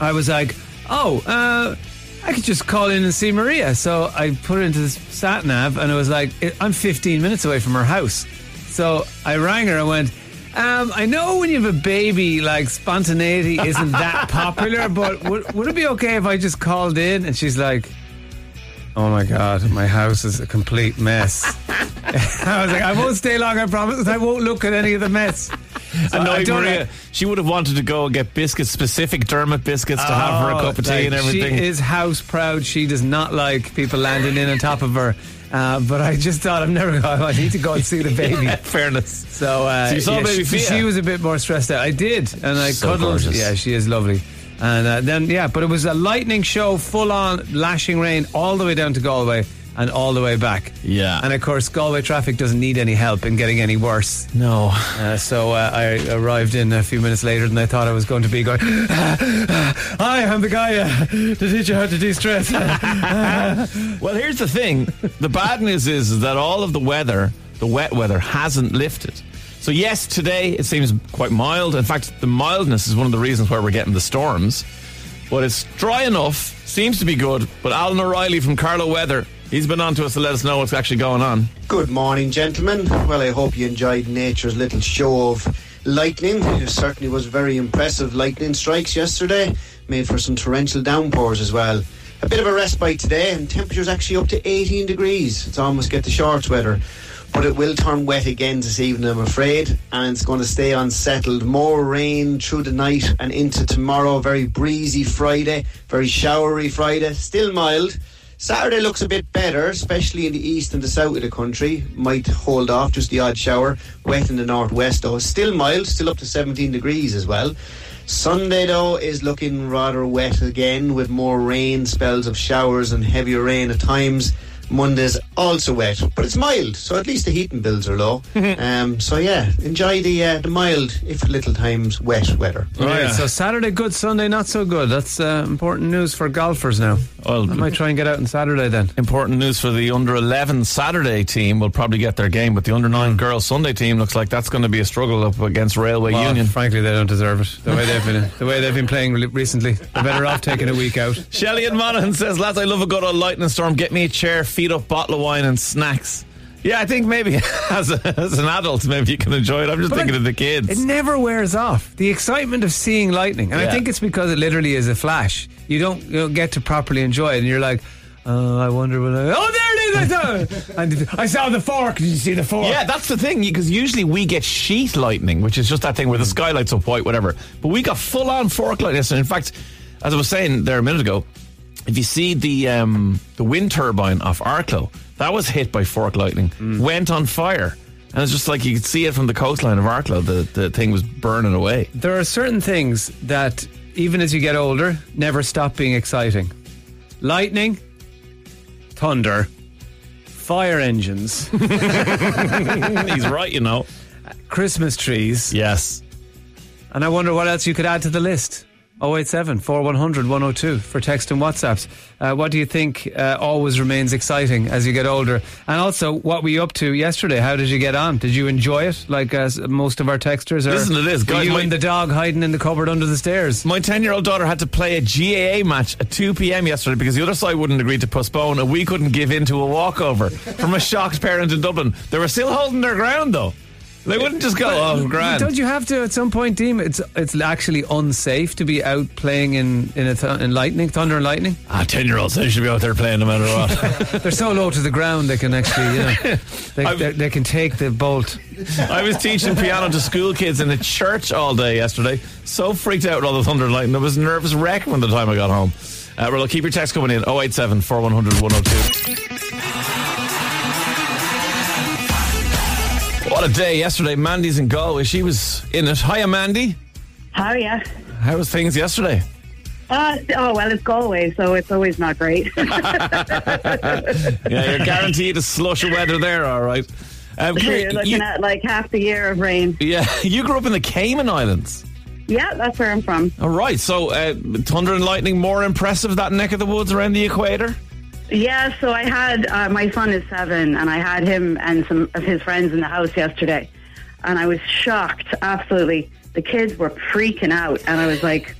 I 0.00 0.12
was 0.12 0.28
like, 0.28 0.54
oh, 0.90 1.22
uh, 1.26 1.76
I 2.22 2.32
could 2.34 2.44
just 2.44 2.66
call 2.66 2.90
in 2.90 3.02
and 3.02 3.14
see 3.14 3.32
Maria. 3.32 3.74
So 3.74 4.10
I 4.14 4.36
put 4.44 4.58
it 4.58 4.64
into 4.64 4.80
this 4.80 4.94
sat 4.98 5.46
nav 5.46 5.78
and 5.78 5.90
it 5.90 5.94
was 5.94 6.10
like, 6.10 6.30
I'm 6.60 6.72
15 6.74 7.22
minutes 7.22 7.46
away 7.46 7.58
from 7.58 7.72
her 7.72 7.84
house. 7.84 8.26
So 8.68 9.04
I 9.24 9.36
rang 9.36 9.66
her 9.68 9.78
and 9.78 9.88
went, 9.88 10.12
um, 10.56 10.92
I 10.94 11.06
know 11.06 11.38
when 11.38 11.50
you 11.50 11.62
have 11.62 11.74
a 11.74 11.78
baby, 11.78 12.40
like 12.40 12.68
spontaneity 12.68 13.58
isn't 13.60 13.92
that 13.92 14.28
popular, 14.30 14.88
but 14.88 15.22
would, 15.24 15.52
would 15.54 15.68
it 15.68 15.74
be 15.74 15.86
okay 15.88 16.16
if 16.16 16.26
I 16.26 16.36
just 16.36 16.58
called 16.60 16.98
in? 16.98 17.24
And 17.24 17.36
she's 17.36 17.56
like, 17.56 17.88
Oh 18.96 19.08
my 19.08 19.24
God, 19.24 19.68
my 19.70 19.86
house 19.86 20.24
is 20.24 20.40
a 20.40 20.46
complete 20.46 20.98
mess. 20.98 21.56
I 21.68 22.62
was 22.64 22.72
like, 22.72 22.82
I 22.82 22.92
won't 22.92 23.16
stay 23.16 23.38
long, 23.38 23.56
I 23.56 23.66
promise. 23.66 24.08
I 24.08 24.16
won't 24.16 24.42
look 24.42 24.64
at 24.64 24.72
any 24.72 24.94
of 24.94 25.00
the 25.00 25.08
mess. 25.08 25.48
So 26.08 26.22
know 26.22 26.42
don't 26.42 26.64
Maria, 26.64 26.88
she 27.12 27.24
would 27.24 27.38
have 27.38 27.48
wanted 27.48 27.76
to 27.76 27.82
go 27.82 28.06
and 28.06 28.14
get 28.14 28.34
biscuits, 28.34 28.70
specific 28.70 29.26
Dermot 29.26 29.62
biscuits 29.62 30.04
to 30.04 30.12
have 30.12 30.42
for 30.44 30.50
a 30.50 30.60
cup 30.60 30.78
of 30.78 30.84
tea 30.84 30.90
Oh, 30.90 30.94
like, 30.94 31.04
and 31.06 31.14
everything. 31.14 31.56
She 31.58 31.64
is 31.64 31.78
house 31.78 32.20
proud. 32.20 32.64
She 32.64 32.86
does 32.86 33.02
not 33.02 33.32
like 33.32 33.74
people 33.74 34.00
landing 34.00 34.36
in 34.36 34.48
on 34.50 34.58
top 34.58 34.82
of 34.82 34.94
her. 34.94 35.14
Uh, 35.52 35.80
but 35.80 36.00
I 36.00 36.14
just 36.16 36.42
thought 36.42 36.62
I'm 36.62 36.72
never 36.74 36.92
going. 37.00 37.04
I 37.22 37.32
need 37.32 37.52
to 37.52 37.58
go 37.58 37.72
and 37.74 37.84
see 37.84 38.02
the 38.02 38.14
baby. 38.16 38.46
Fairness. 38.62 39.26
So, 39.30 39.66
uh, 39.66 39.88
So 39.88 39.94
you 39.96 40.00
saw 40.00 40.16
yeah, 40.18 40.22
baby 40.22 40.44
she, 40.44 40.58
she 40.60 40.82
was 40.84 40.96
a 40.96 41.02
bit 41.02 41.20
more 41.20 41.38
stressed 41.38 41.70
out. 41.72 41.80
I 41.80 41.90
did, 41.90 42.32
and 42.44 42.56
I 42.58 42.70
So 42.70 42.86
cuddled. 42.92 43.10
gorgeous. 43.22 43.36
Yeah, 43.36 43.54
she 43.54 43.72
is 43.74 43.88
lovely. 43.88 44.20
And 44.60 44.86
uh, 44.86 45.00
then 45.00 45.24
yeah, 45.26 45.48
but 45.48 45.62
it 45.62 45.68
was 45.70 45.86
a 45.86 45.94
lightning 45.94 46.42
show, 46.42 46.76
full 46.76 47.10
on 47.10 47.52
lashing 47.52 47.98
rain 47.98 48.26
all 48.34 48.56
the 48.58 48.64
way 48.64 48.74
down 48.74 48.92
to 48.94 49.00
Galway 49.00 49.44
and 49.80 49.90
all 49.90 50.12
the 50.12 50.20
way 50.20 50.36
back. 50.36 50.72
Yeah. 50.84 51.20
And 51.22 51.32
of 51.32 51.40
course, 51.40 51.70
Galway 51.70 52.02
traffic 52.02 52.36
doesn't 52.36 52.60
need 52.60 52.76
any 52.76 52.92
help 52.92 53.24
in 53.24 53.36
getting 53.36 53.62
any 53.62 53.78
worse. 53.78 54.32
No. 54.34 54.68
Uh, 54.74 55.16
so 55.16 55.52
uh, 55.52 55.70
I 55.72 56.12
arrived 56.12 56.54
in 56.54 56.70
a 56.74 56.82
few 56.82 57.00
minutes 57.00 57.24
later 57.24 57.48
than 57.48 57.56
I 57.56 57.64
thought 57.64 57.88
I 57.88 57.92
was 57.92 58.04
going 58.04 58.22
to 58.22 58.28
be. 58.28 58.42
Going, 58.42 58.58
hi, 58.60 60.24
I'm 60.24 60.42
the 60.42 60.50
guy 60.50 60.76
uh, 60.76 61.06
to 61.06 61.34
teach 61.34 61.70
you 61.70 61.74
how 61.74 61.86
to 61.86 61.98
de-stress. 61.98 62.50
Well, 64.00 64.14
here's 64.14 64.38
the 64.38 64.48
thing. 64.48 64.86
The 65.20 65.28
bad 65.28 65.60
news 65.62 65.86
is, 65.86 66.10
is 66.10 66.20
that 66.20 66.36
all 66.36 66.62
of 66.62 66.72
the 66.72 66.78
weather, 66.78 67.32
the 67.58 67.66
wet 67.66 67.92
weather, 67.92 68.18
hasn't 68.18 68.72
lifted. 68.72 69.14
So 69.60 69.70
yes, 69.70 70.06
today 70.06 70.52
it 70.52 70.64
seems 70.64 70.92
quite 71.12 71.30
mild. 71.30 71.74
In 71.74 71.84
fact, 71.84 72.20
the 72.20 72.26
mildness 72.26 72.86
is 72.86 72.96
one 72.96 73.06
of 73.06 73.12
the 73.12 73.18
reasons 73.18 73.50
why 73.50 73.58
we're 73.60 73.70
getting 73.70 73.92
the 73.92 74.00
storms. 74.00 74.64
But 75.30 75.44
it's 75.44 75.64
dry 75.76 76.04
enough, 76.04 76.36
seems 76.66 76.98
to 76.98 77.04
be 77.04 77.14
good. 77.14 77.48
But 77.62 77.72
Alan 77.72 78.00
O'Reilly 78.00 78.40
from 78.40 78.56
Carlow 78.56 78.90
Weather, 78.92 79.26
he's 79.50 79.66
been 79.66 79.80
on 79.80 79.94
to 79.96 80.04
us 80.04 80.14
to 80.14 80.20
let 80.20 80.32
us 80.32 80.44
know 80.44 80.58
what's 80.58 80.72
actually 80.72 80.96
going 80.96 81.22
on. 81.22 81.46
Good 81.68 81.90
morning, 81.90 82.30
gentlemen. 82.30 82.88
Well, 82.88 83.20
I 83.20 83.30
hope 83.30 83.56
you 83.56 83.66
enjoyed 83.66 84.06
nature's 84.08 84.56
little 84.56 84.80
show 84.80 85.30
of 85.30 85.46
lightning. 85.84 86.42
It 86.62 86.68
certainly 86.68 87.08
was 87.08 87.26
very 87.26 87.56
impressive 87.56 88.14
lightning 88.14 88.54
strikes 88.54 88.94
yesterday, 88.94 89.54
made 89.88 90.06
for 90.06 90.18
some 90.18 90.36
torrential 90.36 90.82
downpours 90.82 91.40
as 91.40 91.52
well. 91.52 91.82
A 92.22 92.28
bit 92.28 92.38
of 92.38 92.46
a 92.46 92.52
respite 92.52 93.00
today, 93.00 93.32
and 93.32 93.48
temperatures 93.48 93.88
actually 93.88 94.16
up 94.16 94.28
to 94.28 94.48
18 94.48 94.86
degrees. 94.86 95.46
It's 95.46 95.58
almost 95.58 95.90
get 95.90 96.04
the 96.04 96.10
shorts 96.10 96.50
weather. 96.50 96.80
But 97.32 97.46
it 97.46 97.54
will 97.54 97.76
turn 97.76 98.06
wet 98.06 98.26
again 98.26 98.56
this 98.56 98.80
evening, 98.80 99.08
I'm 99.08 99.20
afraid, 99.20 99.78
and 99.92 100.12
it's 100.12 100.24
going 100.24 100.40
to 100.40 100.46
stay 100.46 100.72
unsettled. 100.72 101.44
More 101.44 101.84
rain 101.84 102.40
through 102.40 102.64
the 102.64 102.72
night 102.72 103.14
and 103.20 103.32
into 103.32 103.64
tomorrow. 103.64 104.18
Very 104.18 104.46
breezy 104.46 105.04
Friday, 105.04 105.64
very 105.88 106.08
showery 106.08 106.68
Friday, 106.68 107.12
still 107.14 107.52
mild. 107.52 107.96
Saturday 108.42 108.80
looks 108.80 109.02
a 109.02 109.06
bit 109.06 109.30
better, 109.32 109.66
especially 109.66 110.26
in 110.26 110.32
the 110.32 110.48
east 110.48 110.72
and 110.72 110.82
the 110.82 110.88
south 110.88 111.14
of 111.14 111.20
the 111.20 111.30
country. 111.30 111.84
Might 111.94 112.26
hold 112.26 112.70
off 112.70 112.90
just 112.90 113.10
the 113.10 113.20
odd 113.20 113.36
shower. 113.36 113.76
Wet 114.06 114.30
in 114.30 114.36
the 114.36 114.46
northwest, 114.46 115.02
though. 115.02 115.18
Still 115.18 115.54
mild, 115.54 115.86
still 115.86 116.08
up 116.08 116.16
to 116.16 116.24
17 116.24 116.72
degrees 116.72 117.14
as 117.14 117.26
well. 117.26 117.54
Sunday, 118.06 118.64
though, 118.64 118.96
is 118.96 119.22
looking 119.22 119.68
rather 119.68 120.06
wet 120.06 120.40
again 120.40 120.94
with 120.94 121.10
more 121.10 121.38
rain, 121.38 121.84
spells 121.84 122.26
of 122.26 122.34
showers, 122.34 122.92
and 122.92 123.04
heavier 123.04 123.42
rain 123.42 123.70
at 123.70 123.78
times. 123.78 124.32
Monday's 124.70 125.18
also 125.36 125.72
wet, 125.72 126.02
but 126.14 126.24
it's 126.24 126.36
mild, 126.36 126.76
so 126.76 126.96
at 126.96 127.06
least 127.06 127.24
the 127.24 127.30
heating 127.30 127.60
bills 127.60 127.88
are 127.88 127.96
low. 127.96 128.22
um, 128.58 129.00
so 129.00 129.16
yeah, 129.16 129.50
enjoy 129.62 130.02
the 130.02 130.24
uh, 130.24 130.38
the 130.40 130.48
mild, 130.48 130.98
if 131.06 131.26
little 131.28 131.54
times 131.54 132.00
wet 132.00 132.36
weather. 132.36 132.66
Right, 132.78 133.10
so 133.10 133.26
Saturday 133.26 133.70
good, 133.70 133.94
Sunday 133.94 134.28
not 134.28 134.46
so 134.46 134.64
good. 134.64 134.88
That's 134.88 135.20
uh, 135.20 135.44
important 135.46 135.90
news 135.90 136.14
for 136.14 136.28
golfers 136.28 136.78
now. 136.80 136.98
Well, 137.26 137.50
I 137.50 137.54
might 137.54 137.74
try 137.74 137.88
and 137.88 137.96
get 137.96 138.06
out 138.06 138.18
on 138.18 138.26
Saturday 138.26 138.68
then. 138.68 138.90
Important 138.96 139.38
news 139.38 139.60
for 139.60 139.70
the 139.70 139.90
under 139.90 140.14
11 140.16 140.64
Saturday 140.64 141.22
team. 141.24 141.60
will 141.60 141.70
probably 141.70 141.98
get 141.98 142.16
their 142.16 142.28
game, 142.30 142.54
but 142.54 142.64
the 142.64 142.74
under 142.74 142.88
9 142.88 143.16
girls 143.16 143.44
Sunday 143.44 143.72
team 143.74 143.98
looks 143.98 144.14
like 144.16 144.30
that's 144.30 144.48
going 144.48 144.62
to 144.62 144.68
be 144.68 144.80
a 144.80 144.84
struggle 144.84 145.22
up 145.24 145.38
against 145.40 145.76
Railway 145.76 146.12
Well, 146.12 146.28
Union. 146.28 146.46
Frankly, 146.46 146.80
they 146.80 146.92
don't 146.92 147.06
deserve 147.06 147.42
it. 147.42 147.58
The 147.64 147.76
way 147.76 147.84
they've 147.84 148.04
been, 148.04 148.30
the 148.38 148.46
way 148.46 148.60
they've 148.60 148.74
been 148.74 148.86
playing 148.86 149.12
recently, 149.32 149.72
they're 149.72 150.02
better 150.02 150.24
off 150.24 150.40
taking 150.40 150.68
a 150.70 150.74
week 150.74 150.96
out. 150.96 151.14
Shelley 151.30 151.66
and 151.66 151.76
Monaghan 151.76 152.14
says, 152.14 152.38
lads, 152.38 152.56
I 152.56 152.64
love 152.64 152.80
a 152.80 152.86
good 152.86 153.04
old 153.04 153.16
lightning 153.16 153.48
storm. 153.50 153.74
Get 153.74 153.92
me 153.92 154.04
a 154.04 154.08
chair, 154.08 154.44
feet 154.60 154.72
up, 154.72 154.86
bottle 154.88 155.14
of 155.14 155.22
wine 155.22 155.46
and 155.46 155.58
snacks. 155.58 156.26
Yeah, 156.62 156.80
I 156.80 156.84
think 156.84 157.06
maybe 157.06 157.36
as, 157.70 157.90
a, 157.90 158.14
as 158.20 158.38
an 158.38 158.44
adult, 158.44 158.86
maybe 158.86 159.10
you 159.12 159.16
can 159.16 159.32
enjoy 159.32 159.62
it. 159.62 159.70
I'm 159.70 159.78
just 159.78 159.88
But 159.88 159.96
thinking 159.96 160.12
like, 160.12 160.18
of 160.18 160.24
the 160.24 160.34
kids. 160.34 160.68
It 160.68 160.76
never 160.84 161.18
wears 161.18 161.54
off. 161.54 161.96
The 161.96 162.10
excitement 162.10 162.62
of 162.62 162.70
seeing 162.74 163.10
lightning, 163.10 163.52
and 163.52 163.60
Yeah. 163.62 163.68
I 163.68 163.70
think 163.70 163.88
it's 163.88 164.00
because 164.00 164.30
it 164.30 164.36
literally 164.38 164.74
is 164.74 164.86
a 164.86 164.94
flash. 164.94 165.48
You 165.66 165.78
don't, 165.78 166.02
you 166.02 166.12
don't 166.20 166.34
get 166.34 166.52
to 166.52 166.60
properly 166.60 167.00
enjoy 167.00 167.36
it, 167.36 167.38
and 167.38 167.46
you're 167.46 167.58
like, 167.60 167.80
oh, 168.26 168.58
I 168.58 168.68
wonder 168.68 169.00
when 169.00 169.14
I. 169.16 169.32
Oh, 169.34 169.50
there 169.50 169.72
it 169.74 169.80
is! 169.88 169.96
I 169.96 170.06
saw, 170.66 170.72
and 170.82 171.08
I 171.18 171.24
saw 171.24 171.48
the 171.48 171.60
fork. 171.62 171.96
Did 171.96 172.08
you 172.08 172.16
see 172.16 172.34
the 172.34 172.44
fork? 172.44 172.66
Yeah, 172.68 172.84
that's 172.84 173.08
the 173.08 173.16
thing, 173.16 173.40
because 173.40 173.70
usually 173.70 174.04
we 174.04 174.26
get 174.26 174.44
sheet 174.44 174.94
lightning, 174.94 175.40
which 175.40 175.56
is 175.56 175.66
just 175.70 175.80
that 175.80 175.96
thing 175.96 176.10
where 176.10 176.18
the 176.18 176.26
sky 176.26 176.50
lights 176.50 176.74
up 176.74 176.86
white, 176.86 177.06
whatever. 177.06 177.34
But 177.62 177.68
we 177.68 177.80
got 177.80 177.96
full 177.96 178.28
on 178.28 178.50
fork 178.50 178.82
lightning. 178.82 178.96
yesterday. 178.96 179.20
In 179.20 179.24
fact, 179.24 179.52
as 180.02 180.12
I 180.12 180.16
was 180.18 180.28
saying 180.28 180.64
there 180.64 180.78
a 180.78 180.82
minute 180.82 181.00
ago, 181.00 181.24
if 181.90 181.98
you 181.98 182.04
see 182.04 182.34
the 182.34 182.68
um, 182.68 183.18
the 183.36 183.44
wind 183.44 183.72
turbine 183.72 184.22
off 184.22 184.38
Arklow, 184.38 184.90
that 185.16 185.32
was 185.32 185.48
hit 185.48 185.72
by 185.72 185.84
fork 185.84 186.16
lightning, 186.16 186.52
went 186.80 187.10
on 187.10 187.26
fire. 187.26 187.76
And 188.12 188.22
it's 188.22 188.32
just 188.32 188.48
like 188.48 188.64
you 188.64 188.74
could 188.74 188.84
see 188.84 189.06
it 189.06 189.14
from 189.14 189.26
the 189.26 189.34
coastline 189.34 189.78
of 189.78 189.84
Arklow. 189.84 190.24
The, 190.24 190.42
the 190.60 190.70
thing 190.70 190.90
was 190.90 191.02
burning 191.02 191.54
away. 191.54 191.88
There 191.94 192.18
are 192.18 192.24
certain 192.24 192.60
things 192.60 193.08
that, 193.22 193.66
even 193.94 194.20
as 194.20 194.34
you 194.34 194.40
get 194.40 194.56
older, 194.56 194.98
never 195.14 195.44
stop 195.44 195.76
being 195.76 195.94
exciting. 195.94 196.50
Lightning, 197.20 197.78
thunder, 198.90 199.46
fire 200.24 200.80
engines. 200.80 201.48
He's 201.48 203.28
right, 203.28 203.50
you 203.52 203.60
know. 203.60 203.86
Christmas 204.48 204.96
trees. 204.96 205.52
Yes. 205.52 206.02
And 206.92 207.04
I 207.04 207.08
wonder 207.08 207.32
what 207.32 207.46
else 207.46 207.64
you 207.66 207.74
could 207.74 207.86
add 207.86 208.02
to 208.02 208.10
the 208.10 208.20
list. 208.20 208.64
087 209.02 209.60
4100 209.60 210.26
102 210.26 210.78
for 210.78 211.00
text 211.00 211.30
and 211.30 211.40
WhatsApps. 211.40 211.86
Uh, 212.20 212.34
what 212.34 212.50
do 212.50 212.58
you 212.58 212.66
think 212.66 213.10
uh, 213.16 213.38
always 213.40 213.80
remains 213.80 214.12
exciting 214.12 214.68
as 214.68 214.86
you 214.86 214.92
get 214.92 215.06
older? 215.06 215.40
And 215.66 215.80
also, 215.80 216.12
what 216.12 216.42
were 216.42 216.50
you 216.50 216.62
up 216.62 216.72
to 216.74 216.92
yesterday? 216.92 217.38
How 217.38 217.56
did 217.56 217.68
you 217.70 217.78
get 217.78 217.94
on? 217.94 218.18
Did 218.18 218.34
you 218.34 218.46
enjoy 218.46 218.84
it 218.88 219.06
like 219.08 219.32
as 219.32 219.58
most 219.58 220.00
of 220.00 220.08
our 220.08 220.18
texters? 220.18 220.66
Or 220.66 220.70
Listen 220.72 220.94
to 220.96 221.02
this, 221.02 221.22
guys, 221.22 221.46
you 221.46 221.52
my- 221.52 221.62
and 221.62 221.72
the 221.72 221.78
dog 221.78 222.10
hiding 222.10 222.42
in 222.42 222.52
the 222.52 222.58
cupboard 222.58 222.88
under 222.88 223.06
the 223.06 223.16
stairs? 223.16 223.64
My 223.64 223.80
10 223.80 224.02
year 224.02 224.12
old 224.12 224.24
daughter 224.24 224.44
had 224.44 224.58
to 224.58 224.66
play 224.66 224.96
a 224.96 225.00
GAA 225.00 225.66
match 225.66 225.96
at 226.00 226.10
2 226.10 226.34
p.m. 226.34 226.66
yesterday 226.66 226.98
because 226.98 227.14
the 227.14 227.22
other 227.22 227.34
side 227.34 227.56
wouldn't 227.56 227.80
agree 227.80 227.98
to 227.98 228.06
postpone 228.06 228.58
and 228.58 228.70
we 228.70 228.84
couldn't 228.84 229.12
give 229.12 229.30
in 229.32 229.46
to 229.46 229.62
a 229.62 229.66
walkover 229.66 230.28
from 230.30 230.74
a 230.74 230.80
shocked 230.80 231.20
parent 231.22 231.52
in 231.52 231.60
Dublin. 231.60 231.94
They 232.10 232.18
were 232.18 232.28
still 232.28 232.52
holding 232.52 232.80
their 232.82 232.94
ground 232.96 233.32
though. 233.34 233.54
They 234.06 234.16
wouldn't 234.16 234.40
just 234.40 234.56
go, 234.56 234.70
oh, 234.70 235.06
grand. 235.06 235.40
Don't 235.40 235.56
you 235.58 235.66
have 235.66 235.84
to 235.86 236.02
at 236.02 236.12
some 236.12 236.30
point, 236.30 236.56
Deem? 236.56 236.80
It's 236.80 237.02
it's 237.16 237.38
actually 237.38 237.84
unsafe 237.90 238.56
to 238.56 238.64
be 238.64 238.82
out 238.82 239.14
playing 239.14 239.54
in 239.54 239.92
in, 239.94 240.06
a 240.06 240.14
th- 240.14 240.40
in 240.40 240.52
lightning, 240.52 240.88
thunder 240.88 241.16
and 241.16 241.24
lightning. 241.24 241.56
Ah, 241.68 241.84
10 241.86 242.06
year 242.06 242.16
olds, 242.16 242.34
they 242.34 242.48
should 242.48 242.62
be 242.62 242.68
out 242.68 242.80
there 242.80 242.94
playing 242.94 243.20
no 243.20 243.26
matter 243.26 243.44
what. 243.44 244.22
They're 244.22 244.32
so 244.32 244.52
low 244.52 244.70
to 244.70 244.80
the 244.80 244.90
ground 244.90 245.28
they 245.28 245.36
can 245.36 245.52
actually, 245.52 245.86
you 245.96 246.02
know, 246.02 246.14
they, 246.76 246.96
they, 246.96 247.12
they 247.12 247.30
can 247.30 247.44
take 247.44 247.76
the 247.76 247.90
bolt. 247.90 248.38
I 248.78 249.02
was 249.02 249.18
teaching 249.18 249.54
piano 249.54 249.90
to 249.90 250.00
school 250.00 250.32
kids 250.32 250.60
in 250.60 250.70
a 250.70 250.76
church 250.78 251.30
all 251.30 251.54
day 251.54 251.76
yesterday. 251.76 252.20
So 252.44 252.72
freaked 252.72 253.04
out 253.04 253.16
with 253.16 253.24
all 253.24 253.34
the 253.34 253.44
thunder 253.44 253.64
and 253.64 253.72
lightning. 253.74 253.96
I 253.96 253.98
was 253.98 254.16
a 254.16 254.20
nervous 254.20 254.54
wreck 254.54 254.86
when 254.86 255.00
the 255.00 255.08
time 255.08 255.28
I 255.28 255.34
got 255.34 255.50
home. 255.50 255.72
Uh, 256.16 256.28
well, 256.32 256.46
keep 256.48 256.62
your 256.64 256.72
text 256.72 256.94
coming 256.94 257.10
in 257.10 257.22
087 257.28 257.80
4100 257.82 258.40
102. 258.40 259.49
What 263.40 263.48
a 263.48 263.54
day 263.54 263.78
yesterday. 263.78 264.16
Mandy's 264.16 264.58
in 264.58 264.68
Galway. 264.68 265.02
She 265.04 265.22
was 265.22 265.64
in 265.72 265.88
it. 265.88 265.96
Hiya, 265.96 266.26
Mandy. 266.26 266.76
How 267.32 267.54
yeah? 267.54 267.82
How 268.20 268.36
was 268.36 268.50
things 268.50 268.76
yesterday? 268.76 269.22
Uh, 269.88 270.18
oh 270.36 270.54
well, 270.54 270.70
it's 270.70 270.82
Galway, 270.82 271.30
so 271.30 271.54
it's 271.54 271.70
always 271.72 271.98
not 271.98 272.18
great. 272.18 272.52
Yeah, 272.58 274.36
you're 274.76 274.84
guaranteed 274.84 275.38
a 275.38 275.42
slush 275.42 275.84
of 275.84 275.92
weather 275.92 276.18
there, 276.18 276.44
all 276.44 276.60
right. 276.60 276.86
Um, 277.38 277.56
You're 277.56 277.90
looking 277.92 278.10
you- 278.10 278.20
at 278.20 278.42
like 278.42 278.60
half 278.62 278.90
the 278.90 279.00
year 279.00 279.30
of 279.30 279.38
rain. 279.38 279.74
yeah, 279.80 280.04
you 280.22 280.44
grew 280.44 280.58
up 280.58 280.66
in 280.66 280.72
the 280.72 280.78
Cayman 280.78 281.30
Islands. 281.30 281.86
Yeah, 282.26 282.52
that's 282.52 282.78
where 282.78 282.92
I'm 282.92 283.00
from. 283.00 283.32
All 283.40 283.48
right, 283.48 283.80
so 283.80 284.10
uh, 284.10 284.34
thunder 284.34 284.92
and 284.92 285.02
lightning 285.02 285.38
more 285.38 285.64
impressive 285.64 286.14
that 286.16 286.30
neck 286.32 286.52
of 286.52 286.58
the 286.58 286.66
woods 286.66 286.92
around 286.92 287.14
the 287.14 287.24
equator. 287.24 287.74
Yeah, 288.30 288.78
so 288.80 288.92
I 288.92 289.04
had 289.04 289.46
uh, 289.48 289.68
my 289.68 289.90
son 289.90 290.10
is 290.10 290.22
seven, 290.28 290.76
and 290.76 290.88
I 290.88 290.98
had 290.98 291.26
him 291.26 291.58
and 291.60 291.84
some 291.86 292.08
of 292.14 292.22
his 292.22 292.40
friends 292.42 292.72
in 292.72 292.80
the 292.80 292.86
house 292.86 293.16
yesterday, 293.16 293.68
and 294.24 294.38
I 294.38 294.46
was 294.46 294.60
shocked. 294.60 295.34
Absolutely, 295.42 296.10
the 296.34 296.42
kids 296.42 296.76
were 296.76 296.90
freaking 296.90 297.52
out, 297.52 297.82
and 297.88 298.00
I 298.00 298.06
was 298.06 298.22
like, 298.22 298.54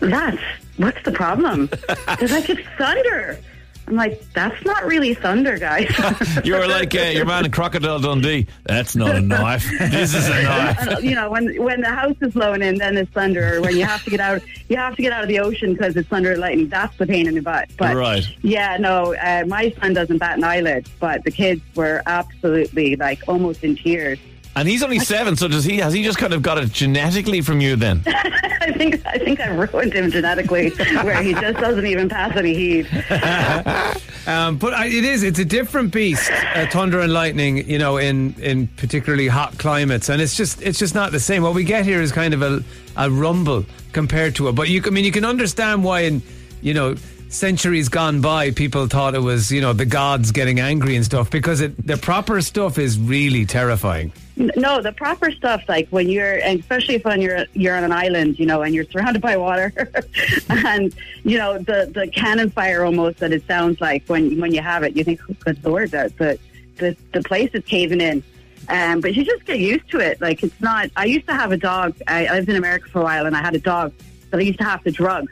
"That's 0.00 0.42
what's 0.76 1.02
the 1.04 1.12
problem?" 1.12 1.66
They're 2.18 2.28
like, 2.28 2.50
"It's 2.50 2.68
thunder." 2.76 3.38
I'm 3.88 3.96
like, 3.96 4.22
"That's 4.34 4.64
not 4.64 4.84
really 4.86 5.14
thunder, 5.14 5.58
guys." 5.58 5.88
You 6.44 6.54
were 6.54 6.66
like 6.66 6.94
uh, 6.94 7.00
your 7.00 7.24
man 7.24 7.44
in 7.44 7.50
Crocodile 7.50 7.98
Dundee. 7.98 8.46
That's 8.64 8.94
not 8.94 9.16
a 9.16 9.20
knife. 9.20 9.66
This 9.90 10.14
is 10.14 10.26
a 10.28 10.42
knife. 10.42 11.02
You 11.02 11.14
know, 11.14 11.30
when 11.30 11.60
when 11.62 11.80
the 11.80 11.88
house 11.90 12.16
is 12.20 12.32
blowing 12.34 12.62
in, 12.62 12.76
then 12.78 12.96
it's 12.96 13.10
thunder. 13.12 13.56
Or 13.56 13.60
when 13.62 13.76
you 13.76 13.84
have 13.84 14.02
to 14.04 14.10
get 14.10 14.20
out, 14.20 14.42
you 14.68 14.76
have 14.76 14.94
to 14.96 15.02
get 15.02 15.12
out 15.12 15.22
of 15.22 15.28
the 15.28 15.40
ocean 15.40 15.72
because 15.72 15.96
it's 15.96 16.08
thunder 16.08 16.32
and 16.32 16.40
lightning. 16.40 16.68
That's 16.68 16.96
the 16.96 17.06
pain 17.06 17.26
in 17.26 17.34
the 17.34 17.42
butt. 17.42 17.70
But 17.78 17.96
Right. 17.96 18.24
yeah, 18.42 18.76
no, 18.78 19.14
uh, 19.14 19.44
my 19.46 19.74
son 19.80 19.94
doesn't 19.94 20.18
bat 20.18 20.38
an 20.38 20.44
eyelid, 20.44 20.88
but 21.00 21.24
the 21.24 21.30
kids 21.30 21.60
were 21.74 22.02
absolutely 22.06 22.96
like 22.96 23.20
almost 23.26 23.64
in 23.64 23.76
tears. 23.76 24.18
And 24.58 24.68
he's 24.68 24.82
only 24.82 24.98
seven, 24.98 25.36
so 25.36 25.46
does 25.46 25.64
he? 25.64 25.78
Has 25.78 25.92
he 25.92 26.02
just 26.02 26.18
kind 26.18 26.34
of 26.34 26.42
got 26.42 26.58
it 26.58 26.72
genetically 26.72 27.40
from 27.42 27.60
you 27.60 27.76
then? 27.76 28.02
I 28.06 28.72
think 28.72 29.00
I 29.06 29.16
think 29.16 29.40
I 29.40 29.48
ruined 29.48 29.92
him 29.92 30.10
genetically, 30.10 30.70
where 30.70 31.22
he 31.22 31.32
just 31.32 31.58
doesn't 31.58 31.86
even 31.86 32.08
pass 32.08 32.36
any 32.36 32.54
heat. 32.54 32.86
Um, 34.28 34.58
but 34.58 34.74
I, 34.74 34.88
it 34.88 35.04
is, 35.04 35.22
it's 35.22 35.38
a 35.38 35.44
different 35.44 35.90
beast, 35.90 36.30
uh, 36.30 36.66
thunder 36.66 37.00
and 37.00 37.10
lightning, 37.10 37.66
you 37.66 37.78
know, 37.78 37.96
in, 37.96 38.34
in 38.34 38.66
particularly 38.66 39.26
hot 39.26 39.58
climates. 39.58 40.10
And 40.10 40.20
it's 40.20 40.36
just, 40.36 40.60
it's 40.60 40.78
just 40.78 40.94
not 40.94 41.12
the 41.12 41.20
same. 41.20 41.42
What 41.42 41.54
we 41.54 41.64
get 41.64 41.86
here 41.86 42.02
is 42.02 42.12
kind 42.12 42.34
of 42.34 42.42
a, 42.42 42.62
a 42.98 43.10
rumble 43.10 43.64
compared 43.92 44.36
to 44.36 44.48
it. 44.48 44.52
But 44.54 44.68
you, 44.68 44.82
I 44.84 44.90
mean, 44.90 45.06
you 45.06 45.12
can 45.12 45.24
understand 45.24 45.82
why 45.82 46.00
in, 46.00 46.20
you 46.60 46.74
know, 46.74 46.94
centuries 47.28 47.88
gone 47.88 48.20
by, 48.20 48.50
people 48.50 48.86
thought 48.86 49.14
it 49.14 49.20
was, 49.20 49.52
you 49.52 49.60
know, 49.60 49.72
the 49.72 49.86
gods 49.86 50.32
getting 50.32 50.60
angry 50.60 50.96
and 50.96 51.04
stuff 51.04 51.30
because 51.30 51.60
it, 51.60 51.86
the 51.86 51.96
proper 51.96 52.40
stuff 52.40 52.78
is 52.78 52.98
really 52.98 53.46
terrifying. 53.46 54.12
No, 54.36 54.80
the 54.80 54.92
proper 54.92 55.32
stuff, 55.32 55.62
like 55.68 55.88
when 55.88 56.08
you're, 56.08 56.36
especially 56.36 56.94
if 56.94 57.04
when 57.04 57.20
you're 57.20 57.44
you're 57.54 57.76
on 57.76 57.82
an 57.82 57.90
island, 57.90 58.38
you 58.38 58.46
know, 58.46 58.62
and 58.62 58.72
you're 58.72 58.84
surrounded 58.84 59.20
by 59.20 59.36
water, 59.36 59.72
and 60.48 60.94
you 61.24 61.38
know 61.38 61.58
the 61.58 61.90
the 61.92 62.06
cannon 62.14 62.48
fire 62.48 62.84
almost 62.84 63.18
that 63.18 63.32
it 63.32 63.44
sounds 63.48 63.80
like 63.80 64.06
when 64.06 64.40
when 64.40 64.54
you 64.54 64.60
have 64.60 64.84
it, 64.84 64.96
you 64.96 65.02
think, 65.02 65.20
good 65.40 65.62
lord, 65.64 65.90
that 65.90 66.16
the 66.18 66.38
the 66.76 66.96
the 67.12 67.20
place 67.24 67.50
is 67.52 67.64
caving 67.64 68.00
in. 68.00 68.22
Um, 68.68 69.00
but 69.00 69.14
you 69.14 69.24
just 69.24 69.44
get 69.44 69.58
used 69.58 69.90
to 69.90 69.98
it. 69.98 70.20
Like 70.20 70.44
it's 70.44 70.60
not. 70.60 70.88
I 70.94 71.06
used 71.06 71.26
to 71.26 71.34
have 71.34 71.50
a 71.50 71.56
dog. 71.56 71.96
I, 72.06 72.26
I 72.26 72.34
lived 72.34 72.48
in 72.48 72.56
America 72.56 72.88
for 72.90 73.00
a 73.00 73.04
while, 73.04 73.26
and 73.26 73.36
I 73.36 73.40
had 73.40 73.56
a 73.56 73.60
dog 73.60 73.92
that 74.30 74.38
I 74.38 74.42
used 74.42 74.60
to 74.60 74.64
have 74.64 74.84
to 74.84 74.92
drug 74.92 75.26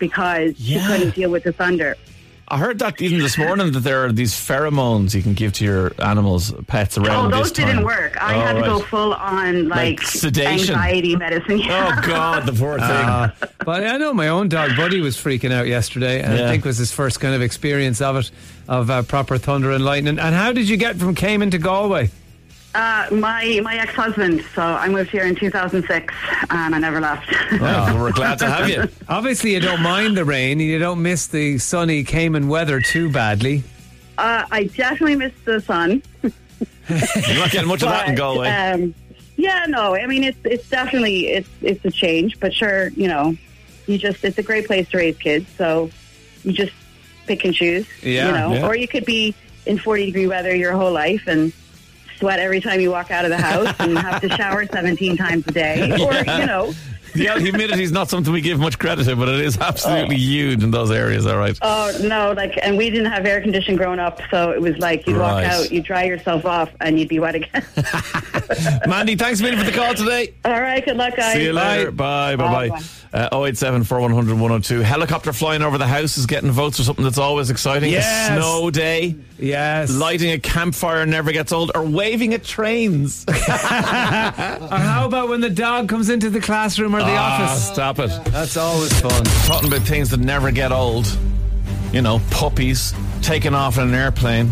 because 0.00 0.54
Yeah. 0.56 0.80
she 0.80 0.86
couldn't 0.88 1.14
deal 1.14 1.30
with 1.30 1.44
the 1.44 1.52
thunder. 1.52 1.96
I 2.52 2.58
heard 2.58 2.80
that 2.80 3.00
even 3.00 3.20
this 3.20 3.38
morning 3.38 3.70
that 3.70 3.80
there 3.84 4.04
are 4.04 4.10
these 4.10 4.32
pheromones 4.34 5.14
you 5.14 5.22
can 5.22 5.34
give 5.34 5.52
to 5.52 5.64
your 5.64 5.92
animals, 6.00 6.52
pets 6.66 6.98
around 6.98 7.26
Oh, 7.32 7.38
this 7.38 7.50
those 7.50 7.52
time. 7.52 7.66
didn't 7.68 7.84
work. 7.84 8.20
I 8.20 8.34
Oh, 8.34 8.40
had 8.40 8.52
to 8.54 8.62
go 8.62 8.80
full 8.80 9.14
on 9.14 9.68
like, 9.68 10.00
Like 10.00 10.02
sedation. 10.02 10.74
anxiety 10.74 11.14
medicine. 11.14 11.60
Oh 11.70 12.00
God, 12.04 12.46
the 12.46 12.52
poor 12.52 12.76
thing. 12.80 12.90
Uh, 12.90 13.30
but 13.64 13.86
I 13.86 13.98
know 13.98 14.12
my 14.12 14.26
own 14.26 14.48
dog 14.48 14.76
Buddy 14.76 15.00
was 15.00 15.16
freaking 15.16 15.52
out 15.52 15.68
yesterday, 15.68 16.22
and 16.22 16.36
Yeah. 16.36 16.46
I 16.46 16.48
think 16.48 16.64
was 16.64 16.76
his 16.76 16.90
first 16.90 17.20
kind 17.20 17.36
of 17.36 17.40
experience 17.42 18.00
of 18.00 18.16
it, 18.16 18.30
of 18.66 18.90
uh, 18.90 19.02
proper 19.02 19.38
thunder 19.38 19.70
and 19.70 19.84
lightning. 19.84 20.18
And 20.18 20.34
how 20.34 20.50
did 20.52 20.68
you 20.68 20.76
get 20.76 20.96
from 20.96 21.14
Cayman 21.14 21.52
to 21.52 21.58
Galway? 21.58 22.10
Uh, 22.72 23.08
my 23.10 23.60
my 23.64 23.76
ex 23.76 23.92
husband. 23.94 24.44
So 24.54 24.62
I 24.62 24.88
moved 24.88 25.10
here 25.10 25.24
in 25.24 25.34
2006, 25.34 26.14
and 26.50 26.74
I 26.74 26.78
never 26.78 27.00
left. 27.00 27.28
Well, 27.60 27.98
we're 27.98 28.12
glad 28.12 28.38
to 28.38 28.46
have 28.46 28.68
you. 28.68 28.88
Obviously, 29.08 29.54
you 29.54 29.60
don't 29.60 29.82
mind 29.82 30.16
the 30.16 30.24
rain, 30.24 30.60
and 30.60 30.68
you 30.68 30.78
don't 30.78 31.02
miss 31.02 31.26
the 31.26 31.58
sunny 31.58 32.04
Cayman 32.04 32.46
weather 32.48 32.80
too 32.80 33.10
badly. 33.10 33.64
Uh, 34.16 34.44
I 34.50 34.64
definitely 34.64 35.16
miss 35.16 35.32
the 35.44 35.60
sun. 35.60 36.02
You're 36.22 37.38
not 37.38 37.50
getting 37.50 37.68
much 37.68 37.82
of 37.82 37.88
that 37.88 38.08
in 38.08 38.14
Galway. 38.16 38.48
Um, 38.48 38.94
yeah, 39.36 39.66
no. 39.68 39.96
I 39.96 40.06
mean, 40.06 40.22
it's 40.22 40.38
it's 40.44 40.68
definitely 40.68 41.28
it's 41.28 41.48
it's 41.62 41.84
a 41.84 41.90
change, 41.90 42.38
but 42.38 42.54
sure, 42.54 42.88
you 42.90 43.08
know, 43.08 43.36
you 43.86 43.98
just 43.98 44.24
it's 44.24 44.38
a 44.38 44.42
great 44.42 44.66
place 44.66 44.88
to 44.90 44.98
raise 44.98 45.16
kids. 45.16 45.48
So 45.56 45.90
you 46.44 46.52
just 46.52 46.72
pick 47.26 47.44
and 47.44 47.54
choose. 47.54 47.88
Yeah, 48.02 48.26
you 48.26 48.32
know, 48.32 48.54
yeah. 48.54 48.66
or 48.66 48.76
you 48.76 48.86
could 48.86 49.04
be 49.04 49.34
in 49.66 49.78
40 49.78 50.06
degree 50.06 50.26
weather 50.26 50.54
your 50.54 50.72
whole 50.72 50.92
life 50.92 51.26
and 51.26 51.52
sweat 52.20 52.38
every 52.38 52.60
time 52.60 52.80
you 52.80 52.90
walk 52.90 53.10
out 53.10 53.24
of 53.24 53.30
the 53.30 53.38
house 53.38 53.74
and 53.80 53.98
have 53.98 54.20
to 54.20 54.28
shower 54.28 54.64
17 54.66 55.16
times 55.16 55.46
a 55.48 55.52
day, 55.52 55.90
or 56.00 56.14
you 56.14 56.46
know. 56.46 56.72
The 57.12 57.40
humidity 57.40 57.82
is 57.82 57.90
not 57.90 58.08
something 58.08 58.32
we 58.32 58.40
give 58.40 58.60
much 58.60 58.78
credit 58.78 59.04
to, 59.04 59.16
but 59.16 59.28
it 59.28 59.40
is 59.40 59.58
absolutely 59.58 60.16
huge 60.16 60.62
in 60.62 60.70
those 60.70 60.92
areas. 60.92 61.26
All 61.26 61.38
right. 61.38 61.58
Oh 61.60 61.92
no! 62.04 62.32
Like, 62.36 62.56
and 62.62 62.76
we 62.76 62.88
didn't 62.88 63.10
have 63.10 63.26
air 63.26 63.40
conditioning 63.40 63.76
growing 63.76 63.98
up, 63.98 64.20
so 64.30 64.52
it 64.52 64.60
was 64.60 64.78
like 64.78 65.08
you'd 65.08 65.18
walk 65.18 65.44
out, 65.44 65.72
you 65.72 65.82
dry 65.82 66.04
yourself 66.04 66.44
off, 66.44 66.70
and 66.80 67.00
you'd 67.00 67.08
be 67.08 67.18
wet 67.18 67.34
again. 67.34 67.64
Mandy, 68.86 69.16
thanks 69.16 69.40
a 69.40 69.42
million 69.42 69.58
for 69.58 69.68
the 69.68 69.76
call 69.76 69.94
today. 69.94 70.34
All 70.44 70.60
right, 70.60 70.84
good 70.84 70.96
luck, 70.96 71.16
guys. 71.16 71.34
See 71.34 71.44
you 71.46 71.52
later. 71.52 71.90
Bye. 71.90 72.36
Bye. 72.36 72.68
Bye. 72.68 72.80
Uh, 73.12 73.44
087 73.44 73.82
102. 73.82 74.80
Helicopter 74.80 75.32
flying 75.32 75.62
over 75.62 75.78
the 75.78 75.86
house 75.86 76.16
is 76.16 76.26
getting 76.26 76.52
votes 76.52 76.76
for 76.76 76.84
something 76.84 77.04
that's 77.04 77.18
always 77.18 77.50
exciting. 77.50 77.90
Yes. 77.90 78.30
A 78.30 78.34
snow 78.34 78.70
day. 78.70 79.16
Yes. 79.40 79.90
Lighting 79.94 80.30
a 80.32 80.38
campfire 80.38 81.06
never 81.06 81.32
gets 81.32 81.50
old. 81.52 81.70
Or 81.74 81.82
waving 81.84 82.34
at 82.34 82.44
trains. 82.44 83.24
or 83.28 83.32
how 83.32 85.04
about 85.06 85.28
when 85.28 85.40
the 85.40 85.50
dog 85.50 85.88
comes 85.88 86.10
into 86.10 86.30
the 86.30 86.40
classroom 86.40 86.94
or 86.94 87.00
the 87.00 87.06
Ah, 87.08 87.44
office? 87.44 87.66
Stop 87.66 87.98
it. 88.00 88.10
That's 88.26 88.56
always 88.56 88.92
fun. 89.00 89.24
Talking 89.46 89.68
about 89.68 89.82
things 89.86 90.10
that 90.10 90.20
never 90.20 90.50
get 90.50 90.72
old. 90.72 91.06
You 91.92 92.02
know, 92.02 92.20
puppies, 92.30 92.94
taking 93.22 93.54
off 93.54 93.76
in 93.78 93.88
an 93.88 93.94
airplane, 93.94 94.50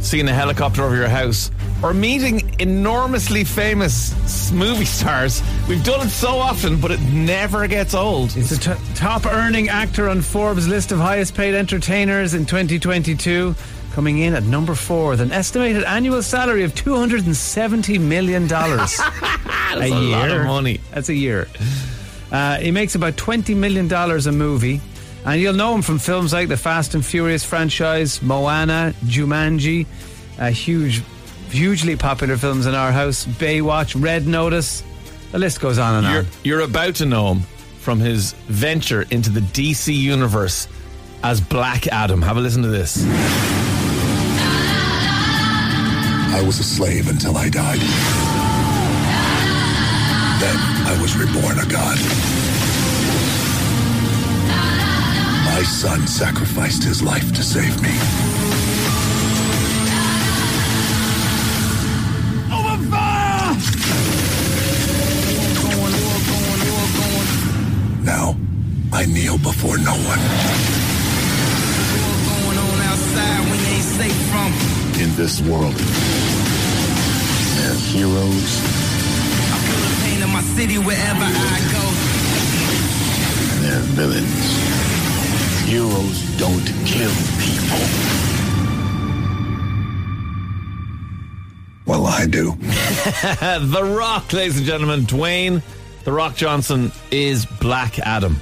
seeing 0.00 0.28
a 0.28 0.32
helicopter 0.32 0.84
over 0.84 0.94
your 0.94 1.08
house, 1.08 1.50
or 1.82 1.92
meeting 1.92 2.54
enormously 2.60 3.42
famous 3.42 4.52
movie 4.52 4.84
stars. 4.84 5.42
We've 5.68 5.82
done 5.82 6.06
it 6.06 6.10
so 6.10 6.38
often, 6.38 6.80
but 6.80 6.92
it 6.92 7.00
never 7.00 7.66
gets 7.66 7.94
old. 7.94 8.36
It's 8.36 8.52
a 8.52 8.58
t- 8.60 8.80
top 8.94 9.26
earning 9.26 9.68
actor 9.68 10.08
on 10.08 10.20
Forbes' 10.22 10.68
list 10.68 10.92
of 10.92 10.98
highest 10.98 11.34
paid 11.34 11.54
entertainers 11.54 12.34
in 12.34 12.46
2022. 12.46 13.56
Coming 13.98 14.18
in 14.20 14.34
at 14.34 14.44
number 14.44 14.76
four 14.76 15.10
with 15.10 15.20
an 15.20 15.32
estimated 15.32 15.82
annual 15.82 16.22
salary 16.22 16.62
of 16.62 16.72
$270 16.72 18.00
million. 18.00 18.46
That's 18.46 19.00
a 19.00 19.88
lot 19.90 20.30
of 20.30 20.46
money. 20.46 20.78
That's 20.92 21.08
a 21.08 21.14
year. 21.14 21.48
Uh, 22.30 22.58
he 22.58 22.70
makes 22.70 22.94
about 22.94 23.14
$20 23.14 23.56
million 23.56 23.92
a 23.92 24.30
movie. 24.30 24.80
And 25.26 25.40
you'll 25.40 25.54
know 25.54 25.74
him 25.74 25.82
from 25.82 25.98
films 25.98 26.32
like 26.32 26.46
the 26.46 26.56
Fast 26.56 26.94
and 26.94 27.04
Furious 27.04 27.42
franchise, 27.44 28.22
Moana, 28.22 28.94
Jumanji, 29.04 29.88
uh, 30.38 30.50
huge, 30.52 31.02
hugely 31.50 31.96
popular 31.96 32.36
films 32.36 32.66
in 32.66 32.76
our 32.76 32.92
house, 32.92 33.26
Baywatch, 33.26 34.00
Red 34.00 34.28
Notice. 34.28 34.84
The 35.32 35.40
list 35.40 35.60
goes 35.60 35.78
on 35.78 36.04
and 36.04 36.12
You're, 36.14 36.22
on. 36.22 36.26
you're 36.44 36.60
about 36.60 36.94
to 36.94 37.04
know 37.04 37.34
him 37.34 37.40
from 37.80 37.98
his 37.98 38.34
venture 38.46 39.02
into 39.10 39.30
the 39.30 39.40
DC 39.40 39.92
universe 39.92 40.68
as 41.24 41.40
Black 41.40 41.88
Adam. 41.88 42.22
Have 42.22 42.36
a 42.36 42.40
listen 42.40 42.62
to 42.62 42.68
this. 42.68 43.04
I 46.30 46.42
was 46.42 46.60
a 46.60 46.62
slave 46.62 47.08
until 47.08 47.36
I 47.36 47.48
died. 47.48 47.80
Then 50.40 50.56
I 50.86 50.98
was 51.00 51.16
reborn 51.16 51.58
a 51.58 51.66
god. 51.66 51.98
My 55.46 55.62
son 55.64 56.06
sacrificed 56.06 56.84
his 56.84 57.02
life 57.02 57.32
to 57.32 57.42
save 57.42 57.82
me. 57.82 57.94
Over 62.52 62.76
fire! 62.90 63.56
Now, 68.04 68.36
I 68.92 69.06
kneel 69.06 69.38
before 69.38 69.78
no 69.78 69.92
one. 69.92 70.77
Safe 74.52 74.94
from. 74.94 75.02
In 75.02 75.16
this 75.16 75.40
world, 75.42 75.74
they're 77.56 77.74
heroes 77.74 78.60
I 79.50 79.58
feel 79.64 79.80
the 79.80 79.94
pain 80.04 80.22
of 80.22 80.30
my 80.30 80.42
city 80.42 80.78
wherever 80.78 81.24
I 81.24 81.60
go. 81.72 81.84
and 83.54 83.64
there 83.64 83.78
are 83.78 83.88
villains. 83.94 84.46
Heroes 85.68 86.22
don't 86.38 86.66
kill 86.86 87.12
people. 87.38 87.84
Well, 91.86 92.06
I 92.06 92.26
do. 92.26 92.52
the 93.66 93.96
Rock, 93.96 94.32
ladies 94.32 94.58
and 94.58 94.66
gentlemen, 94.66 95.02
Dwayne 95.02 95.62
The 96.04 96.12
Rock 96.12 96.36
Johnson 96.36 96.92
is 97.10 97.46
Black 97.46 97.98
Adam. 97.98 98.36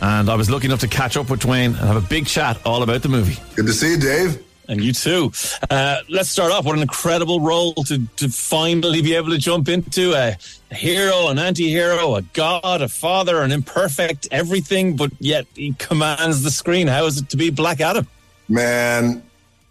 And 0.00 0.28
I 0.28 0.34
was 0.34 0.50
lucky 0.50 0.66
enough 0.66 0.80
to 0.80 0.88
catch 0.88 1.16
up 1.16 1.30
with 1.30 1.40
Dwayne 1.40 1.66
and 1.66 1.76
have 1.76 1.96
a 1.96 2.06
big 2.06 2.26
chat 2.26 2.60
all 2.66 2.82
about 2.82 3.02
the 3.02 3.08
movie. 3.08 3.38
Good 3.54 3.66
to 3.66 3.72
see 3.72 3.92
you, 3.92 3.98
Dave. 3.98 4.42
And 4.72 4.82
you 4.82 4.94
too. 4.94 5.30
Uh, 5.68 5.98
let's 6.08 6.30
start 6.30 6.50
off. 6.50 6.64
What 6.64 6.76
an 6.76 6.82
incredible 6.82 7.40
role 7.40 7.74
to, 7.74 8.06
to 8.16 8.28
finally 8.30 9.02
be 9.02 9.14
able 9.14 9.28
to 9.28 9.38
jump 9.38 9.68
into 9.68 10.14
a, 10.14 10.36
a 10.70 10.74
hero, 10.74 11.28
an 11.28 11.38
anti 11.38 11.68
hero, 11.68 12.14
a 12.16 12.22
god, 12.22 12.80
a 12.80 12.88
father, 12.88 13.42
an 13.42 13.52
imperfect 13.52 14.28
everything, 14.30 14.96
but 14.96 15.12
yet 15.20 15.46
he 15.54 15.74
commands 15.74 16.42
the 16.42 16.50
screen. 16.50 16.86
How 16.86 17.04
is 17.04 17.18
it 17.18 17.28
to 17.28 17.36
be 17.36 17.50
Black 17.50 17.82
Adam? 17.82 18.06
Man, 18.48 19.22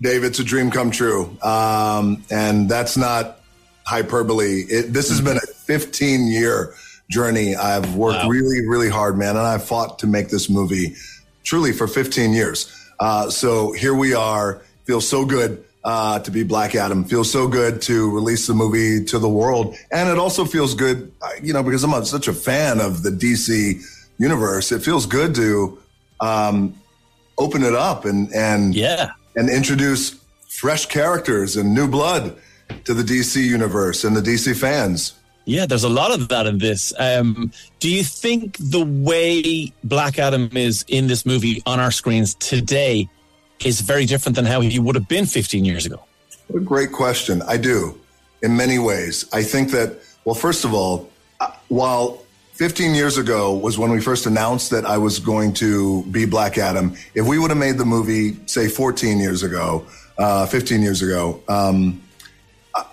Dave, 0.01 0.23
it's 0.23 0.37
a 0.37 0.43
dream 0.43 0.69
come 0.69 0.91
true. 0.91 1.35
Um, 1.41 2.23
and 2.29 2.69
that's 2.69 2.95
not 2.95 3.39
hyperbole. 3.85 4.65
It, 4.69 4.93
this 4.93 5.09
has 5.09 5.19
been 5.19 5.37
a 5.37 5.47
15 5.65 6.27
year 6.27 6.75
journey. 7.09 7.55
I've 7.55 7.95
worked 7.95 8.27
really, 8.27 8.67
really 8.67 8.89
hard, 8.89 9.17
man. 9.17 9.35
And 9.35 9.47
I've 9.47 9.63
fought 9.63 9.97
to 9.99 10.07
make 10.07 10.29
this 10.29 10.47
movie 10.47 10.95
truly 11.43 11.71
for 11.71 11.87
15 11.87 12.33
years. 12.33 12.71
Uh, 12.99 13.31
so 13.31 13.71
here 13.71 13.95
we 13.95 14.13
are. 14.13 14.61
Feels 14.85 15.07
so 15.07 15.25
good 15.25 15.63
uh, 15.83 16.19
to 16.19 16.31
be 16.31 16.43
Black 16.43 16.75
Adam. 16.75 17.03
Feels 17.03 17.31
so 17.31 17.47
good 17.47 17.81
to 17.83 18.09
release 18.11 18.47
the 18.47 18.53
movie 18.53 19.03
to 19.05 19.19
the 19.19 19.29
world. 19.29 19.75
And 19.91 20.09
it 20.09 20.17
also 20.17 20.45
feels 20.45 20.73
good, 20.73 21.11
uh, 21.21 21.29
you 21.41 21.53
know, 21.53 21.63
because 21.63 21.83
I'm 21.83 21.93
a, 21.93 22.05
such 22.05 22.27
a 22.27 22.33
fan 22.33 22.79
of 22.79 23.03
the 23.03 23.09
DC 23.09 23.81
universe. 24.17 24.71
It 24.71 24.83
feels 24.83 25.05
good 25.05 25.33
to 25.35 25.79
um, 26.19 26.75
open 27.37 27.63
it 27.63 27.73
up 27.73 28.05
and 28.05 28.31
and 28.33 28.75
yeah 28.75 29.11
and 29.35 29.49
introduce 29.49 30.23
fresh 30.47 30.85
characters 30.85 31.55
and 31.55 31.73
new 31.73 31.87
blood 31.87 32.35
to 32.85 32.93
the 32.93 33.03
DC 33.03 33.41
universe 33.43 34.03
and 34.03 34.15
the 34.15 34.21
DC 34.21 34.55
fans. 34.55 35.13
Yeah, 35.45 35.65
there's 35.65 35.83
a 35.83 35.89
lot 35.89 36.11
of 36.11 36.27
that 36.29 36.45
in 36.45 36.59
this. 36.59 36.93
Um, 36.99 37.51
do 37.79 37.89
you 37.89 38.03
think 38.03 38.57
the 38.57 38.85
way 38.85 39.73
Black 39.83 40.19
Adam 40.19 40.55
is 40.55 40.85
in 40.87 41.07
this 41.07 41.25
movie 41.25 41.63
on 41.65 41.79
our 41.79 41.91
screens 41.91 42.35
today 42.35 43.09
is 43.65 43.81
very 43.81 44.05
different 44.05 44.35
than 44.35 44.45
how 44.45 44.61
he 44.61 44.79
would 44.79 44.95
have 44.95 45.07
been 45.07 45.25
15 45.25 45.65
years 45.65 45.85
ago? 45.85 45.99
A 46.53 46.59
great 46.59 46.91
question. 46.91 47.41
I 47.43 47.57
do, 47.57 47.99
in 48.41 48.55
many 48.55 48.79
ways. 48.79 49.25
I 49.33 49.43
think 49.43 49.71
that, 49.71 49.99
well, 50.25 50.35
first 50.35 50.65
of 50.65 50.73
all, 50.73 51.09
uh, 51.39 51.51
while 51.69 52.21
15 52.53 52.93
years 52.93 53.17
ago 53.17 53.53
was 53.53 53.77
when 53.77 53.91
we 53.91 54.01
first 54.01 54.25
announced 54.25 54.69
that 54.71 54.85
I 54.85 54.97
was 54.97 55.19
going 55.19 55.53
to 55.53 56.03
be 56.11 56.25
Black 56.25 56.57
Adam, 56.57 56.95
if 57.15 57.25
we 57.25 57.39
would 57.39 57.49
have 57.49 57.57
made 57.57 57.77
the 57.77 57.85
movie, 57.85 58.37
say, 58.45 58.67
14 58.67 59.17
years 59.19 59.43
ago, 59.43 59.85
uh, 60.17 60.45
15 60.45 60.81
years 60.81 61.01
ago, 61.01 61.41
um, 61.47 62.01
I, 62.75 62.85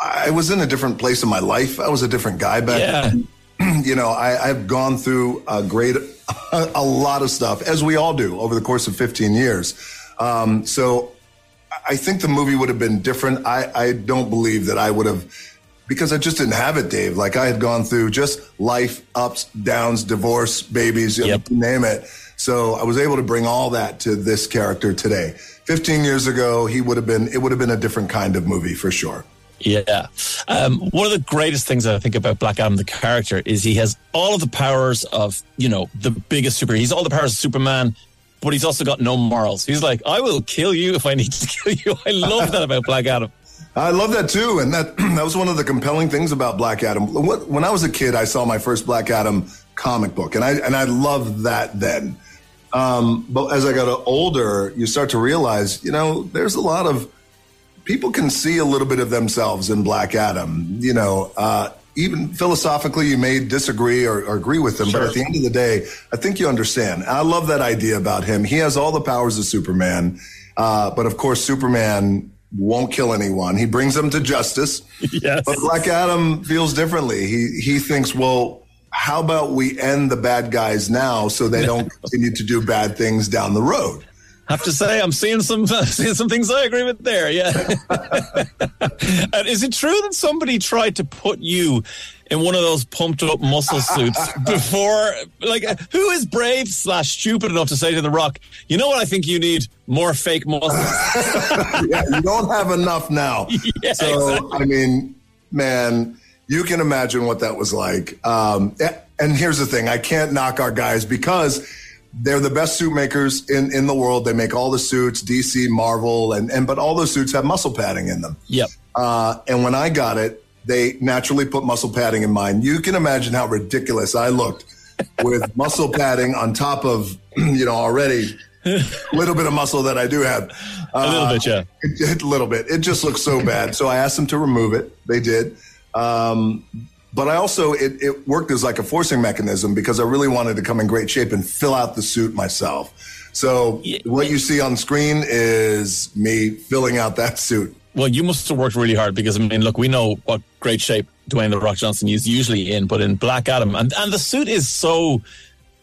I 0.00 0.30
was 0.30 0.50
in 0.50 0.60
a 0.60 0.66
different 0.66 0.98
place 0.98 1.22
in 1.22 1.28
my 1.28 1.38
life. 1.38 1.80
I 1.80 1.88
was 1.88 2.02
a 2.02 2.08
different 2.08 2.38
guy 2.38 2.60
back 2.60 2.80
then. 3.04 3.28
you 3.84 3.94
know, 3.94 4.08
I, 4.08 4.50
I've 4.50 4.66
gone 4.66 4.96
through 4.96 5.42
a 5.48 5.62
great, 5.62 5.96
a 6.52 6.84
lot 6.84 7.22
of 7.22 7.30
stuff, 7.30 7.62
as 7.62 7.82
we 7.82 7.96
all 7.96 8.14
do 8.14 8.38
over 8.40 8.54
the 8.54 8.60
course 8.60 8.86
of 8.86 8.96
15 8.96 9.32
years. 9.32 9.74
Um, 10.18 10.66
so 10.66 11.12
I 11.88 11.96
think 11.96 12.20
the 12.20 12.28
movie 12.28 12.54
would 12.54 12.68
have 12.68 12.78
been 12.78 13.00
different. 13.00 13.46
I, 13.46 13.70
I 13.74 13.92
don't 13.92 14.30
believe 14.30 14.66
that 14.66 14.78
I 14.78 14.90
would 14.90 15.06
have, 15.06 15.32
because 15.86 16.12
I 16.12 16.18
just 16.18 16.38
didn't 16.38 16.54
have 16.54 16.76
it, 16.76 16.90
Dave. 16.90 17.16
Like 17.16 17.36
I 17.36 17.46
had 17.46 17.60
gone 17.60 17.84
through 17.84 18.10
just 18.10 18.40
life, 18.60 19.04
ups, 19.14 19.44
downs, 19.62 20.04
divorce, 20.04 20.62
babies, 20.62 21.18
you 21.18 21.42
name 21.50 21.84
it. 21.84 22.04
So 22.36 22.74
I 22.74 22.84
was 22.84 22.98
able 22.98 23.16
to 23.16 23.22
bring 23.22 23.46
all 23.46 23.70
that 23.70 24.00
to 24.00 24.14
this 24.14 24.46
character 24.46 24.92
today. 24.92 25.34
15 25.64 26.04
years 26.04 26.26
ago, 26.26 26.66
he 26.66 26.80
would 26.80 26.96
have 26.96 27.06
been, 27.06 27.28
it 27.28 27.38
would 27.38 27.52
have 27.52 27.58
been 27.58 27.70
a 27.70 27.76
different 27.76 28.08
kind 28.08 28.36
of 28.36 28.46
movie 28.46 28.74
for 28.74 28.90
sure. 28.90 29.24
Yeah. 29.60 30.06
Um, 30.46 30.78
one 30.90 31.06
of 31.06 31.12
the 31.12 31.24
greatest 31.26 31.66
things 31.66 31.84
that 31.84 31.94
I 31.94 31.98
think 31.98 32.14
about 32.14 32.38
Black 32.38 32.60
Adam, 32.60 32.76
the 32.76 32.84
character, 32.84 33.42
is 33.44 33.64
he 33.64 33.74
has 33.74 33.96
all 34.12 34.34
of 34.34 34.40
the 34.40 34.48
powers 34.48 35.04
of, 35.04 35.42
you 35.56 35.68
know, 35.68 35.90
the 35.94 36.10
biggest 36.10 36.58
super. 36.58 36.74
He's 36.74 36.92
all 36.92 37.02
the 37.02 37.10
powers 37.10 37.32
of 37.32 37.38
Superman, 37.38 37.96
but 38.40 38.52
he's 38.52 38.64
also 38.64 38.84
got 38.84 39.00
no 39.00 39.16
morals. 39.16 39.64
He's 39.64 39.82
like, 39.82 40.02
I 40.06 40.20
will 40.20 40.42
kill 40.42 40.74
you 40.74 40.94
if 40.94 41.06
I 41.06 41.14
need 41.14 41.32
to 41.32 41.46
kill 41.64 41.72
you. 41.72 41.98
I 42.06 42.10
love 42.10 42.52
that 42.52 42.62
about 42.62 42.84
Black 42.84 43.06
Adam. 43.06 43.32
I 43.76 43.90
love 43.90 44.12
that 44.12 44.28
too, 44.28 44.58
and 44.60 44.72
that 44.74 44.96
that 44.96 45.24
was 45.24 45.36
one 45.36 45.48
of 45.48 45.56
the 45.56 45.64
compelling 45.64 46.08
things 46.08 46.32
about 46.32 46.56
Black 46.56 46.82
Adam. 46.82 47.06
When 47.12 47.64
I 47.64 47.70
was 47.70 47.84
a 47.84 47.90
kid, 47.90 48.14
I 48.14 48.24
saw 48.24 48.44
my 48.44 48.58
first 48.58 48.86
Black 48.86 49.10
Adam 49.10 49.46
comic 49.74 50.14
book, 50.14 50.34
and 50.34 50.44
I 50.44 50.52
and 50.52 50.74
I 50.74 50.84
loved 50.84 51.44
that 51.44 51.78
then. 51.78 52.16
Um, 52.72 53.26
but 53.30 53.48
as 53.48 53.64
I 53.64 53.72
got 53.72 53.88
older, 54.06 54.72
you 54.76 54.86
start 54.86 55.10
to 55.10 55.18
realize, 55.18 55.82
you 55.82 55.90
know, 55.90 56.24
there's 56.24 56.54
a 56.54 56.60
lot 56.60 56.86
of 56.86 57.10
people 57.84 58.12
can 58.12 58.28
see 58.28 58.58
a 58.58 58.64
little 58.64 58.86
bit 58.86 59.00
of 59.00 59.08
themselves 59.08 59.70
in 59.70 59.82
Black 59.82 60.14
Adam. 60.14 60.66
You 60.80 60.92
know, 60.92 61.32
uh, 61.36 61.70
even 61.98 62.32
philosophically, 62.32 63.08
you 63.08 63.18
may 63.18 63.40
disagree 63.40 64.06
or, 64.06 64.24
or 64.24 64.36
agree 64.36 64.60
with 64.60 64.80
him, 64.80 64.92
but 64.92 65.02
at 65.02 65.14
the 65.14 65.20
end 65.24 65.34
of 65.34 65.42
the 65.42 65.50
day, 65.50 65.86
I 66.12 66.16
think 66.16 66.38
you 66.38 66.48
understand. 66.48 67.02
I 67.04 67.22
love 67.22 67.48
that 67.48 67.60
idea 67.60 67.96
about 67.96 68.22
him. 68.22 68.44
He 68.44 68.56
has 68.58 68.76
all 68.76 68.92
the 68.92 69.00
powers 69.00 69.36
of 69.36 69.44
Superman, 69.44 70.20
uh, 70.56 70.92
but 70.94 71.06
of 71.06 71.16
course, 71.16 71.44
Superman 71.44 72.30
won't 72.56 72.92
kill 72.92 73.12
anyone. 73.12 73.56
He 73.56 73.66
brings 73.66 73.94
them 73.94 74.10
to 74.10 74.20
justice. 74.20 74.82
Yes. 75.10 75.42
But 75.44 75.58
Black 75.58 75.88
Adam 75.88 76.44
feels 76.44 76.74
differently. 76.74 77.26
He 77.26 77.60
he 77.60 77.78
thinks, 77.78 78.14
well, 78.14 78.66
how 78.90 79.20
about 79.20 79.52
we 79.52 79.78
end 79.80 80.10
the 80.10 80.16
bad 80.16 80.50
guys 80.50 80.90
now 80.90 81.28
so 81.28 81.48
they 81.48 81.64
don't 81.72 81.88
continue 81.88 82.30
to 82.32 82.44
do 82.44 82.64
bad 82.64 82.96
things 82.96 83.28
down 83.28 83.54
the 83.54 83.62
road? 83.62 84.04
Have 84.48 84.62
to 84.62 84.72
say 84.72 85.00
I'm 85.00 85.12
seeing 85.12 85.40
some 85.42 85.66
seeing 85.86 86.14
some 86.14 86.28
things 86.28 86.50
I 86.50 86.64
agree 86.64 86.82
with 86.82 86.98
there. 87.04 87.30
Yeah. 87.30 87.52
and 87.90 89.46
is 89.46 89.62
it 89.62 89.72
true 89.72 90.00
that 90.02 90.14
somebody 90.14 90.58
tried 90.58 90.96
to 90.96 91.04
put 91.04 91.38
you 91.40 91.82
in 92.30 92.40
one 92.40 92.54
of 92.54 92.60
those 92.60 92.84
pumped 92.84 93.22
up 93.22 93.40
muscle 93.40 93.80
suits 93.80 94.32
before? 94.46 95.12
Like, 95.40 95.64
who 95.92 96.10
is 96.10 96.24
brave 96.26 96.68
slash 96.68 97.10
stupid 97.18 97.50
enough 97.50 97.68
to 97.68 97.76
say 97.76 97.94
to 97.94 98.00
The 98.00 98.10
Rock, 98.10 98.40
"You 98.68 98.78
know 98.78 98.88
what? 98.88 98.98
I 98.98 99.04
think 99.04 99.26
you 99.26 99.38
need 99.38 99.66
more 99.86 100.14
fake 100.14 100.46
muscles." 100.46 100.72
yeah, 101.88 102.04
you 102.10 102.22
don't 102.22 102.48
have 102.48 102.70
enough 102.70 103.10
now. 103.10 103.48
Yeah, 103.82 103.92
so 103.92 104.28
exactly. 104.30 104.60
I 104.60 104.64
mean, 104.64 105.14
man, 105.52 106.18
you 106.46 106.64
can 106.64 106.80
imagine 106.80 107.26
what 107.26 107.40
that 107.40 107.56
was 107.56 107.72
like. 107.72 108.18
Um, 108.26 108.74
and 109.20 109.32
here's 109.32 109.58
the 109.58 109.66
thing: 109.66 109.88
I 109.88 109.98
can't 109.98 110.32
knock 110.32 110.58
our 110.58 110.72
guys 110.72 111.04
because 111.04 111.66
they're 112.14 112.40
the 112.40 112.50
best 112.50 112.78
suit 112.78 112.92
makers 112.92 113.48
in, 113.50 113.72
in 113.72 113.86
the 113.86 113.94
world. 113.94 114.24
They 114.24 114.32
make 114.32 114.54
all 114.54 114.70
the 114.70 114.78
suits, 114.78 115.22
DC, 115.22 115.68
Marvel, 115.68 116.32
and, 116.32 116.50
and 116.50 116.66
but 116.66 116.78
all 116.78 116.94
those 116.94 117.12
suits 117.12 117.32
have 117.32 117.44
muscle 117.44 117.72
padding 117.72 118.08
in 118.08 118.20
them. 118.20 118.36
Yep. 118.46 118.68
Uh, 118.94 119.38
and 119.46 119.62
when 119.62 119.74
I 119.74 119.88
got 119.88 120.18
it, 120.18 120.44
they 120.64 120.98
naturally 121.00 121.44
put 121.44 121.64
muscle 121.64 121.92
padding 121.92 122.22
in 122.22 122.30
mine. 122.30 122.62
You 122.62 122.80
can 122.80 122.94
imagine 122.94 123.34
how 123.34 123.46
ridiculous 123.46 124.14
I 124.14 124.28
looked 124.28 124.64
with 125.22 125.56
muscle 125.56 125.90
padding 125.90 126.34
on 126.34 126.52
top 126.52 126.84
of 126.84 127.16
you 127.36 127.64
know 127.64 127.74
already 127.74 128.36
a 128.64 128.82
little 129.12 129.34
bit 129.34 129.46
of 129.46 129.52
muscle 129.52 129.82
that 129.84 129.98
I 129.98 130.06
do 130.06 130.20
have. 130.20 130.50
A 130.92 131.08
little 131.08 131.28
bit, 131.28 131.46
yeah. 131.46 132.14
A 132.22 132.26
little 132.26 132.46
bit. 132.46 132.66
It 132.68 132.78
just 132.80 133.04
looks 133.04 133.22
so 133.22 133.44
bad. 133.44 133.74
So 133.74 133.86
I 133.86 133.96
asked 133.96 134.16
them 134.16 134.26
to 134.28 134.38
remove 134.38 134.74
it. 134.74 134.92
They 135.06 135.20
did. 135.20 135.56
Um, 135.94 136.64
but 137.14 137.28
I 137.28 137.36
also 137.36 137.72
it, 137.72 138.02
it 138.02 138.26
worked 138.28 138.50
as 138.50 138.62
like 138.62 138.78
a 138.78 138.82
forcing 138.82 139.20
mechanism 139.20 139.74
because 139.74 140.00
I 140.00 140.04
really 140.04 140.28
wanted 140.28 140.56
to 140.56 140.62
come 140.62 140.80
in 140.80 140.86
great 140.86 141.10
shape 141.10 141.32
and 141.32 141.46
fill 141.46 141.74
out 141.74 141.94
the 141.94 142.02
suit 142.02 142.34
myself. 142.34 142.92
So 143.32 143.82
what 144.04 144.28
you 144.28 144.38
see 144.38 144.60
on 144.60 144.76
screen 144.76 145.22
is 145.26 146.14
me 146.16 146.50
filling 146.50 146.98
out 146.98 147.16
that 147.16 147.38
suit. 147.38 147.74
Well, 147.94 148.08
you 148.08 148.22
must 148.22 148.48
have 148.48 148.58
worked 148.58 148.76
really 148.76 148.94
hard 148.94 149.14
because 149.14 149.36
I 149.36 149.40
mean, 149.40 149.62
look, 149.62 149.78
we 149.78 149.88
know 149.88 150.16
what 150.24 150.40
great 150.60 150.80
shape 150.80 151.06
Dwayne 151.30 151.50
the 151.50 151.58
Rock 151.58 151.76
Johnson 151.76 152.08
is 152.08 152.28
usually 152.28 152.72
in, 152.72 152.86
but 152.86 153.00
in 153.00 153.16
Black 153.16 153.48
Adam, 153.48 153.74
and 153.74 153.92
and 153.98 154.12
the 154.12 154.18
suit 154.18 154.48
is 154.48 154.68
so. 154.68 155.22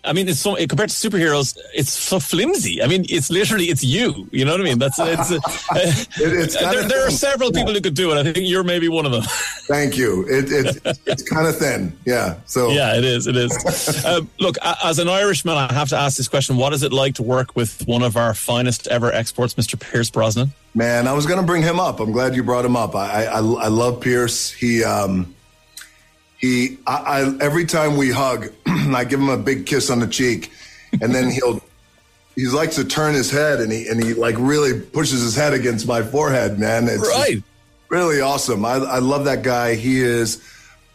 I 0.05 0.13
mean, 0.13 0.27
it's 0.27 0.39
so 0.39 0.55
compared 0.55 0.89
to 0.89 1.09
superheroes, 1.09 1.57
it's 1.73 1.91
so 1.91 2.19
flimsy. 2.19 2.81
I 2.81 2.87
mean, 2.87 3.05
it's 3.09 3.29
literally 3.29 3.65
it's 3.65 3.83
you. 3.83 4.27
You 4.31 4.45
know 4.45 4.51
what 4.51 4.61
I 4.61 4.63
mean? 4.63 4.79
That's 4.79 4.97
it's. 4.99 5.31
Uh, 5.31 5.39
it's 6.17 6.59
there, 6.59 6.83
there 6.83 7.07
are 7.07 7.11
several 7.11 7.51
people 7.51 7.73
who 7.73 7.81
could 7.81 7.93
do 7.93 8.11
it. 8.11 8.17
I 8.17 8.23
think 8.23 8.37
you're 8.47 8.63
maybe 8.63 8.87
one 8.87 9.05
of 9.05 9.11
them. 9.11 9.23
Thank 9.67 9.97
you. 9.97 10.25
It, 10.27 10.51
it, 10.51 10.99
it's 11.05 11.23
kind 11.23 11.47
of 11.47 11.57
thin. 11.57 11.97
Yeah. 12.05 12.35
So 12.45 12.69
yeah, 12.69 12.97
it 12.97 13.03
is. 13.03 13.27
It 13.27 13.35
is. 13.35 14.05
um, 14.05 14.29
look, 14.39 14.57
as 14.83 14.99
an 14.99 15.09
Irishman, 15.09 15.57
I 15.57 15.71
have 15.73 15.89
to 15.89 15.97
ask 15.97 16.17
this 16.17 16.27
question: 16.27 16.57
What 16.57 16.73
is 16.73 16.83
it 16.83 16.93
like 16.93 17.15
to 17.15 17.23
work 17.23 17.55
with 17.55 17.85
one 17.87 18.03
of 18.03 18.17
our 18.17 18.33
finest 18.33 18.87
ever 18.87 19.11
exports, 19.11 19.55
Mr. 19.55 19.79
Pierce 19.79 20.09
Brosnan? 20.09 20.53
Man, 20.73 21.07
I 21.07 21.13
was 21.13 21.25
going 21.25 21.39
to 21.39 21.45
bring 21.45 21.61
him 21.61 21.79
up. 21.79 21.99
I'm 21.99 22.11
glad 22.11 22.35
you 22.35 22.43
brought 22.43 22.65
him 22.65 22.75
up. 22.75 22.95
I 22.95 23.25
I, 23.25 23.37
I 23.39 23.67
love 23.67 24.01
Pierce. 24.01 24.51
He 24.51 24.83
um 24.83 25.34
he 26.45 26.77
I, 26.85 26.95
I 26.95 27.37
every 27.41 27.65
time 27.65 27.97
we 27.97 28.11
hug, 28.11 28.49
I 28.67 29.03
give 29.03 29.19
him 29.19 29.29
a 29.29 29.37
big 29.37 29.65
kiss 29.65 29.89
on 29.89 29.99
the 29.99 30.07
cheek, 30.07 30.51
and 31.01 31.13
then 31.13 31.29
he'll 31.29 31.59
he 32.35 32.47
likes 32.47 32.75
to 32.75 32.85
turn 32.85 33.13
his 33.13 33.31
head 33.31 33.59
and 33.61 33.71
he 33.71 33.87
and 33.87 34.03
he 34.03 34.13
like 34.13 34.35
really 34.37 34.79
pushes 34.79 35.21
his 35.21 35.35
head 35.35 35.53
against 35.53 35.87
my 35.87 36.03
forehead. 36.03 36.59
Man, 36.59 36.87
it's 36.87 37.07
Right. 37.07 37.41
really 37.89 38.21
awesome. 38.21 38.63
I 38.65 38.73
I 38.75 38.99
love 38.99 39.25
that 39.25 39.41
guy. 39.43 39.75
He 39.75 40.01
is. 40.01 40.41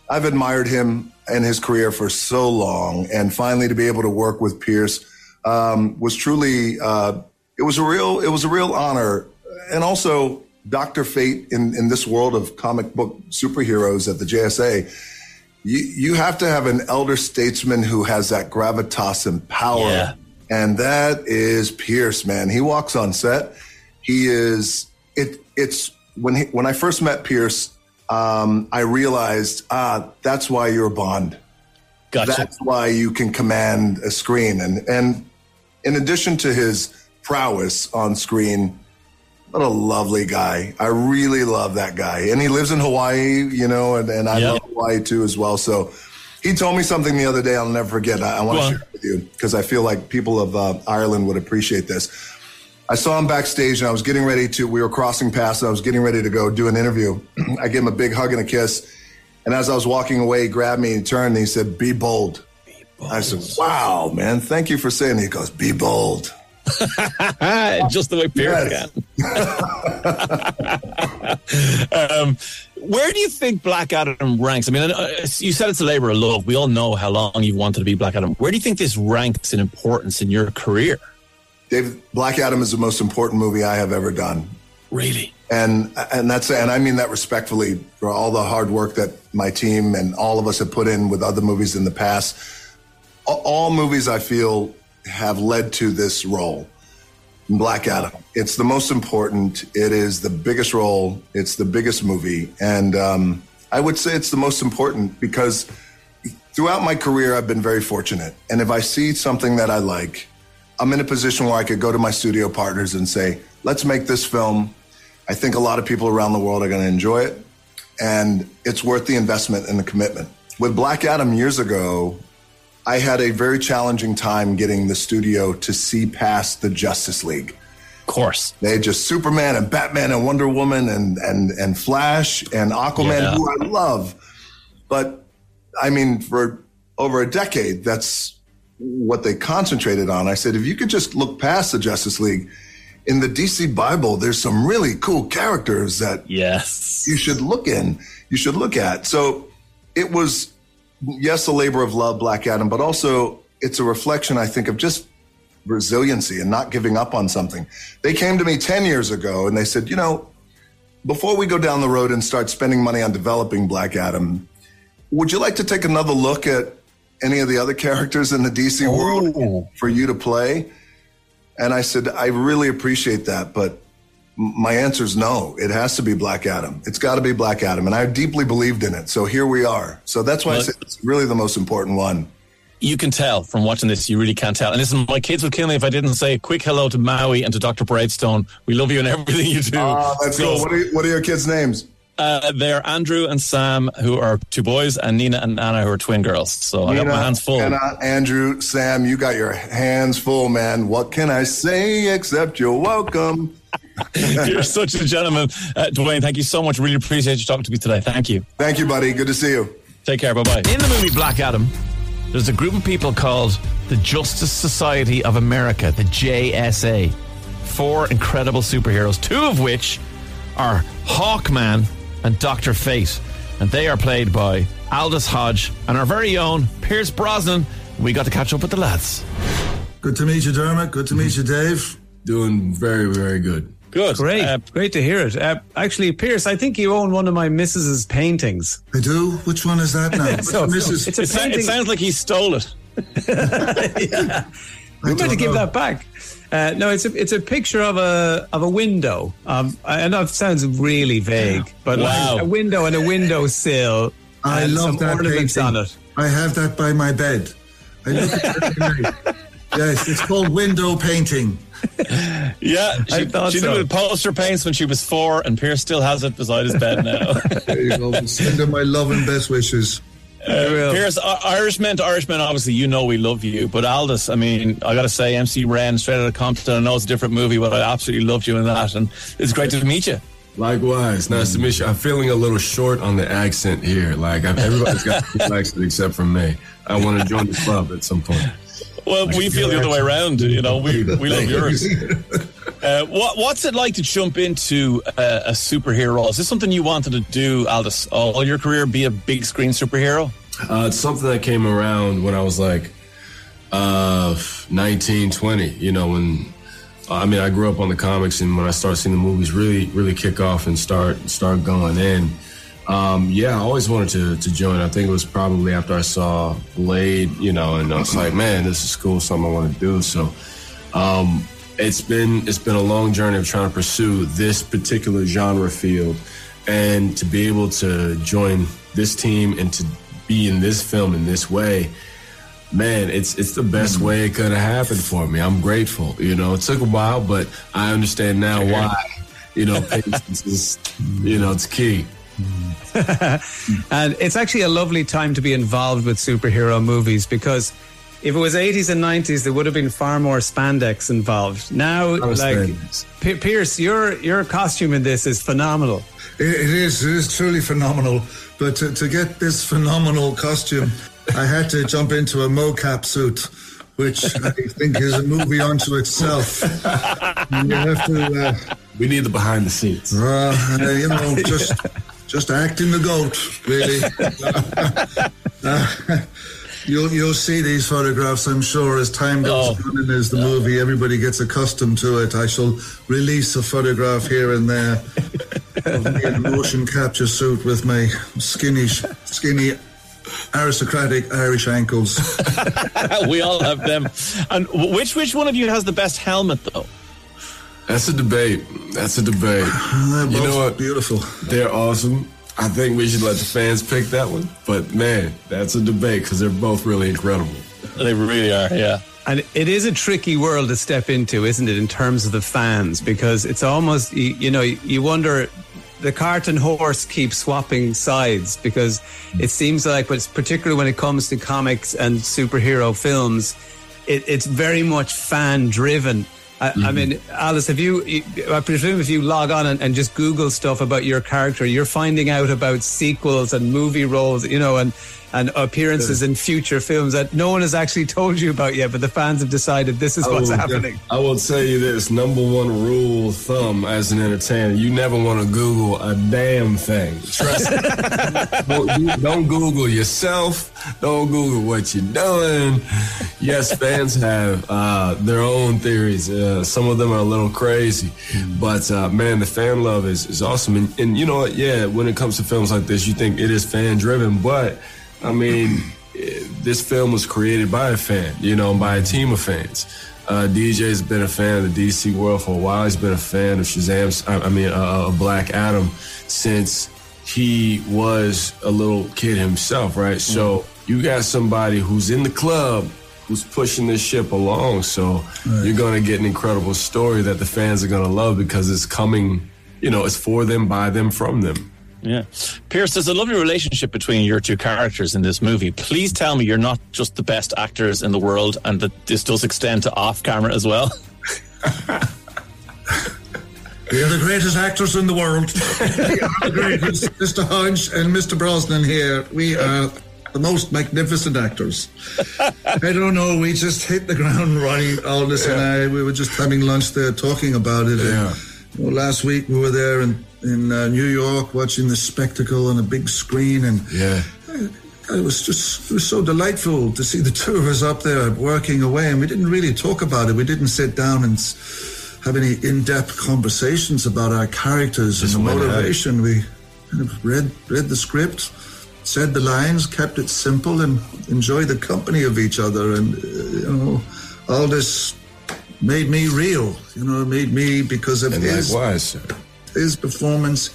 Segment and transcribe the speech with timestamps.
[0.09, 4.11] I've admired him and his career for so long, and finally to be able to
[4.11, 5.05] work with Pierce
[5.45, 7.21] um, was truly uh,
[7.59, 9.27] it was a real it was a real honor,
[9.73, 14.91] and also Doctor Fate in in this world of comic book superheroes at the JSA.
[15.63, 20.15] You you have to have an elder statesman who has that gravitas and power, Yeah.
[20.51, 22.25] and that is Pierce.
[22.25, 23.53] Man, he walks on set.
[24.01, 25.39] He is it.
[25.57, 27.71] It's when he, when I first met Pierce,
[28.09, 31.37] um, I realized ah, that's why you're Bond.
[32.11, 32.33] Gotcha.
[32.37, 35.29] That's why you can command a screen, and and
[35.85, 38.80] in addition to his prowess on screen,
[39.51, 40.75] what a lovely guy.
[40.79, 44.39] I really love that guy, and he lives in Hawaii, you know, and, and I
[44.39, 44.53] Yeah.
[44.53, 45.57] love Hawaii too as well.
[45.59, 45.93] So.
[46.43, 48.23] He told me something the other day I'll never forget.
[48.23, 50.79] I, I want to share it with you because I feel like people of uh,
[50.87, 52.09] Ireland would appreciate this.
[52.89, 55.69] I saw him backstage and I was getting ready to, we were crossing paths and
[55.69, 57.21] I was getting ready to go do an interview.
[57.61, 58.91] I gave him a big hug and a kiss.
[59.45, 61.93] And as I was walking away, he grabbed me and turned and he said, Be
[61.93, 62.43] bold.
[63.11, 65.23] I said, Wow, man, thank you for saying it.
[65.25, 66.33] He goes, Be bold.
[67.91, 68.91] Just the way Pierce Yes.
[68.91, 69.05] can.
[72.29, 72.37] um,
[72.81, 74.69] where do you think Black Adam ranks?
[74.69, 74.91] I mean,
[75.39, 76.47] you said it's a labor of love.
[76.47, 78.35] We all know how long you've wanted to be Black Adam.
[78.37, 80.99] Where do you think this ranks in importance in your career?
[81.69, 84.49] David, Black Adam is the most important movie I have ever done.
[84.91, 85.33] Really?
[85.51, 89.51] And and that's and I mean that respectfully for all the hard work that my
[89.51, 92.37] team and all of us have put in with other movies in the past.
[93.29, 94.75] A- All movies I feel
[95.07, 96.69] have led to this role.
[97.49, 98.13] In Black Adam.
[98.37, 99.65] It's the most important.
[99.75, 101.21] It is the biggest role.
[101.35, 105.67] It's the biggest movie, and um, I would say it's the most important because
[106.53, 108.35] throughout my career I've been very fortunate.
[108.51, 110.29] And if I see something that I like,
[110.79, 113.85] I'm in a position where I could go to my studio partners and say, let's
[113.85, 114.75] make this film.
[115.29, 117.45] I think a lot of people around the world are going to enjoy it.
[118.01, 120.29] And it's worth the investment and the commitment.
[120.59, 122.19] With Black Adam years ago,
[122.91, 127.51] I had a very challenging time getting the studio to see past the Justice League.
[128.01, 128.53] Of course.
[128.61, 133.21] They had just Superman and Batman and Wonder Woman and, and, and Flash and Aquaman,
[133.23, 133.35] Yeah.
[133.37, 134.17] who I love.
[134.89, 135.25] But
[135.81, 136.65] I mean, for
[136.99, 138.35] over a decade, that's
[138.79, 140.27] what they concentrated on.
[140.27, 142.51] I said, if you could just look past the Justice League,
[143.07, 148.01] in the DC Bible, there's some really cool characters that yes you should look in,
[148.31, 149.07] you should look at.
[149.07, 149.47] So
[149.95, 150.53] it was,
[151.03, 154.77] yes, a labor of love, Black Adam, but also it's a reflection, I think, of
[154.77, 155.07] just
[155.67, 157.67] resiliency and not giving up on something.
[158.03, 160.29] They came to me 10 years ago and they said, you know,
[161.07, 164.49] before we go down the road and start spending money on developing Black Adam,
[165.11, 166.75] would you like to take another look at
[167.23, 169.69] any of the other characters in the DC world oh.
[169.77, 170.71] for you to play?
[171.59, 173.83] And I said, I really appreciate that, but
[174.37, 175.55] my answer is no.
[175.59, 176.83] It has to be Black Adam.
[176.87, 179.09] It's got to be Black Adam, and I deeply believed in it.
[179.09, 180.01] So here we are.
[180.05, 182.27] So that's why I Well- say it's really the most important one.
[182.83, 184.71] You can tell from watching this, you really can't tell.
[184.73, 186.97] And listen, my kids would kill me if I didn't say a quick hello to
[186.97, 187.85] Maui and to Dr.
[187.85, 188.47] Bravestone.
[188.65, 189.79] We love you and everything you do.
[189.79, 190.63] Ah, let's So, go.
[190.63, 191.85] What are, what are your kids' names?
[192.17, 195.99] Uh, they're Andrew and Sam, who are two boys, and Nina and Anna, who are
[195.99, 196.53] twin girls.
[196.53, 197.61] So I got my hands full.
[197.61, 200.89] Anna, Andrew, Sam, you got your hands full, man.
[200.89, 203.55] What can I say except you're welcome?
[204.47, 205.49] You're such a gentleman.
[205.77, 206.79] Uh, Dwayne, thank you so much.
[206.79, 208.01] Really appreciate you talking to me today.
[208.01, 208.45] Thank you.
[208.59, 209.13] Thank you, buddy.
[209.13, 209.75] Good to see you.
[210.05, 210.35] Take care.
[210.35, 210.59] Bye bye.
[210.59, 211.69] In the movie Black Adam,
[212.31, 213.59] there's a group of people called
[213.89, 217.13] the Justice Society of America, the JSA.
[217.65, 220.01] Four incredible superheroes, two of which
[220.57, 221.85] are Hawkman
[222.25, 222.75] and Dr.
[222.75, 223.21] Fate.
[223.61, 227.67] And they are played by Aldis Hodge and our very own Pierce Brosnan.
[227.99, 229.25] We got to catch up with the lads.
[230.01, 230.91] Good to meet you, Dermot.
[230.91, 231.99] Good to meet you, Dave.
[232.25, 233.75] Doing very, very good.
[233.91, 234.17] Good.
[234.17, 234.73] Great.
[234.73, 235.37] Great to hear it.
[235.37, 238.83] Uh, actually, Pierce, I think you own one of my missus's paintings.
[238.95, 239.33] I do?
[239.45, 240.37] Which one is that now?
[240.43, 241.09] So, Mrs.
[241.09, 242.73] it's a It, sa- it sounds like he stole it.
[245.03, 246.05] We better give that back.
[246.53, 249.33] Uh, no, it's a it's a picture of a of a window.
[249.47, 252.35] Um, I I know it sounds really vague, but Wow.
[252.35, 254.13] like a window and a windowsill.
[254.45, 255.77] I and love some that ornaments painting.
[255.77, 255.97] on it.
[256.19, 257.51] I have that by my bed.
[258.05, 259.15] I look at it every night.
[259.77, 261.57] Yes, it's called window painting.
[262.61, 263.69] Yeah, I she, thought she so.
[263.69, 266.65] did it with poster paints when she was four, and Pierce still has it beside
[266.67, 267.33] his bed now.
[267.67, 268.13] There you go.
[268.27, 270.03] Send her my love and best wishes.
[270.47, 273.69] Uh, Pierce, I- Irishmen to Irishmen, obviously, you know we love you.
[273.69, 276.81] But Aldis, I mean, I got to say, MC Ren, straight out of Compton, I
[276.81, 278.95] know it's a different movie, but I absolutely loved you in that.
[278.95, 279.09] And
[279.39, 280.21] it's great to meet you.
[280.57, 281.87] Likewise, nice to meet you.
[281.87, 284.15] I'm feeling a little short on the accent here.
[284.17, 286.57] Like I've, everybody's got a accent except for me.
[286.87, 288.43] I want to join the club at some point.
[289.07, 290.41] Well, we feel the other way around.
[290.41, 291.87] You know, we, we love yours.
[292.83, 296.31] Uh, what, what's it like to jump into uh, a superhero?
[296.31, 299.69] Is this something you wanted to do, Aldis, all your career, be a big screen
[299.71, 300.33] superhero?
[300.69, 302.91] Uh, it's something that came around when I was like
[303.71, 304.35] uh,
[304.71, 305.69] 19, 20.
[305.69, 306.47] You know, when
[307.11, 309.53] I mean, I grew up on the comics, and when I started seeing the movies
[309.53, 312.31] really, really kick off and start start going in,
[312.87, 314.81] um, yeah, I always wanted to to join.
[314.81, 318.35] I think it was probably after I saw Blade, you know, and I was like,
[318.35, 320.03] man, this is cool, something I want to do.
[320.03, 320.33] So.
[320.93, 321.45] Um,
[321.81, 326.17] it's been it's been a long journey of trying to pursue this particular genre field,
[326.69, 329.85] and to be able to join this team and to
[330.27, 331.91] be in this film in this way,
[332.73, 335.41] man, it's it's the best way it could have happened for me.
[335.41, 336.15] I'm grateful.
[336.19, 338.95] You know, it took a while, but I understand now why.
[339.55, 340.79] You know, patience is
[341.23, 342.07] you know it's key.
[343.91, 347.73] and it's actually a lovely time to be involved with superhero movies because
[348.23, 351.73] if it was 80s and 90s, there would have been far more spandex involved.
[351.73, 352.71] Now, like.
[353.21, 356.03] P- Pierce, your your costume in this is phenomenal.
[356.39, 357.05] It, it is.
[357.05, 358.23] It is truly phenomenal.
[358.59, 360.91] But to, to get this phenomenal costume,
[361.35, 363.49] I had to jump into a mocap suit,
[363.97, 366.61] which I think is a movie unto itself.
[366.63, 368.49] You have to.
[368.49, 370.15] Uh, we need the behind the scenes.
[370.15, 371.73] Uh, uh, you know, just
[372.31, 373.37] just acting the goat,
[373.67, 374.01] really.
[375.63, 375.87] Uh,
[376.87, 380.81] You'll you'll see these photographs, I'm sure, as time goes on and as the movie
[380.81, 382.35] everybody gets accustomed to it.
[382.35, 385.03] I shall release a photograph here and there
[385.85, 388.07] of me in a motion capture suit with my
[388.39, 389.79] skinny skinny
[390.55, 392.19] aristocratic Irish ankles.
[393.29, 394.09] we all have them.
[394.51, 396.87] And which which one of you has the best helmet, though?
[397.91, 398.65] That's a debate.
[398.93, 399.67] That's a debate.
[400.31, 400.79] you know what?
[400.79, 401.17] Beautiful.
[401.49, 402.29] They're awesome.
[402.57, 404.49] I think we should let the fans pick that one.
[404.65, 407.53] But man, that's a debate because they're both really incredible.
[407.97, 409.01] They really are, yeah.
[409.27, 412.41] And it is a tricky world to step into, isn't it, in terms of the
[412.41, 413.01] fans?
[413.01, 415.49] Because it's almost, you, you know, you wonder,
[416.01, 419.03] the cart and horse keep swapping sides because
[419.41, 423.57] it seems like, but particularly when it comes to comics and superhero films,
[424.07, 426.25] it, it's very much fan driven.
[426.61, 426.95] I, I mm-hmm.
[426.95, 430.81] mean, Aldis, you, you- I presume if you log on and, and just Google stuff
[430.81, 434.93] about your character, you're finding out about sequels and movie roles, you know, and,
[435.33, 439.01] and appearances in future films that no one has actually told you about yet, but
[439.01, 440.99] the fans have decided this is I what's will- happening.
[441.11, 445.41] I will tell you this number one rule thumb as an entertainer you never want
[445.47, 447.21] to Google a damn thing.
[447.23, 447.77] Trust me.
[448.69, 450.73] don't, don't Google yourself.
[451.01, 452.81] Don't Google what you're doing.
[453.41, 456.29] Yes, fans have uh, their own theories.
[456.31, 458.11] Uh, some of them are a little crazy.
[458.61, 460.77] But uh, man, the fan love is, is awesome.
[460.77, 461.55] And, and you know what?
[461.55, 464.41] Yeah, when it comes to films like this, you think it is fan driven.
[464.41, 464.79] But
[465.23, 465.83] I mean,
[466.19, 469.87] eh, this film was created by a fan, you know, by a team of fans.
[470.29, 472.85] Uh, DJ's been a fan of the DC world for a while.
[472.85, 474.29] He's been a fan of Shazam.
[474.29, 475.91] I I mean, uh, of Black Adam
[476.29, 476.89] since
[477.27, 480.21] he was a little kid himself, right?
[480.21, 482.89] So you got somebody who's in the club
[483.31, 484.83] who's pushing this ship along.
[484.83, 485.23] So
[485.63, 488.69] you're going to get an incredible story that the fans are going to love because
[488.69, 489.49] it's coming,
[489.81, 491.70] you know, it's for them, by them, from them.
[492.03, 492.25] Yeah.
[492.69, 495.71] Pierce, there's a lovely relationship between your two characters in this movie.
[495.71, 499.23] Please tell me you're not just the best actors in the world and that this
[499.23, 500.91] does extend to off camera as well.
[503.91, 505.53] We are the greatest actors in the world.
[505.81, 507.07] we are the greatest.
[507.19, 507.43] Mr.
[507.43, 508.39] Hodge and Mr.
[508.39, 509.27] Brosnan here.
[509.33, 509.91] We are
[510.33, 511.89] the most magnificent actors.
[512.39, 513.37] I don't know.
[513.37, 515.05] We just hit the ground running.
[515.05, 515.87] Aldis and I.
[515.89, 517.99] We were just having lunch there talking about it.
[517.99, 518.37] And,
[518.79, 522.79] know, last week we were there in in uh, New York watching the spectacle on
[522.79, 524.23] a big screen, and yeah.
[525.11, 528.31] it was just it was so delightful to see the two of us up there
[528.33, 530.35] working away, and we didn't really talk about it.
[530.35, 531.39] We didn't sit down and
[532.25, 536.23] have any in-depth conversations about our characters Just and the motivation.
[536.23, 536.43] We
[536.91, 538.51] kind of read read the script,
[539.05, 542.95] said the lines, kept it simple, and enjoyed the company of each other.
[542.95, 544.01] And uh, you know,
[544.49, 545.15] all this
[545.83, 546.77] made me real.
[546.95, 549.17] You know, it made me because of And his likewise,
[549.75, 550.71] his performance,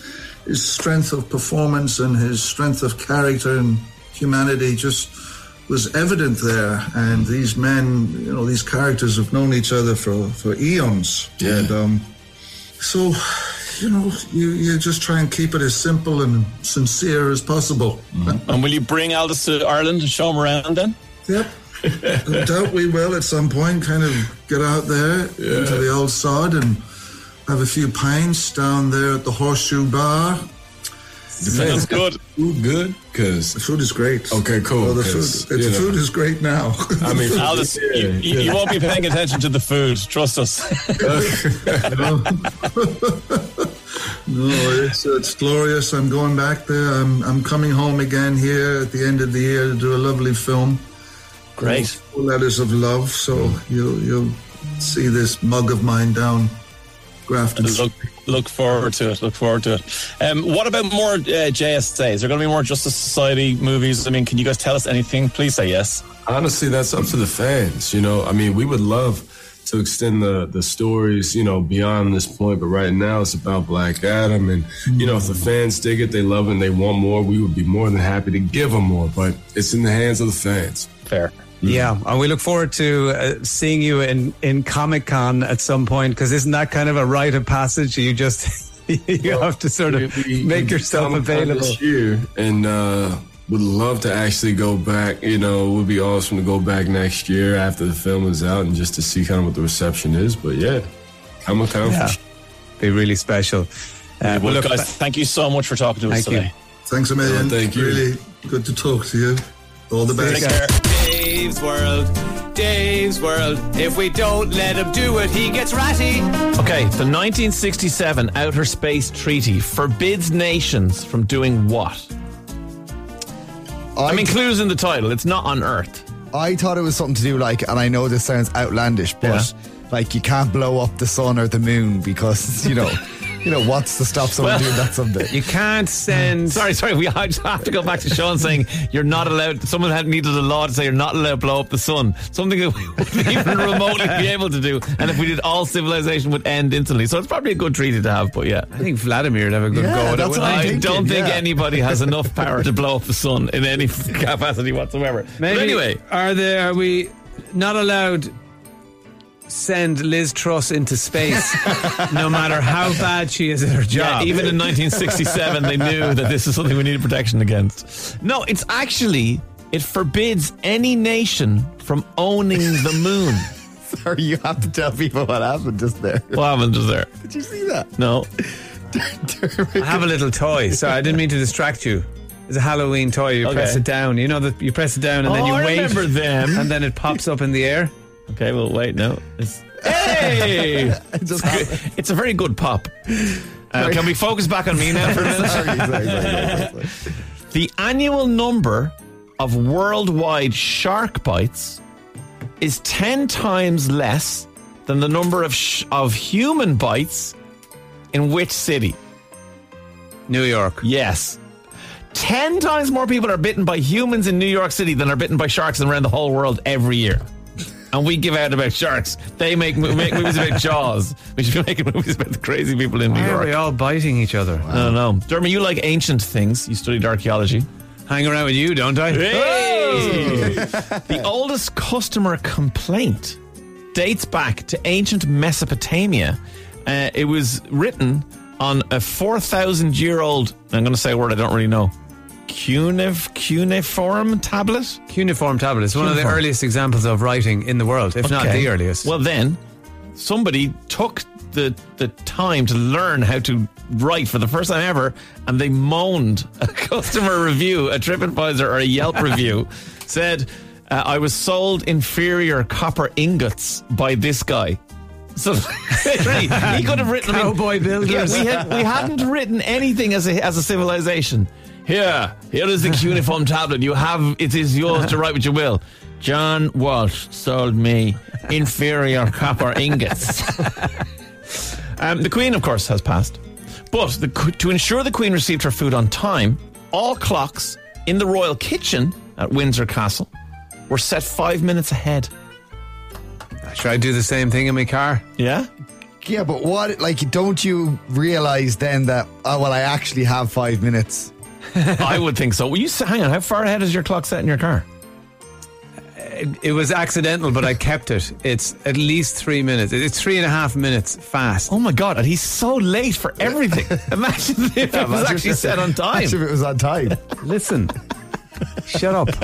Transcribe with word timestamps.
his 0.45 0.67
strength 0.67 1.13
of 1.13 1.29
performance, 1.29 1.99
and 1.99 2.15
his 2.15 2.41
strength 2.43 2.83
of 2.83 2.97
character 2.97 3.57
and 3.57 3.77
humanity 4.13 4.75
just 4.75 5.09
was 5.69 5.95
evident 5.95 6.37
there. 6.39 6.85
And 6.95 7.25
these 7.25 7.55
men, 7.55 8.07
you 8.21 8.33
know, 8.33 8.45
these 8.45 8.63
characters 8.63 9.17
have 9.17 9.33
known 9.33 9.53
each 9.53 9.71
other 9.71 9.95
for, 9.95 10.27
for 10.29 10.55
eons. 10.55 11.29
Yeah. 11.39 11.59
And, 11.59 11.71
um, 11.71 12.01
so, 12.79 13.13
you 13.79 13.89
know, 13.89 14.11
you, 14.31 14.51
you 14.51 14.77
just 14.77 15.01
try 15.01 15.19
and 15.19 15.31
keep 15.31 15.55
it 15.55 15.61
as 15.61 15.75
simple 15.75 16.21
and 16.21 16.45
sincere 16.61 17.31
as 17.31 17.41
possible. 17.41 17.99
and 18.13 18.61
will 18.61 18.71
you 18.71 18.81
bring 18.81 19.13
Aldis 19.13 19.45
to 19.45 19.65
Ireland 19.65 20.01
and 20.01 20.09
show 20.09 20.29
him 20.29 20.37
around 20.37 20.77
then? 20.77 20.95
Yep. 21.27 21.47
I 22.41 22.45
doubt 22.45 22.73
we 22.73 22.87
will 22.87 23.15
at 23.15 23.23
some 23.23 23.49
point 23.49 23.83
kind 23.83 24.03
of 24.03 24.11
get 24.47 24.61
out 24.61 24.85
there 24.87 25.21
into 25.21 25.75
the 25.77 25.91
old 25.93 26.09
sod 26.09 26.53
and 26.53 26.77
have 27.47 27.61
a 27.61 27.65
few 27.65 27.87
pints 27.89 28.51
down 28.51 28.89
there 28.89 29.15
at 29.15 29.23
the 29.23 29.31
Horseshoe 29.31 29.89
Bar. 29.89 30.39
Sounds 31.27 31.85
good. 31.85 32.19
Food 32.37 32.63
good? 32.63 32.95
Because 33.11 33.53
the 33.53 33.59
food 33.59 33.81
is 33.81 33.91
great. 33.91 34.31
Okay, 34.31 34.61
cool. 34.61 34.85
Well, 34.85 34.93
the 34.93 35.03
'cause, 35.03 35.43
food, 35.45 35.59
the 35.59 35.63
you 35.65 35.69
know, 35.71 35.77
food 35.77 35.95
is 35.95 36.09
great 36.09 36.41
now. 36.41 36.73
I 37.01 37.13
mean, 37.13 37.37
Aldis, 37.39 37.75
you, 37.75 38.09
you, 38.21 38.39
you 38.39 38.53
won't 38.53 38.71
be 38.71 38.79
paying 38.79 39.05
attention 39.05 39.41
to 39.41 39.49
the 39.49 39.59
food. 39.59 39.97
Trust 39.97 40.39
us. 40.39 40.61
No, 44.27 44.49
it's 44.83 45.05
it's 45.05 45.35
glorious. 45.35 45.93
I'm 45.93 46.09
going 46.09 46.35
back 46.35 46.65
there. 46.65 46.93
I'm 47.01 47.21
I'm 47.23 47.43
coming 47.43 47.71
home 47.71 47.99
again 47.99 48.35
here 48.35 48.81
at 48.81 48.91
the 48.91 49.05
end 49.07 49.21
of 49.21 49.31
the 49.31 49.39
year 49.39 49.67
to 49.69 49.75
do 49.75 49.95
a 49.95 50.01
lovely 50.09 50.33
film. 50.33 50.79
Great. 51.55 51.87
Four 51.87 52.23
letters 52.23 52.59
of 52.59 52.71
love. 52.71 53.09
So 53.11 53.51
you'll 53.69 53.99
you'll 53.99 54.31
see 54.79 55.07
this 55.07 55.41
mug 55.41 55.71
of 55.71 55.83
mine 55.83 56.13
down 56.13 56.49
Grafton. 57.25 57.65
look, 57.65 57.91
look 58.27 58.49
forward 58.49 58.93
to 58.93 59.11
it. 59.11 59.21
Look 59.21 59.33
forward 59.33 59.63
to 59.63 59.75
it. 59.75 60.21
Um, 60.21 60.43
what 60.43 60.67
about 60.67 60.91
more 60.91 61.13
uh, 61.13 61.49
JSA? 61.51 62.13
Is 62.13 62.21
there 62.21 62.27
going 62.27 62.39
to 62.39 62.45
be 62.45 62.49
more 62.49 62.63
Justice 62.63 62.95
Society 62.95 63.55
movies? 63.55 64.07
I 64.07 64.11
mean, 64.11 64.25
can 64.25 64.37
you 64.37 64.45
guys 64.45 64.57
tell 64.57 64.75
us 64.75 64.87
anything? 64.87 65.29
Please 65.29 65.55
say 65.55 65.67
yes. 65.67 66.03
Honestly, 66.27 66.69
that's 66.69 66.93
up 66.93 67.05
to 67.05 67.17
the 67.17 67.27
fans. 67.27 67.93
You 67.93 68.01
know, 68.01 68.23
I 68.25 68.31
mean, 68.31 68.55
we 68.55 68.65
would 68.65 68.79
love 68.79 69.31
to 69.65 69.79
extend 69.79 70.21
the 70.21 70.45
the 70.45 70.61
stories, 70.61 71.35
you 71.35 71.43
know, 71.43 71.61
beyond 71.61 72.13
this 72.13 72.27
point. 72.27 72.59
But 72.59 72.67
right 72.67 72.93
now, 72.93 73.21
it's 73.21 73.33
about 73.33 73.67
Black 73.67 74.03
Adam, 74.03 74.49
and 74.49 74.65
you 74.91 75.05
know, 75.05 75.17
if 75.17 75.27
the 75.27 75.35
fans 75.35 75.79
dig 75.79 76.01
it, 76.01 76.11
they 76.11 76.21
love 76.21 76.47
it, 76.47 76.51
and 76.51 76.61
they 76.61 76.69
want 76.69 76.99
more, 76.99 77.23
we 77.23 77.41
would 77.41 77.55
be 77.55 77.63
more 77.63 77.89
than 77.89 77.99
happy 77.99 78.31
to 78.31 78.39
give 78.39 78.71
them 78.71 78.83
more. 78.83 79.09
But 79.15 79.35
it's 79.55 79.73
in 79.73 79.83
the 79.83 79.91
hands 79.91 80.21
of 80.21 80.27
the 80.27 80.33
fans. 80.33 80.87
Fair. 81.05 81.31
Yeah, 81.67 81.97
and 82.05 82.19
we 82.19 82.27
look 82.27 82.39
forward 82.39 82.71
to 82.73 83.09
uh, 83.09 83.43
seeing 83.43 83.81
you 83.81 84.01
in, 84.01 84.33
in 84.41 84.63
Comic 84.63 85.05
Con 85.05 85.43
at 85.43 85.59
some 85.61 85.85
point 85.85 86.13
because 86.15 86.31
isn't 86.31 86.51
that 86.51 86.71
kind 86.71 86.89
of 86.89 86.97
a 86.97 87.05
rite 87.05 87.33
of 87.35 87.45
passage? 87.45 87.97
You 87.97 88.13
just 88.13 88.71
you 88.87 89.39
have 89.39 89.59
to 89.59 89.69
sort 89.69 89.95
of 89.95 90.15
make 90.27 90.69
yourself 90.69 91.13
available. 91.13 91.61
this 91.61 91.81
year, 91.81 92.19
and 92.37 92.65
uh, 92.65 93.17
would 93.49 93.61
love 93.61 94.01
to 94.01 94.13
actually 94.13 94.53
go 94.53 94.77
back. 94.77 95.21
You 95.23 95.37
know, 95.37 95.67
it 95.71 95.75
would 95.77 95.87
be 95.87 95.99
awesome 95.99 96.37
to 96.37 96.43
go 96.43 96.59
back 96.59 96.87
next 96.87 97.29
year 97.29 97.55
after 97.55 97.85
the 97.85 97.93
film 97.93 98.27
is 98.27 98.43
out 98.43 98.65
and 98.65 98.75
just 98.75 98.93
to 98.95 99.01
see 99.01 99.25
kind 99.25 99.39
of 99.39 99.45
what 99.45 99.55
the 99.55 99.61
reception 99.61 100.13
is. 100.15 100.35
But 100.35 100.55
yeah, 100.57 100.81
Comic 101.43 101.71
Con 101.71 101.91
Yeah. 101.91 102.07
for 102.07 102.13
sure. 102.13 102.23
Be 102.79 102.89
really 102.89 103.15
special. 103.15 103.61
Uh, 103.61 103.65
well, 104.21 104.39
well, 104.41 104.53
look, 104.53 104.65
guys, 104.65 104.95
thank 104.97 105.17
you 105.17 105.25
so 105.25 105.49
much 105.49 105.67
for 105.67 105.75
talking 105.75 106.01
to 106.01 106.07
us 106.11 106.25
Thank 106.25 106.27
you. 106.27 106.37
today. 106.43 106.53
Thanks 106.85 107.11
a 107.11 107.15
million. 107.15 107.45
Oh, 107.47 107.49
thank 107.49 107.75
you. 107.75 107.85
Really 107.85 108.17
good 108.47 108.65
to 108.65 108.73
talk 108.75 109.05
to 109.07 109.17
you. 109.17 109.35
All 109.91 110.05
the 110.05 110.13
best. 110.13 110.84
Take 111.25 111.33
care. 111.33 111.35
Dave's 111.35 111.61
World, 111.61 112.53
Dave's 112.53 113.21
World. 113.21 113.59
If 113.75 113.97
we 113.97 114.09
don't 114.09 114.51
let 114.51 114.75
him 114.75 114.91
do 114.91 115.17
it, 115.19 115.29
he 115.29 115.49
gets 115.49 115.73
ratty. 115.73 116.21
Okay, 116.61 116.83
the 116.83 117.05
1967 117.05 118.31
Outer 118.35 118.65
Space 118.65 119.11
Treaty 119.11 119.59
forbids 119.59 120.31
nations 120.31 121.03
from 121.03 121.25
doing 121.25 121.67
what? 121.67 122.05
I, 123.97 124.13
mean, 124.13 124.25
clues 124.25 124.59
in 124.59 124.67
the 124.67 124.75
title. 124.75 125.11
It's 125.11 125.25
not 125.25 125.45
on 125.45 125.63
Earth. 125.63 126.03
I 126.33 126.55
thought 126.55 126.77
it 126.77 126.81
was 126.81 126.95
something 126.95 127.15
to 127.15 127.21
do 127.21 127.37
like, 127.37 127.61
and 127.67 127.79
I 127.79 127.87
know 127.87 128.07
this 128.07 128.25
sounds 128.25 128.53
outlandish, 128.53 129.13
but 129.15 129.53
like 129.91 130.13
you 130.13 130.21
can't 130.21 130.51
blow 130.51 130.79
up 130.79 130.97
the 130.97 131.07
sun 131.07 131.39
or 131.39 131.47
the 131.47 131.59
moon 131.59 132.01
because 132.01 132.67
you 132.67 132.75
know, 132.75 132.91
you 133.45 133.51
know 133.51 133.63
what's 133.69 133.97
to 133.99 134.05
stop 134.05 134.29
someone 134.29 134.53
Well- 134.53 134.59
doing 134.59 134.75
that 134.75 134.93
someday. 134.93 135.27
You 135.31 135.41
can't 135.43 135.87
send. 135.87 136.51
Sorry, 136.59 136.73
sorry. 136.73 136.95
We 136.95 137.07
I 137.07 137.27
just 137.27 137.41
have 137.43 137.63
to 137.65 137.71
go 137.71 137.81
back 137.83 137.99
to 138.01 138.09
Sean 138.09 138.37
saying 138.39 138.65
you're 138.91 139.03
not 139.03 139.27
allowed. 139.27 139.61
Someone 139.67 139.91
had 139.91 140.07
needed 140.07 140.31
a 140.35 140.41
law 140.41 140.67
to 140.67 140.73
say 140.73 140.83
you're 140.83 140.91
not 140.93 141.15
allowed 141.15 141.29
to 141.31 141.37
blow 141.37 141.59
up 141.59 141.69
the 141.69 141.77
sun. 141.77 142.15
Something 142.31 142.59
that 142.59 142.73
we 142.73 142.87
wouldn't 142.97 143.27
even 143.27 143.57
remotely 143.57 144.07
be 144.07 144.27
able 144.27 144.49
to 144.49 144.59
do. 144.59 144.79
And 144.99 145.09
if 145.11 145.17
we 145.19 145.27
did, 145.27 145.39
all 145.41 145.65
civilization 145.65 146.31
would 146.31 146.45
end 146.47 146.73
instantly. 146.73 147.05
So 147.05 147.17
it's 147.19 147.27
probably 147.27 147.51
a 147.51 147.55
good 147.55 147.75
treaty 147.75 148.01
to 148.01 148.11
have. 148.11 148.31
But 148.33 148.47
yeah, 148.47 148.65
I 148.71 148.77
think 148.79 148.97
Vladimir 148.97 149.45
would 149.45 149.53
have 149.53 149.63
a 149.63 149.69
good 149.69 149.83
Yeah, 149.85 149.93
go 149.95 150.01
at 150.07 150.13
it. 150.13 150.17
that's 150.17 150.29
wouldn't 150.29 150.43
what 150.43 150.51
I'm? 150.53 150.59
I 150.59 150.63
thinking, 150.63 150.79
don't 150.81 151.07
think 151.07 151.27
yeah. 151.27 151.33
anybody 151.35 151.79
has 151.79 152.01
enough 152.01 152.33
power 152.43 152.63
to 152.63 152.73
blow 152.73 152.95
up 152.95 153.03
the 153.03 153.13
sun 153.13 153.49
in 153.53 153.63
any 153.65 153.87
capacity 153.87 154.71
whatsoever. 154.71 155.23
Maybe, 155.39 155.55
But 155.55 155.63
anyway, 155.63 155.97
are 156.11 156.33
there? 156.33 156.69
Are 156.69 156.73
we 156.73 157.09
not 157.53 157.75
allowed? 157.75 158.29
Send 159.47 160.03
Liz 160.03 160.33
Truss 160.33 160.71
into 160.71 160.97
space, 160.97 161.55
no 162.13 162.29
matter 162.29 162.59
how 162.61 162.89
bad 162.93 163.29
she 163.29 163.51
is 163.51 163.63
at 163.63 163.69
her 163.69 163.83
Yeah, 163.83 164.19
job. 164.19 164.21
even 164.27 164.45
in 164.47 164.57
1967, 164.57 165.63
they 165.63 165.77
knew 165.77 166.13
that 166.13 166.29
this 166.29 166.47
is 166.47 166.55
something 166.55 166.75
we 166.75 166.83
needed 166.83 167.01
protection 167.01 167.41
against. 167.41 168.21
No, 168.23 168.43
it's 168.43 168.65
actually 168.69 169.39
it 169.71 169.81
forbids 169.81 170.51
any 170.63 170.95
nation 170.95 171.63
from 171.79 172.03
owning 172.17 172.59
the 172.59 172.99
moon. 173.01 173.35
Sorry, 174.03 174.23
you 174.23 174.37
have 174.37 174.59
to 174.61 174.69
tell 174.71 174.91
people 174.91 175.25
what 175.25 175.41
happened 175.41 175.79
just 175.79 176.01
there. 176.01 176.21
What 176.29 176.57
happened 176.57 176.73
just 176.73 176.87
there? 176.87 177.05
Did 177.21 177.35
you 177.35 177.41
see 177.41 177.63
that? 177.67 177.99
No. 177.99 178.25
I 178.95 179.85
have 179.85 180.03
a 180.03 180.07
little 180.07 180.31
toy. 180.31 180.71
Sorry, 180.71 180.93
I 180.93 181.01
didn't 181.01 181.17
mean 181.17 181.29
to 181.29 181.37
distract 181.37 181.85
you. 181.85 182.03
It's 182.47 182.57
a 182.57 182.61
Halloween 182.61 183.11
toy. 183.11 183.31
You 183.33 183.47
Okay. 183.47 183.55
press 183.55 183.75
it 183.75 183.83
down. 183.83 184.17
You 184.17 184.27
know 184.27 184.39
that 184.39 184.61
you 184.61 184.71
press 184.71 184.97
it 184.97 185.01
down 185.01 185.25
and 185.25 185.33
then 185.35 185.43
Oh, 185.43 185.47
you 185.47 185.53
I 185.53 185.65
wait. 185.65 185.77
remember 185.81 186.05
them. 186.07 186.57
And 186.57 186.69
then 186.69 186.83
it 186.83 186.95
pops 186.95 187.27
up 187.27 187.41
in 187.41 187.51
the 187.51 187.63
air. 187.65 187.89
Okay, 188.31 188.51
well, 188.51 188.69
wait, 188.71 188.95
no. 188.95 189.19
It's, 189.37 189.63
hey! 189.83 190.93
Just 191.23 191.43
it's 191.97 192.09
a 192.09 192.15
very 192.15 192.33
good 192.33 192.57
pop. 192.57 192.87
Uh, 193.71 193.89
can 193.91 194.05
we 194.05 194.13
focus 194.13 194.47
back 194.47 194.67
on 194.67 194.77
me 194.77 194.91
now 194.91 195.13
for 195.13 195.21
a 195.21 195.23
minute? 195.23 195.49
sorry, 195.49 195.77
sorry, 195.77 196.05
sorry, 196.05 196.05
sorry, 196.05 196.87
sorry. 196.87 197.13
The 197.51 197.71
annual 197.77 198.27
number 198.27 198.91
of 199.39 199.55
worldwide 199.55 200.53
shark 200.53 201.23
bites 201.23 201.81
is 202.61 202.79
10 202.79 203.27
times 203.27 203.89
less 203.91 204.47
than 204.85 204.99
the 204.99 205.07
number 205.07 205.43
of, 205.43 205.53
sh- 205.53 205.85
of 205.91 206.13
human 206.13 206.75
bites 206.75 207.35
in 208.13 208.31
which 208.31 208.51
city? 208.51 208.95
New 210.29 210.43
York. 210.43 210.79
Yes. 210.83 211.37
10 212.13 212.59
times 212.59 212.91
more 212.91 213.05
people 213.05 213.29
are 213.29 213.37
bitten 213.37 213.65
by 213.65 213.77
humans 213.77 214.27
in 214.27 214.39
New 214.39 214.45
York 214.47 214.71
City 214.71 214.93
than 214.93 215.09
are 215.09 215.17
bitten 215.17 215.37
by 215.37 215.47
sharks 215.47 215.81
around 215.81 216.03
the 216.03 216.09
whole 216.09 216.31
world 216.33 216.61
every 216.65 216.95
year. 216.95 217.21
And 217.95 218.05
we 218.05 218.17
give 218.17 218.35
out 218.35 218.53
about 218.53 218.73
sharks. 218.73 219.15
They 219.37 219.55
make, 219.55 219.77
make 219.77 220.13
movies 220.13 220.37
about 220.37 220.59
Jaws. 220.59 221.15
We 221.35 221.43
should 221.43 221.65
be 221.65 221.71
making 221.71 221.91
movies 221.93 222.15
about 222.15 222.31
the 222.31 222.39
crazy 222.39 222.75
people 222.75 223.01
in 223.01 223.13
New 223.13 223.19
Why 223.21 223.27
are 223.27 223.31
York. 223.31 223.45
we 223.45 223.53
all 223.53 223.71
biting 223.71 224.17
each 224.17 224.35
other? 224.35 224.61
I 224.65 224.75
don't 224.75 224.93
know. 224.93 225.19
Dermot, 225.27 225.49
you 225.49 225.59
like 225.59 225.79
ancient 225.83 226.21
things. 226.21 226.67
You 226.67 226.75
studied 226.75 227.05
archaeology. 227.05 227.63
Hang 228.07 228.27
around 228.27 228.45
with 228.45 228.55
you, 228.55 228.75
don't 228.75 228.97
I? 228.99 229.11
Hey! 229.13 230.49
the 231.07 231.21
oldest 231.23 231.75
customer 231.75 232.37
complaint 232.37 233.39
dates 233.93 234.25
back 234.25 234.67
to 234.67 234.79
ancient 234.85 235.25
Mesopotamia. 235.25 236.37
Uh, 236.85 237.09
it 237.13 237.25
was 237.25 237.61
written 237.71 238.23
on 238.59 238.83
a 238.91 238.99
4,000 238.99 239.97
year 239.97 240.21
old, 240.21 240.53
I'm 240.71 240.83
going 240.83 240.93
to 240.93 240.99
say 240.99 241.11
a 241.11 241.17
word 241.17 241.31
I 241.31 241.35
don't 241.35 241.53
really 241.53 241.67
know, 241.67 241.89
cuneiform, 242.47 243.33
cuneiform 243.35 244.39
tablet? 244.39 244.99
Cuneiform 245.07 245.59
tablet 245.59 245.83
is 245.83 245.95
one 245.95 246.05
of 246.07 246.11
the 246.15 246.21
Cuneiform. 246.21 246.37
earliest 246.39 246.63
examples 246.63 247.05
of 247.05 247.21
writing 247.21 247.63
in 247.63 247.77
the 247.77 247.85
world, 247.85 248.15
if 248.15 248.29
not 248.29 248.45
Okay. 248.45 248.61
the 248.61 248.67
earliest. 248.67 249.05
Well, 249.05 249.19
then 249.19 249.57
somebody 250.13 250.73
took 250.89 251.23
the 251.51 251.73
the 251.97 252.07
time 252.09 252.65
to 252.65 252.73
learn 252.75 253.21
how 253.21 253.39
to 253.39 253.67
write 253.91 254.27
for 254.27 254.39
the 254.39 254.47
first 254.47 254.69
time 254.69 254.81
ever, 254.81 255.13
and 255.47 255.59
they 255.59 255.69
moaned 255.69 256.47
a 256.61 256.67
customer 256.67 257.43
review, 257.45 257.89
a 257.91 257.97
TripAdvisor 257.99 258.61
or 258.61 258.77
a 258.77 258.83
Yelp 258.83 259.21
review, 259.21 259.67
said, 260.05 260.49
uh, 260.91 261.03
"I 261.05 261.17
was 261.17 261.33
sold 261.33 261.83
inferior 261.83 262.63
copper 262.63 263.09
ingots 263.15 263.83
by 263.91 264.15
this 264.15 264.43
guy." 264.43 264.79
So 265.37 265.51
literally, 266.05 266.47
he 266.77 266.83
could 266.83 266.97
have 266.99 267.09
written 267.11 267.35
I 267.35 267.43
mean, 267.43 267.51
Cowboy 267.53 267.79
builders. 267.81 268.09
yeah, 268.37 268.41
we, 268.41 268.47
had, 268.47 268.69
we 268.73 268.83
hadn't 268.83 269.29
written 269.29 269.61
anything 269.61 270.13
as 270.13 270.27
a 270.27 270.41
as 270.43 270.55
a 270.57 270.63
civilization. 270.63 271.47
Here, 271.85 272.35
here 272.51 272.67
is 272.67 272.81
the 272.81 272.89
cuneiform 272.99 273.45
tablet. 273.45 273.81
You 273.83 273.93
have 273.93 274.35
it 274.39 274.55
is 274.55 274.77
yours 274.77 275.05
to 275.07 275.17
write 275.17 275.33
what 275.33 275.45
you 275.45 275.51
will. 275.51 275.81
John 276.19 276.71
Walsh 276.73 277.27
sold 277.29 277.75
me 277.75 278.17
inferior 278.49 279.29
copper 279.29 279.71
ingots. 279.77 280.59
um, 281.99 282.21
the 282.23 282.29
Queen, 282.31 282.55
of 282.55 282.61
course, 282.61 282.87
has 282.87 283.01
passed. 283.01 283.39
But 283.91 284.11
the, 284.13 284.27
to 284.57 284.71
ensure 284.71 285.03
the 285.03 285.11
Queen 285.11 285.33
received 285.33 285.61
her 285.63 285.71
food 285.71 285.93
on 285.93 286.07
time, 286.07 286.57
all 286.91 287.15
clocks 287.15 287.77
in 288.07 288.17
the 288.17 288.25
royal 288.25 288.55
kitchen 288.55 289.13
at 289.37 289.51
Windsor 289.51 289.85
Castle 289.85 290.29
were 290.89 290.97
set 290.97 291.23
five 291.23 291.61
minutes 291.61 291.91
ahead. 291.91 292.27
Should 293.75 293.91
I 293.91 293.97
do 293.97 294.13
the 294.13 294.23
same 294.23 294.49
thing 294.49 294.67
in 294.67 294.75
my 294.75 294.85
car? 294.85 295.21
Yeah? 295.37 295.67
Yeah, 296.25 296.43
but 296.43 296.63
what, 296.63 296.99
like, 296.99 297.29
don't 297.29 297.63
you 297.63 297.99
realize 298.09 298.77
then 298.77 299.05
that, 299.05 299.27
oh, 299.43 299.59
well, 299.59 299.71
I 299.71 299.81
actually 299.81 300.23
have 300.23 300.51
five 300.51 300.81
minutes? 300.81 301.31
I 301.99 302.17
would 302.19 302.37
think 302.37 302.53
so. 302.53 302.67
Well, 302.67 302.79
you 302.79 302.89
hang 302.89 303.21
on. 303.23 303.29
How 303.29 303.39
far 303.39 303.63
ahead 303.63 303.81
is 303.81 303.93
your 303.93 304.03
clock 304.03 304.25
set 304.25 304.39
in 304.39 304.47
your 304.47 304.57
car? 304.57 304.83
It, 306.17 306.49
it 306.63 306.71
was 306.73 306.91
accidental, 306.91 307.49
but 307.51 307.63
I 307.63 307.73
kept 307.73 308.11
it. 308.11 308.31
It's 308.43 308.75
at 308.85 308.97
least 308.97 309.35
three 309.37 309.63
minutes. 309.63 309.93
It's 309.93 310.19
three 310.21 310.35
and 310.37 310.45
a 310.45 310.49
half 310.49 310.75
minutes 310.75 311.15
fast. 311.15 311.71
Oh 311.71 311.79
my 311.79 311.93
god! 311.93 312.17
And 312.17 312.25
he's 312.27 312.41
so 312.41 312.75
late 312.75 313.15
for 313.15 313.33
everything. 313.39 313.85
Imagine 314.11 314.65
if 314.65 314.77
it 314.77 314.91
was 314.93 315.03
Imagine- 315.21 315.27
actually 315.27 315.53
set 315.53 315.79
on 315.79 315.93
time. 315.93 316.17
Imagine 316.23 316.41
if 316.41 316.47
it 316.49 316.51
was 316.51 316.63
on 316.63 316.77
time. 316.77 317.09
Listen, 317.43 317.89
shut 318.85 319.15
up. 319.15 319.29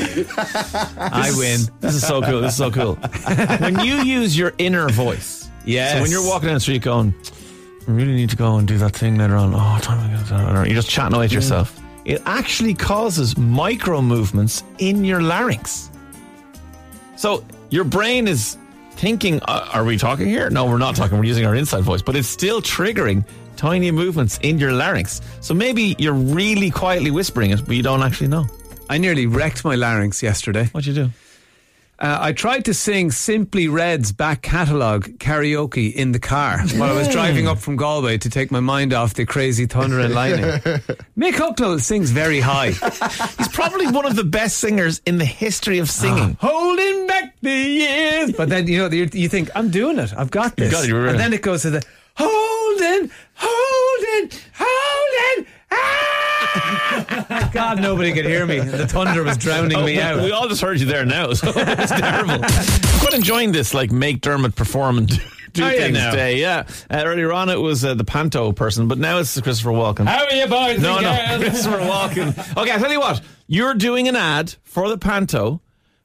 I 0.00 1.32
win. 1.36 1.60
This 1.80 1.94
is 1.94 2.06
so 2.06 2.22
cool. 2.22 2.40
This 2.40 2.52
is 2.52 2.58
so 2.58 2.70
cool. 2.70 2.94
when 2.94 3.80
you 3.80 3.96
use 3.96 4.36
your 4.36 4.54
inner 4.58 4.88
voice, 4.88 5.50
Yes. 5.64 5.96
So 5.96 6.02
when 6.02 6.10
you're 6.10 6.26
walking 6.26 6.46
down 6.46 6.54
the 6.54 6.60
street 6.60 6.80
going, 6.82 7.14
really 7.96 8.14
need 8.14 8.30
to 8.30 8.36
go 8.36 8.56
and 8.56 8.68
do 8.68 8.78
that 8.78 8.94
thing 8.94 9.16
later 9.16 9.36
on. 9.36 9.54
Oh, 9.54 9.78
time. 9.80 10.66
You're 10.66 10.74
just 10.74 10.90
chatting 10.90 11.16
away 11.16 11.28
to 11.28 11.34
yourself. 11.34 11.80
It 12.04 12.22
actually 12.26 12.74
causes 12.74 13.36
micro 13.36 14.00
movements 14.00 14.62
in 14.78 15.04
your 15.04 15.20
larynx. 15.20 15.90
So 17.16 17.44
your 17.70 17.84
brain 17.84 18.28
is 18.28 18.56
thinking, 18.92 19.40
uh, 19.46 19.68
are 19.72 19.84
we 19.84 19.98
talking 19.98 20.26
here? 20.26 20.50
No, 20.50 20.66
we're 20.66 20.78
not 20.78 20.96
talking. 20.96 21.18
We're 21.18 21.24
using 21.24 21.46
our 21.46 21.54
inside 21.54 21.82
voice, 21.82 22.02
but 22.02 22.16
it's 22.16 22.28
still 22.28 22.62
triggering 22.62 23.24
tiny 23.56 23.90
movements 23.90 24.38
in 24.42 24.58
your 24.58 24.72
larynx. 24.72 25.20
So 25.40 25.52
maybe 25.54 25.96
you're 25.98 26.14
really 26.14 26.70
quietly 26.70 27.10
whispering 27.10 27.50
it, 27.50 27.64
but 27.66 27.76
you 27.76 27.82
don't 27.82 28.02
actually 28.02 28.28
know. 28.28 28.46
I 28.88 28.98
nearly 28.98 29.26
wrecked 29.26 29.64
my 29.64 29.74
larynx 29.74 30.22
yesterday. 30.22 30.66
What'd 30.66 30.86
you 30.86 30.94
do? 30.94 31.10
Uh, 32.00 32.16
I 32.20 32.32
tried 32.32 32.64
to 32.66 32.74
sing 32.74 33.10
Simply 33.10 33.66
Red's 33.66 34.12
back 34.12 34.40
catalogue 34.40 35.18
karaoke 35.18 35.92
in 35.92 36.12
the 36.12 36.20
car 36.20 36.58
while 36.76 36.92
I 36.92 36.94
was 36.96 37.08
driving 37.08 37.48
up 37.48 37.58
from 37.58 37.74
Galway 37.74 38.18
to 38.18 38.30
take 38.30 38.52
my 38.52 38.60
mind 38.60 38.92
off 38.92 39.14
the 39.14 39.26
crazy 39.26 39.66
thunder 39.66 39.98
and 39.98 40.14
lightning. 40.14 40.44
Mick 41.18 41.32
Hucknall 41.32 41.80
sings 41.80 42.12
very 42.12 42.38
high. 42.38 42.70
He's 43.38 43.48
probably 43.48 43.88
one 43.88 44.06
of 44.06 44.14
the 44.14 44.22
best 44.22 44.58
singers 44.58 45.00
in 45.06 45.18
the 45.18 45.24
history 45.24 45.80
of 45.80 45.90
singing. 45.90 46.36
Holding 46.40 47.08
back 47.08 47.34
the 47.42 47.50
years. 47.50 48.32
But 48.32 48.48
then, 48.48 48.68
you 48.68 48.78
know, 48.78 48.94
you, 48.94 49.28
think, 49.28 49.50
I'm 49.56 49.70
doing 49.70 49.98
it. 49.98 50.12
I've 50.16 50.30
got 50.30 50.54
this. 50.56 50.70
got 50.70 50.84
it, 50.84 50.92
and 50.92 51.18
then 51.18 51.32
it 51.32 51.42
goes 51.42 51.62
to 51.62 51.70
the 51.70 51.84
holding, 52.14 53.10
holding, 53.34 54.30
holding. 54.54 54.67
God, 57.52 57.80
nobody 57.80 58.12
could 58.12 58.26
hear 58.26 58.46
me. 58.46 58.58
The 58.60 58.86
thunder 58.86 59.22
was 59.22 59.36
drowning 59.36 59.76
Oh, 59.76 59.80
me 59.84 59.96
we, 59.96 60.00
out. 60.00 60.20
we 60.22 60.30
all 60.30 60.48
just 60.48 60.60
heard 60.60 60.78
you 60.80 60.86
there 60.86 61.04
now, 61.06 61.32
so 61.34 61.52
it's 61.54 61.90
terrible. 61.92 62.34
I'm 62.44 63.00
quite 63.00 63.14
enjoying 63.14 63.52
this, 63.52 63.74
like 63.74 63.90
make 63.90 64.20
Dermot 64.20 64.54
perform 64.54 64.98
and 64.98 65.08
do, 65.08 65.16
do 65.52 65.70
things 65.70 65.94
now? 65.94 66.10
today. 66.10 66.38
Yeah, 66.40 66.66
uh, 66.90 67.02
earlier 67.04 67.32
on 67.32 67.48
it 67.48 67.56
was 67.60 67.84
uh, 67.84 67.94
the 67.94 68.04
Panto 68.04 68.52
person, 68.52 68.88
but 68.88 68.98
now 68.98 69.18
it's 69.18 69.40
Christopher 69.40 69.70
Walken. 69.70 70.06
How 70.06 70.24
are 70.26 70.32
you, 70.32 70.46
boys 70.46 70.80
no, 70.80 71.00
no. 71.00 71.38
Christopher 71.40 71.78
Walken. 71.78 72.56
Okay, 72.56 72.72
I 72.72 72.78
tell 72.78 72.92
you 72.92 73.00
what, 73.00 73.20
you're 73.46 73.74
doing 73.74 74.08
an 74.08 74.16
ad 74.16 74.54
for 74.64 74.88
the 74.88 74.98
Panto, 74.98 75.60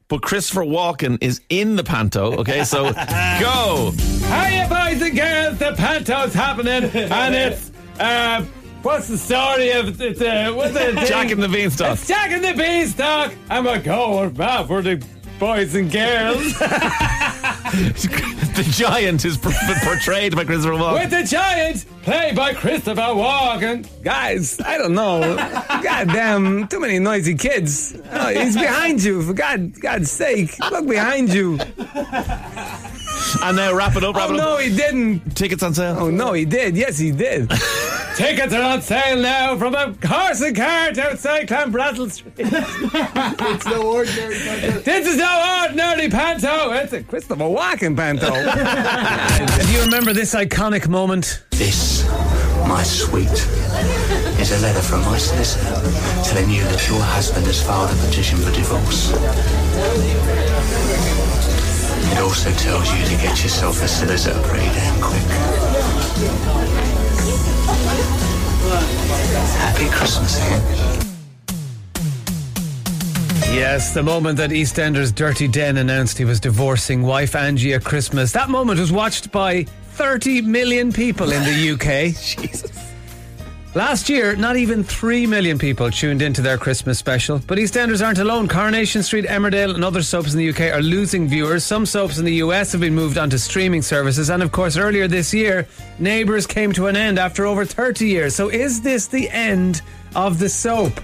but 0.07 0.21
Christopher 0.21 0.61
Walken 0.63 1.17
is 1.21 1.41
in 1.49 1.75
the 1.75 1.83
Panto. 1.83 2.37
Okay, 2.39 2.63
so 2.63 2.91
go. 2.93 3.91
Hiya, 4.27 4.67
boys 4.69 5.01
and 5.01 5.15
girls. 5.17 5.57
The 5.59 5.73
panto's 5.77 6.33
happening, 6.33 6.83
and 6.85 7.35
it's 7.35 7.71
uh, 7.99 8.45
what's 8.83 9.07
the 9.07 9.17
story 9.17 9.71
of 9.71 9.99
it's 9.99 10.21
uh, 10.21 10.51
what's 10.55 10.73
the 10.73 10.79
thing? 10.79 11.05
Jack 11.07 11.31
and 11.31 11.41
the 11.41 11.49
Beanstalk. 11.49 11.93
It's 11.93 12.07
Jack 12.07 12.31
and 12.31 12.43
the 12.43 12.53
Beanstalk. 12.53 13.33
I'm 13.49 13.65
a 13.67 13.79
going 13.79 14.31
back 14.31 14.67
for 14.67 14.81
the 14.81 15.03
boys 15.39 15.73
and 15.75 15.91
girls 15.91 16.53
the 18.53 18.67
giant 18.71 19.25
is 19.25 19.35
por- 19.37 19.51
portrayed 19.83 20.35
by 20.35 20.45
Christopher 20.45 20.75
Walken. 20.75 21.01
with 21.01 21.09
the 21.09 21.23
giant, 21.23 21.85
played 22.03 22.35
by 22.35 22.53
Christopher 22.53 23.01
Walken. 23.01 23.85
Guys, 24.03 24.59
I 24.61 24.77
don't 24.77 24.93
know. 24.93 25.35
Goddamn, 25.81 26.67
too 26.67 26.79
many 26.79 26.99
noisy 26.99 27.35
kids. 27.35 27.95
Oh, 28.11 28.27
he's 28.29 28.55
behind 28.55 29.03
you. 29.03 29.21
For 29.23 29.33
God, 29.33 29.79
God's 29.81 30.11
sake, 30.11 30.57
look 30.71 30.87
behind 30.87 31.33
you. 31.33 31.57
And 33.43 33.57
now 33.57 33.73
wrap 33.75 33.95
it 33.95 34.03
up. 34.03 34.15
Wrap 34.15 34.29
Oh 34.29 34.33
it 34.33 34.39
up. 34.39 34.45
no, 34.45 34.57
he 34.57 34.75
didn't. 34.75 35.35
Tickets 35.35 35.61
on 35.63 35.73
sale. 35.73 35.97
Oh 35.99 36.09
no, 36.09 36.33
he 36.33 36.45
did. 36.45 36.75
Yes, 36.77 36.97
he 36.97 37.11
did. 37.11 37.49
Tickets 38.15 38.53
are 38.53 38.61
on 38.61 38.81
sale 38.81 39.17
now 39.19 39.57
from 39.57 39.73
a 39.75 39.93
horse 40.05 40.39
and 40.41 40.55
cart 40.55 40.97
outside 40.99 41.47
Clanbrassil 41.49 42.11
Street. 42.11 42.33
it's 42.37 43.65
no 43.65 43.91
ordinary. 43.93 44.35
Panto. 44.35 44.79
This 44.81 45.07
is 45.07 45.17
no 45.17 45.61
ordinary 45.63 46.09
panto. 46.09 46.71
It's 46.73 46.93
a 46.93 47.03
Christopher 47.03 47.43
Walken 47.43 47.97
panto. 47.97 48.29
Do 49.65 49.71
you 49.73 49.81
remember 49.81 50.13
this 50.13 50.35
iconic 50.35 50.87
moment? 50.87 51.43
This, 51.51 52.07
my 52.67 52.83
sweet, 52.83 53.27
is 54.39 54.51
a 54.51 54.59
letter 54.61 54.81
from 54.81 55.01
my 55.01 55.17
solicitor 55.17 55.81
telling 56.23 56.49
you 56.51 56.63
that 56.65 56.87
your 56.87 57.01
husband 57.01 57.47
has 57.47 57.61
filed 57.63 57.89
a 57.91 57.95
petition 58.05 58.37
for 58.37 58.51
divorce. 58.51 59.11
It 62.13 62.19
also 62.19 62.51
tells 62.51 62.93
you 62.93 63.03
to 63.05 63.15
get 63.23 63.41
yourself 63.41 63.81
a 63.81 63.87
solicitor 63.87 64.39
pretty 64.43 64.67
damn 64.67 65.01
quick. 65.01 65.23
Happy 69.57 69.89
Christmas, 69.89 70.39
Ian. 70.39 70.61
Yes, 73.55 73.95
the 73.95 74.03
moment 74.03 74.37
that 74.37 74.51
EastEnders 74.51 75.13
Dirty 75.13 75.47
Den 75.47 75.77
announced 75.77 76.19
he 76.19 76.25
was 76.25 76.39
divorcing 76.39 77.01
wife 77.01 77.35
Angie 77.35 77.73
at 77.73 77.83
Christmas. 77.83 78.31
That 78.31 78.51
moment 78.51 78.79
was 78.79 78.91
watched 78.91 79.31
by 79.31 79.63
30 79.93 80.41
million 80.41 80.93
people 80.93 81.31
in 81.31 81.43
the 81.43 81.71
UK. 81.71 82.13
Jesus. 82.21 82.92
Last 83.75 84.07
year, 84.07 84.35
not 84.35 84.55
even 84.55 84.83
3 84.83 85.25
million 85.25 85.57
people 85.57 85.89
tuned 85.89 86.21
into 86.21 86.43
their 86.43 86.59
Christmas 86.59 86.99
special. 86.99 87.41
But 87.47 87.57
EastEnders 87.57 88.05
aren't 88.05 88.19
alone. 88.19 88.47
Coronation 88.47 89.01
Street, 89.01 89.25
Emmerdale, 89.25 89.73
and 89.73 89.83
other 89.83 90.03
soaps 90.03 90.31
in 90.31 90.37
the 90.37 90.49
UK 90.49 90.75
are 90.75 90.81
losing 90.83 91.27
viewers. 91.27 91.63
Some 91.63 91.87
soaps 91.87 92.19
in 92.19 92.25
the 92.25 92.35
US 92.35 92.71
have 92.73 92.81
been 92.81 92.93
moved 92.93 93.17
onto 93.17 93.39
streaming 93.39 93.81
services. 93.81 94.29
And 94.29 94.43
of 94.43 94.51
course, 94.51 94.77
earlier 94.77 95.07
this 95.07 95.33
year, 95.33 95.67
Neighbours 95.97 96.45
came 96.45 96.71
to 96.73 96.85
an 96.85 96.95
end 96.95 97.17
after 97.17 97.47
over 97.47 97.65
30 97.65 98.07
years. 98.07 98.35
So 98.35 98.49
is 98.49 98.79
this 98.79 99.07
the 99.07 99.27
end 99.31 99.81
of 100.15 100.37
the 100.37 100.49
soap? 100.49 101.01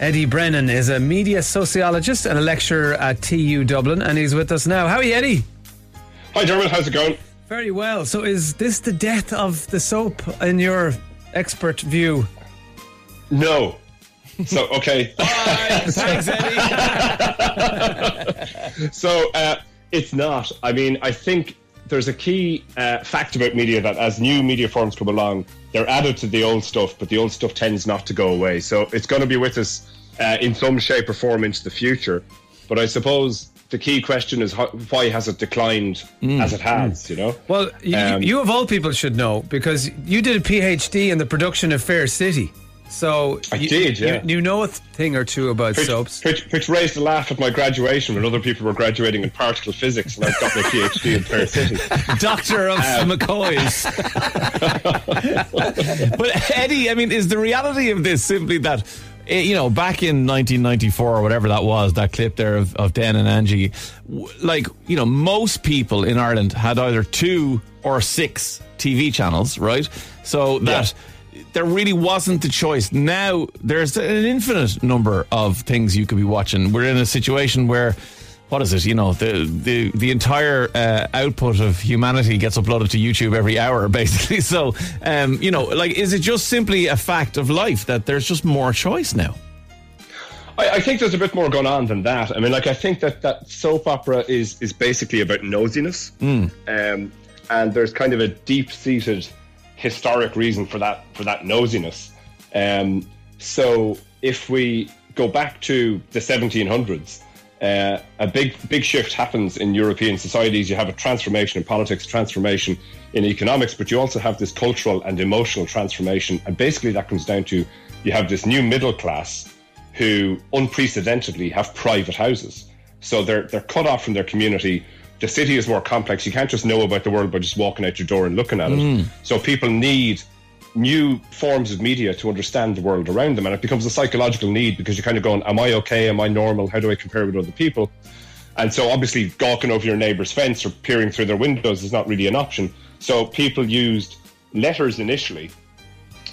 Eddie 0.00 0.26
Brennan 0.26 0.68
is 0.68 0.90
a 0.90 1.00
media 1.00 1.42
sociologist 1.42 2.26
and 2.26 2.38
a 2.38 2.42
lecturer 2.42 2.92
at 2.94 3.22
TU 3.22 3.64
Dublin, 3.64 4.02
and 4.02 4.18
he's 4.18 4.34
with 4.34 4.52
us 4.52 4.66
now. 4.66 4.86
How 4.86 4.96
are 4.96 5.04
you, 5.04 5.14
Eddie? 5.14 5.44
Hi, 6.34 6.44
Dermot. 6.44 6.70
How's 6.70 6.88
it 6.88 6.92
going? 6.92 7.16
Very 7.48 7.70
well. 7.70 8.04
So, 8.04 8.24
is 8.24 8.52
this 8.54 8.80
the 8.80 8.92
death 8.92 9.32
of 9.32 9.66
the 9.68 9.80
soap 9.80 10.22
in 10.42 10.58
your 10.58 10.92
expert 11.34 11.80
view? 11.80 12.26
No. 13.30 13.76
So 14.46 14.68
okay. 14.68 15.14
Thanks, 15.18 16.28
Eddie. 16.28 16.56
so 18.92 19.30
uh, 19.34 19.56
it's 19.92 20.12
not. 20.12 20.50
I 20.62 20.72
mean, 20.72 20.98
I 21.02 21.12
think 21.12 21.56
there's 21.88 22.08
a 22.08 22.14
key 22.14 22.64
uh, 22.76 22.98
fact 22.98 23.36
about 23.36 23.54
media 23.54 23.80
that 23.80 23.96
as 23.96 24.20
new 24.20 24.42
media 24.42 24.68
forms 24.68 24.94
come 24.94 25.08
along, 25.08 25.44
they're 25.72 25.88
added 25.88 26.16
to 26.18 26.26
the 26.26 26.42
old 26.42 26.64
stuff, 26.64 26.98
but 26.98 27.08
the 27.08 27.18
old 27.18 27.32
stuff 27.32 27.54
tends 27.54 27.86
not 27.86 28.06
to 28.06 28.14
go 28.14 28.32
away. 28.32 28.60
So 28.60 28.88
it's 28.92 29.06
going 29.06 29.20
to 29.20 29.28
be 29.28 29.36
with 29.36 29.58
us 29.58 29.90
uh, 30.20 30.38
in 30.40 30.54
some 30.54 30.78
shape 30.78 31.08
or 31.08 31.12
form 31.12 31.44
into 31.44 31.62
the 31.64 31.70
future. 31.70 32.22
But 32.68 32.78
I 32.78 32.86
suppose 32.86 33.49
the 33.70 33.78
key 33.78 34.00
question 34.02 34.42
is 34.42 34.52
how, 34.52 34.66
why 34.90 35.08
has 35.08 35.28
it 35.28 35.38
declined 35.38 36.02
Mm. 36.22 36.40
as 36.42 36.52
it 36.52 36.60
has? 36.60 37.08
You 37.08 37.16
know. 37.16 37.34
Well, 37.48 37.70
you, 37.82 37.96
Um, 37.96 38.22
you 38.22 38.40
of 38.40 38.50
all 38.50 38.66
people 38.66 38.92
should 38.92 39.16
know 39.16 39.42
because 39.48 39.90
you 40.06 40.20
did 40.22 40.36
a 40.36 40.40
PhD 40.40 41.10
in 41.10 41.18
the 41.18 41.26
production 41.26 41.72
of 41.72 41.82
Fair 41.82 42.06
City. 42.06 42.52
So 42.88 43.40
I 43.52 43.56
you, 43.56 43.68
did, 43.68 44.00
yeah. 44.00 44.20
You, 44.24 44.36
you 44.36 44.40
know 44.40 44.64
a 44.64 44.66
thing 44.66 45.14
or 45.14 45.24
two 45.24 45.50
about 45.50 45.76
Which, 45.76 45.86
soaps. 45.86 46.24
which, 46.24 46.46
which 46.50 46.68
raised 46.68 46.96
a 46.96 47.00
laugh 47.00 47.30
at 47.30 47.38
my 47.38 47.48
graduation 47.48 48.16
when 48.16 48.24
other 48.24 48.40
people 48.40 48.66
were 48.66 48.72
graduating 48.72 49.22
in 49.22 49.30
particle 49.30 49.72
physics 49.72 50.16
and 50.16 50.24
I've 50.26 50.40
got 50.40 50.56
my 50.56 50.62
PhD 50.62 51.16
in 51.18 51.22
Fair 51.22 51.46
City. 51.46 51.76
Doctor 52.18 52.66
of 52.68 52.80
Um, 52.80 53.10
McCoy's. 53.10 53.86
but 56.18 56.50
Eddie, 56.58 56.90
I 56.90 56.94
mean, 56.94 57.12
is 57.12 57.28
the 57.28 57.38
reality 57.38 57.90
of 57.90 58.02
this 58.02 58.24
simply 58.24 58.58
that, 58.58 58.82
eh, 59.30 59.40
you 59.40 59.54
know, 59.54 59.70
back 59.70 60.02
in 60.02 60.26
1994 60.26 61.16
or 61.16 61.22
whatever 61.22 61.48
that 61.48 61.64
was, 61.64 61.94
that 61.94 62.12
clip 62.12 62.36
there 62.36 62.56
of, 62.56 62.74
of 62.76 62.92
Dan 62.92 63.16
and 63.16 63.28
Angie, 63.28 63.72
like, 64.42 64.66
you 64.86 64.96
know, 64.96 65.06
most 65.06 65.62
people 65.62 66.04
in 66.04 66.18
Ireland 66.18 66.52
had 66.52 66.78
either 66.78 67.02
two 67.02 67.60
or 67.82 68.00
six 68.00 68.60
TV 68.78 69.12
channels, 69.12 69.58
right? 69.58 69.88
So 70.24 70.58
that. 70.60 70.92
There 71.52 71.64
really 71.64 71.92
wasn't 71.92 72.42
the 72.42 72.48
choice. 72.48 72.92
Now 72.92 73.48
there's 73.60 73.96
an 73.96 74.24
infinite 74.24 74.84
number 74.84 75.26
of 75.32 75.58
things 75.58 75.96
you 75.96 76.06
could 76.06 76.18
be 76.18 76.24
watching. 76.24 76.72
We're 76.72 76.84
in 76.84 76.96
a 76.96 77.06
situation 77.06 77.66
where 77.66 77.96
what 78.50 78.60
is 78.62 78.72
it? 78.74 78.84
You 78.84 78.94
know, 78.94 79.12
the 79.14 79.44
the 79.46 79.90
the 79.94 80.10
entire 80.10 80.68
uh, 80.74 81.06
output 81.14 81.60
of 81.60 81.80
humanity 81.80 82.36
gets 82.36 82.58
uploaded 82.58 82.90
to 82.90 82.98
YouTube 82.98 83.34
every 83.34 83.58
hour, 83.58 83.88
basically. 84.00 84.40
So, 84.40 84.74
um, 85.02 85.38
you 85.40 85.50
know, 85.50 85.64
like, 85.64 85.92
is 85.92 86.12
it 86.12 86.20
just 86.20 86.48
simply 86.48 86.86
a 86.88 86.96
fact 86.96 87.36
of 87.36 87.48
life 87.48 87.86
that 87.86 88.06
there's 88.06 88.26
just 88.26 88.44
more 88.44 88.72
choice 88.72 89.14
now? 89.14 89.34
I, 90.58 90.68
I 90.76 90.80
think 90.80 91.00
there's 91.00 91.14
a 91.14 91.18
bit 91.18 91.34
more 91.34 91.48
going 91.48 91.66
on 91.66 91.86
than 91.86 92.02
that. 92.02 92.36
I 92.36 92.40
mean, 92.40 92.52
like 92.52 92.66
I 92.66 92.74
think 92.74 93.00
that 93.00 93.22
that 93.22 93.48
soap 93.48 93.86
opera 93.86 94.24
is 94.28 94.60
is 94.60 94.72
basically 94.72 95.20
about 95.22 95.40
nosiness, 95.40 96.10
Mm. 96.18 96.50
um, 96.68 97.12
and 97.50 97.72
there's 97.74 97.92
kind 97.92 98.12
of 98.12 98.20
a 98.20 98.28
deep 98.28 98.70
seated 98.70 99.26
historic 99.76 100.36
reason 100.36 100.66
for 100.66 100.78
that 100.78 101.04
for 101.14 101.24
that 101.24 101.42
nosiness. 101.42 102.10
Um, 102.54 103.08
so 103.38 103.96
if 104.22 104.50
we 104.50 104.90
go 105.14 105.26
back 105.28 105.60
to 105.62 106.00
the 106.10 106.18
1700s, 106.20 107.22
uh, 107.62 107.98
a 108.18 108.26
big 108.26 108.56
big 108.68 108.84
shift 108.84 109.12
happens 109.12 109.56
in 109.56 109.74
European 109.74 110.16
societies. 110.18 110.70
You 110.70 110.76
have 110.76 110.88
a 110.88 110.92
transformation 110.92 111.58
in 111.60 111.64
politics, 111.64 112.06
transformation 112.06 112.78
in 113.12 113.24
economics, 113.24 113.74
but 113.74 113.90
you 113.90 114.00
also 114.00 114.18
have 114.18 114.38
this 114.38 114.52
cultural 114.52 115.02
and 115.02 115.20
emotional 115.20 115.66
transformation. 115.66 116.40
And 116.46 116.56
basically, 116.56 116.92
that 116.92 117.08
comes 117.08 117.24
down 117.24 117.44
to 117.44 117.64
you 118.04 118.12
have 118.12 118.28
this 118.28 118.46
new 118.46 118.62
middle 118.62 118.92
class 118.94 119.52
who 119.94 120.38
unprecedentedly 120.54 121.50
have 121.50 121.74
private 121.74 122.14
houses. 122.14 122.66
So 123.00 123.22
they're 123.22 123.42
they're 123.48 123.60
cut 123.60 123.86
off 123.86 124.04
from 124.04 124.14
their 124.14 124.24
community. 124.24 124.84
The 125.18 125.28
city 125.28 125.56
is 125.58 125.68
more 125.68 125.82
complex. 125.82 126.24
You 126.24 126.32
can't 126.32 126.48
just 126.50 126.64
know 126.64 126.80
about 126.82 127.04
the 127.04 127.10
world 127.10 127.30
by 127.30 127.40
just 127.40 127.58
walking 127.58 127.84
out 127.84 127.98
your 127.98 128.06
door 128.06 128.26
and 128.26 128.36
looking 128.36 128.60
at 128.60 128.70
Mm. 128.70 129.00
it. 129.00 129.06
So 129.22 129.38
people 129.38 129.68
need 129.68 130.22
new 130.74 131.18
forms 131.30 131.72
of 131.72 131.80
media 131.80 132.14
to 132.14 132.28
understand 132.28 132.76
the 132.76 132.80
world 132.80 133.08
around 133.08 133.36
them, 133.36 133.46
and 133.46 133.54
it 133.54 133.60
becomes 133.60 133.84
a 133.86 133.90
psychological 133.90 134.50
need 134.50 134.76
because 134.76 134.96
you're 134.96 135.04
kind 135.04 135.16
of 135.16 135.22
going, 135.22 135.42
"Am 135.44 135.58
I 135.58 135.72
okay? 135.74 136.08
Am 136.08 136.20
I 136.20 136.28
normal? 136.28 136.68
How 136.68 136.80
do 136.80 136.90
I 136.90 136.94
compare 136.94 137.26
with 137.26 137.36
other 137.36 137.52
people?" 137.52 137.90
And 138.56 138.72
so 138.72 138.90
obviously 138.90 139.28
gawking 139.38 139.70
over 139.70 139.86
your 139.86 139.96
neighbour's 139.96 140.32
fence 140.32 140.66
or 140.66 140.70
peering 140.70 141.10
through 141.10 141.26
their 141.26 141.36
windows 141.36 141.82
is 141.82 141.92
not 141.92 142.06
really 142.06 142.26
an 142.26 142.36
option. 142.36 142.72
So 142.98 143.26
people 143.26 143.64
used 143.64 144.16
letters 144.52 144.98
initially 144.98 145.50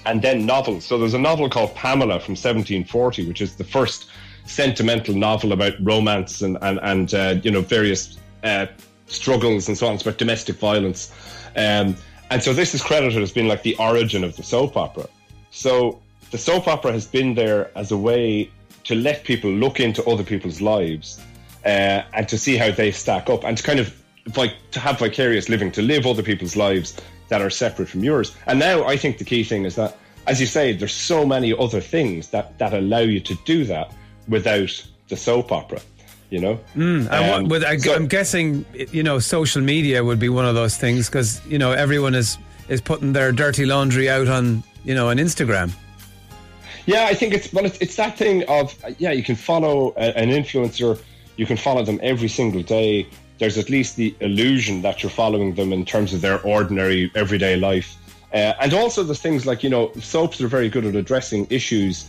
and 0.06 0.22
then 0.22 0.46
novels. 0.46 0.86
So 0.86 0.98
there's 0.98 1.14
a 1.14 1.20
novel 1.20 1.50
called 1.50 1.76
Pamela 1.76 2.20
from 2.20 2.34
1740, 2.34 3.28
which 3.28 3.42
is 3.42 3.56
the 3.56 3.64
first 3.64 4.10
sentimental 4.46 5.14
novel 5.14 5.52
about 5.52 5.74
romance 5.82 6.42
and, 6.42 6.58
and, 6.62 6.80
and 6.82 7.14
uh, 7.14 7.36
you 7.44 7.52
know, 7.52 7.62
various 7.62 8.18
uh, 8.44 8.68
struggles 9.08 9.68
and 9.68 9.78
so 9.78 9.88
on. 9.88 9.94
It's 9.94 10.04
about 10.04 10.18
domestic 10.18 10.56
violence. 10.58 11.14
Um, 11.56 11.96
and 12.30 12.44
so 12.44 12.54
this 12.54 12.74
is 12.74 12.82
credited 12.82 13.22
as 13.22 13.32
being 13.32 13.48
like 13.48 13.64
the 13.64 13.76
origin 13.78 14.24
of 14.24 14.36
the 14.36 14.44
soap 14.44 14.78
opera. 14.78 15.08
So 15.52 16.02
the 16.32 16.38
soap 16.38 16.68
opera 16.68 16.92
has 16.92 17.08
been 17.08 17.36
there 17.36 17.72
as 17.78 17.92
a 17.92 17.98
way 17.98 18.52
to 18.84 18.96
let 18.96 19.24
people 19.24 19.50
look 19.50 19.80
into 19.80 20.04
other 20.06 20.24
people's 20.24 20.62
lives 20.62 21.22
uh, 21.66 22.04
and 22.14 22.28
to 22.30 22.38
see 22.38 22.58
how 22.58 22.72
they 22.72 22.92
stack 22.92 23.30
up 23.30 23.44
and 23.44 23.58
to 23.58 23.64
kind 23.64 23.80
of 23.80 23.94
vi- 24.28 24.54
to 24.72 24.80
have 24.80 25.00
vicarious 25.00 25.50
living, 25.50 25.72
to 25.72 25.82
live 25.82 26.06
other 26.06 26.24
people's 26.24 26.56
lives 26.56 27.00
that 27.30 27.42
are 27.42 27.50
separate 27.50 27.90
from 27.90 28.04
yours. 28.04 28.36
And 28.46 28.60
now 28.60 28.86
I 28.86 28.98
think 28.98 29.18
the 29.18 29.26
key 29.26 29.44
thing 29.44 29.66
is 29.66 29.76
that, 29.76 29.98
as 30.28 30.40
you 30.40 30.48
say, 30.48 30.74
there's 30.74 30.94
so 30.94 31.26
many 31.26 31.58
other 31.58 31.82
things 31.82 32.30
that, 32.30 32.58
that 32.60 32.74
allow 32.74 33.00
you 33.00 33.20
to 33.22 33.36
do 33.46 33.66
that 33.66 33.94
without 34.28 34.86
the 35.08 35.18
soap 35.18 35.52
opera, 35.52 35.82
you 36.30 36.40
know? 36.40 36.60
Mm, 36.76 37.10
Um, 37.12 37.64
I, 37.64 37.78
so- 37.78 37.96
I'm 37.96 38.08
guessing, 38.08 38.66
you 38.92 39.04
know, 39.04 39.20
social 39.20 39.62
media 39.62 40.04
would 40.04 40.20
be 40.20 40.30
one 40.30 40.46
of 40.46 40.56
those 40.56 40.76
things 40.78 41.08
because 41.08 41.42
you 41.48 41.58
know 41.58 41.72
everyone 41.72 42.16
is 42.16 42.38
is 42.70 42.82
putting 42.82 43.14
their 43.14 43.32
dirty 43.32 43.66
laundry 43.66 44.10
out 44.10 44.28
on 44.28 44.64
you 44.84 44.94
know 44.96 45.10
on 45.10 45.18
Instagram. 45.18 45.72
Yeah, 46.86 47.06
I 47.06 47.14
think 47.14 47.34
it's 47.34 47.52
well, 47.54 47.66
it's, 47.66 47.78
it's 47.80 47.96
that 47.98 48.18
thing 48.18 48.44
of 48.48 48.74
yeah, 48.98 49.12
you 49.12 49.24
can 49.24 49.36
follow 49.36 49.94
a, 49.98 50.18
an 50.18 50.30
influencer, 50.30 51.00
you 51.36 51.46
can 51.46 51.58
follow 51.58 51.84
them 51.84 52.00
every 52.04 52.30
single 52.30 52.62
day. 52.64 53.08
There's 53.40 53.58
at 53.58 53.70
least 53.70 53.98
the 53.98 54.16
illusion 54.20 54.82
that 54.82 55.04
you're 55.04 55.10
following 55.12 55.54
them 55.54 55.72
in 55.72 55.86
terms 55.86 56.14
of 56.14 56.22
their 56.22 56.42
ordinary 56.42 57.12
everyday 57.14 57.56
life, 57.56 57.96
uh, 58.34 58.54
and 58.62 58.74
also 58.74 59.04
the 59.04 59.14
things 59.16 59.46
like 59.46 59.64
you 59.64 59.70
know 59.70 59.92
soaps 60.00 60.42
are 60.42 60.48
very 60.48 60.70
good 60.70 60.86
at 60.86 60.96
addressing 60.96 61.46
issues, 61.50 62.06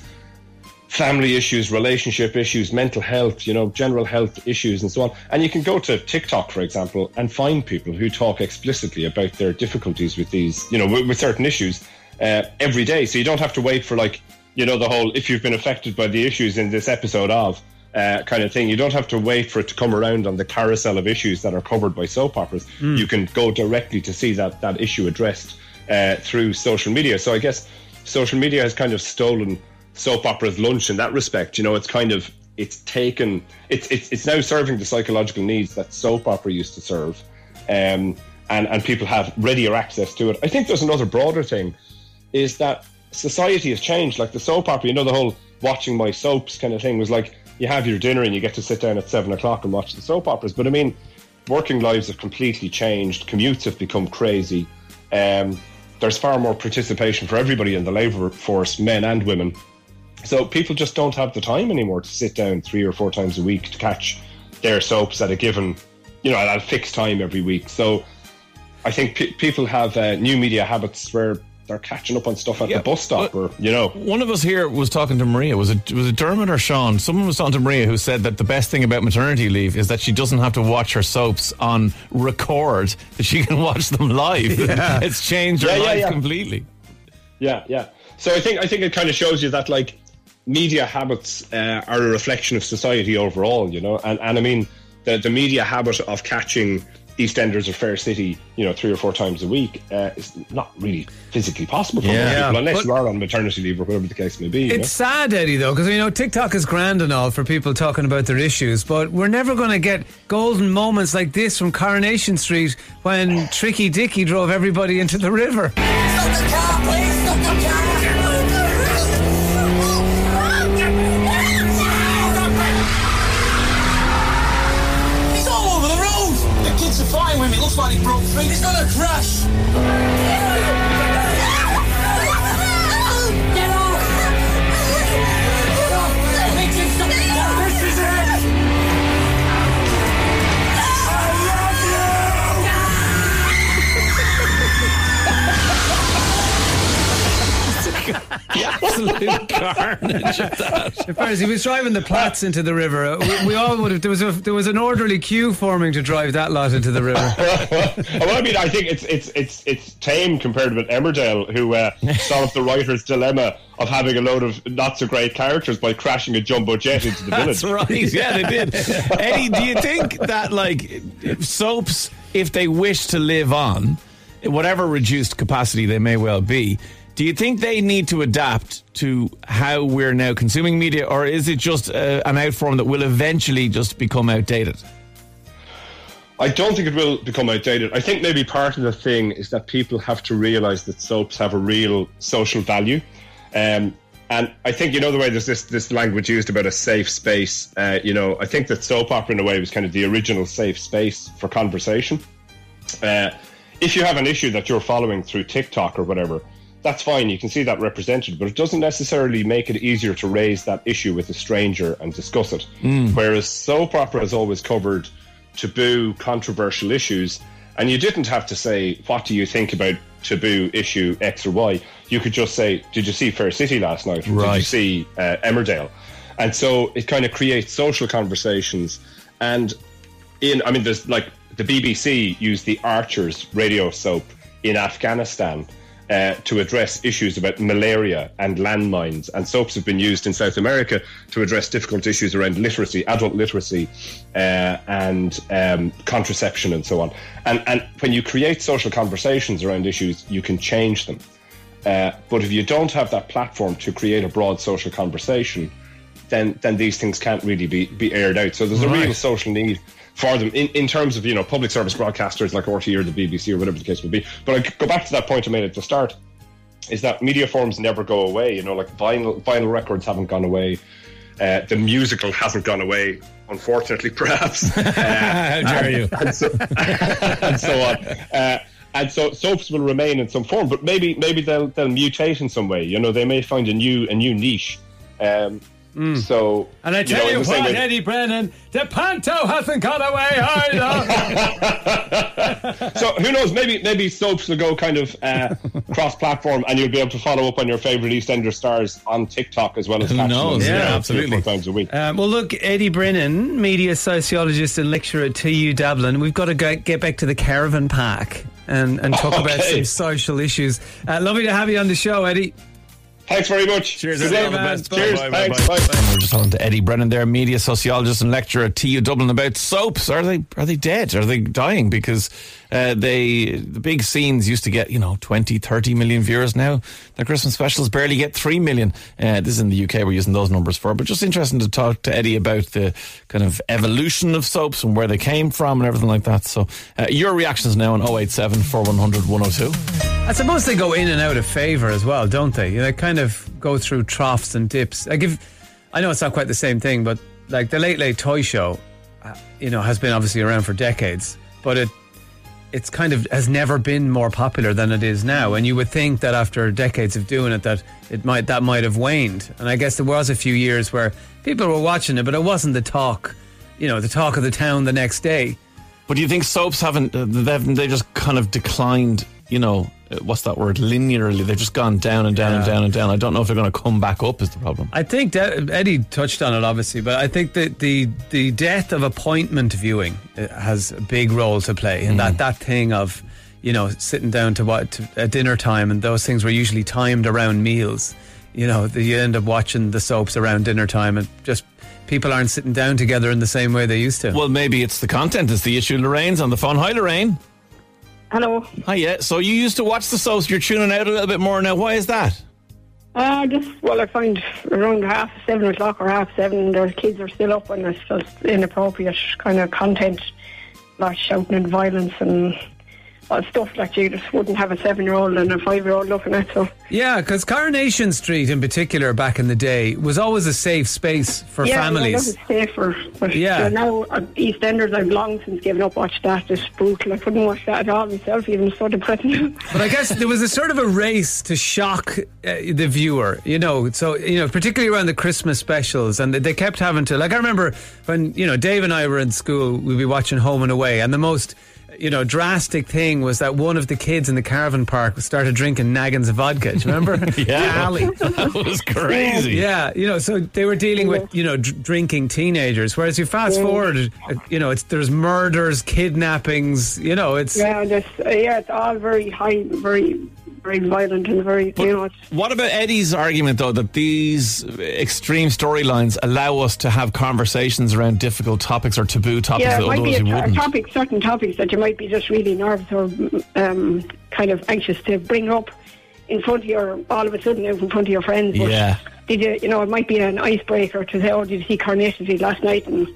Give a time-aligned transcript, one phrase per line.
[0.88, 5.10] family issues, relationship issues, mental health, you know, general health issues, and so on.
[5.30, 9.32] And you can go to TikTok, for example, and find people who talk explicitly about
[9.34, 11.84] their difficulties with these, you know, with, with certain issues
[12.20, 13.04] uh, every day.
[13.06, 14.22] So you don't have to wait for like,
[14.54, 17.62] you know, the whole if you've been affected by the issues in this episode of
[17.94, 18.68] uh, kind of thing.
[18.68, 21.42] You don't have to wait for it to come around on the carousel of issues
[21.42, 22.66] that are covered by soap operas.
[22.80, 22.98] Mm.
[22.98, 25.56] You can go directly to see that that issue addressed
[25.90, 27.18] uh, through social media.
[27.18, 27.68] So I guess
[28.04, 29.60] social media has kind of stolen
[29.98, 31.58] soap opera's lunch in that respect.
[31.58, 35.74] You know, it's kind of it's taken it's it's it's now serving the psychological needs
[35.74, 37.22] that soap opera used to serve,
[37.68, 38.16] um,
[38.50, 40.38] and and people have readier access to it.
[40.42, 41.74] I think there's another broader thing,
[42.32, 44.18] is that society has changed.
[44.18, 47.10] Like the soap opera, you know, the whole watching my soaps kind of thing was
[47.10, 49.72] like you have your dinner and you get to sit down at seven o'clock and
[49.72, 50.52] watch the soap operas.
[50.52, 50.96] But I mean,
[51.48, 53.28] working lives have completely changed.
[53.28, 54.66] Commutes have become crazy.
[55.12, 55.58] Um,
[56.00, 59.54] there's far more participation for everybody in the labour force, men and women.
[60.24, 63.38] So people just don't have the time anymore to sit down three or four times
[63.38, 64.20] a week to catch
[64.62, 65.76] their soaps at a given,
[66.22, 67.68] you know, at a fixed time every week.
[67.68, 68.04] So
[68.84, 72.62] I think pe- people have uh, new media habits where they're catching up on stuff
[72.62, 73.88] at the bus stop, or you know.
[73.90, 75.54] One of us here was talking to Maria.
[75.54, 76.98] Was it was it Dermot or Sean?
[76.98, 79.86] Someone was talking to Maria who said that the best thing about maternity leave is
[79.88, 84.08] that she doesn't have to watch her soaps on record; that she can watch them
[84.08, 84.58] live.
[84.58, 85.00] Yeah.
[85.02, 86.10] it's changed her Yeah, yeah, life yeah.
[86.10, 86.64] completely.
[87.38, 87.88] Yeah, yeah.
[88.16, 89.98] So I think I think it kind of shows you that like
[90.48, 93.98] media habits uh, are a reflection of society overall, you know.
[94.02, 94.66] And and I mean
[95.04, 96.82] the the media habit of catching
[97.18, 100.70] EastEnders or Fair City, you know, three or four times a week, uh, it's not
[100.78, 101.02] really
[101.32, 102.14] physically possible for Yeah.
[102.14, 104.46] most people, Yeah, unless but- you are on maternity leave or whatever the case may
[104.46, 104.68] be.
[104.68, 104.84] It's know?
[105.04, 108.26] sad, Eddie, though, because you know TikTok is grand and all for people talking about
[108.26, 112.76] their issues, but we're never going to get golden moments like this from Coronation Street
[113.02, 115.72] when Tricky Dicky drove everybody into the river.
[115.76, 116.42] He's
[128.40, 128.48] he.
[128.48, 130.07] He's gonna crash.
[148.64, 151.08] absolute carnage of that.
[151.08, 153.04] In fairness, he was driving the Platts into the river.
[153.04, 154.00] Uh, We, we all would have.
[154.02, 157.02] There was a there was an orderly queue forming to drive that lot into the
[157.02, 157.34] river.
[157.38, 161.90] well, I mean, I think it's it's it's it's tame compared with Emmerdale, who uh,
[162.14, 166.34] solved the writer's dilemma of having a load of not so great characters by crashing
[166.34, 167.60] a jumbo jet into the village.
[167.60, 168.12] That's right.
[168.12, 168.74] Yeah, they did.
[169.20, 171.02] Eddie, do you think that like
[171.40, 173.98] soaps, if they wish to live on,
[174.44, 176.78] whatever reduced capacity they may well be,
[177.18, 181.48] do you think they need to adapt to how we're now consuming media, or is
[181.48, 184.76] it just uh, an out form that will eventually just become outdated?
[186.38, 187.92] I don't think it will become outdated.
[187.92, 191.36] I think maybe part of the thing is that people have to realize that soaps
[191.38, 193.00] have a real social value.
[193.52, 193.96] Um,
[194.30, 197.10] and I think, you know, the way there's this, this language used about a safe
[197.10, 199.90] space, uh, you know, I think that soap opera, in a way, was kind of
[199.90, 202.20] the original safe space for conversation.
[203.02, 203.30] Uh,
[203.80, 206.40] if you have an issue that you're following through TikTok or whatever,
[206.82, 207.28] that's fine.
[207.28, 210.82] You can see that represented, but it doesn't necessarily make it easier to raise that
[210.84, 212.66] issue with a stranger and discuss it.
[212.82, 213.14] Mm.
[213.14, 215.08] Whereas soap opera has always covered
[215.56, 217.40] taboo, controversial issues,
[217.76, 221.50] and you didn't have to say, What do you think about taboo issue X or
[221.50, 221.80] Y?
[222.08, 224.28] You could just say, Did you see Fair City last night?
[224.28, 225.90] Or Did you see uh, Emmerdale?
[226.38, 229.00] And so it kind of creates social conversations.
[229.40, 229.74] And
[230.40, 234.24] in, I mean, there's like the BBC used the Archers radio soap
[234.62, 235.66] in Afghanistan
[236.10, 239.28] uh, to address issues about malaria and landmines.
[239.34, 241.00] And soaps have been used in South America
[241.32, 243.88] to address difficult issues around literacy, adult literacy,
[244.34, 247.10] uh, and um, contraception, and so on.
[247.44, 251.18] And, and when you create social conversations around issues, you can change them.
[251.86, 255.70] Uh, but if you don't have that platform to create a broad social conversation,
[256.28, 258.54] then then these things can't really be, be aired out.
[258.54, 259.80] So there's a real social need
[260.18, 263.12] for them in, in terms of you know public service broadcasters like RTE or the
[263.12, 264.26] BBC or whatever the case may be.
[264.44, 266.16] But I go back to that point I made at the start
[266.90, 268.56] is that media forms never go away.
[268.56, 270.78] You know, like vinyl vinyl records haven't gone away.
[271.40, 274.76] Uh, the musical hasn't gone away, unfortunately, perhaps.
[274.76, 276.08] Uh, How dare you?
[276.20, 277.96] And so, and so on.
[278.34, 278.58] Uh,
[278.94, 282.48] and so soaps will remain in some form, but maybe maybe they'll they'll mutate in
[282.48, 282.82] some way.
[282.82, 284.80] You know, they may find a new a new niche.
[285.20, 285.60] Um,
[286.16, 289.32] So, And I tell know, you, in the same what, way- Eddie Brennan, the panto
[289.46, 291.02] hasn't gone away either.
[292.96, 293.52] so who knows?
[293.52, 295.54] Maybe maybe soaps will go kind of uh,
[295.92, 299.76] cross-platform, and you'll be able to follow up on your favorite EastEnders stars on TikTok
[299.76, 300.30] as well as Who knows?
[300.30, 301.40] on, Yeah, three or absolutely.
[301.42, 301.92] four times a week.
[301.92, 306.20] Um, well, look, Eddie Brennan, media sociologist and lecturer at TU Dublin.
[306.20, 309.84] We've got to go, get back to the caravan park and, and talk about some
[309.84, 310.78] social issues.
[311.08, 312.54] Uh, lovely to have you on the show, Eddie.
[313.28, 313.98] Thanks very much.
[313.98, 314.54] Cheers, Good Eddie.
[314.56, 314.78] luck.
[314.90, 314.98] All.
[314.98, 315.20] Cheers.
[315.20, 315.68] Bye, bye, Thanks.
[315.68, 315.76] bye.
[315.76, 315.84] Bye.
[315.98, 319.28] And We're just talking to Eddie Brennan there, media sociologist and lecturer at TU Dublin
[319.28, 320.08] about soaps.
[320.08, 321.14] Are they are they dead?
[321.14, 321.90] Are they dying?
[321.90, 322.30] Because
[322.72, 326.80] uh, they the big scenes used to get, you know, 20, 30 million viewers now.
[327.16, 328.94] The Christmas specials barely get 3 million.
[329.20, 330.94] Uh, this is in the UK, we're using those numbers for.
[330.94, 332.94] But just interesting to talk to Eddie about the
[333.28, 336.44] kind of evolution of soaps and where they came from and everything like that.
[336.44, 336.66] So
[336.98, 340.28] uh, your reactions now on 087 4100 102.
[340.28, 342.70] I suppose they go in and out of favour as well, don't they?
[342.70, 345.06] They kind of go through troughs and dips.
[345.06, 345.38] I give,
[345.92, 347.18] I know it's not quite the same thing, but
[347.48, 348.78] like the Late Late Toy Show,
[349.22, 351.88] uh, you know, has been obviously around for decades, but it
[352.72, 355.54] it's kind of has never been more popular than it is now.
[355.54, 358.84] And you would think that after decades of doing it, that it might that might
[358.84, 359.52] have waned.
[359.58, 361.12] And I guess there was a few years where
[361.48, 363.34] people were watching it, but it wasn't the talk,
[363.78, 365.56] you know, the talk of the town the next day.
[366.06, 367.14] But do you think soaps haven't?
[367.14, 369.26] Uh, they've they just kind of declined.
[369.48, 370.76] You know, uh, what's that word?
[370.76, 373.08] Linearly, they've just gone down and down and down and down.
[373.08, 374.42] I don't know if they're going to come back up.
[374.42, 374.90] Is the problem?
[374.92, 378.92] I think that Eddie touched on it obviously, but I think that the the death
[378.92, 383.22] of appointment viewing uh, has a big role to play, and that that thing of
[383.62, 386.84] you know sitting down to what to, at dinner time, and those things were usually
[386.84, 388.14] timed around meals.
[388.58, 391.64] You know, that you end up watching the soaps around dinner time, and just
[392.08, 394.32] people aren't sitting down together in the same way they used to.
[394.32, 395.96] Well, maybe it's the content is the issue.
[395.96, 396.74] Lorraine's on the phone.
[396.74, 397.38] Hi, Lorraine.
[398.32, 398.66] Hello.
[398.84, 399.18] Hi, yeah.
[399.20, 400.50] So you used to watch the soaps.
[400.50, 401.76] You're tuning out a little bit more now.
[401.76, 402.42] Why is that?
[403.14, 407.28] Uh, just, well, I find around half seven o'clock or half seven, the kids are
[407.28, 410.20] still up and it's just inappropriate kind of content,
[410.98, 412.58] like shouting and violence and
[413.50, 416.08] stuff that you just wouldn't have a seven year old and a five year old
[416.08, 416.52] looking at.
[416.54, 420.88] So, Yeah, because Coronation Street in particular back in the day was always a safe
[420.88, 422.12] space for yeah, families.
[422.12, 422.18] Yeah,
[422.48, 422.96] that was safer.
[423.20, 423.68] But Yeah.
[423.68, 426.50] now, uh, EastEnders, I've long since given up watch that.
[426.50, 427.12] It's brutal.
[427.12, 429.56] I couldn't watch that at all myself, even so depressing.
[429.72, 432.24] But I guess there was a sort of a race to shock uh,
[432.72, 433.90] the viewer, you know.
[433.90, 437.18] So you know, particularly around the Christmas specials, and they kept having to.
[437.18, 437.74] Like I remember
[438.06, 441.00] when you know Dave and I were in school, we'd be watching Home and Away,
[441.02, 441.54] and the most.
[441.98, 445.56] You know, drastic thing was that one of the kids in the caravan park started
[445.56, 446.72] drinking naggins of vodka.
[446.72, 447.18] Do you remember?
[447.38, 447.84] Yeah.
[447.86, 448.04] Ali.
[448.18, 449.52] That was crazy.
[449.54, 452.96] Yeah, you know, so they were dealing with you know dr- drinking teenagers.
[452.96, 453.64] Whereas you fast Yeah.
[453.64, 454.12] forward,
[454.48, 456.98] you know, it's there's murders, kidnappings.
[456.98, 460.20] You know, it's yeah, just, uh, yeah, it's all very high, very,
[460.68, 466.18] very violent and very, you know, What about Eddie's argument, though, that these extreme storylines
[466.22, 470.04] allow us to have conversations around difficult topics or taboo topics yeah, that it might
[470.04, 470.54] be otherwise a, we wouldn't?
[470.54, 473.04] topic, certain topics that you might be just really nervous or
[473.56, 475.70] um, kind of anxious to bring up
[476.28, 478.58] in front of your, all of a sudden in front of your friends.
[478.58, 478.98] But Yeah.
[479.26, 481.76] Did you, you know, it might be an icebreaker to say, oh, did you see
[481.78, 482.86] Coronation Street last night?
[482.86, 483.08] And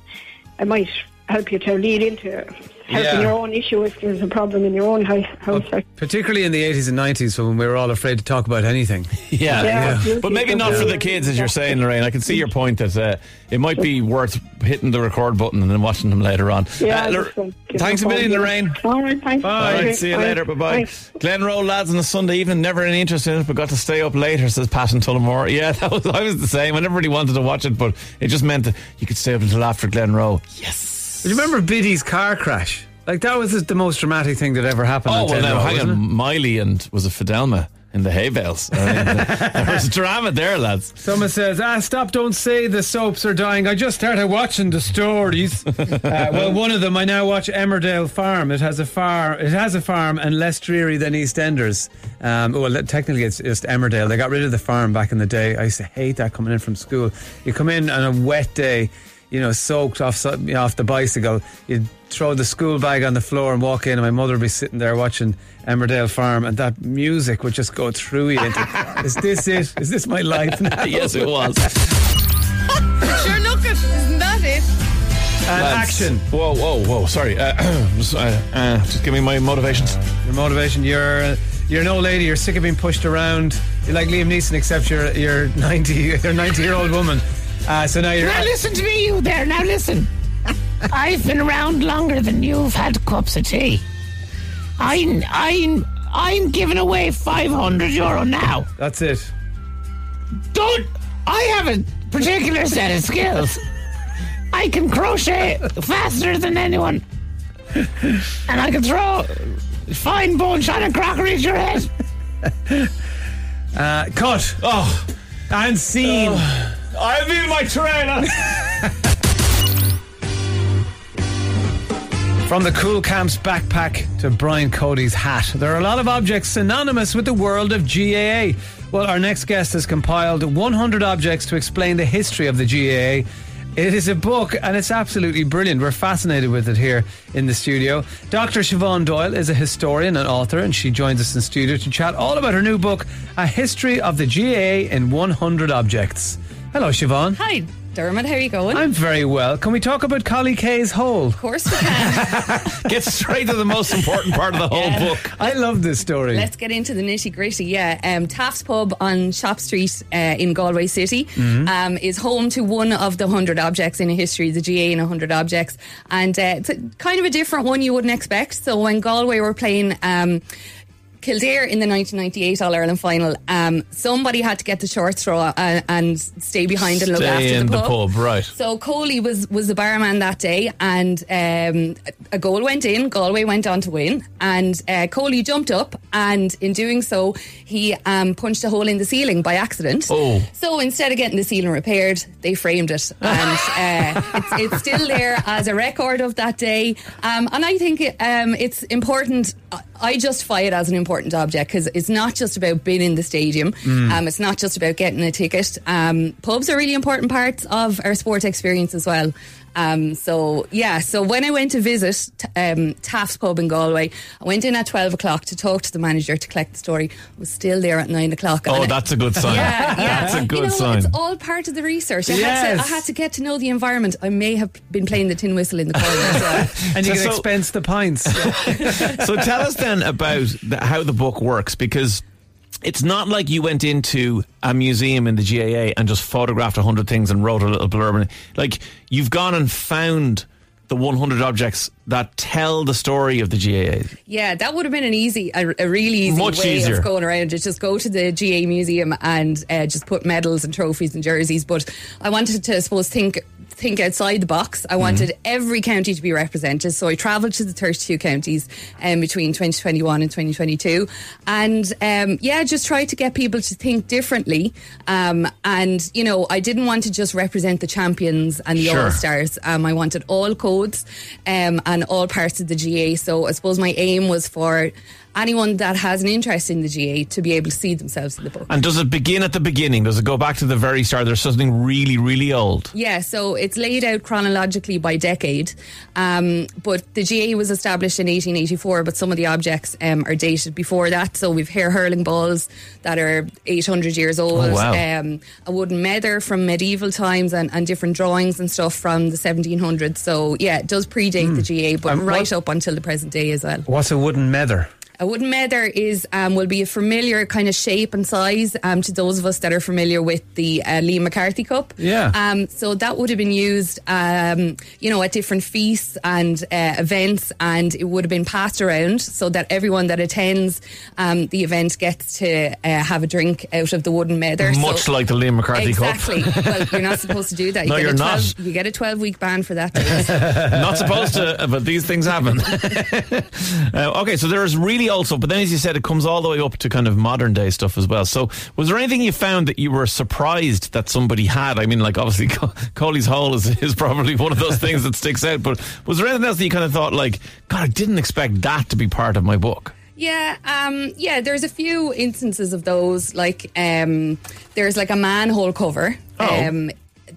[0.58, 0.88] it might
[1.28, 2.46] help you to lead into
[2.92, 3.20] helping Yeah.
[3.22, 5.24] your own issue if there's a problem in your own house.
[5.40, 5.64] house.
[5.72, 8.64] Like, particularly in the 80s and 90s when we were all afraid to talk about
[8.64, 9.06] anything.
[9.30, 9.62] Yeah,
[10.04, 10.18] Yeah.
[10.20, 12.02] but maybe not for the kids, as you're saying, Lorraine.
[12.04, 13.16] I can see your point that uh,
[13.50, 16.66] it might be worth hitting the record button and then watching them later on.
[16.80, 18.40] yeah, Uh, Lor- just, um, give thanks a million, call.
[18.40, 18.72] Lorraine.
[18.84, 19.44] All right, thanks.
[19.44, 20.44] All right, see you later.
[20.44, 20.82] Bye bye.
[21.18, 24.02] Glenroe lads on a Sunday evening, never any interest in it, but got to stay
[24.02, 25.50] up later, says Pat and Tullamore.
[25.50, 26.74] Yeah, that was I was the same.
[26.76, 29.32] I never really wanted to watch it, but it just meant that you could stay
[29.34, 30.40] up until after Glenroe.
[31.22, 32.84] Do you remember Biddy's car crash?
[33.06, 35.14] Like that was the most dramatic thing that ever happened.
[35.14, 35.96] Oh on well, now hang on.
[35.96, 38.70] Miley and was it Fidelma in the hay bales?
[38.72, 38.94] I mean,
[39.66, 40.92] there was drama there, lads.
[40.96, 42.10] Someone says, "Ah, stop!
[42.10, 43.68] Don't say the soaps are dying.
[43.68, 48.10] I just started watching the stories." uh, well, one of them I now watch Emmerdale
[48.10, 48.50] Farm.
[48.50, 49.38] It has a farm.
[49.38, 51.88] It has a farm and less dreary than EastEnders.
[52.20, 54.08] Um, well, technically it's just Emmerdale.
[54.08, 55.56] They got rid of the farm back in the day.
[55.56, 57.12] I used to hate that coming in from school.
[57.44, 58.90] You come in on a wet day,
[59.32, 61.40] you know, soaked off you know, off the bicycle.
[61.66, 64.42] You'd throw the school bag on the floor and walk in, and my mother would
[64.42, 65.34] be sitting there watching
[65.66, 68.44] Emmerdale Farm, and that music would just go through you.
[68.44, 68.60] Into,
[69.04, 69.72] is this it?
[69.80, 70.84] Is this my life now?
[70.84, 71.56] yes, it was.
[71.56, 74.62] sure, look, it, isn't that it?
[75.48, 75.88] And Lads.
[75.88, 76.18] action.
[76.30, 77.06] Whoa, whoa, whoa!
[77.06, 77.56] Sorry, uh,
[77.96, 79.96] just, uh, uh, just give me my motivations.
[80.26, 80.84] Your motivation.
[80.84, 81.36] You're uh,
[81.68, 82.24] you're an old lady.
[82.24, 83.58] You're sick of being pushed around.
[83.86, 85.94] You're like Liam Neeson, except you're you're 90.
[85.94, 87.18] You're a 90 year old woman.
[87.68, 88.28] Uh, so now you're.
[88.28, 89.46] Now listen to me, you there.
[89.46, 90.06] Now listen.
[90.92, 93.80] I've been around longer than you've had cups of tea.
[94.78, 98.66] I'm I'm I'm giving away 500 euro now.
[98.78, 99.32] That's it.
[100.52, 100.86] Don't
[101.26, 103.58] I have a particular set of skills.
[104.52, 107.04] I can crochet faster than anyone.
[107.74, 109.22] And I can throw
[109.94, 111.88] fine bone shot crockery at your head.
[113.74, 114.54] Uh, cut.
[114.62, 115.06] Oh,
[115.50, 116.38] and scene.
[116.98, 118.26] I'll be my trailer.
[122.46, 126.50] From the Cúl Camps backpack to Brian Cody's hat, there are a lot of objects
[126.50, 128.58] synonymous with the world of GAA.
[128.90, 133.26] Well, our next guest has compiled 100 objects to explain the history of the GAA.
[133.74, 135.80] It is a book and it's absolutely brilliant.
[135.80, 138.04] We're fascinated with it here in the studio.
[138.28, 138.60] Dr.
[138.60, 142.14] Siobhan Doyle is a historian and author, and she joins us in studio to chat
[142.14, 143.06] all about her new book,
[143.38, 146.36] A History of the GAA in 100 Objects.
[146.72, 147.34] Hello, Siobhan.
[147.36, 148.24] Hi, Dermot.
[148.24, 148.78] How are you going?
[148.78, 149.58] I'm very well.
[149.58, 151.26] Can we talk about Collie Kay's hole?
[151.26, 152.60] Of course we can.
[152.88, 154.98] Get straight to the most important part of the whole Yeah.
[155.10, 155.38] book.
[155.38, 156.34] I love this story.
[156.34, 157.66] Let's get into the nitty gritty.
[157.66, 161.64] Yeah, um, Taaffes Pub on Shop Street uh, in Galway City Mm-hmm.
[161.64, 161.68] Mhm.
[161.68, 164.98] um, is home to one of the 100 objects in a history, the GAA in
[164.98, 165.76] 100 objects.
[166.10, 168.54] And uh, it's a, kind of a different one you wouldn't expect.
[168.54, 169.94] So when Galway were playing.
[170.02, 170.40] Um,
[171.22, 175.52] Kildare in the 1998 All Ireland final, um, somebody had to get the short straw
[175.56, 178.10] and, and stay behind and look Stay after in the the pub.
[178.12, 178.44] pub, right.
[178.44, 181.94] So Coley was was the barman that day, and um,
[182.32, 183.08] a goal went in.
[183.08, 187.34] Galway went on to win, and uh, Coley jumped up, and in doing so,
[187.64, 190.06] he um, punched a hole in the ceiling by accident.
[190.10, 190.42] Oh.
[190.52, 195.06] So instead of getting the ceiling repaired, they framed it, and uh, it's, it's still
[195.06, 196.96] there as a record of that day.
[197.22, 199.54] Um, and I think um, it's important.
[199.70, 203.02] I- I justify it as an important important object because it's not just about being
[203.02, 203.72] in the stadium.
[203.72, 204.10] Mm.
[204.10, 205.76] Um, it's not just about getting a ticket.
[205.86, 209.32] Um, pubs are really important parts of our sport experience as well.
[209.74, 214.44] Um, so yeah, so when I went to visit um, Taaffes Pub in Galway, I
[214.44, 217.10] went in at twelve o'clock to talk to the manager to collect the story.
[217.10, 218.66] I was still there at nine o'clock.
[218.68, 219.54] Oh, And- that's a good sign.
[219.56, 220.20] Yeah, yeah.
[220.20, 220.98] That's a good you know, sign.
[220.98, 222.28] It's all part of the research.
[222.28, 222.80] I, had Yes.
[222.86, 224.16] to, I had to get to know the environment.
[224.22, 226.68] I may have been playing the tin whistle in the corner as well.
[226.96, 228.22] And you So- can so- expense the pints.
[229.26, 232.22] so tell us then about the, how the book works because
[232.82, 236.80] it's not like you went into a museum in the GAA and just photographed a
[236.80, 238.30] 100 things and wrote a little blurb.
[238.56, 238.78] Like
[239.10, 240.44] you've gone and found
[240.88, 244.06] the 100 objects that tell the story of the GAA.
[244.26, 246.98] Yeah, that would have been an easy, a, a really easy Much way easier.
[246.98, 247.58] of going around it.
[247.62, 251.64] Just go to the GAA museum and uh, just put medals and trophies and jerseys.
[251.64, 251.88] But
[252.20, 253.40] I wanted to, I suppose, think
[253.74, 254.84] think outside the box.
[254.90, 255.40] I wanted Mm-hmm.
[255.44, 258.68] every county to be represented, so I travelled to the 32 counties
[259.02, 261.06] um, between 2021 and 2022,
[261.46, 264.72] and um, yeah, just try to get people to think differently.
[265.06, 269.04] Um, and you know, I didn't want to just represent the champions and the Sure.
[269.04, 269.58] all stars.
[269.62, 271.04] Um, I wanted all codes
[271.46, 273.16] um, and all parts of the GAA.
[273.16, 274.90] So I suppose my aim was for
[275.34, 278.44] anyone that has an interest in the GAA to be able to see themselves in
[278.44, 278.66] the book.
[278.70, 280.04] And does it begin at the beginning?
[280.04, 281.24] Does it go back to the very start?
[281.24, 282.90] There's something really, really old.
[282.94, 285.72] Yeah, so it's laid out chronologically by decade.
[286.16, 290.34] Um, but the GAA was established in 1884, but some of the objects um, are
[290.34, 291.36] dated before that.
[291.36, 292.68] So we've hair hurling balls
[293.02, 295.20] that are 800 years old, Oh, wow.
[295.20, 299.36] um, a wooden mether from medieval times, and, and different drawings and stuff from the
[299.36, 300.18] 1700s.
[300.18, 303.50] So yeah, it does predate the GAA, but right what- up until the present day
[303.52, 303.78] as well.
[303.86, 304.88] What's a wooden mether?
[305.22, 309.02] A wooden mether is um, will be a familiar kind of shape and size um,
[309.02, 311.94] to those of us that are familiar with the uh, Liam McCarthy Cup.
[311.96, 312.32] Yeah.
[312.34, 316.96] Um, so that would have been used, um, you know, at different feasts and uh,
[316.98, 320.80] events, and it would have been passed around so that everyone that attends
[321.18, 324.72] um, the event gets to uh, have a drink out of the wooden mether.
[324.80, 326.42] Much so, like the Liam McCarthy exactly.
[326.42, 326.56] Cup.
[326.56, 326.72] Exactly.
[326.72, 327.86] well, you're not supposed to do that.
[327.86, 328.66] You No, get you're a 12, not.
[328.66, 329.94] You get a 12 week ban for that.
[330.72, 332.60] Not supposed to, but these things happen.
[333.94, 336.48] uh, okay, so there's really also, but then as you said, it comes all the
[336.48, 338.24] way up to kind of modern day stuff as well.
[338.24, 341.78] So, was there anything you found that you were surprised that somebody had?
[341.78, 345.14] I mean, like obviously, Co- Coley's Hole is, is probably one of those things that
[345.14, 345.62] sticks out.
[345.62, 348.62] But was there anything else that you kind of thought, like, God, I didn't expect
[348.62, 349.94] that to be part of my book?
[350.16, 351.40] Yeah, um, yeah.
[351.40, 353.34] There's a few instances of those.
[353.34, 354.38] Like, um,
[354.74, 356.16] there's like a manhole cover.
[356.38, 356.68] Oh.
[356.68, 356.90] Um,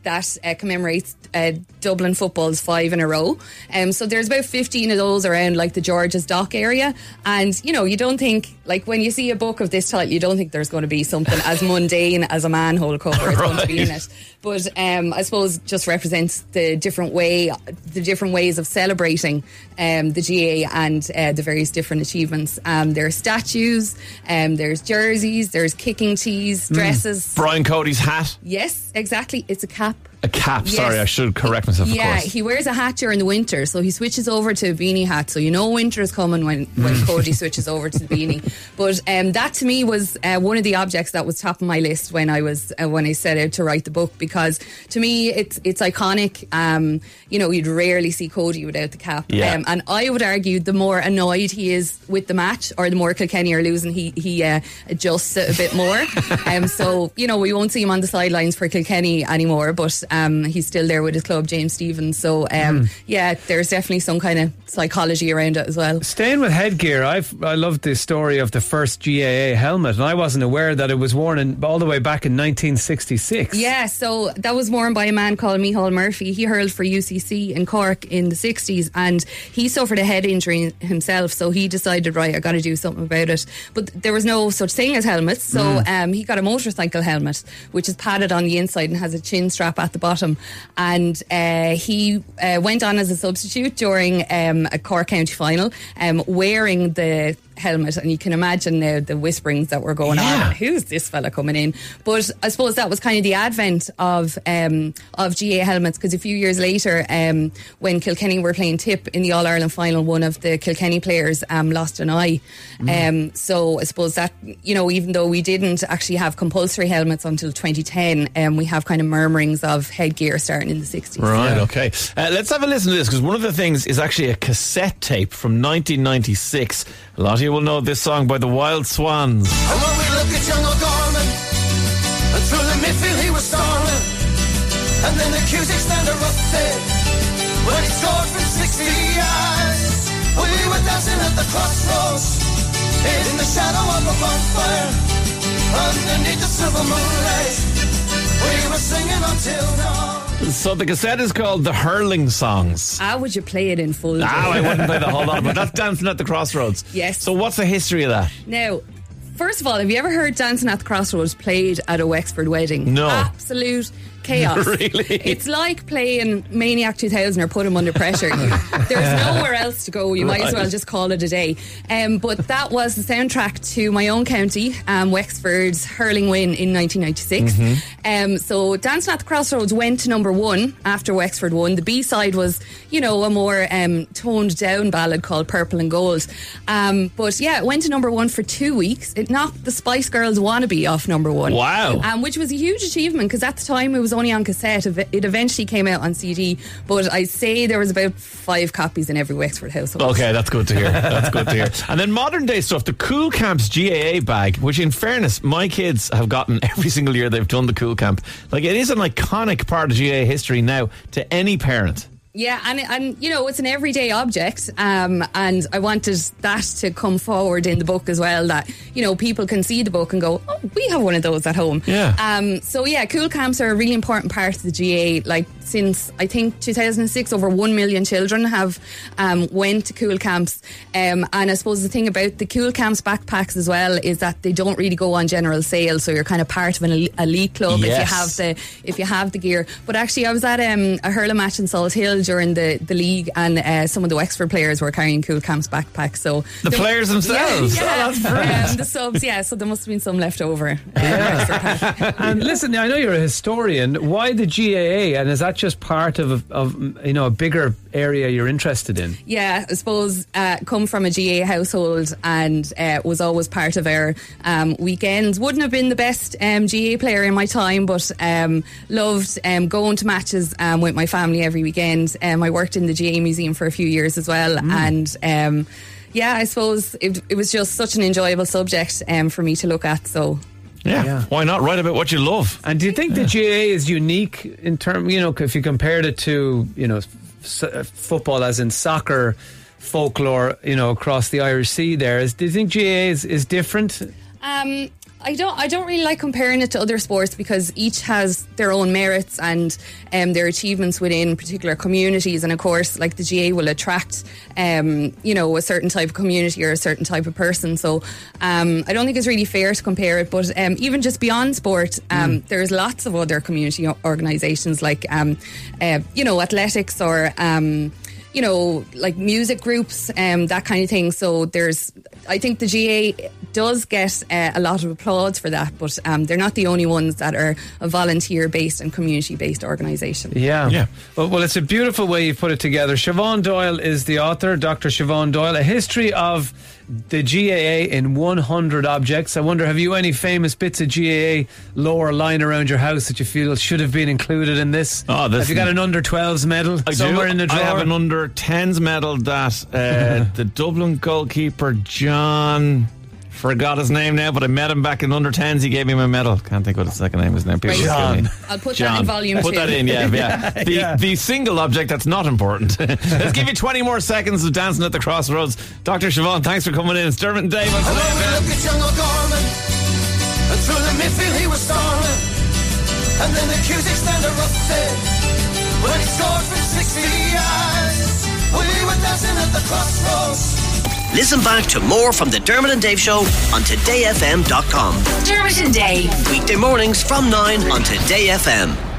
[0.03, 1.52] that uh, commemorates uh,
[1.82, 3.38] Dublin football's five in a row.
[3.74, 6.95] Um, so there's about 15 of those around like the George's Dock area.
[7.26, 10.10] And, you know, you don't think, like when you see a book of this type,
[10.10, 13.38] you don't think there's going to be something as mundane as a manhole cover is
[13.38, 14.07] going to be in it.
[14.41, 17.52] But um, I suppose just represents the different way,
[17.94, 19.44] the different ways of celebrating
[19.78, 22.60] um, the GAA and uh, the various different achievements.
[22.64, 23.95] Um, there are statues,
[24.30, 27.34] um, there's jerseys, there's kicking tees, dresses.
[27.36, 29.44] Brian Cody's hat, Yes, exactly.
[29.48, 29.95] It's a cap.
[30.26, 30.64] A cap.
[30.65, 30.76] Yes.
[30.76, 31.89] Sorry, I should correct myself.
[31.89, 35.06] Yeah, he wears a hat during the winter, so he switches over to a beanie
[35.07, 35.30] hat.
[35.30, 37.07] So you know winter is coming when, when Mm.
[37.07, 38.41] Cody switches over to the beanie.
[38.77, 41.68] But um, that to me was uh, one of the objects that was top of
[41.68, 44.60] my list when I was uh, when I set out to write the book because
[44.89, 46.45] to me it's it's iconic.
[46.53, 46.99] Um,
[47.30, 49.26] you know, you'd rarely see Cody without the cap.
[49.30, 49.53] Yeah.
[49.53, 52.95] Um, and I would argue the more annoyed he is with the match, or the
[52.95, 56.03] more Kilkenny are losing, he he uh, adjusts it a bit more.
[56.45, 59.95] um, so you know we won't see him on the sidelines for Kilkenny anymore, but
[60.11, 60.15] um,
[60.46, 62.18] he's still there with his club, James Stephens.
[62.18, 62.90] So um, Mm.
[63.08, 66.02] yeah, there's definitely some kind of psychology around it as well.
[66.02, 70.14] Staying with headgear, I've I love the story of the first GAA helmet, and I
[70.14, 73.56] wasn't aware that it was worn in, all the way back in 1966.
[73.56, 76.34] Yeah, so that was worn by a man called Micheál Murphy.
[76.34, 80.74] He hurled for UCC in Cork in the 60s and he suffered a head injury
[80.80, 81.32] himself.
[81.34, 83.46] So he decided, right, I got to do something about it.
[83.74, 85.44] But there was no such thing as helmets.
[85.44, 85.88] So Mm.
[86.04, 89.20] um, he got a motorcycle helmet, which is padded on the inside and has a
[89.22, 90.38] chin strap at the bottom.
[90.77, 95.72] And uh, he uh, went on as a substitute during um, a Cork County final,
[95.99, 97.98] um, wearing the helmet.
[97.98, 100.52] And you can imagine now the whisperings that were going on.
[100.56, 101.73] Who's this fella coming in?
[102.03, 106.14] But I suppose that was kind of the advent of um, of GAA helmets because
[106.14, 110.03] a few years later, um, when Kilkenny were playing Tipp in the All Ireland final,
[110.03, 112.41] one of the Kilkenny players um, lost an eye.
[112.88, 114.34] Um, so I suppose that
[114.64, 118.86] you know, even though we didn't actually have compulsory helmets until 2010, um, we have
[118.86, 121.22] kind of murmurings of headgear starting in the 60s.
[121.22, 121.91] Right, okay.
[122.18, 124.36] Uh, let's have a listen to this because one of the things is actually a
[124.36, 126.86] cassette tape from 1996.
[127.18, 129.46] A lot of you will know this song by the Wild Swans.
[129.46, 131.28] And when we look at young O'Gorman,
[132.34, 134.04] and through the midfield he was storming,
[135.06, 136.78] and then the Cusack stand erupted
[137.70, 139.82] when he scored from 60 yards.
[140.42, 142.26] We were dancing at the crossroads
[143.14, 144.90] in the shadow of a bonfire,
[145.86, 147.58] underneath the silver moonlight.
[148.42, 150.05] We were singing until dawn.
[150.44, 152.99] So the cassette is called The Hurling Songs.
[152.99, 154.20] How would you play it in full?
[154.24, 156.84] Ah, I wouldn't play the whole lot, but that's Dancing at the Crossroads.
[156.94, 157.22] Yes.
[157.22, 158.32] So what's the history of that?
[158.45, 158.82] Now,
[159.38, 162.48] first of all, have you ever heard Dancing at the Crossroads played at a Wexford
[162.48, 162.94] wedding?
[162.94, 163.07] No.
[163.10, 163.91] Absolute
[164.26, 164.65] chaos.
[164.76, 165.15] Really?
[165.23, 168.30] It's like playing Maniac 2000 or Put Put 'Em Under Pressure.
[168.89, 170.14] There's nowhere else to go.
[170.14, 171.56] You might as well just call it a day.
[171.89, 176.73] Um, but that was the soundtrack to my own county, um, Wexford's hurling win in
[176.73, 177.53] 1996.
[177.53, 177.77] Mhm.
[178.06, 181.76] Um, so Dancing at the Crossroads went to number one after Wexford won.
[181.76, 182.60] The B side was,
[182.91, 186.27] you know, a more um, toned down ballad called Purple and Gold.
[186.68, 189.14] Um, but yeah, it went to number one for two weeks.
[189.15, 191.53] It knocked the Spice Girls wannabe off number one.
[191.53, 191.99] Wow.
[192.03, 194.86] Um, which was a huge achievement because at the time it was only on cassette.
[194.86, 199.18] It eventually came out on CD, but I say there was about five copies in
[199.18, 200.12] every Wexford household.
[200.12, 200.92] Okay, that's good to hear.
[200.92, 201.66] That's good to hear.
[201.90, 206.10] And then modern day stuff, the Cúl Camps GAA bag, which in fairness, my kids
[206.14, 208.22] have gotten every single year they've done the Cúl Camp.
[208.52, 212.08] Like it is an iconic part of GAA history now to any parent.
[212.36, 216.91] Yeah, and and you know it's an everyday object, um, and I wanted that to
[216.91, 218.48] come forward in the book as well.
[218.48, 221.22] That you know people can see the book and go, oh, we have one of
[221.22, 221.82] those at home.
[221.86, 222.14] Yeah.
[222.20, 222.60] Um.
[222.60, 225.26] So yeah, Cúl Camps are a really important part of the GAA.
[225.26, 228.80] Like since I think 2006, over one million children have
[229.18, 230.62] um, went to Cúl Camps.
[230.94, 234.41] Um, and I suppose the thing about the Cúl Camps backpacks as well is that
[234.41, 237.56] they don't really go on general sale, so you're kind of part of an elite
[237.56, 239.66] club if you have the if you have the gear.
[239.86, 243.30] But actually, I was at um, a hurling match in Salthill during the, the league,
[243.35, 246.18] and uh, some of the Wexford players were carrying Cúl Camps backpacks.
[246.18, 247.76] So The players themselves?
[247.76, 248.07] yeah, Oh, yeah.
[248.07, 248.69] that's brilliant.
[248.72, 249.41] Um, the subs, yeah.
[249.41, 250.80] So there must have been some left over.
[250.95, 254.07] uh, and listen, I know you're a historian.
[254.10, 255.19] Why the GAA?
[255.19, 256.76] And is that just part of, of
[257.06, 259.18] you know a bigger area you're interested in?
[259.26, 263.88] Yeah, I suppose uh, come from a GAA household and uh, was always part of
[263.88, 264.14] our
[264.44, 265.40] um, weekends.
[265.40, 269.68] Wouldn't have been the best um, GAA player in my time, but um, loved um,
[269.68, 272.16] going to matches um, with my family every weekend.
[272.22, 275.16] Um, I worked in the GAA museum for a few years as well, and.
[275.24, 275.68] Um,
[276.12, 279.68] yeah, I suppose it, it was just such an enjoyable subject um, for me to
[279.68, 280.08] look at.
[280.08, 280.40] So
[280.86, 281.24] Yeah.
[281.24, 282.60] Why not write about what you love?
[282.64, 286.06] And do you think the GAA is unique in term, you know, if you compared
[286.06, 287.02] it to, you know,
[287.64, 289.36] uh, football as in soccer
[289.80, 293.46] folklore, you know, across the Irish Sea there, is, do you think GAA is, is
[293.46, 294.02] different?
[294.42, 294.90] Um,
[295.27, 295.57] I don't.
[295.57, 299.39] I don't really like comparing it to other sports because each has their own merits
[299.39, 299.76] and
[300.14, 302.43] um, their achievements within particular communities.
[302.43, 304.23] And of course, like the GAA will attract,
[304.56, 307.76] um, you know, a certain type of community or a certain type of person.
[307.76, 308.03] So
[308.39, 310.30] um, I don't think it's really fair to compare it.
[310.30, 315.38] But um, even just beyond sport, um, there's lots of other community organisations like, um,
[315.81, 317.34] uh, you know, athletics or.
[318.36, 321.12] You know, like music groups, um, that kind of thing.
[321.14, 321.91] So there's,
[322.28, 326.26] I think the GAA does get uh, a lot of applause for that, but um,
[326.26, 330.34] they're not the only ones that are a volunteer based and community based organisation.
[330.36, 330.68] Yeah.
[330.68, 330.88] Yeah.
[331.16, 332.95] Well, well, it's a beautiful way you put it together.
[332.95, 334.90] Siobhan Doyle is the author, Dr.
[334.90, 336.53] Siobhan Doyle, A History of
[336.88, 339.38] the GAA in 100 Objects.
[339.38, 343.20] I wonder, have you any famous bits of GAA lore lying around your house that
[343.20, 345.03] you feel should have been included in this?
[345.10, 347.32] Oh, this have you got an under 12s medal I somewhere do.
[347.32, 347.62] in the drawer?
[347.62, 352.88] I have an under 10s medal that uh, the Dublin goalkeeper John
[353.36, 355.62] forgot his name now, but I met him back in under 10s.
[355.62, 356.38] He gave me my medal.
[356.40, 357.56] Can't think what his second name is now.
[357.57, 358.30] People John.
[358.49, 359.60] I'll put that in volume Put two.
[359.60, 360.52] that in, yeah, yeah.
[360.56, 360.95] Yeah, the, yeah.
[360.95, 362.80] the single object that's not important.
[362.80, 365.56] Let's give you 20 more seconds of dancing at the crossroads.
[365.84, 366.07] Dr.
[366.07, 367.07] Siobhan, thanks for coming in.
[367.07, 369.45] It's Dermot and Dave on Hello, Today we look at young O'Gorman,
[370.52, 372.20] and through the midfield he was storming,
[373.22, 374.95] and then the Cusack stand erupted
[375.84, 377.02] when he scored from 60
[377.36, 377.99] yards.
[378.56, 380.74] We were dancing at the crossroads.
[381.16, 383.20] Listen back to more from the Dermot and Dave Show
[383.54, 385.02] on todayfm.com.
[385.24, 386.30] Dermot and Dave.
[386.30, 388.95] Weekday mornings from 9 on Today FM.